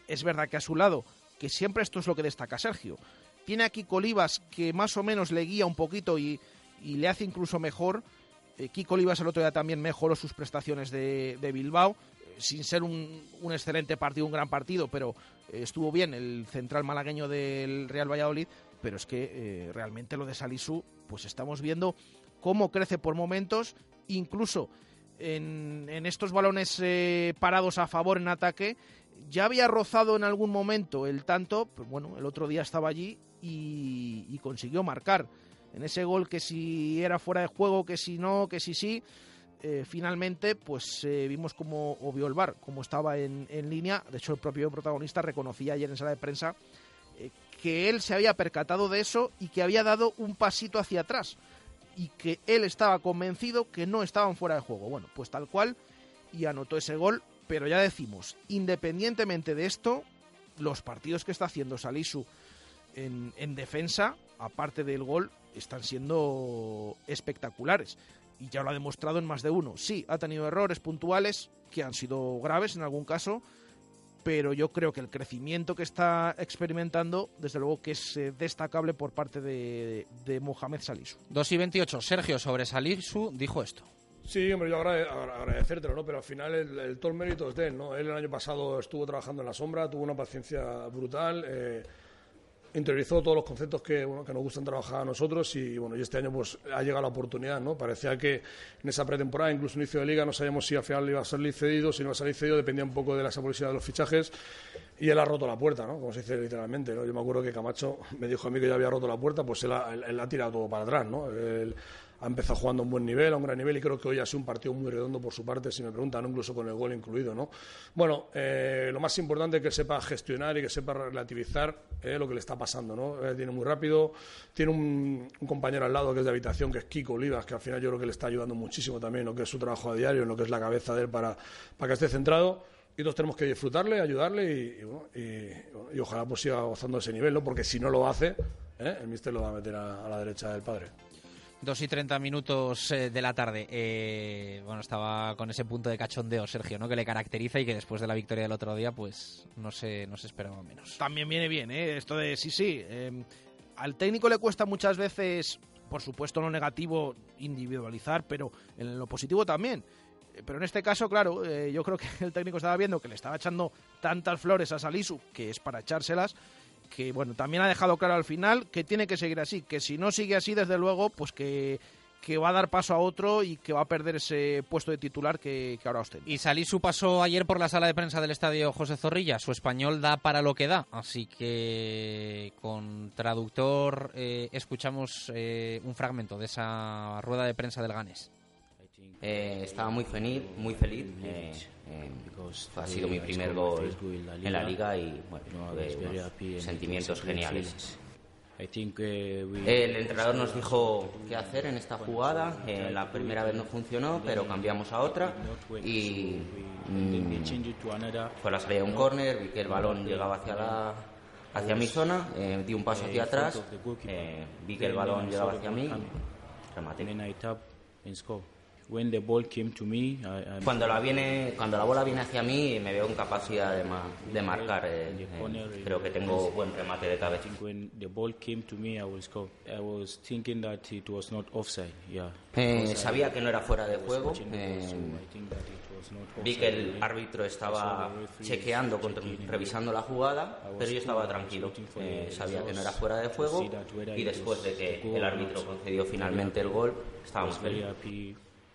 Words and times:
Es 0.06 0.24
verdad 0.24 0.48
que 0.48 0.56
a 0.56 0.60
su 0.60 0.74
lado, 0.74 1.04
que 1.38 1.50
siempre 1.50 1.82
esto 1.82 2.00
es 2.00 2.06
lo 2.06 2.14
que 2.14 2.22
destaca 2.22 2.58
Sergio, 2.58 2.98
tiene 3.44 3.64
aquí 3.64 3.84
Colivas 3.84 4.40
que 4.50 4.72
más 4.72 4.96
o 4.96 5.02
menos 5.02 5.30
le 5.30 5.42
guía 5.42 5.66
un 5.66 5.74
poquito 5.74 6.18
y, 6.18 6.40
y 6.82 6.96
le 6.96 7.08
hace 7.08 7.24
incluso 7.24 7.58
mejor. 7.58 8.02
Eh, 8.56 8.70
Kiko 8.70 8.94
Olivas 8.94 9.20
el 9.20 9.26
otro 9.26 9.42
día 9.42 9.52
también 9.52 9.80
mejoró 9.80 10.16
sus 10.16 10.32
prestaciones 10.32 10.90
de, 10.90 11.38
de 11.40 11.52
Bilbao, 11.52 11.96
eh, 12.26 12.34
sin 12.38 12.64
ser 12.64 12.82
un, 12.82 13.26
un, 13.40 13.52
excelente 13.52 13.96
partido, 13.96 14.26
un 14.26 14.32
gran 14.32 14.48
partido, 14.48 14.88
pero 14.88 15.14
eh, 15.52 15.62
estuvo 15.62 15.92
bien 15.92 16.14
el 16.14 16.46
central 16.50 16.84
malagueño 16.84 17.28
del 17.28 17.88
Real 17.88 18.10
Valladolid, 18.10 18.48
pero 18.82 18.96
es 18.96 19.06
que 19.06 19.70
realmente 19.74 20.16
lo 20.16 20.24
de 20.24 20.34
Salisu, 20.34 20.84
pues 21.08 21.24
estamos 21.24 21.60
viendo 21.60 21.96
cómo 22.40 22.70
crece 22.70 22.98
por 22.98 23.15
momentos, 23.15 23.77
incluso 24.06 24.69
en, 25.19 25.89
estos 26.06 26.32
balones 26.32 26.78
eh, 26.81 27.35
parados 27.39 27.78
a 27.78 27.86
favor 27.86 28.19
en 28.19 28.28
ataque, 28.28 28.77
ya 29.28 29.44
había 29.44 29.66
rozado 29.66 30.16
en 30.16 30.24
algún 30.24 30.51
momento 30.51 31.06
el 31.06 31.24
tanto, 31.24 31.69
pero 31.74 31.89
bueno, 31.89 32.16
el 32.19 32.24
otro 32.24 32.47
día 32.47 32.62
estaba 32.62 32.89
allí 32.89 33.19
y, 33.43 34.27
y, 34.28 34.39
consiguió 34.39 34.82
marcar. 34.82 35.27
En 35.74 35.82
ese 35.82 36.05
gol 36.05 36.28
que 36.28 36.40
si 36.40 37.02
era 37.02 37.19
fuera 37.19 37.43
de 37.43 37.47
juego, 37.48 37.85
que 37.85 37.97
si 37.97 38.16
no, 38.16 38.48
que 38.48 38.59
si 38.59 38.73
sí, 38.74 39.02
eh, 39.60 39.85
finalmente 39.85 40.55
pues 40.55 41.02
eh, 41.02 41.27
vimos 41.27 41.52
como 41.52 41.93
obvio 42.01 42.28
el 42.28 42.35
bar, 42.35 42.55
como 42.60 42.81
estaba 42.81 43.19
en, 43.19 43.47
en, 43.51 43.69
línea. 43.69 44.05
De 44.10 44.19
hecho, 44.19 44.32
el 44.32 44.39
propio 44.39 44.70
protagonista 44.70 45.20
reconocía 45.20 45.73
ayer 45.73 45.90
en 45.90 45.97
sala 45.97 46.10
de 46.10 46.16
prensa 46.16 46.55
eh, 47.19 47.31
que 47.60 47.89
él 47.89 48.01
se 48.01 48.15
había 48.15 48.35
percatado 48.35 48.89
de 48.89 49.01
eso 49.01 49.32
y 49.40 49.48
que 49.48 49.62
había 49.62 49.82
dado 49.82 50.15
un 50.19 50.36
pasito 50.36 50.78
hacia 50.78 51.01
atrás 51.01 51.36
y 51.98 52.10
que 52.10 52.38
él 52.46 52.62
estaba 52.62 53.00
convencido 53.00 53.70
que 53.70 53.84
no 53.84 54.04
estaban 54.04 54.36
fuera 54.36 54.54
de 54.54 54.60
juego. 54.60 54.88
Bueno, 54.88 55.08
pues 55.14 55.30
tal 55.30 55.48
cual 55.48 55.76
y 56.32 56.44
anotó 56.44 56.76
ese 56.76 56.94
gol, 56.94 57.22
pero 57.48 57.66
ya 57.66 57.80
decimos, 57.80 58.36
independientemente 58.46 59.56
de 59.56 59.66
esto, 59.66 60.04
los 60.58 60.80
partidos 60.80 61.24
que 61.24 61.32
está 61.32 61.46
haciendo 61.46 61.76
Salisu 61.76 62.24
en, 62.94 63.32
en 63.36 63.56
defensa, 63.56 64.14
aparte 64.38 64.84
del 64.84 65.02
gol, 65.02 65.32
están 65.56 65.82
siendo 65.82 66.96
espectaculares. 67.08 67.98
Y 68.38 68.48
ya 68.48 68.62
lo 68.62 68.70
ha 68.70 68.74
demostrado 68.74 69.18
en 69.18 69.26
más 69.26 69.42
de 69.42 69.50
uno. 69.50 69.76
Sí, 69.76 70.04
ha 70.06 70.18
tenido 70.18 70.46
errores 70.46 70.78
puntuales 70.78 71.50
que 71.72 71.82
han 71.82 71.94
sido 71.94 72.38
graves 72.40 72.76
en 72.76 72.82
algún 72.82 73.04
caso, 73.04 73.42
pero 74.28 74.52
yo 74.52 74.70
creo 74.70 74.92
que 74.92 75.00
el 75.00 75.09
crecimiento 75.09 75.74
que 75.74 75.82
está 75.84 76.34
experimentando, 76.38 77.30
desde 77.38 77.59
luego 77.59 77.80
que 77.80 77.92
es 77.92 78.14
eh, 78.18 78.30
destacable 78.32 78.92
por 78.92 79.12
parte 79.12 79.40
de, 79.40 80.06
de 80.26 80.38
Mohamed 80.38 80.82
Salisu. 80.82 81.16
2 81.30 81.52
y 81.52 81.56
28, 81.56 82.00
Sergio 82.02 82.38
sobre 82.38 82.66
Salisu 82.66 83.30
dijo 83.34 83.62
esto. 83.62 83.84
Sí, 84.24 84.52
hombre, 84.52 84.68
yo 84.68 84.76
agrade- 84.76 85.09
agra- 85.09 85.36
agradecértelo, 85.40 85.94
¿no? 85.94 86.05
Pero 86.05 86.18
al 86.18 86.24
final 86.24 86.55
el, 86.55 86.78
el 86.78 86.98
todo 86.98 87.10
el 87.12 87.16
mérito 87.16 87.48
es 87.48 87.55
de 87.55 87.68
él, 87.68 87.78
¿no? 87.78 87.96
Él 87.96 88.09
el 88.09 88.16
año 88.16 88.28
pasado 88.28 88.78
estuvo 88.78 89.06
trabajando 89.06 89.40
en 89.40 89.46
la 89.46 89.55
sombra, 89.55 89.88
tuvo 89.88 90.02
una 90.02 90.14
paciencia 90.14 90.62
brutal, 90.88 91.42
eh, 91.48 91.82
interiorizó 92.74 93.23
todos 93.23 93.35
los 93.36 93.45
conceptos 93.45 93.81
que, 93.82 94.05
bueno, 94.05 94.24
que 94.24 94.32
nos 94.32 94.43
gustan 94.43 94.65
trabajar 94.65 95.01
a 95.03 95.05
nosotros 95.05 95.55
y, 95.57 95.78
bueno, 95.78 95.97
y 95.97 96.01
este 96.03 96.19
año 96.19 96.31
pues 96.32 96.59
ha 96.73 96.82
llegado 96.82 97.03
la 97.03 97.09
oportunidad, 97.09 97.61
¿no? 97.61 97.77
Parecía 97.77 98.16
que 98.19 98.43
en 98.82 98.89
esa 98.89 99.05
pretemporada, 99.07 99.51
incluso 99.53 99.78
inicio 99.78 100.01
de 100.01 100.07
liga, 100.07 100.24
no 100.24 100.32
sabíamos 100.32 100.66
si 100.66 100.77
al 100.77 100.82
final 100.85 101.09
iba 101.09 101.20
a 101.20 101.24
salir 101.24 101.53
cedido, 101.53 101.93
si 101.93 102.03
no 102.03 102.09
iba 102.09 102.12
a 102.12 102.15
salir 102.15 102.35
cedido, 102.35 102.57
dependía 102.57 102.85
un 102.85 102.93
poco 102.93 103.16
de 103.16 103.23
la 103.23 103.31
publicidad 103.31 103.69
de 103.69 103.74
los 103.74 103.85
fichajes 103.85 104.31
y 105.01 105.09
él 105.09 105.19
ha 105.19 105.24
roto 105.24 105.47
la 105.47 105.57
puerta, 105.57 105.86
¿no? 105.86 105.95
Como 105.99 106.12
se 106.12 106.20
dice 106.20 106.36
literalmente, 106.36 106.93
¿no? 106.95 107.05
Yo 107.05 107.15
me 107.15 107.20
acuerdo 107.20 107.43
que 107.43 107.53
Camacho 107.53 107.99
me 108.19 108.27
dijo 108.28 108.49
a 108.49 108.51
mí 108.51 108.61
que 108.61 108.69
ya 108.69 108.74
había 108.74 108.90
roto 108.90 109.07
la 109.09 109.16
puerta, 109.16 109.45
pues 109.45 109.62
él 109.65 109.73
ha, 109.73 109.95
él- 109.95 110.20
ha 110.20 110.28
tirado 110.28 110.53
todo 110.53 110.69
para 110.69 110.82
atrás, 110.82 111.07
¿no? 111.07 111.28
Ha 112.20 112.27
empezado 112.27 112.57
jugando 112.57 112.82
a 112.82 112.85
un 112.85 112.90
buen 112.90 113.07
nivel, 113.07 113.32
a 113.32 113.36
un 113.36 113.45
gran 113.45 113.57
nivel, 113.57 113.77
y 113.77 113.81
creo 113.81 113.99
que 113.99 114.09
hoy 114.09 114.19
ha 114.19 114.27
sido 114.27 114.40
un 114.40 114.47
partido 114.47 114.74
muy 114.74 114.90
redondo 114.90 115.20
por 115.20 115.32
su 115.32 115.45
parte, 115.45 115.70
si 115.70 115.82
me 115.82 115.93
preguntan, 115.93 116.28
incluso 116.28 116.55
con 116.55 116.66
el 116.66 116.74
gol 116.74 116.93
incluido, 116.93 117.35
¿no? 117.35 117.49
Bueno, 117.95 118.27
eh, 118.35 118.90
lo 118.93 118.99
más 119.01 119.16
importante 119.19 119.59
es 119.59 119.62
que 119.62 119.70
sepa 119.70 120.01
gestionar 120.01 120.57
y 120.59 120.62
que 120.62 120.69
sepa 120.69 120.95
relativizar 120.95 121.77
eh, 122.03 122.19
lo 122.19 122.27
que 122.27 122.35
le 122.35 122.40
está 122.40 122.57
pasando, 122.57 122.97
¿no? 122.97 123.24
Eh, 123.24 123.35
tiene 123.35 123.53
muy 123.53 123.65
rápido, 123.65 124.12
tiene 124.53 124.73
un, 124.73 125.28
un 125.40 125.49
compañero 125.49 125.85
al 125.85 125.93
lado 125.93 126.12
que 126.12 126.20
es 126.20 126.24
de 126.24 126.31
habitación, 126.31 126.73
que 126.73 126.78
es 126.78 126.85
Kiko 126.85 127.15
Olivas, 127.15 127.47
que 127.47 127.55
al 127.55 127.61
final 127.61 127.81
yo 127.81 127.90
creo 127.90 128.01
que 128.01 128.07
le 128.07 128.12
está 128.12 128.27
ayudando 128.27 128.55
muchísimo 128.55 128.99
también 128.99 129.20
en 129.20 129.27
lo 129.27 129.35
que 129.35 129.43
es 129.43 129.49
su 129.49 129.59
trabajo 129.59 129.93
a 129.93 129.95
diario, 129.95 130.23
en 130.23 130.28
lo 130.28 130.36
que 130.36 130.43
es 130.43 130.51
la 130.51 130.59
cabeza 130.61 130.95
de 130.95 131.03
él 131.03 131.09
para, 131.09 131.36
para 131.77 131.89
que 131.89 131.95
esté 131.95 132.09
centrado 132.09 132.65
y 132.97 133.03
todos 133.03 133.15
tenemos 133.15 133.36
que 133.36 133.45
disfrutarle, 133.45 134.01
ayudarle 134.01 134.53
y, 134.53 134.81
y, 134.81 134.85
bueno, 134.85 135.07
y, 135.15 135.97
y 135.97 136.01
ojalá 136.01 136.24
pues 136.24 136.40
siga 136.40 136.61
gozando 136.62 136.97
de 136.99 137.03
ese 137.03 137.12
nivel, 137.12 137.32
¿no? 137.32 137.45
Porque 137.45 137.62
si 137.62 137.78
no 137.78 137.90
lo 137.90 138.09
hace, 138.09 138.35
¿eh? 138.78 138.99
el 139.01 139.07
míster 139.07 139.32
lo 139.32 139.43
va 139.43 139.51
a 139.51 139.53
meter 139.53 139.74
a, 139.77 140.05
a 140.05 140.09
la 140.09 140.19
derecha 140.19 140.53
del 140.53 140.62
padre. 140.62 140.86
2 141.60 141.82
y 141.82 141.89
30 141.89 142.18
minutos 142.20 142.90
eh, 142.93 143.10
de 143.10 143.22
la 143.22 143.35
tarde. 143.35 143.66
Eh, 143.70 144.62
bueno, 144.64 144.80
estaba 144.80 145.35
con 145.36 145.51
ese 145.51 145.64
punto 145.64 145.90
de 145.90 145.98
cachondeo, 145.98 146.47
Sergio, 146.47 146.78
¿no? 146.78 146.89
Que 146.89 146.97
le 146.97 147.05
caracteriza 147.05 147.59
y 147.60 147.66
que 147.66 147.74
después 147.74 148.01
de 148.01 148.06
la 148.06 148.14
victoria 148.14 148.43
del 148.43 148.52
otro 148.52 148.74
día, 148.76 148.93
pues 148.93 149.47
no 149.56 149.70
se, 149.70 150.06
no 150.06 150.16
se 150.16 150.28
esperaba 150.28 150.62
menos. 150.62 150.97
También 150.98 151.28
viene 151.28 151.48
bien, 151.48 151.70
¿eh? 151.70 151.97
Esto 151.97 152.16
de 152.16 152.36
sí, 152.36 152.51
sí. 152.51 152.80
eh, 152.85 153.24
al 153.76 153.97
técnico 153.97 154.28
le 154.28 154.39
cuesta 154.39 154.66
muchas 154.66 154.97
veces, 154.97 155.59
por 155.90 156.01
supuesto, 156.02 156.40
lo 156.40 156.51
negativo 156.51 157.14
individualizar, 157.39 158.24
pero 158.26 158.52
en 158.76 158.98
lo 158.98 159.06
positivo 159.06 159.44
también. 159.44 159.85
Eh, 160.35 160.43
Pero 160.44 160.59
en 160.59 160.64
este 160.64 160.82
caso, 160.82 161.09
claro, 161.09 161.44
eh, 161.44 161.72
yo 161.72 161.82
creo 161.82 161.97
que 161.97 162.06
el 162.24 162.32
técnico 162.32 162.59
estaba 162.59 162.76
viendo 162.76 163.01
que 163.01 163.09
le 163.09 163.14
estaba 163.16 163.36
echando 163.36 163.72
tantas 164.01 164.40
flores 164.40 164.70
a 164.72 164.78
Salisu, 164.78 165.20
que 165.32 165.51
es 165.51 165.59
para 165.59 165.80
echárselas, 165.80 166.35
que 166.89 167.12
bueno, 167.12 167.35
también 167.35 167.62
ha 167.62 167.69
dejado 167.69 167.97
claro 167.97 168.15
al 168.15 168.24
final 168.24 168.66
que 168.69 168.85
tiene 168.85 169.06
que 169.06 169.16
seguir 169.16 169.40
así, 169.40 169.62
que 169.62 169.81
si 169.81 169.98
no 169.98 170.10
sigue 170.10 170.36
así, 170.36 170.55
desde 170.55 170.78
luego, 170.78 171.10
pues 171.10 171.32
que, 171.32 171.81
que 172.20 172.39
va 172.39 172.51
a 172.51 172.52
dar 172.52 172.69
paso 172.69 172.94
a 172.94 172.98
otro 172.98 173.43
y 173.43 173.56
que 173.56 173.73
va 173.73 173.82
a 173.82 173.89
perder 173.89 174.16
ese 174.16 174.62
puesto 174.69 174.90
de 174.90 174.98
titular 174.98 175.39
que, 175.39 175.78
que 175.81 175.89
ahora 175.89 176.01
ostenta. 176.01 176.28
Y 176.28 176.39
Salisu 176.39 176.81
pasó 176.81 177.23
ayer 177.23 177.47
por 177.47 177.59
la 177.59 177.69
sala 177.69 177.86
de 177.86 177.94
prensa 177.94 178.20
del 178.20 178.31
estadio 178.31 178.73
José 178.73 178.97
Zorrilla. 178.97 179.39
Su 179.39 179.52
español 179.52 180.01
da 180.01 180.16
para 180.16 180.43
lo 180.43 180.55
que 180.55 180.66
da. 180.66 180.86
Así 180.90 181.27
que 181.27 182.52
con 182.60 183.12
traductor 183.15 184.10
eh, 184.15 184.48
escuchamos 184.52 185.31
eh, 185.35 185.81
un 185.85 185.94
fragmento 185.94 186.39
de 186.39 186.47
esa 186.47 187.20
rueda 187.23 187.44
de 187.44 187.55
prensa 187.55 187.82
del 187.82 187.93
Ganes. 187.93 188.31
Eh, 189.20 189.62
estaba 189.65 189.90
muy 189.90 190.05
feliz, 190.05 190.43
muy 190.56 190.74
feliz. 190.74 191.06
Eh, 191.90 192.10
eh, 192.10 192.52
ha 192.77 192.86
sido 192.86 193.09
mi 193.09 193.20
primer 193.20 193.55
gol 193.55 193.97
en 194.43 194.52
la 194.52 194.62
liga 194.62 194.97
y 194.97 195.23
bueno, 195.31 195.47
unos 195.73 196.62
sentimientos 196.62 197.20
geniales. 197.23 197.98
El 198.59 199.97
entrenador 199.97 200.35
nos 200.35 200.55
dijo 200.55 201.09
qué 201.28 201.36
hacer 201.36 201.66
en 201.66 201.77
esta 201.77 201.97
jugada. 201.97 202.65
eh, 202.66 202.90
la 202.93 203.10
primera 203.10 203.44
vez 203.44 203.55
no 203.55 203.65
funcionó, 203.65 204.20
pero 204.24 204.47
cambiamos 204.48 204.93
a 204.93 205.01
otra 205.01 205.32
y 205.85 206.40
mm, 206.89 207.44
fue 208.43 208.51
la 208.51 208.59
salida 208.59 208.78
de 208.81 208.82
un 208.85 208.93
córner. 208.94 209.39
Vi 209.39 209.48
que 209.51 209.60
el 209.60 209.69
balón 209.69 210.05
llegaba 210.05 210.36
hacia 210.36 210.55
la 210.56 210.94
hacia 211.55 211.74
mi 211.77 211.86
zona, 211.86 212.28
eh, 212.36 212.62
di 212.66 212.74
un 212.74 212.85
paso 212.85 213.05
hacia 213.05 213.24
atrás, 213.24 213.62
eh, 214.06 214.44
vi 214.66 214.77
que 214.77 214.86
el 214.86 214.94
balón 214.94 215.31
llegaba 215.31 215.52
hacia 215.52 215.70
mí, 215.70 215.89
rematé. 216.74 217.05
When 218.90 219.10
the 219.10 219.19
ball 219.19 219.44
came 219.47 219.70
to 219.73 219.85
me, 219.85 220.19
I, 220.24 220.60
I- 220.60 220.65
Cuando 220.65 220.86
la 220.86 220.98
viene, 220.98 221.52
cuando 221.56 221.77
la 221.77 221.85
bola 221.85 222.02
viene 222.05 222.23
hacia 222.23 222.43
mí, 222.43 222.81
me 222.81 222.90
veo 222.93 223.06
en 223.06 223.15
capacidad 223.15 223.77
de, 223.77 223.85
ma- 223.85 224.05
de 224.32 224.40
marcar. 224.40 224.85
eh, 224.86 225.10
eh, 225.20 225.82
creo 225.85 226.02
que 226.02 226.09
tengo 226.10 226.51
buen 226.52 226.73
remate 226.74 227.06
de 227.06 227.19
cabeza. 227.19 227.48
when 227.60 227.90
the 227.98 228.06
ball 228.06 228.35
came 228.36 228.62
to 228.62 228.77
me, 228.77 228.94
I 228.98 229.02
will 229.02 229.20
score. 229.20 229.51
I 229.66 229.78
was 229.78 230.19
thinking 230.23 230.62
that 230.62 230.90
it 230.90 231.06
was 231.10 231.31
not 231.31 231.47
offside. 231.52 231.93
Yeah. 232.10 232.31
Eh, 232.56 232.94
sabía 232.97 233.31
que 233.31 233.43
no 233.43 233.51
era 233.51 233.60
fuera 233.60 233.86
de 233.86 233.98
juego. 233.98 234.32
eh, 234.55 234.81
vi 236.43 236.56
que 236.56 236.69
el 236.69 236.97
árbitro 237.02 237.44
estaba 237.44 238.10
chequeando, 238.43 238.98
revisando 239.48 239.93
la 239.93 240.01
jugada, 240.01 240.60
pero 240.78 240.90
yo 240.90 240.98
estaba 240.98 241.28
tranquilo. 241.28 241.70
Eh, 242.01 242.28
sabía 242.31 242.65
que 242.65 242.73
no 242.73 242.81
era 242.81 242.93
fuera 242.93 243.16
de 243.19 243.28
juego 243.28 243.69
y 244.16 244.24
después 244.24 244.62
de 244.62 244.74
que 244.74 245.02
el 245.15 245.23
árbitro 245.24 245.62
concedió 245.66 246.06
finalmente 246.06 246.60
el 246.60 246.69
gol, 246.69 246.94
estábamos 247.23 247.59
felices. 247.59 247.94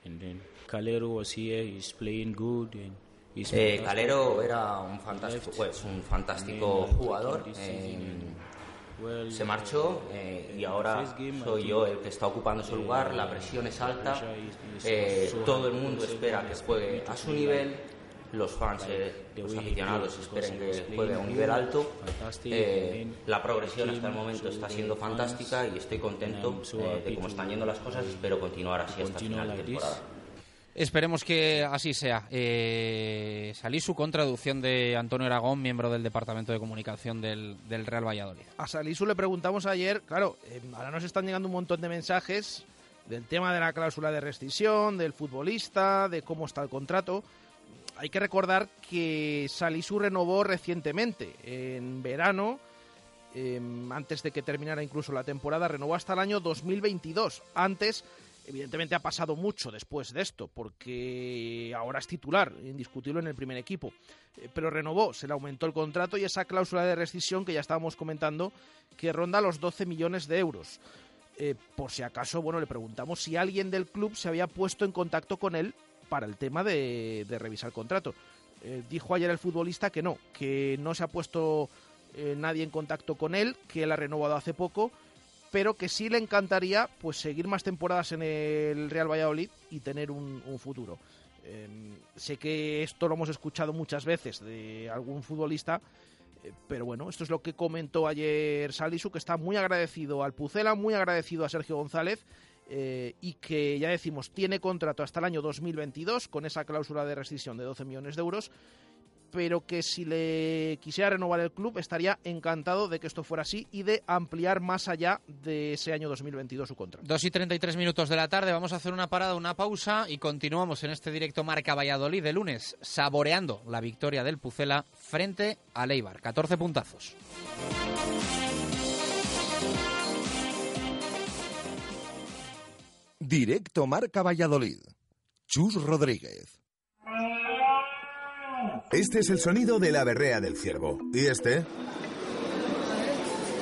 Happy, 0.03 0.09
and 0.09 0.19
then 0.21 0.41
Calero 0.67 1.15
was 1.15 1.31
here. 1.31 1.63
He's 1.63 1.91
playing 1.93 2.33
good 2.33 2.75
and 2.75 2.91
he's 3.35 3.51
Eh, 3.53 3.77
fantastic. 3.77 3.85
Calero 3.85 4.41
era 4.41 4.79
un 4.79 4.99
fantástico, 4.99 5.51
pues, 5.55 5.83
un 5.83 6.01
fantástico 6.01 6.87
jugador. 6.97 7.43
eh, 7.57 7.99
se 9.29 9.43
marchó 9.43 10.03
eh, 10.13 10.55
y 10.57 10.63
ahora 10.63 11.03
soy 11.43 11.67
yo 11.67 11.85
el 11.85 11.97
que 11.99 12.09
está 12.09 12.27
ocupando 12.27 12.63
su 12.63 12.75
lugar. 12.77 13.13
La 13.13 13.29
presión 13.29 13.67
es 13.67 13.81
alta. 13.81 14.21
eh, 14.85 15.31
todo 15.45 15.67
el 15.67 15.73
mundo 15.73 16.03
espera 16.05 16.47
que 16.47 16.55
juegue 16.55 17.03
a 17.07 17.17
su 17.17 17.33
nivel. 17.33 17.75
Los 18.33 18.51
fans, 18.51 18.83
eh, 18.89 19.13
los 19.37 19.55
aficionados 19.55 20.17
esperan 20.19 20.57
que 20.57 20.85
juegue 20.95 21.13
a 21.13 21.19
un 21.19 21.29
nivel 21.29 21.51
alto. 21.51 21.93
Eh, 22.45 23.07
la 23.27 23.41
progresión 23.41 23.89
hasta 23.91 24.07
el 24.07 24.13
momento 24.13 24.49
está 24.49 24.67
siendo 24.69 24.95
fantástica 24.95 25.67
y 25.67 25.77
estoy 25.77 25.99
contento 25.99 26.61
eh, 26.73 27.03
de 27.05 27.15
cómo 27.15 27.27
están 27.27 27.49
yendo 27.49 27.65
las 27.65 27.79
cosas. 27.79 28.05
Espero 28.05 28.39
continuar 28.39 28.81
así 28.81 29.03
hasta 29.03 29.19
final 29.19 29.55
de 29.55 29.63
temporada. 29.63 30.01
Esperemos 30.75 31.23
que 31.23 31.63
así 31.63 31.93
sea. 31.93 32.27
Eh, 32.31 33.53
Salisu 33.55 33.93
con 33.93 34.09
traducción 34.09 34.59
de 34.59 34.97
Antonio 34.97 35.27
Aragón, 35.27 35.61
miembro 35.61 35.91
del 35.91 36.01
Departamento 36.01 36.51
de 36.51 36.57
Comunicación 36.57 37.21
del, 37.21 37.55
del 37.69 37.85
Real 37.85 38.07
Valladolid. 38.07 38.41
A 38.57 38.67
Salisu 38.67 39.05
le 39.05 39.15
preguntamos 39.15 39.67
ayer, 39.67 40.01
claro, 40.01 40.37
eh, 40.45 40.59
ahora 40.73 40.89
nos 40.89 41.03
están 41.03 41.25
llegando 41.27 41.47
un 41.47 41.53
montón 41.53 41.79
de 41.79 41.89
mensajes 41.89 42.65
del 43.07 43.25
tema 43.25 43.53
de 43.53 43.59
la 43.59 43.73
cláusula 43.73 44.11
de 44.11 44.21
rescisión, 44.21 44.97
del 44.97 45.13
futbolista, 45.13 46.09
de 46.09 46.23
cómo 46.23 46.45
está 46.47 46.63
el 46.63 46.69
contrato. 46.69 47.23
Hay 47.95 48.09
que 48.09 48.19
recordar 48.19 48.69
que 48.89 49.47
Salisu 49.49 49.99
renovó 49.99 50.43
recientemente, 50.43 51.35
en 51.43 52.01
verano, 52.01 52.59
eh, 53.35 53.59
antes 53.91 54.23
de 54.23 54.31
que 54.31 54.41
terminara 54.41 54.83
incluso 54.83 55.11
la 55.11 55.23
temporada, 55.23 55.67
renovó 55.67 55.95
hasta 55.95 56.13
el 56.13 56.19
año 56.19 56.39
2022. 56.39 57.43
Antes, 57.53 58.03
evidentemente, 58.47 58.95
ha 58.95 58.99
pasado 58.99 59.35
mucho 59.35 59.71
después 59.71 60.11
de 60.11 60.21
esto, 60.21 60.47
porque 60.47 61.73
ahora 61.75 61.99
es 61.99 62.07
titular, 62.07 62.51
indiscutible 62.63 63.21
en 63.21 63.27
el 63.27 63.35
primer 63.35 63.57
equipo. 63.57 63.93
Eh, 64.37 64.49
pero 64.53 64.69
renovó, 64.69 65.13
se 65.13 65.27
le 65.27 65.33
aumentó 65.33 65.65
el 65.65 65.73
contrato 65.73 66.17
y 66.17 66.23
esa 66.23 66.45
cláusula 66.45 66.85
de 66.85 66.95
rescisión 66.95 67.45
que 67.45 67.53
ya 67.53 67.61
estábamos 67.61 67.95
comentando, 67.95 68.51
que 68.97 69.13
ronda 69.13 69.39
los 69.41 69.59
12 69.59 69.85
millones 69.85 70.27
de 70.27 70.39
euros. 70.39 70.79
Eh, 71.37 71.55
por 71.75 71.91
si 71.91 72.03
acaso, 72.03 72.41
bueno, 72.41 72.59
le 72.59 72.67
preguntamos 72.67 73.21
si 73.21 73.35
alguien 73.35 73.71
del 73.71 73.87
club 73.87 74.15
se 74.15 74.29
había 74.29 74.47
puesto 74.47 74.85
en 74.85 74.91
contacto 74.91 75.37
con 75.37 75.55
él 75.55 75.73
para 76.09 76.25
el 76.25 76.37
tema 76.37 76.63
de, 76.63 77.25
de 77.27 77.39
revisar 77.39 77.71
contrato. 77.71 78.13
Eh, 78.63 78.83
dijo 78.89 79.13
ayer 79.13 79.29
el 79.29 79.37
futbolista 79.37 79.89
que 79.89 80.01
no, 80.01 80.17
que 80.31 80.77
no 80.79 80.95
se 80.95 81.03
ha 81.03 81.07
puesto 81.07 81.69
eh, 82.15 82.35
nadie 82.37 82.63
en 82.63 82.69
contacto 82.69 83.15
con 83.15 83.35
él, 83.35 83.57
que 83.67 83.83
él 83.83 83.91
ha 83.91 83.95
renovado 83.95 84.35
hace 84.35 84.53
poco, 84.53 84.91
pero 85.51 85.75
que 85.75 85.89
sí 85.89 86.09
le 86.09 86.17
encantaría 86.17 86.89
pues 87.01 87.17
seguir 87.17 87.47
más 87.47 87.63
temporadas 87.63 88.11
en 88.13 88.23
el 88.23 88.89
Real 88.89 89.11
Valladolid 89.11 89.49
y 89.69 89.79
tener 89.79 90.11
un, 90.11 90.41
un 90.45 90.59
futuro. 90.59 90.97
Eh, 91.45 91.67
sé 92.15 92.37
que 92.37 92.83
esto 92.83 93.07
lo 93.07 93.15
hemos 93.15 93.29
escuchado 93.29 93.73
muchas 93.73 94.05
veces 94.05 94.39
de 94.39 94.89
algún 94.89 95.23
futbolista, 95.23 95.81
eh, 96.43 96.53
pero 96.67 96.85
bueno, 96.85 97.09
esto 97.09 97.25
es 97.25 97.29
lo 97.29 97.41
que 97.41 97.53
comentó 97.53 98.07
ayer 98.07 98.71
Salisu, 98.71 99.11
que 99.11 99.17
está 99.17 99.35
muy 99.35 99.57
agradecido 99.57 100.23
al 100.23 100.33
Pucela, 100.33 100.73
muy 100.73 100.93
agradecido 100.93 101.43
a 101.43 101.49
Sergio 101.49 101.75
González 101.75 102.23
eh, 102.69 103.15
y 103.21 103.33
que 103.33 103.77
ya 103.79 103.89
decimos 103.89 104.31
tiene 104.31 104.59
contrato 104.59 105.03
hasta 105.03 105.19
el 105.19 105.25
año 105.25 105.41
2022 105.41 106.27
con 106.27 106.45
esa 106.45 106.65
cláusula 106.65 107.05
de 107.05 107.15
rescisión 107.15 107.57
de 107.57 107.63
12 107.63 107.85
millones 107.85 108.15
de 108.15 108.21
euros 108.21 108.51
pero 109.33 109.65
que 109.65 109.81
si 109.81 110.05
le 110.05 110.77
quisiera 110.79 111.09
renovar 111.09 111.39
el 111.39 111.51
club 111.51 111.79
estaría 111.79 112.19
encantado 112.23 112.87
de 112.87 112.99
que 112.99 113.07
esto 113.07 113.23
fuera 113.23 113.41
así 113.41 113.67
y 113.71 113.81
de 113.81 114.03
ampliar 114.05 114.61
más 114.61 114.87
allá 114.87 115.21
de 115.27 115.73
ese 115.73 115.91
año 115.91 116.07
2022 116.07 116.69
su 116.69 116.75
contrato. 116.75 117.05
2 117.05 117.23
y 117.23 117.31
33 117.31 117.75
minutos 117.75 118.09
de 118.09 118.15
la 118.15 118.27
tarde, 118.27 118.51
vamos 118.51 118.73
a 118.73 118.75
hacer 118.75 118.93
una 118.93 119.07
parada, 119.07 119.35
una 119.35 119.55
pausa 119.55 120.05
y 120.07 120.19
continuamos 120.19 120.83
en 120.83 120.91
este 120.91 121.11
directo 121.11 121.43
Marca 121.43 121.73
Valladolid 121.73 122.23
de 122.23 122.31
lunes, 122.31 122.77
saboreando 122.81 123.63
la 123.67 123.81
victoria 123.81 124.23
del 124.23 124.37
Pucela 124.37 124.85
frente 124.93 125.57
a 125.73 125.87
Leibar. 125.87 126.21
14 126.21 126.55
puntazos. 126.57 127.15
Directo 133.25 133.87
Marca 133.87 134.21
Valladolid. 134.21 134.79
Chus 135.47 135.81
Rodríguez. 135.81 136.59
Este 138.91 139.19
es 139.19 139.29
el 139.29 139.39
sonido 139.39 139.79
de 139.79 139.93
la 139.93 140.03
berrea 140.03 140.41
del 140.41 140.57
ciervo. 140.57 140.99
¿Y 141.13 141.27
este? 141.27 141.65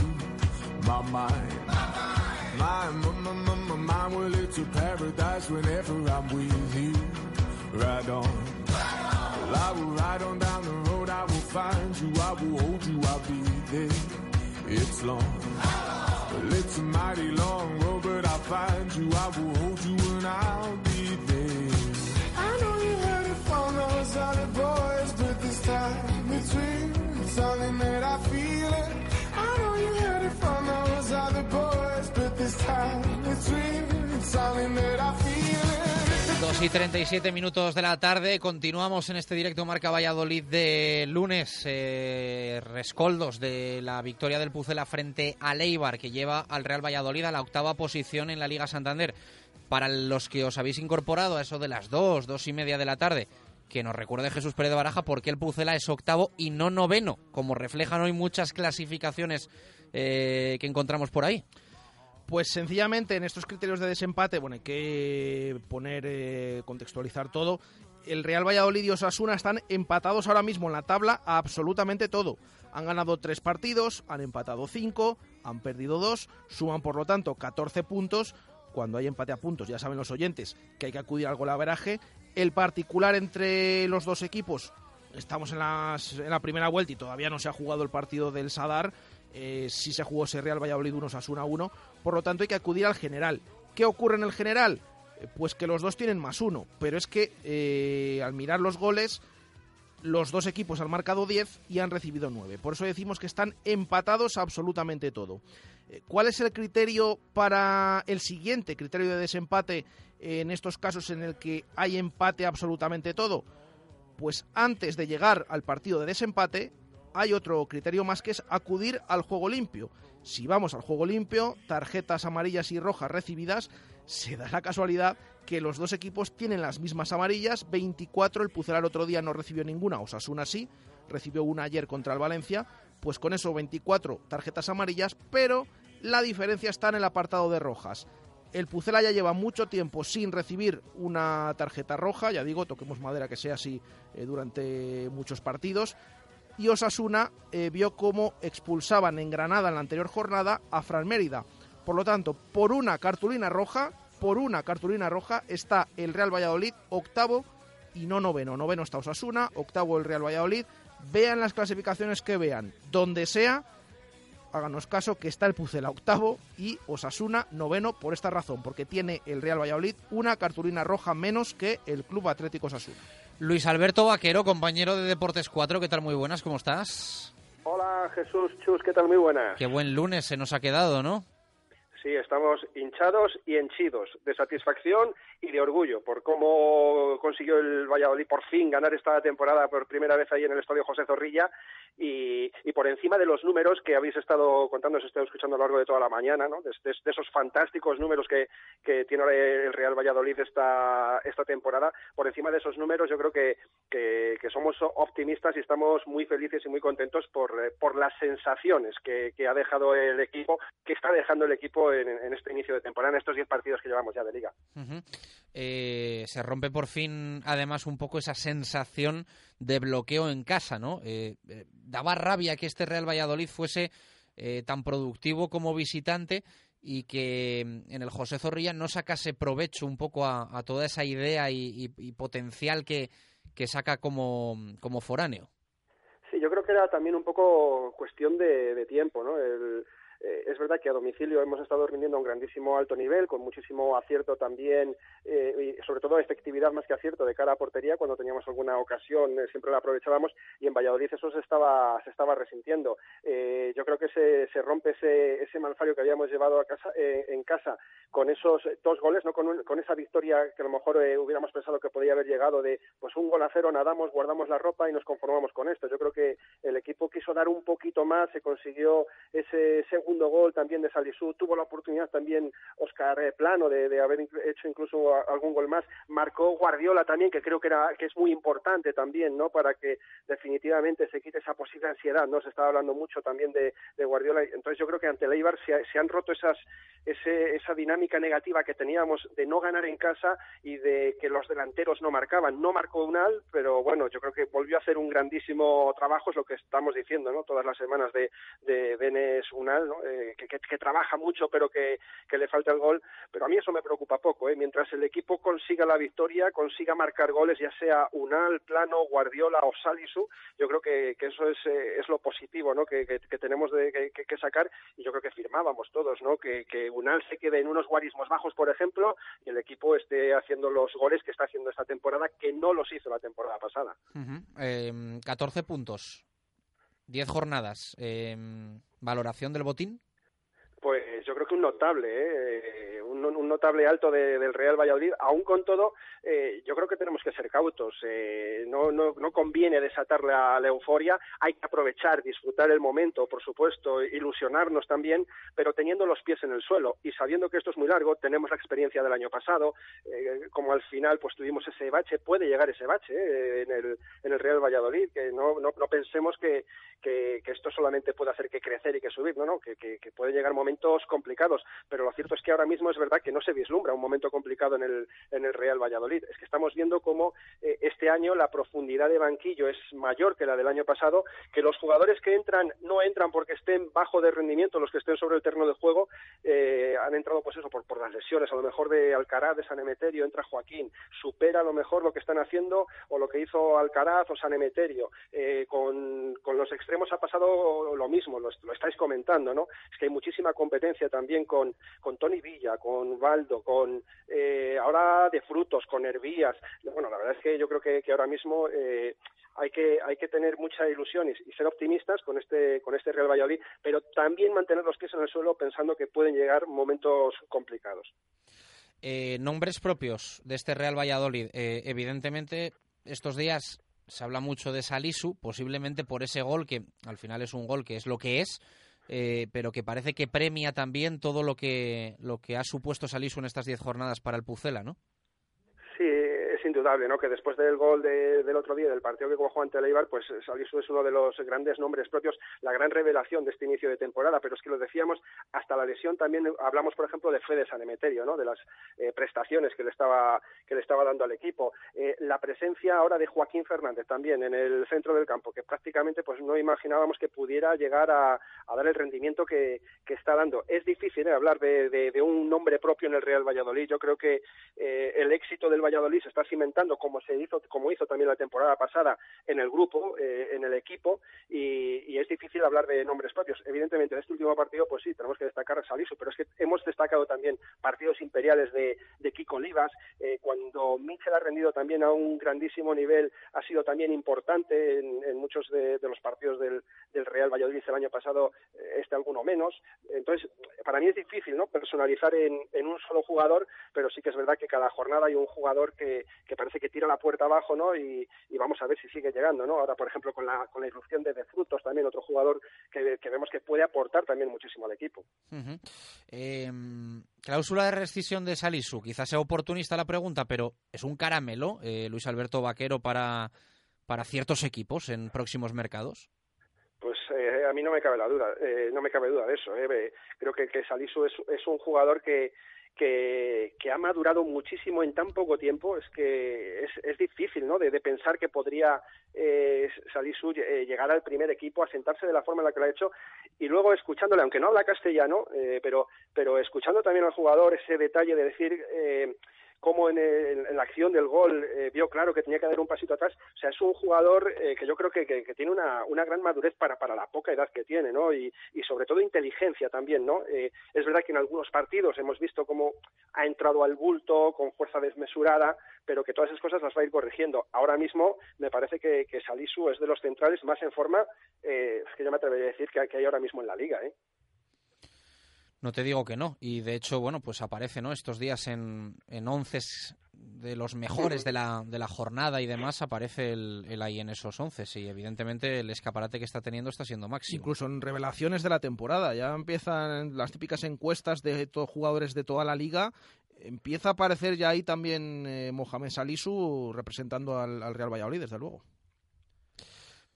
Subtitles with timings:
[0.85, 6.75] My mind, my, my, my, my, my mind, well, it's a paradise whenever I'm with
[6.75, 6.93] you.
[7.73, 8.29] Ride on.
[8.67, 12.85] Well, I will ride on down the road, I will find you, I will hold
[12.85, 13.41] you, I'll be
[13.71, 13.99] there.
[14.67, 15.25] It's long.
[16.31, 20.27] Well, it's a mighty long road, but I'll find you, I will hold you, and
[20.27, 21.69] I'll be there.
[22.37, 24.98] I know you heard it from those other boys,
[27.29, 28.91] something that I feel it.
[29.35, 34.15] I know you heard it from those other boys, but this time it's real.
[34.17, 35.89] It's something that I feel it.
[36.39, 41.63] 2 y 37 minutos de la tarde, continuamos en este directo Marca Valladolid de lunes,
[41.65, 47.25] eh, rescoldos de la victoria del Pucela frente a Leibar, que lleva al Real Valladolid
[47.25, 49.13] a la octava posición en la Liga Santander.
[49.67, 52.85] Para los que os habéis incorporado a eso de las 2, 2 y media de
[52.85, 53.27] la tarde,
[53.69, 56.69] que nos recuerde Jesús Pérez de Baraja por qué el Pucela es octavo y no
[56.69, 59.49] noveno, como reflejan hoy muchas clasificaciones
[59.93, 61.45] eh, que encontramos por ahí.
[62.25, 67.59] Pues sencillamente en estos criterios de desempate, bueno, hay que poner, eh, contextualizar todo.
[68.05, 72.37] El Real Valladolid y Osasuna están empatados ahora mismo en la tabla a absolutamente todo.
[72.71, 77.83] Han ganado tres partidos, han empatado cinco, han perdido dos, suman por lo tanto 14
[77.83, 78.35] puntos.
[78.73, 81.99] Cuando hay empate a puntos, ya saben los oyentes que hay que acudir al golaveraje.
[82.39, 84.71] El particular entre los dos equipos,
[85.13, 88.93] estamos en, la primera vuelta y todavía no se ha jugado el partido del Sadar.
[89.33, 91.69] Eh, sí se jugó ese Real Valladolid 1 Osasuna 1.
[92.01, 93.41] Por lo tanto, hay que acudir al general.
[93.75, 94.79] ¿Qué ocurre en el general?
[95.19, 96.65] Eh, Pues que los dos tienen más uno.
[96.79, 99.21] Pero es que eh, al mirar los goles,
[100.03, 102.57] los dos equipos han marcado 10 y han recibido 9.
[102.57, 105.41] Por eso decimos que están empatados absolutamente todo.
[105.89, 109.85] Eh, ¿Cuál es el criterio para el siguiente criterio de desempate
[110.19, 113.43] en estos casos en el que hay empate absolutamente todo?
[114.17, 116.71] Pues antes de llegar al partido de desempate,
[117.13, 119.89] hay otro criterio más que es acudir al juego limpio.
[120.23, 123.69] Si vamos al juego limpio, tarjetas amarillas y rojas recibidas,
[124.05, 125.17] se da la casualidad
[125.49, 129.63] que los dos equipos tienen las mismas amarillas, 24, el Pucelar otro día no recibió
[129.63, 130.69] ninguna, Osasuna sí,
[131.07, 132.67] recibió una ayer contra el Valencia,
[132.99, 135.65] pues con eso 24 tarjetas amarillas, pero
[136.03, 138.05] la diferencia está en el apartado de rojas.
[138.53, 143.27] El Pucela ya lleva mucho tiempo sin recibir una tarjeta roja, ya digo, toquemos madera
[143.27, 143.81] que sea así
[144.13, 145.97] eh, durante muchos partidos.
[146.59, 151.43] Y Osasuna eh, vio cómo expulsaban en Granada en la anterior jornada a Fran Mérida.
[151.83, 156.73] Por lo tanto, por una cartulina roja, por una cartulina roja está el Real Valladolid
[156.89, 157.45] octavo
[157.93, 158.57] y no noveno.
[158.57, 160.65] Noveno está Osasuna, octavo el Real Valladolid.
[161.11, 163.63] Vean las clasificaciones que vean, donde sea,
[164.51, 169.21] háganos caso que está el Pucela octavo y Osasuna noveno por esta razón, porque tiene
[169.25, 172.97] el Real Valladolid una cartulina roja menos que el Club Atlético Osasuna.
[173.39, 176.01] Luis Alberto Vaquero, compañero de Deportes 4, ¿qué tal?
[176.01, 177.33] Muy buenas, ¿cómo estás?
[177.63, 179.07] Hola Jesús Chus, ¿qué tal?
[179.07, 179.55] Muy buenas.
[179.57, 181.23] Qué buen lunes se nos ha quedado, ¿no?
[182.01, 188.27] Sí, estamos hinchados y henchidos de satisfacción y de orgullo por cómo consiguió el Valladolid
[188.27, 191.49] por fin ganar esta temporada por primera vez ahí en el Estadio José Zorrilla
[191.97, 195.59] y, por encima de los números que habéis estado contando, os he estado escuchando a
[195.59, 196.61] lo largo de toda la mañana, ¿no?
[196.61, 196.71] de,
[197.05, 198.47] esos fantásticos números que,
[198.83, 203.31] que, tiene el Real Valladolid esta, esta temporada, por encima de esos números yo creo
[203.31, 203.57] que,
[203.89, 209.33] que, somos optimistas y estamos muy felices y muy contentos por, por las sensaciones que,
[209.47, 213.19] ha dejado el equipo, que está dejando el equipo en, este inicio de temporada, en
[213.19, 214.51] estos 10 partidos que llevamos ya de liga.
[215.53, 219.25] Eh, se rompe por fin, además, un poco esa sensación
[219.59, 221.01] de bloqueo en casa, ¿no?
[221.03, 223.91] Eh, eh, daba rabia que este Real Valladolid fuese
[224.65, 226.45] tan productivo como visitante
[226.81, 231.03] y que mm, en el José Zorrilla no sacase provecho un poco a, toda esa
[231.03, 233.09] idea y, potencial que,
[233.53, 235.49] que saca como, como foráneo.
[236.31, 239.37] Sí, yo creo que era también un poco cuestión de, de tiempo, ¿no?
[239.37, 239.83] El,
[240.21, 243.41] eh, es verdad que a domicilio hemos estado rindiendo a un grandísimo alto nivel, con
[243.41, 247.97] muchísimo acierto también, eh, y sobre todo efectividad más que acierto de cara a portería.
[247.97, 252.09] Cuando teníamos alguna ocasión eh, siempre la aprovechábamos y en Valladolid eso se estaba, se
[252.09, 252.97] estaba resintiendo.
[253.23, 257.43] yo creo que se, se rompe ese, ese malfario que habíamos llevado a casa, en
[257.43, 257.77] casa
[258.11, 261.79] con esos dos goles, no con, con esa victoria que a lo mejor hubiéramos pensado
[261.79, 264.93] que podía haber llegado de pues un gol a cero, nadamos, guardamos la ropa y
[264.93, 265.87] nos conformamos con esto.
[265.87, 270.29] Yo creo que el equipo quiso dar un poquito más, se consiguió ese segundo segundo
[270.29, 275.13] gol también de Salisú, tuvo la oportunidad también Oscar eh, Plano de, haber hecho incluso
[275.29, 279.37] algún gol más, marcó Guardiola también, que creo que, era, que es muy importante también,
[279.37, 279.49] ¿no?
[279.49, 282.41] Para que definitivamente se quite esa posible ansiedad, ¿no?
[282.41, 283.71] Se estaba hablando mucho también de,
[284.03, 286.57] Guardiola, entonces yo creo que ante el se, han roto esas,
[287.05, 292.01] esa dinámica negativa que teníamos de no ganar en casa y de que los delanteros
[292.01, 292.59] no marcaban.
[292.59, 296.35] No marcó Unal, pero bueno, yo creo que volvió a hacer un grandísimo trabajo, es
[296.35, 297.43] lo que estamos diciendo, ¿no?
[297.43, 298.31] Todas las semanas de,
[298.63, 299.98] de Benes Unal, ¿no?
[300.05, 301.99] Eh, que, trabaja mucho pero que,
[302.31, 303.01] le falta el gol,
[303.31, 304.55] pero a mí eso me preocupa poco, ¿eh?
[304.55, 309.71] mientras el equipo consiga la victoria, consiga marcar goles, ya sea Unal, Plano, Guardiola o
[309.83, 310.27] Salisu,
[310.57, 315.03] yo creo que, eso es, eh, es lo positivo que, tenemos de, que, sacar y
[315.03, 319.15] yo creo que firmábamos todos, que, Unal se quede en unos guarismos bajos, por ejemplo,
[319.45, 322.91] y el equipo esté haciendo los goles que está haciendo esta temporada, que no los
[322.91, 323.95] hizo la temporada pasada.
[325.25, 326.25] 14 puntos,
[327.07, 327.95] 10 jornadas.
[327.99, 330.01] Em, ¿Valoración del botín?
[330.81, 333.01] Pues yo creo que un notable, ¿eh?
[333.01, 335.13] un, notable alto del Real Valladolid.
[335.19, 335.93] Aún con todo,
[336.23, 337.95] eh, yo creo que tenemos que ser cautos.
[338.03, 341.19] Eh, no, no, no, conviene desatar la, euforia.
[341.39, 345.25] Hay que aprovechar, disfrutar el momento, por supuesto, ilusionarnos también,
[345.55, 348.15] pero teniendo los pies en el suelo y sabiendo que esto es muy largo.
[348.15, 349.73] Tenemos la experiencia del año pasado,
[350.51, 354.39] como al final pues tuvimos ese bache, puede llegar ese bache en, el, en el
[354.39, 355.09] Real Valladolid.
[355.13, 356.65] Que no, no, no pensemos que,
[357.01, 360.31] que, esto solamente puede hacer que crecer y que subir, no, no, que, que, puede
[360.31, 360.68] llegar momentos
[361.07, 364.01] complicados, pero lo cierto es que ahora mismo es verdad que no se vislumbra un
[364.01, 366.23] momento complicado en el, en el Real Valladolid.
[366.29, 370.45] Es que estamos viendo cómo eh, este año la profundidad de banquillo es mayor que
[370.45, 371.23] la del año pasado,
[371.53, 375.17] que los jugadores que entran no entran porque estén bajo de rendimiento, los que estén
[375.17, 376.09] sobre el terreno de juego,
[376.43, 379.79] eh, han entrado pues eso por, las lesiones, a lo mejor de Alcaraz, de San
[379.79, 380.91] Emeterio, entra Joaquín,
[381.21, 384.53] supera a lo mejor lo que están haciendo o lo que hizo Alcaraz o San
[384.53, 389.67] Emeterio, eh, con, con los extremos ha pasado lo mismo, lo, estáis comentando, ¿no?
[389.91, 395.29] Es que hay muchísima competencia también con, con Tony Villa, con Valdo, con eh, ahora
[395.31, 396.57] de frutos, con Hervías.
[396.83, 399.15] Bueno, la verdad es que yo creo que, ahora mismo eh,
[399.55, 403.29] hay que hay que tener mucha ilusión y, ser optimistas con este con este Real
[403.29, 408.13] Valladolid, pero también mantener los pies en el suelo pensando que pueden llegar momentos complicados.
[409.01, 411.47] Eh, nombres propios de este Real Valladolid.
[411.53, 412.73] evidentemente,
[413.05, 417.53] estos días se habla mucho de Salisu, posiblemente por ese gol que al final es
[417.53, 418.59] un gol que es lo que es,
[419.11, 423.39] eh, pero que parece que premia también todo lo que, lo que ha supuesto Salisu
[423.39, 424.97] en estas diez jornadas para el Pucela, ¿no?
[426.59, 427.17] Es indudable, ¿no?
[427.17, 430.25] Que después del gol del otro día, del partido que jugó ante el Eibar, pues
[430.45, 433.95] Salisu es uno de los grandes nombres propios, la gran revelación de este inicio de
[433.95, 435.21] temporada, pero es que lo decíamos,
[435.53, 438.35] hasta la lesión también hablamos, por ejemplo, de Fede Sanemeterio, ¿no?
[438.35, 438.59] De las
[438.97, 441.71] eh, prestaciones que le estaba que le estaba dando al equipo.
[441.93, 446.23] Eh, la presencia ahora de Joaquín Fernández también en el centro del campo, que prácticamente
[446.23, 448.39] pues no imaginábamos que pudiera llegar a,
[448.75, 450.65] dar el rendimiento que, está dando.
[450.67, 451.31] Es difícil ¿eh?
[451.31, 453.87] hablar de, un nombre propio en el Real Valladolid.
[453.87, 454.41] Yo creo que
[454.75, 459.17] el éxito del Valladolid está cimentando como se hizo, como hizo también la temporada pasada
[459.47, 463.63] en el grupo, eh, en el equipo, y, es difícil hablar de nombres propios.
[463.65, 466.45] Evidentemente, en este último partido, pues sí, tenemos que destacar a Salisu, pero es que
[466.57, 468.97] hemos destacado también partidos imperiales de,
[469.31, 474.11] Kiko Olivas, eh, cuando Mitchell ha rendido también a un grandísimo nivel, ha sido también
[474.11, 476.83] importante en, muchos de, los partidos del,
[477.25, 479.81] Real Valladolid el año pasado, eh, este alguno menos.
[480.09, 480.49] Entonces,
[480.83, 484.57] para mí es difícil, ¿no?, personalizar en, un solo jugador, pero sí que es verdad
[484.57, 487.95] que cada jornada hay un jugador que, que parece que tira la puerta abajo, ¿no?
[487.95, 489.79] Y, vamos a ver si sigue llegando, ¿no?
[489.79, 492.59] Ahora, por ejemplo, con la, con la irrupción de, de Frutos, también otro jugador
[492.91, 495.23] que, vemos que puede aportar también muchísimo al equipo.
[496.27, 501.79] Em, cláusula de rescisión de Salisu, quizás sea oportunista la pregunta, pero es un caramelo,
[501.81, 503.51] eh, Luis Alberto Vaquero, para,
[504.05, 506.29] para ciertos equipos en próximos mercados.
[506.99, 509.53] Pues eh, a mí no me cabe la duda, eh, no me cabe duda de
[509.53, 509.71] eso.
[510.37, 512.51] Creo que, que Salisu es, es un jugador que,
[512.99, 517.79] que, ha madurado muchísimo en tan poco tiempo, es que es, difícil, ¿no?
[517.79, 519.01] De, pensar que podría
[519.33, 522.79] eh, Salisu eh, llegar al primer equipo, a sentarse de la forma en la que
[522.79, 523.11] lo ha hecho,
[523.57, 527.97] y luego escuchándole, aunque no habla castellano, eh, pero, pero escuchando también al jugador ese
[527.97, 528.85] detalle de decir...
[529.79, 532.87] Eh, cómo en, la acción del gol eh, vio claro que tenía que dar un
[532.87, 533.33] pasito atrás.
[533.55, 535.25] O sea, es un jugador eh, que yo creo que,
[535.55, 538.33] tiene una, gran madurez para, la poca edad que tiene, ¿no?
[538.33, 538.51] Y,
[538.87, 540.43] sobre todo inteligencia también, ¿no?
[540.47, 542.93] Eh, es verdad que en algunos partidos hemos visto cómo
[543.33, 547.05] ha entrado al bulto con fuerza desmesurada, pero que todas esas cosas las va a
[547.05, 547.67] ir corrigiendo.
[547.71, 551.23] Ahora mismo me parece que, que Salisu es de los centrales más en forma,
[551.61, 553.99] es que yo me atrevería a decir que, que hay ahora mismo en la liga,
[554.03, 554.13] ¿eh?
[555.81, 556.57] No te digo que no.
[556.59, 558.11] Y de hecho, bueno, pues aparece, ¿no?
[558.11, 559.79] Estos días en, en once
[560.33, 564.59] de los mejores de la, de la jornada y demás, aparece el, ahí en esos
[564.59, 564.83] once.
[564.99, 567.59] Y evidentemente el escaparate que está teniendo está siendo máximo.
[567.59, 569.33] Incluso en revelaciones de la temporada.
[569.33, 573.13] Ya empiezan las típicas encuestas de jugadores de toda la liga.
[573.61, 578.83] Empieza a aparecer ya ahí también eh, Mohamed Salisu representando al Real Valladolid, desde luego.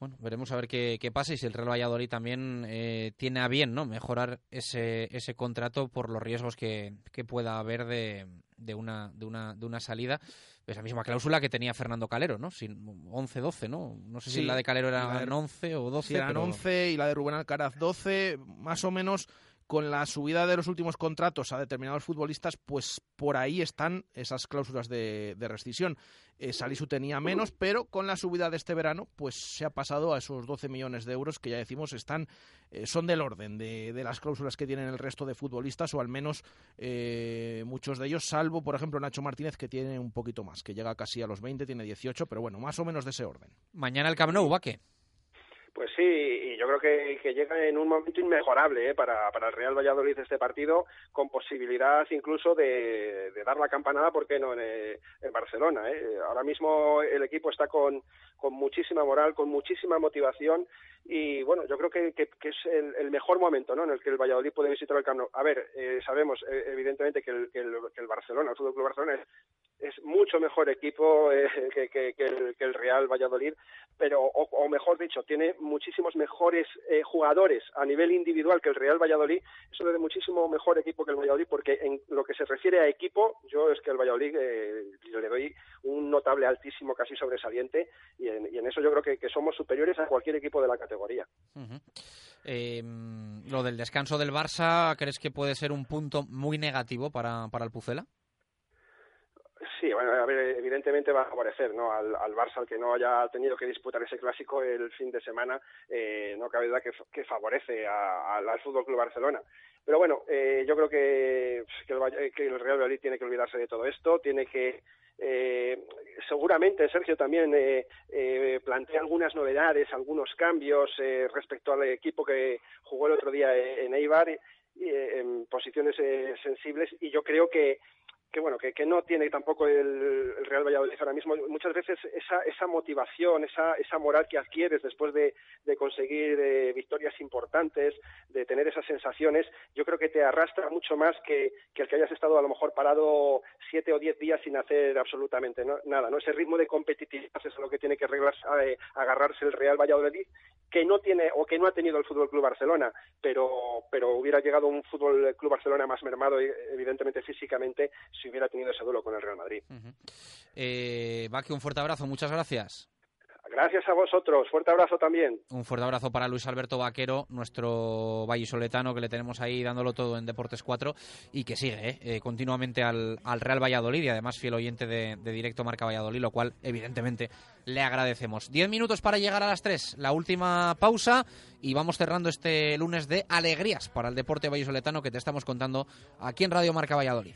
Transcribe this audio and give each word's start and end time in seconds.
Bueno, 0.03 0.17
veremos 0.19 0.51
a 0.51 0.57
ver 0.57 0.67
qué, 0.67 1.11
pasa 1.13 1.33
y 1.33 1.37
si 1.37 1.45
el 1.45 1.53
Real 1.53 1.69
Valladolid 1.69 2.09
también 2.09 2.65
eh, 2.67 3.13
tiene 3.15 3.39
a 3.39 3.47
bien 3.47 3.73
no 3.73 3.85
mejorar 3.85 4.41
ese, 4.51 5.07
ese 5.15 5.33
contrato 5.33 5.87
por 5.87 6.09
los 6.09 6.21
riesgos 6.21 6.57
que, 6.57 6.93
pueda 7.25 7.57
haber 7.57 7.85
de, 7.85 8.27
de, 8.57 8.75
una, 8.75 9.13
de, 9.13 9.25
una, 9.25 9.55
de 9.55 9.65
una 9.65 9.79
salida. 9.79 10.19
Esa 10.67 10.81
misma 10.81 11.03
cláusula 11.03 11.39
que 11.39 11.47
tenía 11.47 11.73
Fernando 11.73 12.09
Calero, 12.09 12.37
¿no? 12.37 12.49
11-12, 12.49 13.69
¿no? 13.69 13.95
No 14.03 14.19
sé 14.19 14.29
si 14.29 14.43
la 14.43 14.57
de 14.57 14.63
Calero 14.63 14.89
era 14.89 15.25
11 15.25 15.77
o 15.77 15.89
12. 15.89 16.15
eran 16.15 16.35
11 16.35 16.91
y 16.91 16.97
la 16.97 17.07
de 17.07 17.13
Rubén 17.13 17.35
Alcaraz 17.35 17.79
12, 17.79 18.39
más 18.57 18.83
o 18.83 18.91
menos 18.91 19.29
con 19.67 19.89
la 19.89 20.05
subida 20.05 20.45
de 20.45 20.57
los 20.57 20.67
últimos 20.67 20.97
contratos 20.97 21.51
a 21.51 21.59
determinados 21.59 22.03
futbolistas, 22.03 22.57
pues 22.57 23.01
por 23.15 23.37
ahí 23.37 23.61
están 23.61 24.05
esas 24.13 24.47
cláusulas 24.47 24.89
de, 24.89 25.35
rescisión. 25.39 25.97
Eh, 26.39 26.51
Salisu 26.51 26.87
tenía 26.87 27.19
menos, 27.19 27.51
pero 27.51 27.85
con 27.85 28.07
la 28.07 28.17
subida 28.17 28.49
de 28.49 28.57
este 28.57 28.73
verano, 28.73 29.07
pues 29.15 29.35
se 29.35 29.65
ha 29.65 29.69
pasado 29.69 30.13
a 30.13 30.17
esos 30.17 30.45
12 30.45 30.67
millones 30.69 31.05
de 31.05 31.13
euros 31.13 31.39
que 31.39 31.51
ya 31.51 31.57
decimos 31.57 31.93
están 31.93 32.27
eh, 32.73 32.87
son 32.87 33.05
del 33.05 33.21
orden 33.21 33.57
de, 33.57 33.93
las 34.03 34.19
cláusulas 34.19 34.57
que 34.57 34.65
tienen 34.65 34.87
el 34.87 34.97
resto 34.97 35.25
de 35.25 35.35
futbolistas, 35.35 35.93
o 35.93 36.01
al 36.01 36.07
menos 36.07 36.43
eh, 36.79 37.63
muchos 37.67 37.99
de 37.99 38.07
ellos, 38.07 38.25
salvo, 38.25 38.63
por 38.63 38.73
ejemplo, 38.73 38.99
Nacho 38.99 39.21
Martínez, 39.21 39.57
que 39.57 39.69
tiene 39.69 39.99
un 39.99 40.11
poquito 40.11 40.43
más, 40.43 40.63
que 40.63 40.73
llega 40.73 40.95
casi 40.95 41.21
a 41.21 41.27
los 41.27 41.39
20, 41.39 41.67
tiene 41.67 41.83
18, 41.83 42.25
pero 42.25 42.41
bueno, 42.41 42.59
más 42.59 42.79
o 42.79 42.85
menos 42.85 43.05
de 43.05 43.11
ese 43.11 43.25
orden. 43.25 43.51
Mañana 43.73 44.09
el 44.09 44.15
Camp 44.15 44.33
Nou, 44.33 44.49
¿va 44.49 44.59
qué? 44.59 44.79
Pues 45.73 45.89
sí, 45.95 46.03
y 46.03 46.55
yo 46.55 46.67
creo 46.67 46.79
que, 46.79 47.33
llega 47.33 47.65
en 47.65 47.79
un 47.79 47.87
momento 47.87 48.21
inmejorable 48.21 48.91
¿eh? 48.91 48.93
para, 48.93 49.31
para 49.31 49.47
el 49.47 49.53
Real 49.53 49.75
Valladolid 49.75 50.19
este 50.19 50.37
partido, 50.37 50.85
con 51.11 51.29
posibilidad 51.29 52.05
incluso 52.11 52.53
de, 52.53 53.31
dar 53.43 53.57
la 53.57 53.69
campanada, 53.69 54.11
¿por 54.11 54.27
qué 54.27 54.37
no?, 54.39 54.53
en, 54.53 54.99
Barcelona. 55.31 55.89
¿eh? 55.89 56.19
Ahora 56.27 56.43
mismo 56.43 57.01
el 57.01 57.23
equipo 57.23 57.49
está 57.49 57.67
con, 57.67 58.03
con 58.37 58.53
muchísima 58.53 59.03
moral, 59.03 59.33
con 59.33 59.49
muchísima 59.49 59.97
motivación 59.97 60.67
y 61.05 61.43
bueno, 61.43 61.65
yo 61.67 61.77
creo 61.77 61.89
que, 61.89 62.13
es 62.17 62.55
el, 62.65 63.11
mejor 63.11 63.39
momento 63.39 63.75
¿no? 63.75 63.83
en 63.83 63.89
el 63.89 63.99
que 63.99 64.09
el 64.09 64.17
Valladolid 64.17 64.53
puede 64.53 64.69
visitar 64.69 64.95
el 64.95 65.03
Camp. 65.03 65.21
A 65.33 65.43
ver, 65.43 65.71
eh, 65.75 65.99
sabemos 66.05 66.43
eh, 66.49 66.65
evidentemente 66.67 67.21
que 67.21 67.31
el, 67.31 67.51
que, 67.51 67.59
el, 67.59 68.07
Barcelona, 68.07 68.51
el 68.51 68.57
Fútbol 68.57 68.73
Club 68.73 68.85
Barcelona 68.85 69.15
es, 69.15 69.27
mucho 70.03 70.39
mejor 70.39 70.69
equipo 70.69 71.31
eh, 71.31 71.47
que, 71.91 72.15
el, 72.59 72.73
Real 72.73 73.07
Valladolid, 73.07 73.53
pero 73.97 74.21
o, 74.21 74.69
mejor 74.69 74.97
dicho, 74.97 75.23
tiene 75.23 75.55
muchísimos 75.59 76.15
mejores 76.15 76.67
jugadores 77.03 77.63
a 77.75 77.85
nivel 77.85 78.11
individual 78.11 78.61
que 78.61 78.69
el 78.69 78.75
Real 78.75 78.97
Valladolid. 78.97 79.41
Eso 79.71 79.87
es 79.87 79.93
de 79.93 79.99
muchísimo 79.99 80.47
mejor 80.47 80.79
equipo 80.79 81.05
que 81.05 81.11
el 81.11 81.17
Valladolid, 81.17 81.47
porque 81.49 81.79
en 81.81 82.01
lo 82.09 82.23
que 82.23 82.33
se 82.33 82.45
refiere 82.45 82.79
a 82.79 82.87
equipo, 82.87 83.39
yo 83.47 83.69
es 83.71 83.79
que 83.81 83.91
el 83.91 83.97
Valladolid 83.97 84.33
le 84.33 85.29
doy 85.29 85.55
un 85.83 86.09
notable 86.09 86.45
altísimo, 86.45 86.95
casi 86.95 87.15
sobresaliente, 87.15 87.89
y 88.17 88.27
en, 88.29 88.65
eso 88.65 88.81
yo 88.81 88.91
creo 88.91 89.17
que, 89.17 89.29
somos 89.29 89.55
superiores 89.55 89.97
a 89.99 90.07
cualquier 90.07 90.37
equipo 90.37 90.61
de 90.61 90.67
la 90.67 90.77
categoría 90.77 90.93
categoría. 90.93 91.27
Em, 92.45 93.43
lo 93.49 93.63
del 93.63 93.77
descanso 93.77 94.17
del 94.17 94.31
Barça, 94.31 94.95
¿crees 94.97 95.17
que 95.17 95.31
puede 95.31 95.55
ser 95.55 95.71
un 95.71 95.85
punto 95.85 96.23
muy 96.27 96.57
negativo 96.57 97.09
para, 97.09 97.47
para 97.49 97.65
el 97.65 97.71
Pucela? 97.71 98.05
Sí, 99.79 99.91
bueno, 99.93 100.11
a 100.11 100.25
ver, 100.25 100.57
evidentemente 100.57 101.11
va 101.11 101.21
a 101.23 101.29
favorecer 101.29 101.73
¿no? 101.73 101.91
al, 101.91 102.35
Barça, 102.35 102.57
al 102.57 102.67
que 102.67 102.77
no 102.77 102.93
haya 102.93 103.27
tenido 103.29 103.55
que 103.55 103.65
disputar 103.65 104.01
ese 104.01 104.17
clásico 104.17 104.63
el 104.63 104.91
fin 104.91 105.11
de 105.11 105.21
semana, 105.21 105.59
eh, 105.89 106.35
no 106.37 106.49
cabe 106.49 106.67
duda 106.67 106.81
que, 106.81 107.23
favorece 107.23 107.87
al 107.87 108.59
Fútbol 108.61 108.85
Club 108.85 108.97
Barcelona. 108.97 109.41
Pero 109.85 109.97
bueno, 109.97 110.23
eh, 110.27 110.63
yo 110.67 110.75
creo 110.75 110.89
que, 110.89 111.63
que, 111.85 111.93
el, 111.93 112.31
que 112.31 112.47
el 112.47 112.59
Real 112.59 112.79
Madrid 112.79 112.99
tiene 113.01 113.17
que 113.17 113.25
olvidarse 113.25 113.57
de 113.57 113.67
todo 113.67 113.85
esto, 113.85 114.19
tiene 114.19 114.45
que 114.45 114.81
eh, 115.19 115.79
seguramente 116.27 116.89
Sergio 116.89 117.15
también 117.15 117.53
eh, 117.53 117.85
eh, 118.09 118.59
plantea 118.63 118.99
algunas 118.99 119.35
novedades, 119.35 119.91
algunos 119.93 120.33
cambios 120.35 120.91
eh, 120.99 121.27
respecto 121.33 121.73
al 121.73 121.83
equipo 121.83 122.25
que 122.25 122.59
jugó 122.83 123.07
el 123.07 123.13
otro 123.13 123.31
día 123.31 123.55
en 123.55 123.93
Eibar 123.93 124.37
en 124.75 125.45
posiciones 125.45 125.95
sensibles 126.41 126.89
y 126.99 127.11
yo 127.11 127.21
creo 127.21 127.47
que 127.47 127.77
que 128.33 128.39
bueno 128.39 128.57
que, 128.57 128.73
que 128.73 128.85
no 128.85 129.03
tiene 129.03 129.29
tampoco 129.29 129.67
el, 129.67 130.45
Real 130.45 130.65
Valladolid 130.65 130.95
ahora 130.99 131.13
mismo. 131.13 131.35
Muchas 131.47 131.73
veces 131.73 131.99
esa, 132.13 132.41
esa 132.41 132.65
motivación 132.65 133.43
esa, 133.43 133.75
esa 133.75 133.99
moral 133.99 134.27
que 134.27 134.39
adquieres 134.39 134.81
después 134.81 135.13
de, 135.13 135.35
de 135.63 135.75
conseguir 135.77 136.39
eh, 136.39 136.73
victorias 136.73 137.13
importantes 137.21 137.93
de 138.29 138.45
tener 138.45 138.67
esas 138.67 138.85
sensaciones 138.85 139.45
yo 139.75 139.85
creo 139.85 139.99
que 139.99 140.09
te 140.09 140.23
arrastra 140.23 140.69
mucho 140.71 140.97
más 140.97 141.15
que, 141.25 141.53
que 141.75 141.83
el 141.83 141.87
que 141.87 141.95
hayas 141.95 142.11
estado 142.11 142.37
a 142.37 142.41
lo 142.41 142.49
mejor 142.49 142.73
parado 142.73 143.43
siete 143.69 143.93
o 143.93 143.99
diez 143.99 144.17
días 144.17 144.41
sin 144.43 144.57
hacer 144.57 144.97
absolutamente 144.97 145.63
nada 145.85 146.09
no 146.09 146.17
ese 146.17 146.31
ritmo 146.31 146.57
de 146.57 146.65
competitividad 146.65 147.41
es 147.43 147.57
lo 147.59 147.69
que 147.69 147.77
tiene 147.77 147.97
que 147.97 148.05
arreglar, 148.05 148.33
eh, 148.63 148.77
agarrarse 148.95 149.45
el 149.45 149.53
Real 149.53 149.79
Valladolid 149.79 150.25
que 150.73 150.83
no 150.83 150.97
tiene 150.97 151.29
o 151.35 151.45
que 151.45 151.59
no 151.59 151.67
ha 151.67 151.71
tenido 151.71 151.99
el 151.99 152.03
Fútbol 152.03 152.31
Club 152.31 152.41
Barcelona, 152.41 152.91
pero 153.21 153.83
pero 153.91 154.15
hubiera 154.15 154.39
llegado 154.39 154.65
un 154.65 154.81
Fútbol 154.83 155.35
Club 155.37 155.51
Barcelona 155.51 155.85
más 155.85 156.01
mermado 156.01 156.39
evidentemente 156.39 157.21
físicamente 157.21 157.91
si 158.23 158.29
hubiera 158.29 158.47
tenido 158.47 158.71
ese 158.71 158.83
duelo 158.83 159.03
con 159.03 159.13
el 159.13 159.21
Real 159.21 159.37
Madrid. 159.37 159.61
Uh 159.69 159.73
-huh. 159.73 159.93
eh, 160.55 161.29
un 161.49 161.61
fuerte 161.61 161.81
abrazo, 161.81 162.07
muchas 162.07 162.31
gracias. 162.31 162.89
Gracias 163.51 163.87
a 163.87 163.93
vosotros. 163.93 164.47
Fuerte 164.49 164.71
abrazo 164.71 164.97
también. 164.97 165.39
Un 165.51 165.63
fuerte 165.65 165.83
abrazo 165.83 166.11
para 166.11 166.27
Luis 166.27 166.47
Alberto 166.47 166.77
Vaquero, 166.77 167.27
nuestro 167.29 168.25
vallisoletano 168.25 168.95
que 168.95 169.01
le 169.01 169.09
tenemos 169.09 169.41
ahí 169.41 169.61
dándolo 169.61 169.93
todo 169.93 170.17
en 170.17 170.25
Deportes 170.25 170.63
4 170.63 170.95
y 171.33 171.43
que 171.43 171.55
sigue 171.55 171.89
¿eh? 171.89 171.99
Eh, 172.01 172.19
continuamente 172.19 172.81
al, 172.81 173.19
al, 173.23 173.41
Real 173.41 173.61
Valladolid 173.61 174.01
y 174.01 174.09
además 174.09 174.39
fiel 174.39 174.55
oyente 174.55 174.87
de, 174.87 175.17
de, 175.17 175.31
Directo 175.31 175.63
Marca 175.63 175.85
Valladolid, 175.85 176.21
lo 176.21 176.31
cual 176.31 176.53
evidentemente 176.63 177.29
le 177.65 177.81
agradecemos. 177.81 178.49
Diez 178.49 178.69
minutos 178.69 179.01
para 179.01 179.19
llegar 179.19 179.43
a 179.43 179.47
las 179.47 179.61
tres, 179.61 179.95
la 179.99 180.13
última 180.13 180.75
pausa 180.79 181.25
y 181.61 181.73
vamos 181.73 181.97
cerrando 181.97 182.29
este 182.29 182.75
lunes 182.77 183.07
de 183.07 183.25
alegrías 183.29 183.89
para 183.89 184.09
el 184.09 184.15
deporte 184.15 184.49
vallisoletano 184.49 185.03
que 185.03 185.11
te 185.11 185.19
estamos 185.19 185.45
contando 185.45 185.85
aquí 186.19 186.43
en 186.43 186.51
Radio 186.51 186.73
Marca 186.73 186.95
Valladolid. 186.95 187.35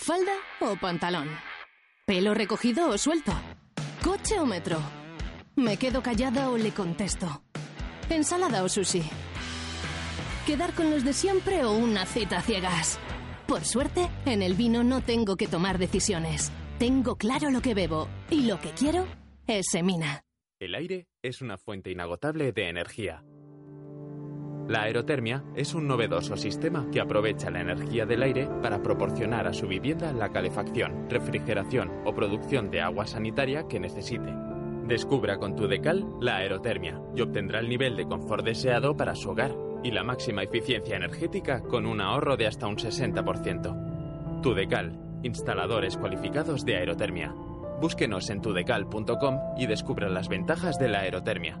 ¿Falda 0.00 0.32
o 0.60 0.76
pantalón? 0.76 1.28
¿Pelo 2.06 2.32
recogido 2.32 2.88
o 2.88 2.96
suelto? 2.96 3.32
¿Coche 4.02 4.40
o 4.40 4.46
metro? 4.46 4.80
¿Me 5.56 5.76
quedo 5.76 6.02
callada 6.02 6.48
o 6.48 6.56
le 6.56 6.70
contesto? 6.72 7.42
¿Ensalada 8.08 8.64
o 8.64 8.68
sushi? 8.70 9.02
¿Quedar 10.46 10.72
con 10.72 10.90
los 10.90 11.04
de 11.04 11.12
siempre 11.12 11.64
o 11.64 11.72
una 11.72 12.06
cita 12.06 12.38
a 12.38 12.42
ciegas? 12.42 12.98
Por 13.46 13.66
suerte, 13.66 14.08
en 14.24 14.40
el 14.40 14.54
vino 14.54 14.82
no 14.84 15.02
tengo 15.02 15.36
que 15.36 15.48
tomar 15.48 15.76
decisiones. 15.76 16.50
Tengo 16.78 17.16
claro 17.16 17.50
lo 17.50 17.60
que 17.60 17.74
bebo 17.74 18.08
y 18.30 18.46
lo 18.46 18.58
que 18.58 18.70
quiero 18.70 19.06
es 19.46 19.66
Semina. 19.70 20.22
El 20.60 20.76
aire 20.76 21.08
es 21.22 21.42
una 21.42 21.58
fuente 21.58 21.90
inagotable 21.90 22.52
de 22.52 22.70
energía. 22.70 23.22
La 24.70 24.82
aerotermia 24.82 25.42
es 25.56 25.74
un 25.74 25.88
novedoso 25.88 26.36
sistema 26.36 26.86
que 26.92 27.00
aprovecha 27.00 27.50
la 27.50 27.60
energía 27.60 28.06
del 28.06 28.22
aire 28.22 28.48
para 28.62 28.80
proporcionar 28.80 29.48
a 29.48 29.52
su 29.52 29.66
vivienda 29.66 30.12
la 30.12 30.28
calefacción, 30.28 31.10
refrigeración 31.10 31.90
o 32.04 32.14
producción 32.14 32.70
de 32.70 32.80
agua 32.80 33.04
sanitaria 33.04 33.66
que 33.66 33.80
necesite. 33.80 34.32
Descubra 34.86 35.38
con 35.38 35.56
tu 35.56 35.66
decal 35.66 36.06
la 36.20 36.36
aerotermia 36.36 37.02
y 37.16 37.20
obtendrá 37.20 37.58
el 37.58 37.68
nivel 37.68 37.96
de 37.96 38.06
confort 38.06 38.44
deseado 38.44 38.96
para 38.96 39.16
su 39.16 39.30
hogar 39.30 39.56
y 39.82 39.90
la 39.90 40.04
máxima 40.04 40.44
eficiencia 40.44 40.94
energética 40.94 41.62
con 41.62 41.84
un 41.84 42.00
ahorro 42.00 42.36
de 42.36 42.46
hasta 42.46 42.68
un 42.68 42.76
60%. 42.76 44.40
Tudecal, 44.40 45.00
instaladores 45.24 45.96
cualificados 45.96 46.64
de 46.64 46.76
aerotermia. 46.76 47.34
Búsquenos 47.80 48.30
en 48.30 48.40
tudecal.com 48.40 49.36
y 49.58 49.66
descubra 49.66 50.08
las 50.08 50.28
ventajas 50.28 50.78
de 50.78 50.90
la 50.90 51.00
aerotermia. 51.00 51.60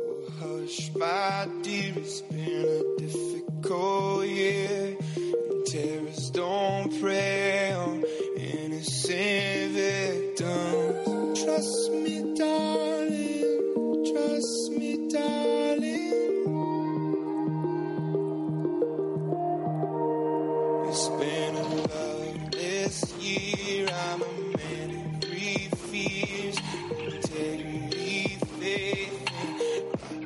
Terrorists 5.65 6.29
don't 6.31 6.99
prey 6.99 7.73
on 7.73 8.03
innocent 8.37 9.71
victims. 9.71 11.43
Trust 11.43 11.91
me, 11.91 12.33
darling. 12.35 14.03
Trust 14.11 14.71
me, 14.71 15.09
darling. 15.09 16.11
It's 20.89 21.07
been 21.07 21.50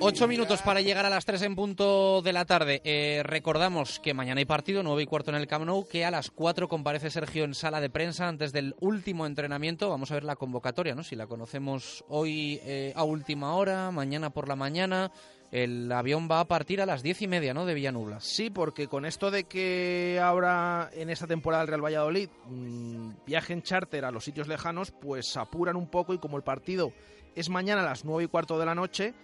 Ocho 0.08 0.28
minutos 0.28 0.62
para 0.62 0.82
llegar 0.82 1.04
a 1.08 1.10
las 1.10 1.26
tres 1.26 1.42
en 1.42 1.56
punto 1.56 2.22
de 2.22 2.32
la 2.32 2.46
tarde. 2.46 2.80
Eh, 2.84 3.24
recordamos 3.24 4.00
que 4.00 4.14
mañana 4.14 4.38
hay 4.38 4.46
partido, 4.46 4.84
nueve 4.84 5.02
y 5.02 5.08
cuarto 5.08 5.32
en 5.32 5.38
el 5.38 5.48
Camp 5.48 5.66
Nou, 5.66 5.88
que 5.88 6.06
a 6.06 6.12
las 6.12 6.30
cuatro 6.30 6.68
comparece 6.68 7.10
Sergio 7.10 7.44
en 7.44 7.56
sala 7.56 7.82
de 7.82 7.90
prensa 7.90 8.28
antes 8.28 8.54
del 8.54 8.76
último 8.82 9.26
entrenamiento. 9.26 9.90
Vamos 9.90 10.12
a 10.12 10.14
ver 10.14 10.24
la 10.24 10.36
convocatoria, 10.36 10.94
¿no? 10.94 11.02
Si 11.02 11.16
la 11.16 11.26
conocemos 11.26 12.06
hoy 12.08 12.60
eh, 12.66 12.94
a 12.96 13.04
última 13.04 13.56
hora, 13.56 13.90
mañana 13.90 14.30
por 14.30 14.48
la 14.48 14.56
mañana. 14.56 15.12
El 15.52 15.92
avión 15.92 16.30
va 16.30 16.40
a 16.40 16.46
partir 16.46 16.82
a 16.82 16.86
las 16.86 17.02
diez 17.02 17.24
y 17.24 17.28
media, 17.28 17.56
¿no? 17.56 17.66
De 17.66 17.74
Villanubla. 17.74 18.20
Sí, 18.20 18.52
porque 18.52 18.88
con 18.88 19.08
esto 19.08 19.32
de 19.32 19.46
que 19.46 20.20
ahora 20.22 20.92
en 20.94 21.10
esta 21.10 21.26
temporada 21.26 21.64
el 21.64 21.70
Real 21.70 21.84
Valladolid 21.84 22.30
mmm, 22.48 23.10
viajen 23.26 23.64
charter 23.64 24.06
a 24.06 24.12
los 24.12 24.24
sitios 24.24 24.48
lejanos, 24.48 24.92
pues 24.92 25.36
apuran 25.36 25.76
un 25.76 25.88
poco 25.88 26.14
y 26.14 26.20
como 26.20 26.38
el 26.38 26.44
partido 26.44 26.94
es 27.34 27.50
mañana 27.50 27.82
a 27.82 27.86
las 27.86 28.06
nueve 28.06 28.26
y 28.26 28.28
cuarto 28.28 28.60
de 28.60 28.68
la 28.68 28.76
noche, 28.76 29.16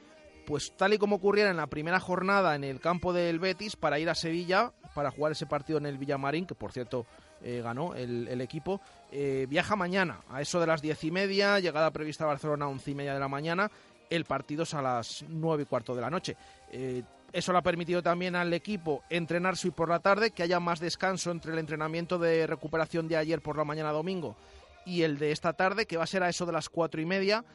pues 0.51 0.73
tal 0.75 0.93
y 0.93 0.97
como 0.97 1.15
ocurriera 1.15 1.49
en 1.49 1.55
la 1.55 1.67
primera 1.67 2.01
jornada 2.01 2.55
en 2.55 2.65
el 2.65 2.81
campo 2.81 3.13
del 3.13 3.39
Betis 3.39 3.77
para 3.77 3.99
ir 3.99 4.09
a 4.09 4.15
Sevilla 4.15 4.73
para 4.93 5.09
jugar 5.09 5.31
ese 5.31 5.45
partido 5.45 5.77
en 5.79 5.85
el 5.85 5.97
Villamarín, 5.97 6.45
que 6.45 6.55
por 6.55 6.73
cierto 6.73 7.05
eh, 7.41 7.61
ganó 7.63 7.95
el, 7.95 8.41
equipo. 8.41 8.81
Eh, 9.13 9.47
viaja 9.49 9.77
mañana 9.77 10.19
a 10.29 10.41
eso 10.41 10.59
de 10.59 10.67
las 10.67 10.81
diez 10.81 11.01
y 11.05 11.09
media, 11.09 11.57
llegada 11.59 11.89
prevista 11.91 12.25
a 12.25 12.27
Barcelona 12.27 12.65
a 12.65 12.67
once 12.67 12.91
y 12.91 12.95
media 12.95 13.13
de 13.13 13.21
la 13.21 13.29
mañana. 13.29 13.71
El 14.09 14.25
partido 14.25 14.63
es 14.63 14.73
a 14.73 14.81
las 14.81 15.23
nueve 15.29 15.63
y 15.63 15.67
cuarto 15.67 15.95
de 15.95 16.01
la 16.01 16.09
noche. 16.09 16.35
Eh, 16.69 17.01
eso 17.31 17.53
le 17.53 17.59
ha 17.59 17.63
permitido 17.63 18.03
también 18.03 18.35
al 18.35 18.51
equipo 18.51 19.03
entrenarse 19.09 19.69
hoy 19.69 19.73
por 19.73 19.87
la 19.87 19.99
tarde, 19.99 20.31
que 20.31 20.43
haya 20.43 20.59
más 20.59 20.81
descanso 20.81 21.31
entre 21.31 21.53
el 21.53 21.59
entrenamiento 21.59 22.19
de 22.19 22.45
recuperación 22.45 23.07
de 23.07 23.15
ayer 23.15 23.41
por 23.41 23.55
la 23.55 23.63
mañana 23.63 23.93
domingo 23.93 24.35
y 24.85 25.03
el 25.03 25.17
de 25.17 25.31
esta 25.31 25.53
tarde, 25.53 25.85
que 25.85 25.95
va 25.95 26.03
a 26.03 26.07
ser 26.07 26.23
a 26.23 26.29
eso 26.29 26.45
de 26.45 26.51
las 26.51 26.67
cuatro 26.67 26.99
y 26.99 27.05
media. 27.05 27.45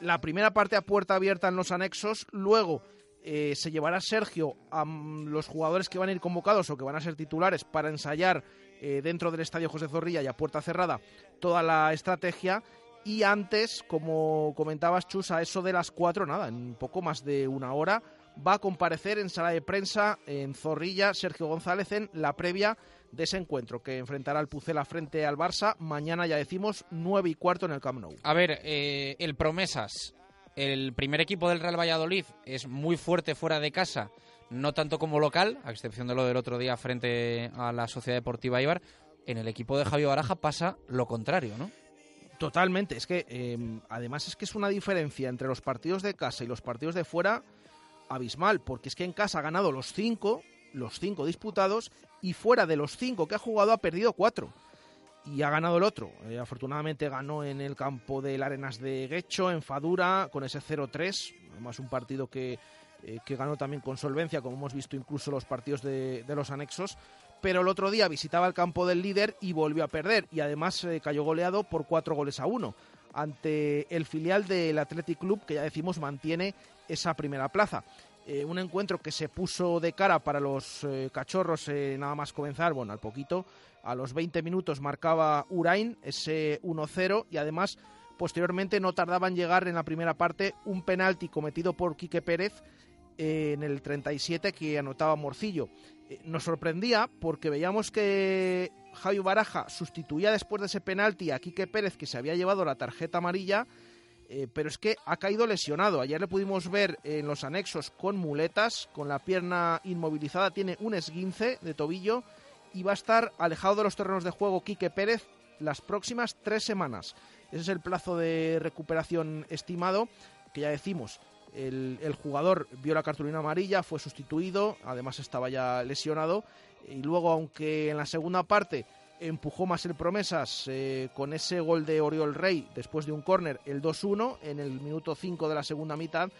La 0.00 0.20
primera 0.20 0.52
parte 0.52 0.76
a 0.76 0.82
puerta 0.82 1.14
abierta 1.14 1.48
en 1.48 1.56
los 1.56 1.72
anexos, 1.72 2.26
luego 2.30 2.82
eh, 3.22 3.54
se 3.56 3.70
llevará 3.70 4.00
Sergio 4.00 4.54
a 4.70 4.84
mm, 4.84 5.26
los 5.28 5.48
jugadores 5.48 5.88
que 5.88 5.98
van 5.98 6.08
a 6.08 6.12
ir 6.12 6.20
convocados 6.20 6.70
o 6.70 6.76
que 6.76 6.84
van 6.84 6.96
a 6.96 7.00
ser 7.00 7.16
titulares 7.16 7.64
para 7.64 7.88
ensayar 7.88 8.44
eh, 8.80 9.00
dentro 9.02 9.30
del 9.30 9.40
estadio 9.40 9.68
José 9.68 9.88
Zorrilla 9.88 10.22
y 10.22 10.26
a 10.26 10.36
puerta 10.36 10.62
cerrada 10.62 11.00
toda 11.40 11.62
la 11.62 11.92
estrategia. 11.92 12.62
Y 13.04 13.22
antes, 13.22 13.82
como 13.88 14.52
comentabas, 14.56 15.06
Chus, 15.06 15.30
a 15.30 15.40
eso 15.40 15.62
de 15.62 15.72
las 15.72 15.90
cuatro, 15.90 16.26
nada, 16.26 16.48
en 16.48 16.74
poco 16.74 17.02
más 17.02 17.24
de 17.24 17.48
una 17.48 17.72
hora, 17.72 18.02
va 18.46 18.54
a 18.54 18.58
comparecer 18.58 19.18
en 19.18 19.30
sala 19.30 19.50
de 19.50 19.62
prensa 19.62 20.18
en 20.26 20.54
Zorrilla 20.54 21.14
Sergio 21.14 21.46
González 21.46 21.92
en 21.92 22.10
la 22.12 22.34
previa 22.34 22.76
de 23.12 23.24
ese 23.24 23.36
encuentro 23.36 23.82
que 23.82 23.98
enfrentará 23.98 24.40
al 24.40 24.48
Pucela 24.48 24.84
frente 24.84 25.24
al 25.26 25.36
Barça. 25.36 25.76
Mañana 25.78 26.26
ya 26.26 26.36
decimos 26.36 26.84
nueve 26.90 27.30
y 27.30 27.34
cuarto 27.34 27.66
en 27.66 27.72
el 27.72 27.80
Camp 27.80 28.00
Nou. 28.00 28.14
A 28.22 28.34
ver, 28.34 28.60
eh, 28.62 29.16
el 29.18 29.34
Promesas, 29.34 30.14
el 30.54 30.92
primer 30.94 31.20
equipo 31.20 31.48
del 31.48 31.60
Real 31.60 31.78
Valladolid 31.78 32.24
es 32.44 32.66
muy 32.66 32.96
fuerte 32.96 33.34
fuera 33.34 33.60
de 33.60 33.72
casa, 33.72 34.10
no 34.50 34.72
tanto 34.72 34.98
como 34.98 35.20
local, 35.20 35.58
a 35.64 35.70
excepción 35.70 36.06
de 36.06 36.14
lo 36.14 36.24
del 36.24 36.36
otro 36.36 36.58
día 36.58 36.76
frente 36.76 37.50
a 37.56 37.72
la 37.72 37.88
Sociedad 37.88 38.18
Deportiva 38.18 38.62
Ibar. 38.62 38.82
En 39.26 39.38
el 39.38 39.48
equipo 39.48 39.76
de 39.76 39.84
Javier 39.84 40.08
Baraja 40.08 40.36
pasa 40.36 40.76
lo 40.88 41.06
contrario, 41.06 41.54
¿no? 41.58 41.70
Totalmente, 42.38 42.96
es 42.96 43.06
que 43.06 43.26
eh, 43.28 43.80
además 43.88 44.28
es 44.28 44.36
que 44.36 44.44
es 44.44 44.54
una 44.54 44.68
diferencia 44.68 45.28
entre 45.28 45.48
los 45.48 45.62
partidos 45.62 46.02
de 46.02 46.14
casa 46.14 46.44
y 46.44 46.46
los 46.46 46.60
partidos 46.60 46.94
de 46.94 47.02
fuera 47.02 47.42
abismal, 48.08 48.60
porque 48.60 48.88
es 48.88 48.94
que 48.94 49.04
en 49.04 49.12
casa 49.12 49.38
ha 49.40 49.42
ganado 49.42 49.72
los 49.72 49.92
cinco, 49.92 50.42
los 50.76 51.00
cinco 51.00 51.26
disputados, 51.26 51.90
y 52.22 52.32
fuera 52.32 52.66
de 52.66 52.76
los 52.76 52.96
cinco 52.96 53.26
que 53.26 53.34
ha 53.34 53.38
jugado 53.38 53.72
ha 53.72 53.78
perdido 53.78 54.12
cuatro. 54.12 54.52
Y 55.24 55.42
ha 55.42 55.50
ganado 55.50 55.78
el 55.78 55.82
otro. 55.82 56.12
Eh, 56.28 56.38
afortunadamente 56.38 57.08
ganó 57.08 57.42
en 57.42 57.60
el 57.60 57.74
campo 57.74 58.22
del 58.22 58.42
Arenas 58.42 58.78
de 58.78 59.08
Guecho, 59.08 59.50
en 59.50 59.60
Fadura, 59.60 60.28
con 60.30 60.44
ese 60.44 60.60
0-3. 60.60 61.34
Además, 61.52 61.80
un 61.80 61.88
partido 61.88 62.28
que, 62.28 62.58
eh, 63.02 63.18
que 63.24 63.36
ganó 63.36 63.56
también 63.56 63.80
con 63.80 63.96
solvencia, 63.96 64.40
como 64.40 64.56
hemos 64.56 64.74
visto 64.74 64.96
incluso 64.96 65.30
los 65.30 65.44
partidos 65.44 65.82
de, 65.82 66.24
los 66.28 66.50
anexos 66.50 66.96
pero 67.42 67.60
el 67.60 67.68
otro 67.68 67.90
día 67.90 68.08
visitaba 68.08 68.46
el 68.46 68.54
campo 68.54 68.86
del 68.86 69.02
líder 69.02 69.36
y 69.42 69.52
volvió 69.52 69.84
a 69.84 69.88
perder 69.88 70.26
y 70.32 70.40
además 70.40 70.82
eh, 70.84 71.00
cayó 71.04 71.22
goleado 71.22 71.64
por 71.64 71.86
cuatro 71.86 72.14
goles 72.14 72.40
a 72.40 72.46
uno 72.46 72.74
ante 73.12 73.86
el 73.94 74.06
filial 74.06 74.46
del 74.46 74.78
Athletic 74.78 75.18
Club 75.18 75.44
que 75.44 75.54
ya 75.54 75.62
decimos 75.62 75.98
mantiene 75.98 76.54
esa 76.88 77.14
primera 77.14 77.48
plaza. 77.48 77.84
Eh, 78.26 78.44
un 78.44 78.58
encuentro 78.58 78.98
que 78.98 79.12
se 79.12 79.28
puso 79.28 79.78
de 79.78 79.92
cara 79.92 80.18
para 80.18 80.40
los 80.40 80.82
eh, 80.84 81.10
cachorros 81.12 81.68
nada 81.68 82.14
más 82.14 82.32
comenzar, 82.32 82.72
bueno, 82.72 82.92
al 82.92 82.98
poquito, 82.98 83.46
a 83.84 83.94
los 83.94 84.12
20 84.12 84.42
minutos 84.42 84.80
marcaba 84.80 85.46
Urain 85.48 85.96
ese 86.02 86.60
1-0 86.62 87.26
y 87.30 87.36
además 87.36 87.78
posteriormente 88.16 88.80
no 88.80 88.92
tardaba 88.92 89.28
en 89.28 89.36
llegar 89.36 89.68
en 89.68 89.76
la 89.76 89.84
primera 89.84 90.14
parte 90.14 90.54
un 90.64 90.82
penalti 90.82 91.28
cometido 91.28 91.72
por 91.72 91.96
Quique 91.96 92.22
Pérez 92.22 92.62
en 93.18 93.62
el 93.62 93.82
37 93.82 94.52
que 94.52 94.78
anotaba 94.78 95.16
Morcillo. 95.16 95.68
Eh, 96.08 96.20
nos 96.24 96.44
sorprendía 96.44 97.08
porque 97.20 97.50
veíamos 97.50 97.90
que 97.90 98.70
Javi 98.94 99.18
Baraja 99.18 99.68
sustituía 99.68 100.30
después 100.32 100.60
de 100.60 100.66
ese 100.66 100.80
penalti 100.80 101.30
a 101.30 101.38
Quique 101.38 101.66
Pérez 101.66 101.96
que 101.96 102.06
se 102.06 102.18
había 102.18 102.34
llevado 102.34 102.64
la 102.64 102.76
tarjeta 102.76 103.18
amarilla, 103.18 103.66
eh, 104.28 104.48
pero 104.52 104.68
es 104.68 104.78
que 104.78 104.96
ha 105.04 105.16
caído 105.16 105.46
lesionado. 105.46 106.00
Ayer 106.00 106.20
le 106.20 106.28
pudimos 106.28 106.70
ver 106.70 106.98
en 107.04 107.26
los 107.26 107.44
anexos 107.44 107.90
con 107.90 108.16
muletas, 108.16 108.88
con 108.92 109.08
la 109.08 109.18
pierna 109.18 109.80
inmovilizada, 109.84 110.50
tiene 110.50 110.76
un 110.80 110.94
esguince 110.94 111.58
de 111.60 111.74
tobillo 111.74 112.24
y 112.74 112.82
va 112.82 112.90
a 112.90 112.94
estar 112.94 113.32
alejado 113.38 113.76
de 113.76 113.84
los 113.84 113.96
terrenos 113.96 114.24
de 114.24 114.30
juego 114.30 114.64
Quique 114.64 114.90
Pérez 114.90 115.26
las 115.60 115.80
próximas 115.80 116.36
tres 116.42 116.64
semanas. 116.64 117.14
Ese 117.50 117.62
es 117.62 117.68
el 117.68 117.80
plazo 117.80 118.16
de 118.16 118.58
recuperación 118.60 119.46
estimado, 119.48 120.08
que 120.52 120.62
ya 120.62 120.70
decimos, 120.70 121.20
el, 121.54 122.16
jugador 122.22 122.68
vio 122.82 122.94
la 122.94 123.02
cartulina 123.02 123.38
amarilla, 123.38 123.82
fue 123.82 123.98
sustituido, 123.98 124.76
además 124.84 125.18
estaba 125.18 125.48
ya 125.48 125.82
lesionado. 125.84 126.44
Y 126.88 127.02
luego, 127.02 127.30
aunque 127.30 127.90
en 127.90 127.96
la 127.96 128.06
segunda 128.06 128.42
parte 128.42 128.84
empujó 129.20 129.66
más 129.66 129.84
el 129.86 129.94
Promesas 129.94 130.64
eh, 130.68 131.08
con 131.14 131.32
ese 131.32 131.60
gol 131.60 131.86
de 131.86 132.00
Oriol 132.00 132.34
Rey 132.34 132.68
después 132.74 133.06
de 133.06 133.12
un 133.12 133.22
córner, 133.22 133.60
el 133.64 133.82
2-1 133.82 134.38
en 134.42 134.60
el 134.60 134.80
minuto 134.80 135.14
5 135.14 135.48
de 135.48 135.54
la 135.54 135.62
segunda 135.62 135.96
mitad, 135.96 136.30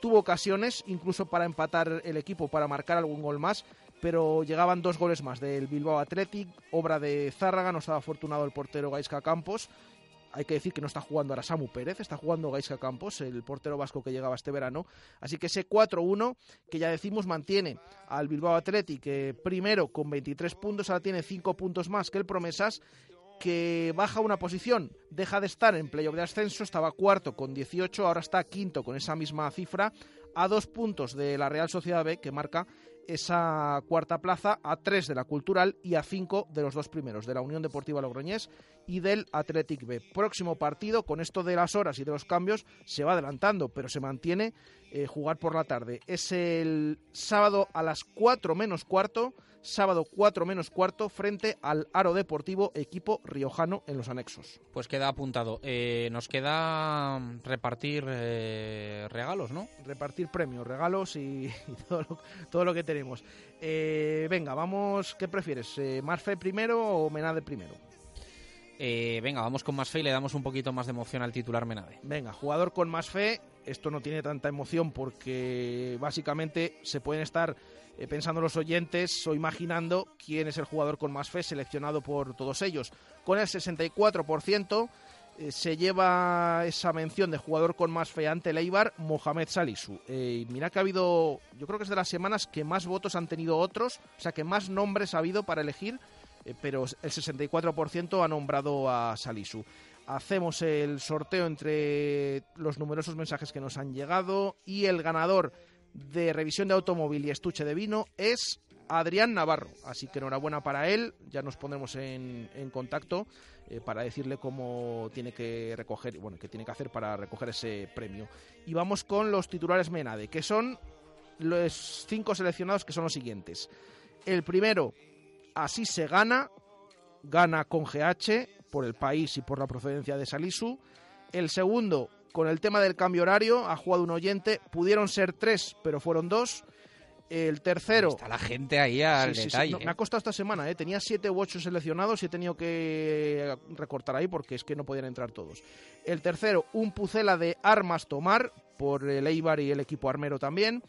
tuvo 0.00 0.18
ocasiones 0.18 0.82
incluso 0.86 1.26
para 1.26 1.44
empatar 1.44 2.02
el 2.04 2.16
equipo, 2.16 2.48
para 2.48 2.68
marcar 2.68 2.98
algún 2.98 3.22
gol 3.22 3.38
más, 3.38 3.64
pero 4.00 4.42
llegaban 4.42 4.82
dos 4.82 4.98
goles 4.98 5.22
más 5.22 5.38
del 5.38 5.68
Bilbao 5.68 5.98
Athletic, 5.98 6.48
obra 6.72 6.98
de 6.98 7.32
Zárraga, 7.36 7.70
no 7.72 7.78
estaba 7.78 7.98
afortunado 7.98 8.44
el 8.44 8.50
portero 8.50 8.90
Gaisca 8.90 9.20
Campos 9.20 9.68
hay 10.32 10.44
que 10.44 10.54
decir 10.54 10.72
que 10.72 10.80
no 10.80 10.86
está 10.86 11.00
jugando 11.00 11.32
ahora 11.32 11.42
Samu 11.42 11.68
Pérez, 11.68 12.00
está 12.00 12.16
jugando 12.16 12.50
Gaisca 12.50 12.78
Campos, 12.78 13.20
el 13.20 13.42
portero 13.42 13.76
vasco 13.76 14.02
que 14.02 14.12
llegaba 14.12 14.34
este 14.34 14.50
verano. 14.50 14.86
Así 15.20 15.36
que 15.36 15.46
ese 15.46 15.68
4-1 15.68 16.36
que 16.70 16.78
ya 16.78 16.88
decimos 16.88 17.26
mantiene 17.26 17.78
al 18.08 18.28
Bilbao 18.28 18.54
Athletic 18.54 19.36
primero 19.42 19.88
con 19.88 20.10
23 20.10 20.54
puntos, 20.54 20.90
ahora 20.90 21.02
tiene 21.02 21.22
5 21.22 21.54
puntos 21.54 21.88
más 21.88 22.10
que 22.10 22.18
el 22.18 22.26
Promesas 22.26 22.80
que 23.40 23.92
baja 23.96 24.20
una 24.20 24.38
posición, 24.38 24.92
deja 25.10 25.40
de 25.40 25.46
estar 25.46 25.74
en 25.74 25.88
playoff 25.88 26.14
de 26.14 26.22
ascenso, 26.22 26.62
estaba 26.62 26.92
cuarto 26.92 27.34
con 27.34 27.52
18, 27.52 28.06
ahora 28.06 28.20
está 28.20 28.44
quinto 28.44 28.84
con 28.84 28.94
esa 28.94 29.16
misma 29.16 29.50
cifra, 29.50 29.92
a 30.36 30.46
dos 30.46 30.68
puntos 30.68 31.14
de 31.14 31.36
la 31.36 31.48
Real 31.48 31.68
Sociedad 31.68 32.04
B, 32.04 32.18
que 32.18 32.30
marca 32.30 32.68
esa 33.08 33.82
cuarta 33.88 34.20
plaza 34.20 34.58
a 34.62 34.76
tres 34.76 35.06
de 35.06 35.14
la 35.14 35.24
Cultural 35.24 35.76
y 35.82 35.94
a 35.94 36.02
cinco 36.02 36.46
de 36.52 36.62
los 36.62 36.74
dos 36.74 36.88
primeros, 36.88 37.26
de 37.26 37.34
la 37.34 37.40
Unión 37.40 37.62
Deportiva 37.62 38.00
Logroñés 38.00 38.50
y 38.86 39.00
del 39.00 39.26
Athletic 39.32 39.84
B. 39.86 40.00
Próximo 40.12 40.56
partido, 40.56 41.04
con 41.04 41.20
esto 41.20 41.42
de 41.42 41.56
las 41.56 41.74
horas 41.74 41.98
y 41.98 42.04
de 42.04 42.10
los 42.10 42.24
cambios, 42.24 42.66
se 42.84 43.04
va 43.04 43.12
adelantando, 43.12 43.68
pero 43.68 43.88
se 43.88 44.00
mantiene 44.00 44.54
eh, 44.90 45.06
jugar 45.06 45.38
por 45.38 45.54
la 45.54 45.64
tarde. 45.64 46.00
Es 46.06 46.32
el 46.32 46.98
sábado 47.12 47.68
a 47.72 47.82
las 47.82 48.04
cuatro 48.04 48.54
menos 48.54 48.84
cuarto 48.84 49.34
sábado 49.62 50.04
4 50.04 50.44
menos 50.44 50.70
cuarto 50.70 51.08
frente 51.08 51.56
al 51.62 51.88
Aro 51.92 52.12
Deportivo, 52.12 52.72
equipo 52.74 53.20
riojano 53.24 53.82
en 53.86 53.96
los 53.96 54.08
anexos. 54.08 54.60
Pues 54.72 54.88
queda 54.88 55.08
apuntado. 55.08 55.60
Eh, 55.62 56.08
nos 56.12 56.28
queda 56.28 57.18
repartir 57.44 58.04
eh, 58.08 59.06
regalos, 59.10 59.52
¿no? 59.52 59.68
Repartir 59.84 60.28
premios, 60.28 60.66
regalos 60.66 61.16
y, 61.16 61.50
todo, 62.50 62.64
lo, 62.64 62.74
que 62.74 62.84
tenemos. 62.84 63.24
Eh, 63.60 64.26
venga, 64.28 64.54
vamos, 64.54 65.14
¿qué 65.14 65.28
prefieres? 65.28 65.80
¿Más 66.02 66.20
fe 66.20 66.36
primero 66.36 66.80
o 66.80 67.10
Menade 67.10 67.42
primero? 67.42 67.74
venga, 68.78 69.42
vamos 69.42 69.62
con 69.62 69.76
más 69.76 69.88
fe 69.90 70.00
y 70.00 70.02
le 70.02 70.10
damos 70.10 70.34
un 70.34 70.42
poquito 70.42 70.72
más 70.72 70.86
de 70.86 70.90
emoción 70.90 71.22
al 71.22 71.30
titular 71.30 71.64
Menade. 71.66 72.00
Venga, 72.02 72.32
jugador 72.32 72.72
con 72.72 72.88
más 72.88 73.08
fe. 73.08 73.40
Esto 73.64 73.92
no 73.92 74.00
tiene 74.00 74.22
tanta 74.22 74.48
emoción 74.48 74.90
porque 74.90 75.96
básicamente 76.00 76.80
se 76.82 77.00
pueden 77.00 77.22
estar 77.22 77.54
eh, 77.98 78.06
pensando 78.06 78.40
los 78.40 78.56
oyentes 78.56 79.26
o 79.26 79.34
imaginando 79.34 80.08
quién 80.24 80.48
es 80.48 80.58
el 80.58 80.64
jugador 80.64 80.98
con 80.98 81.12
más 81.12 81.30
fe 81.30 81.42
seleccionado 81.42 82.00
por 82.00 82.34
todos 82.34 82.62
ellos. 82.62 82.92
Con 83.24 83.38
el 83.38 83.46
64% 83.46 84.88
eh, 85.38 85.52
se 85.52 85.76
lleva 85.76 86.64
esa 86.66 86.92
mención 86.92 87.30
de 87.30 87.38
jugador 87.38 87.76
con 87.76 87.90
más 87.90 88.10
fe 88.10 88.28
ante 88.28 88.50
el 88.50 88.58
Eibar, 88.58 88.94
Mohamed 88.98 89.48
Salisu. 89.48 89.98
Eh, 90.08 90.46
mira 90.48 90.70
que 90.70 90.78
ha 90.78 90.82
habido, 90.82 91.40
yo 91.58 91.66
creo 91.66 91.78
que 91.78 91.84
es 91.84 91.90
de 91.90 91.96
las 91.96 92.08
semanas 92.08 92.46
que 92.46 92.64
más 92.64 92.86
votos 92.86 93.14
han 93.14 93.28
tenido 93.28 93.58
otros, 93.58 94.00
o 94.18 94.20
sea 94.20 94.32
que 94.32 94.44
más 94.44 94.70
nombres 94.70 95.14
ha 95.14 95.18
habido 95.18 95.42
para 95.42 95.60
elegir, 95.60 95.98
pero 96.60 96.84
el 97.02 97.10
64% 97.10 98.24
ha 98.24 98.28
nombrado 98.28 98.90
a 98.90 99.16
Salisu 99.16 99.64
hacemos 100.06 100.62
el 100.62 101.00
sorteo 101.00 101.46
entre 101.46 102.42
los 102.56 102.78
numerosos 102.78 103.16
mensajes 103.16 103.52
que 103.52 103.60
nos 103.60 103.78
han 103.78 103.94
llegado 103.94 104.56
y 104.64 104.86
el 104.86 105.02
ganador 105.02 105.52
de 105.94 106.32
revisión 106.32 106.68
de 106.68 106.74
automóvil 106.74 107.24
y 107.24 107.30
estuche 107.30 107.64
de 107.64 107.74
vino 107.74 108.06
es 108.16 108.60
Adrián 108.88 109.34
Navarro. 109.34 109.68
Así 109.84 110.06
que 110.06 110.18
enhorabuena 110.18 110.62
para 110.62 110.88
él. 110.88 111.14
Ya 111.30 111.42
nos 111.42 111.56
pondremos 111.56 111.96
en, 111.96 112.48
contacto 112.72 113.26
eh, 113.68 113.80
para 113.80 114.02
decirle 114.02 114.36
cómo 114.36 115.10
tiene 115.14 115.32
que 115.32 115.74
recoger, 115.76 116.18
bueno, 116.18 116.38
qué 116.38 116.48
tiene 116.48 116.64
que 116.64 116.72
hacer 116.72 116.90
para 116.90 117.16
recoger 117.16 117.50
ese 117.50 117.88
premio. 117.94 118.28
Y 118.66 118.74
vamos 118.74 119.04
con 119.04 119.30
los 119.30 119.48
titulares 119.48 119.90
Menade, 119.90 120.28
que 120.28 120.42
son 120.42 120.78
los 121.38 122.06
cinco 122.08 122.34
seleccionados 122.34 122.84
que 122.84 122.92
son 122.92 123.04
los 123.04 123.12
siguientes. 123.12 123.68
El 124.24 124.42
primero, 124.42 124.94
así 125.54 125.84
se 125.84 126.06
gana, 126.06 126.50
gana 127.22 127.64
con 127.64 127.84
GH 127.84 128.70
por 128.70 128.84
el 128.84 128.94
país 128.94 129.36
y 129.36 129.42
por 129.42 129.58
la 129.58 129.66
procedencia 129.66 130.16
de 130.16 130.26
Salisu. 130.26 130.78
El 131.32 131.48
segundo, 131.48 132.08
con 132.32 132.48
el 132.48 132.60
tema 132.60 132.80
del 132.80 132.96
cambio 132.96 133.22
horario, 133.22 133.68
ha 133.68 133.76
jugado 133.76 134.02
un 134.02 134.10
oyente, 134.10 134.60
pudieron 134.70 135.08
ser 135.08 135.32
tres, 135.32 135.76
pero 135.84 136.00
fueron 136.00 136.28
dos. 136.28 136.64
El 137.30 137.62
tercero. 137.62 138.10
Está 138.10 138.28
la 138.28 138.36
gente 138.38 138.78
ahí 138.78 139.00
al 139.00 139.34
Sí, 139.34 139.42
sí, 139.44 139.50
sí. 139.50 139.56
detalle. 139.56 139.72
No, 139.72 139.78
¿eh? 139.78 139.84
me 139.86 139.90
ha 139.90 139.94
costado 139.94 140.18
esta 140.18 140.32
semana, 140.34 140.68
¿eh? 140.68 140.74
tenía 140.74 141.00
siete 141.00 141.30
u 141.30 141.40
ocho 141.40 141.58
seleccionados 141.60 142.22
y 142.22 142.26
he 142.26 142.28
tenido 142.28 142.54
que 142.54 143.56
recortar 143.70 144.16
ahí 144.16 144.28
porque 144.28 144.54
es 144.54 144.64
que 144.64 144.76
no 144.76 144.84
podían 144.84 145.06
entrar 145.06 145.30
todos. 145.30 145.62
El 146.04 146.20
tercero, 146.20 146.66
un 146.74 146.92
Pucela 146.92 147.38
de 147.38 147.56
Armas 147.62 148.06
Tomar, 148.06 148.52
por 148.76 149.08
el 149.08 149.26
Eibar 149.26 149.60
y 149.60 149.70
el 149.70 149.80
equipo 149.80 150.10
armero 150.10 150.38
también. 150.38 150.82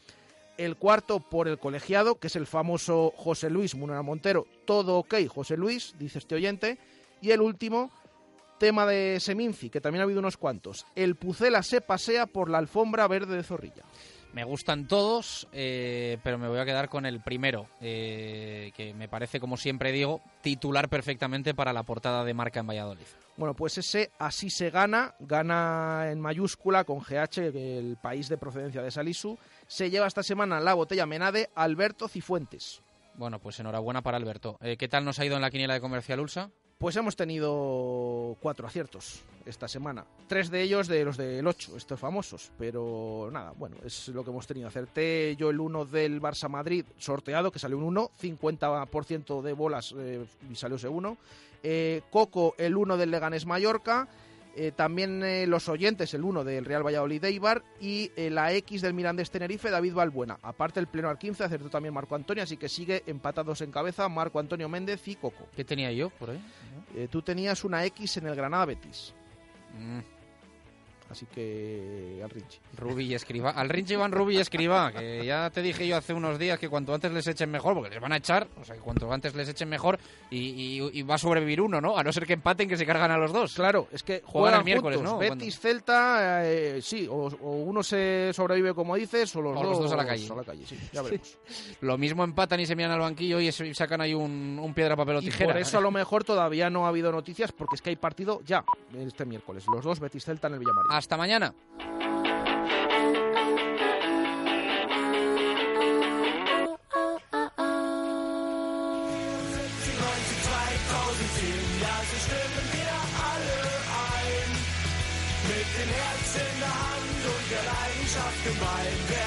El 0.58 0.76
cuarto, 0.76 1.18
por 1.18 1.48
el 1.48 1.58
colegiado, 1.58 2.16
que 2.16 2.26
es 2.26 2.36
el 2.36 2.46
famoso 2.46 3.14
José 3.16 3.48
Luis 3.48 3.74
Munera 3.74 4.02
Montero. 4.02 4.46
Todo 4.66 4.98
ok, 4.98 5.14
José 5.28 5.56
Luis, 5.56 5.94
dice 5.98 6.18
este 6.18 6.34
oyente. 6.34 6.78
Y 7.22 7.30
el 7.30 7.40
último, 7.40 7.90
tema 8.58 8.86
de 8.86 9.18
Seminci, 9.20 9.70
que 9.70 9.80
también 9.80 10.00
ha 10.00 10.04
habido 10.04 10.20
unos 10.20 10.36
cuantos. 10.36 10.86
El 10.94 11.16
Pucela 11.16 11.62
se 11.62 11.80
pasea 11.80 12.26
por 12.26 12.50
la 12.50 12.58
alfombra 12.58 13.06
verde 13.08 13.36
de 13.36 13.42
Zorrilla. 13.42 13.84
Me 14.34 14.42
gustan 14.42 14.88
todos, 14.88 15.46
eh, 15.52 16.18
pero 16.24 16.38
me 16.38 16.48
voy 16.48 16.58
a 16.58 16.64
quedar 16.64 16.88
con 16.88 17.06
el 17.06 17.20
primero, 17.20 17.68
eh, 17.80 18.72
que 18.76 18.92
me 18.92 19.08
parece, 19.08 19.38
como 19.38 19.56
siempre 19.56 19.92
digo, 19.92 20.22
titular 20.40 20.88
perfectamente 20.88 21.54
para 21.54 21.72
la 21.72 21.84
portada 21.84 22.24
de 22.24 22.34
marca 22.34 22.58
en 22.58 22.66
Valladolid. 22.66 23.06
Bueno, 23.36 23.54
pues 23.54 23.78
ese 23.78 24.10
así 24.18 24.50
se 24.50 24.70
gana, 24.70 25.14
gana 25.20 26.10
en 26.10 26.20
mayúscula 26.20 26.82
con 26.82 26.98
GH, 26.98 27.38
el 27.38 27.96
país 28.02 28.28
de 28.28 28.36
procedencia 28.36 28.82
de 28.82 28.90
Salisu. 28.90 29.38
Se 29.68 29.88
lleva 29.88 30.08
esta 30.08 30.24
semana 30.24 30.58
la 30.58 30.74
botella 30.74 31.06
Menade 31.06 31.50
Alberto 31.54 32.08
Cifuentes. 32.08 32.82
Bueno, 33.14 33.38
pues 33.38 33.60
enhorabuena 33.60 34.02
para 34.02 34.16
Alberto. 34.16 34.58
Eh, 34.60 34.76
¿Qué 34.76 34.88
tal 34.88 35.04
nos 35.04 35.20
ha 35.20 35.24
ido 35.24 35.36
en 35.36 35.42
la 35.42 35.50
quiniela 35.52 35.74
de 35.74 35.80
Comercial 35.80 36.18
Ulsa? 36.18 36.50
Pues 36.78 36.96
hemos 36.96 37.16
tenido 37.16 38.36
cuatro 38.40 38.66
aciertos 38.66 39.22
esta 39.46 39.68
semana. 39.68 40.04
Tres 40.26 40.50
de 40.50 40.62
ellos 40.62 40.88
de 40.88 41.04
los 41.04 41.16
del 41.16 41.46
8, 41.46 41.76
estos 41.76 42.00
famosos. 42.00 42.50
Pero 42.58 43.28
nada, 43.32 43.52
bueno, 43.56 43.76
es 43.84 44.08
lo 44.08 44.24
que 44.24 44.30
hemos 44.30 44.46
tenido. 44.46 44.68
Acerté 44.68 45.36
yo 45.36 45.50
el 45.50 45.60
1 45.60 45.84
del 45.86 46.20
Barça 46.20 46.48
Madrid 46.48 46.84
sorteado, 46.98 47.52
que 47.52 47.58
salió 47.58 47.78
un 47.78 47.84
1, 47.84 48.10
50% 48.20 49.42
de 49.42 49.52
bolas 49.52 49.94
eh, 49.96 50.24
y 50.50 50.56
salió 50.56 50.76
ese 50.76 50.88
1. 50.88 51.16
Eh, 51.62 52.02
Coco 52.10 52.54
el 52.58 52.76
1 52.76 52.96
del 52.96 53.10
Leganés 53.10 53.46
Mallorca. 53.46 54.08
Eh, 54.56 54.72
también 54.72 55.22
eh, 55.24 55.46
los 55.46 55.68
oyentes, 55.68 56.14
el 56.14 56.22
1 56.22 56.44
del 56.44 56.64
Real 56.64 56.86
Valladolid 56.86 57.24
Eibar 57.24 57.64
y 57.80 58.12
eh, 58.16 58.30
la 58.30 58.52
X 58.52 58.82
del 58.82 58.94
Mirandés 58.94 59.30
Tenerife, 59.30 59.70
David 59.70 59.94
Balbuena. 59.94 60.38
Aparte 60.42 60.78
el 60.78 60.86
pleno 60.86 61.08
al 61.08 61.18
15 61.18 61.44
acertó 61.44 61.70
también 61.70 61.92
Marco 61.92 62.14
Antonio, 62.14 62.42
así 62.42 62.56
que 62.56 62.68
sigue 62.68 63.02
empatados 63.06 63.60
en 63.62 63.72
cabeza 63.72 64.08
Marco 64.08 64.38
Antonio 64.38 64.68
Méndez 64.68 65.06
y 65.08 65.16
Coco. 65.16 65.48
¿Qué 65.56 65.64
tenía 65.64 65.90
yo 65.92 66.10
por 66.10 66.30
ahí? 66.30 67.08
Tú 67.10 67.22
tenías 67.22 67.64
una 67.64 67.84
X 67.86 68.18
en 68.18 68.26
el 68.28 68.36
Granada 68.36 68.66
Betis. 68.66 69.12
Mm. 69.76 70.13
Así 71.10 71.26
que 71.26 72.20
al 72.24 72.30
Rinchi. 72.30 72.58
Rubi 72.76 73.04
y 73.04 73.14
Escriba. 73.14 73.50
Al 73.50 73.68
Rinchi 73.68 73.94
van 73.94 74.10
Rubi 74.10 74.36
y 74.36 74.40
Escriba, 74.40 74.90
que 74.90 75.24
ya 75.24 75.48
te 75.50 75.62
dije 75.62 75.86
yo 75.86 75.96
hace 75.96 76.12
unos 76.12 76.38
días 76.38 76.58
que 76.58 76.68
cuanto 76.68 76.92
antes 76.94 77.12
les 77.12 77.26
echen 77.28 77.50
mejor, 77.50 77.74
porque 77.74 77.90
les 77.90 78.00
van 78.00 78.12
a 78.12 78.16
echar, 78.16 78.48
o 78.60 78.64
sea, 78.64 78.74
que 78.74 78.80
cuanto 78.80 79.12
antes 79.12 79.34
les 79.34 79.48
echen 79.48 79.68
mejor 79.68 79.98
y, 80.30 80.38
y- 80.80 80.90
y 80.92 81.02
va 81.02 81.14
a 81.14 81.18
sobrevivir 81.18 81.60
uno, 81.60 81.80
¿no? 81.80 81.96
A 81.96 82.02
no 82.02 82.12
ser 82.12 82.26
que 82.26 82.32
empaten, 82.32 82.68
que 82.68 82.76
se 82.76 82.84
cargan 82.86 83.10
a 83.12 83.18
los 83.18 83.32
dos. 83.32 83.54
Claro, 83.54 83.86
es 83.92 84.02
que 84.02 84.22
juegan 84.24 84.30
juegan 84.32 84.58
el 84.60 84.64
miércoles, 84.64 84.96
juntos, 84.96 85.12
¿no? 85.14 85.18
Betis, 85.20 85.60
Celta, 85.60 86.40
eh, 86.50 86.80
sí, 86.82 87.06
o, 87.08 87.26
o 87.26 87.50
uno 87.62 87.82
se 87.82 88.32
sobrevive 88.32 88.74
como 88.74 88.96
dices, 88.96 89.36
o 89.36 89.42
los, 89.42 89.56
O 89.56 89.62
los 89.62 89.78
dos 89.78 89.92
a 89.92 89.96
la 89.96 90.06
calle. 90.06 90.26
sí, 90.66 90.78
ya 90.92 91.02
veremos. 91.02 91.38
Lo 91.82 91.96
mismo 91.98 92.24
empatan 92.24 92.58
y 92.60 92.66
se 92.66 92.74
miran 92.74 92.90
al 92.92 93.00
banquillo 93.00 93.38
y 93.38 93.52
se- 93.52 93.66
y 93.68 93.74
sacan 93.74 94.00
ahí 94.00 94.14
un, 94.14 94.58
un 94.60 94.74
piedra, 94.74 94.96
papel 94.96 95.16
o 95.16 95.20
Y 95.20 95.26
tijera. 95.26 95.52
por 95.52 95.60
eso 95.60 95.78
a 95.78 95.80
lo 95.80 95.90
mejor 95.90 96.24
todavía 96.24 96.70
no 96.70 96.86
ha 96.86 96.88
habido 96.88 97.12
noticias, 97.12 97.52
porque 97.52 97.76
es 97.76 97.82
que 97.82 97.90
hay 97.90 97.96
partido 97.96 98.40
ya, 98.44 98.64
este 98.98 99.24
miércoles. 99.26 99.64
Los 99.72 99.84
dos 99.84 100.00
Betis 100.00 100.24
Celta 100.24 100.48
en 100.48 100.54
el 100.54 100.58
Villamarín. 100.60 100.90
Hasta 100.96 101.16
mañana. 101.16 101.52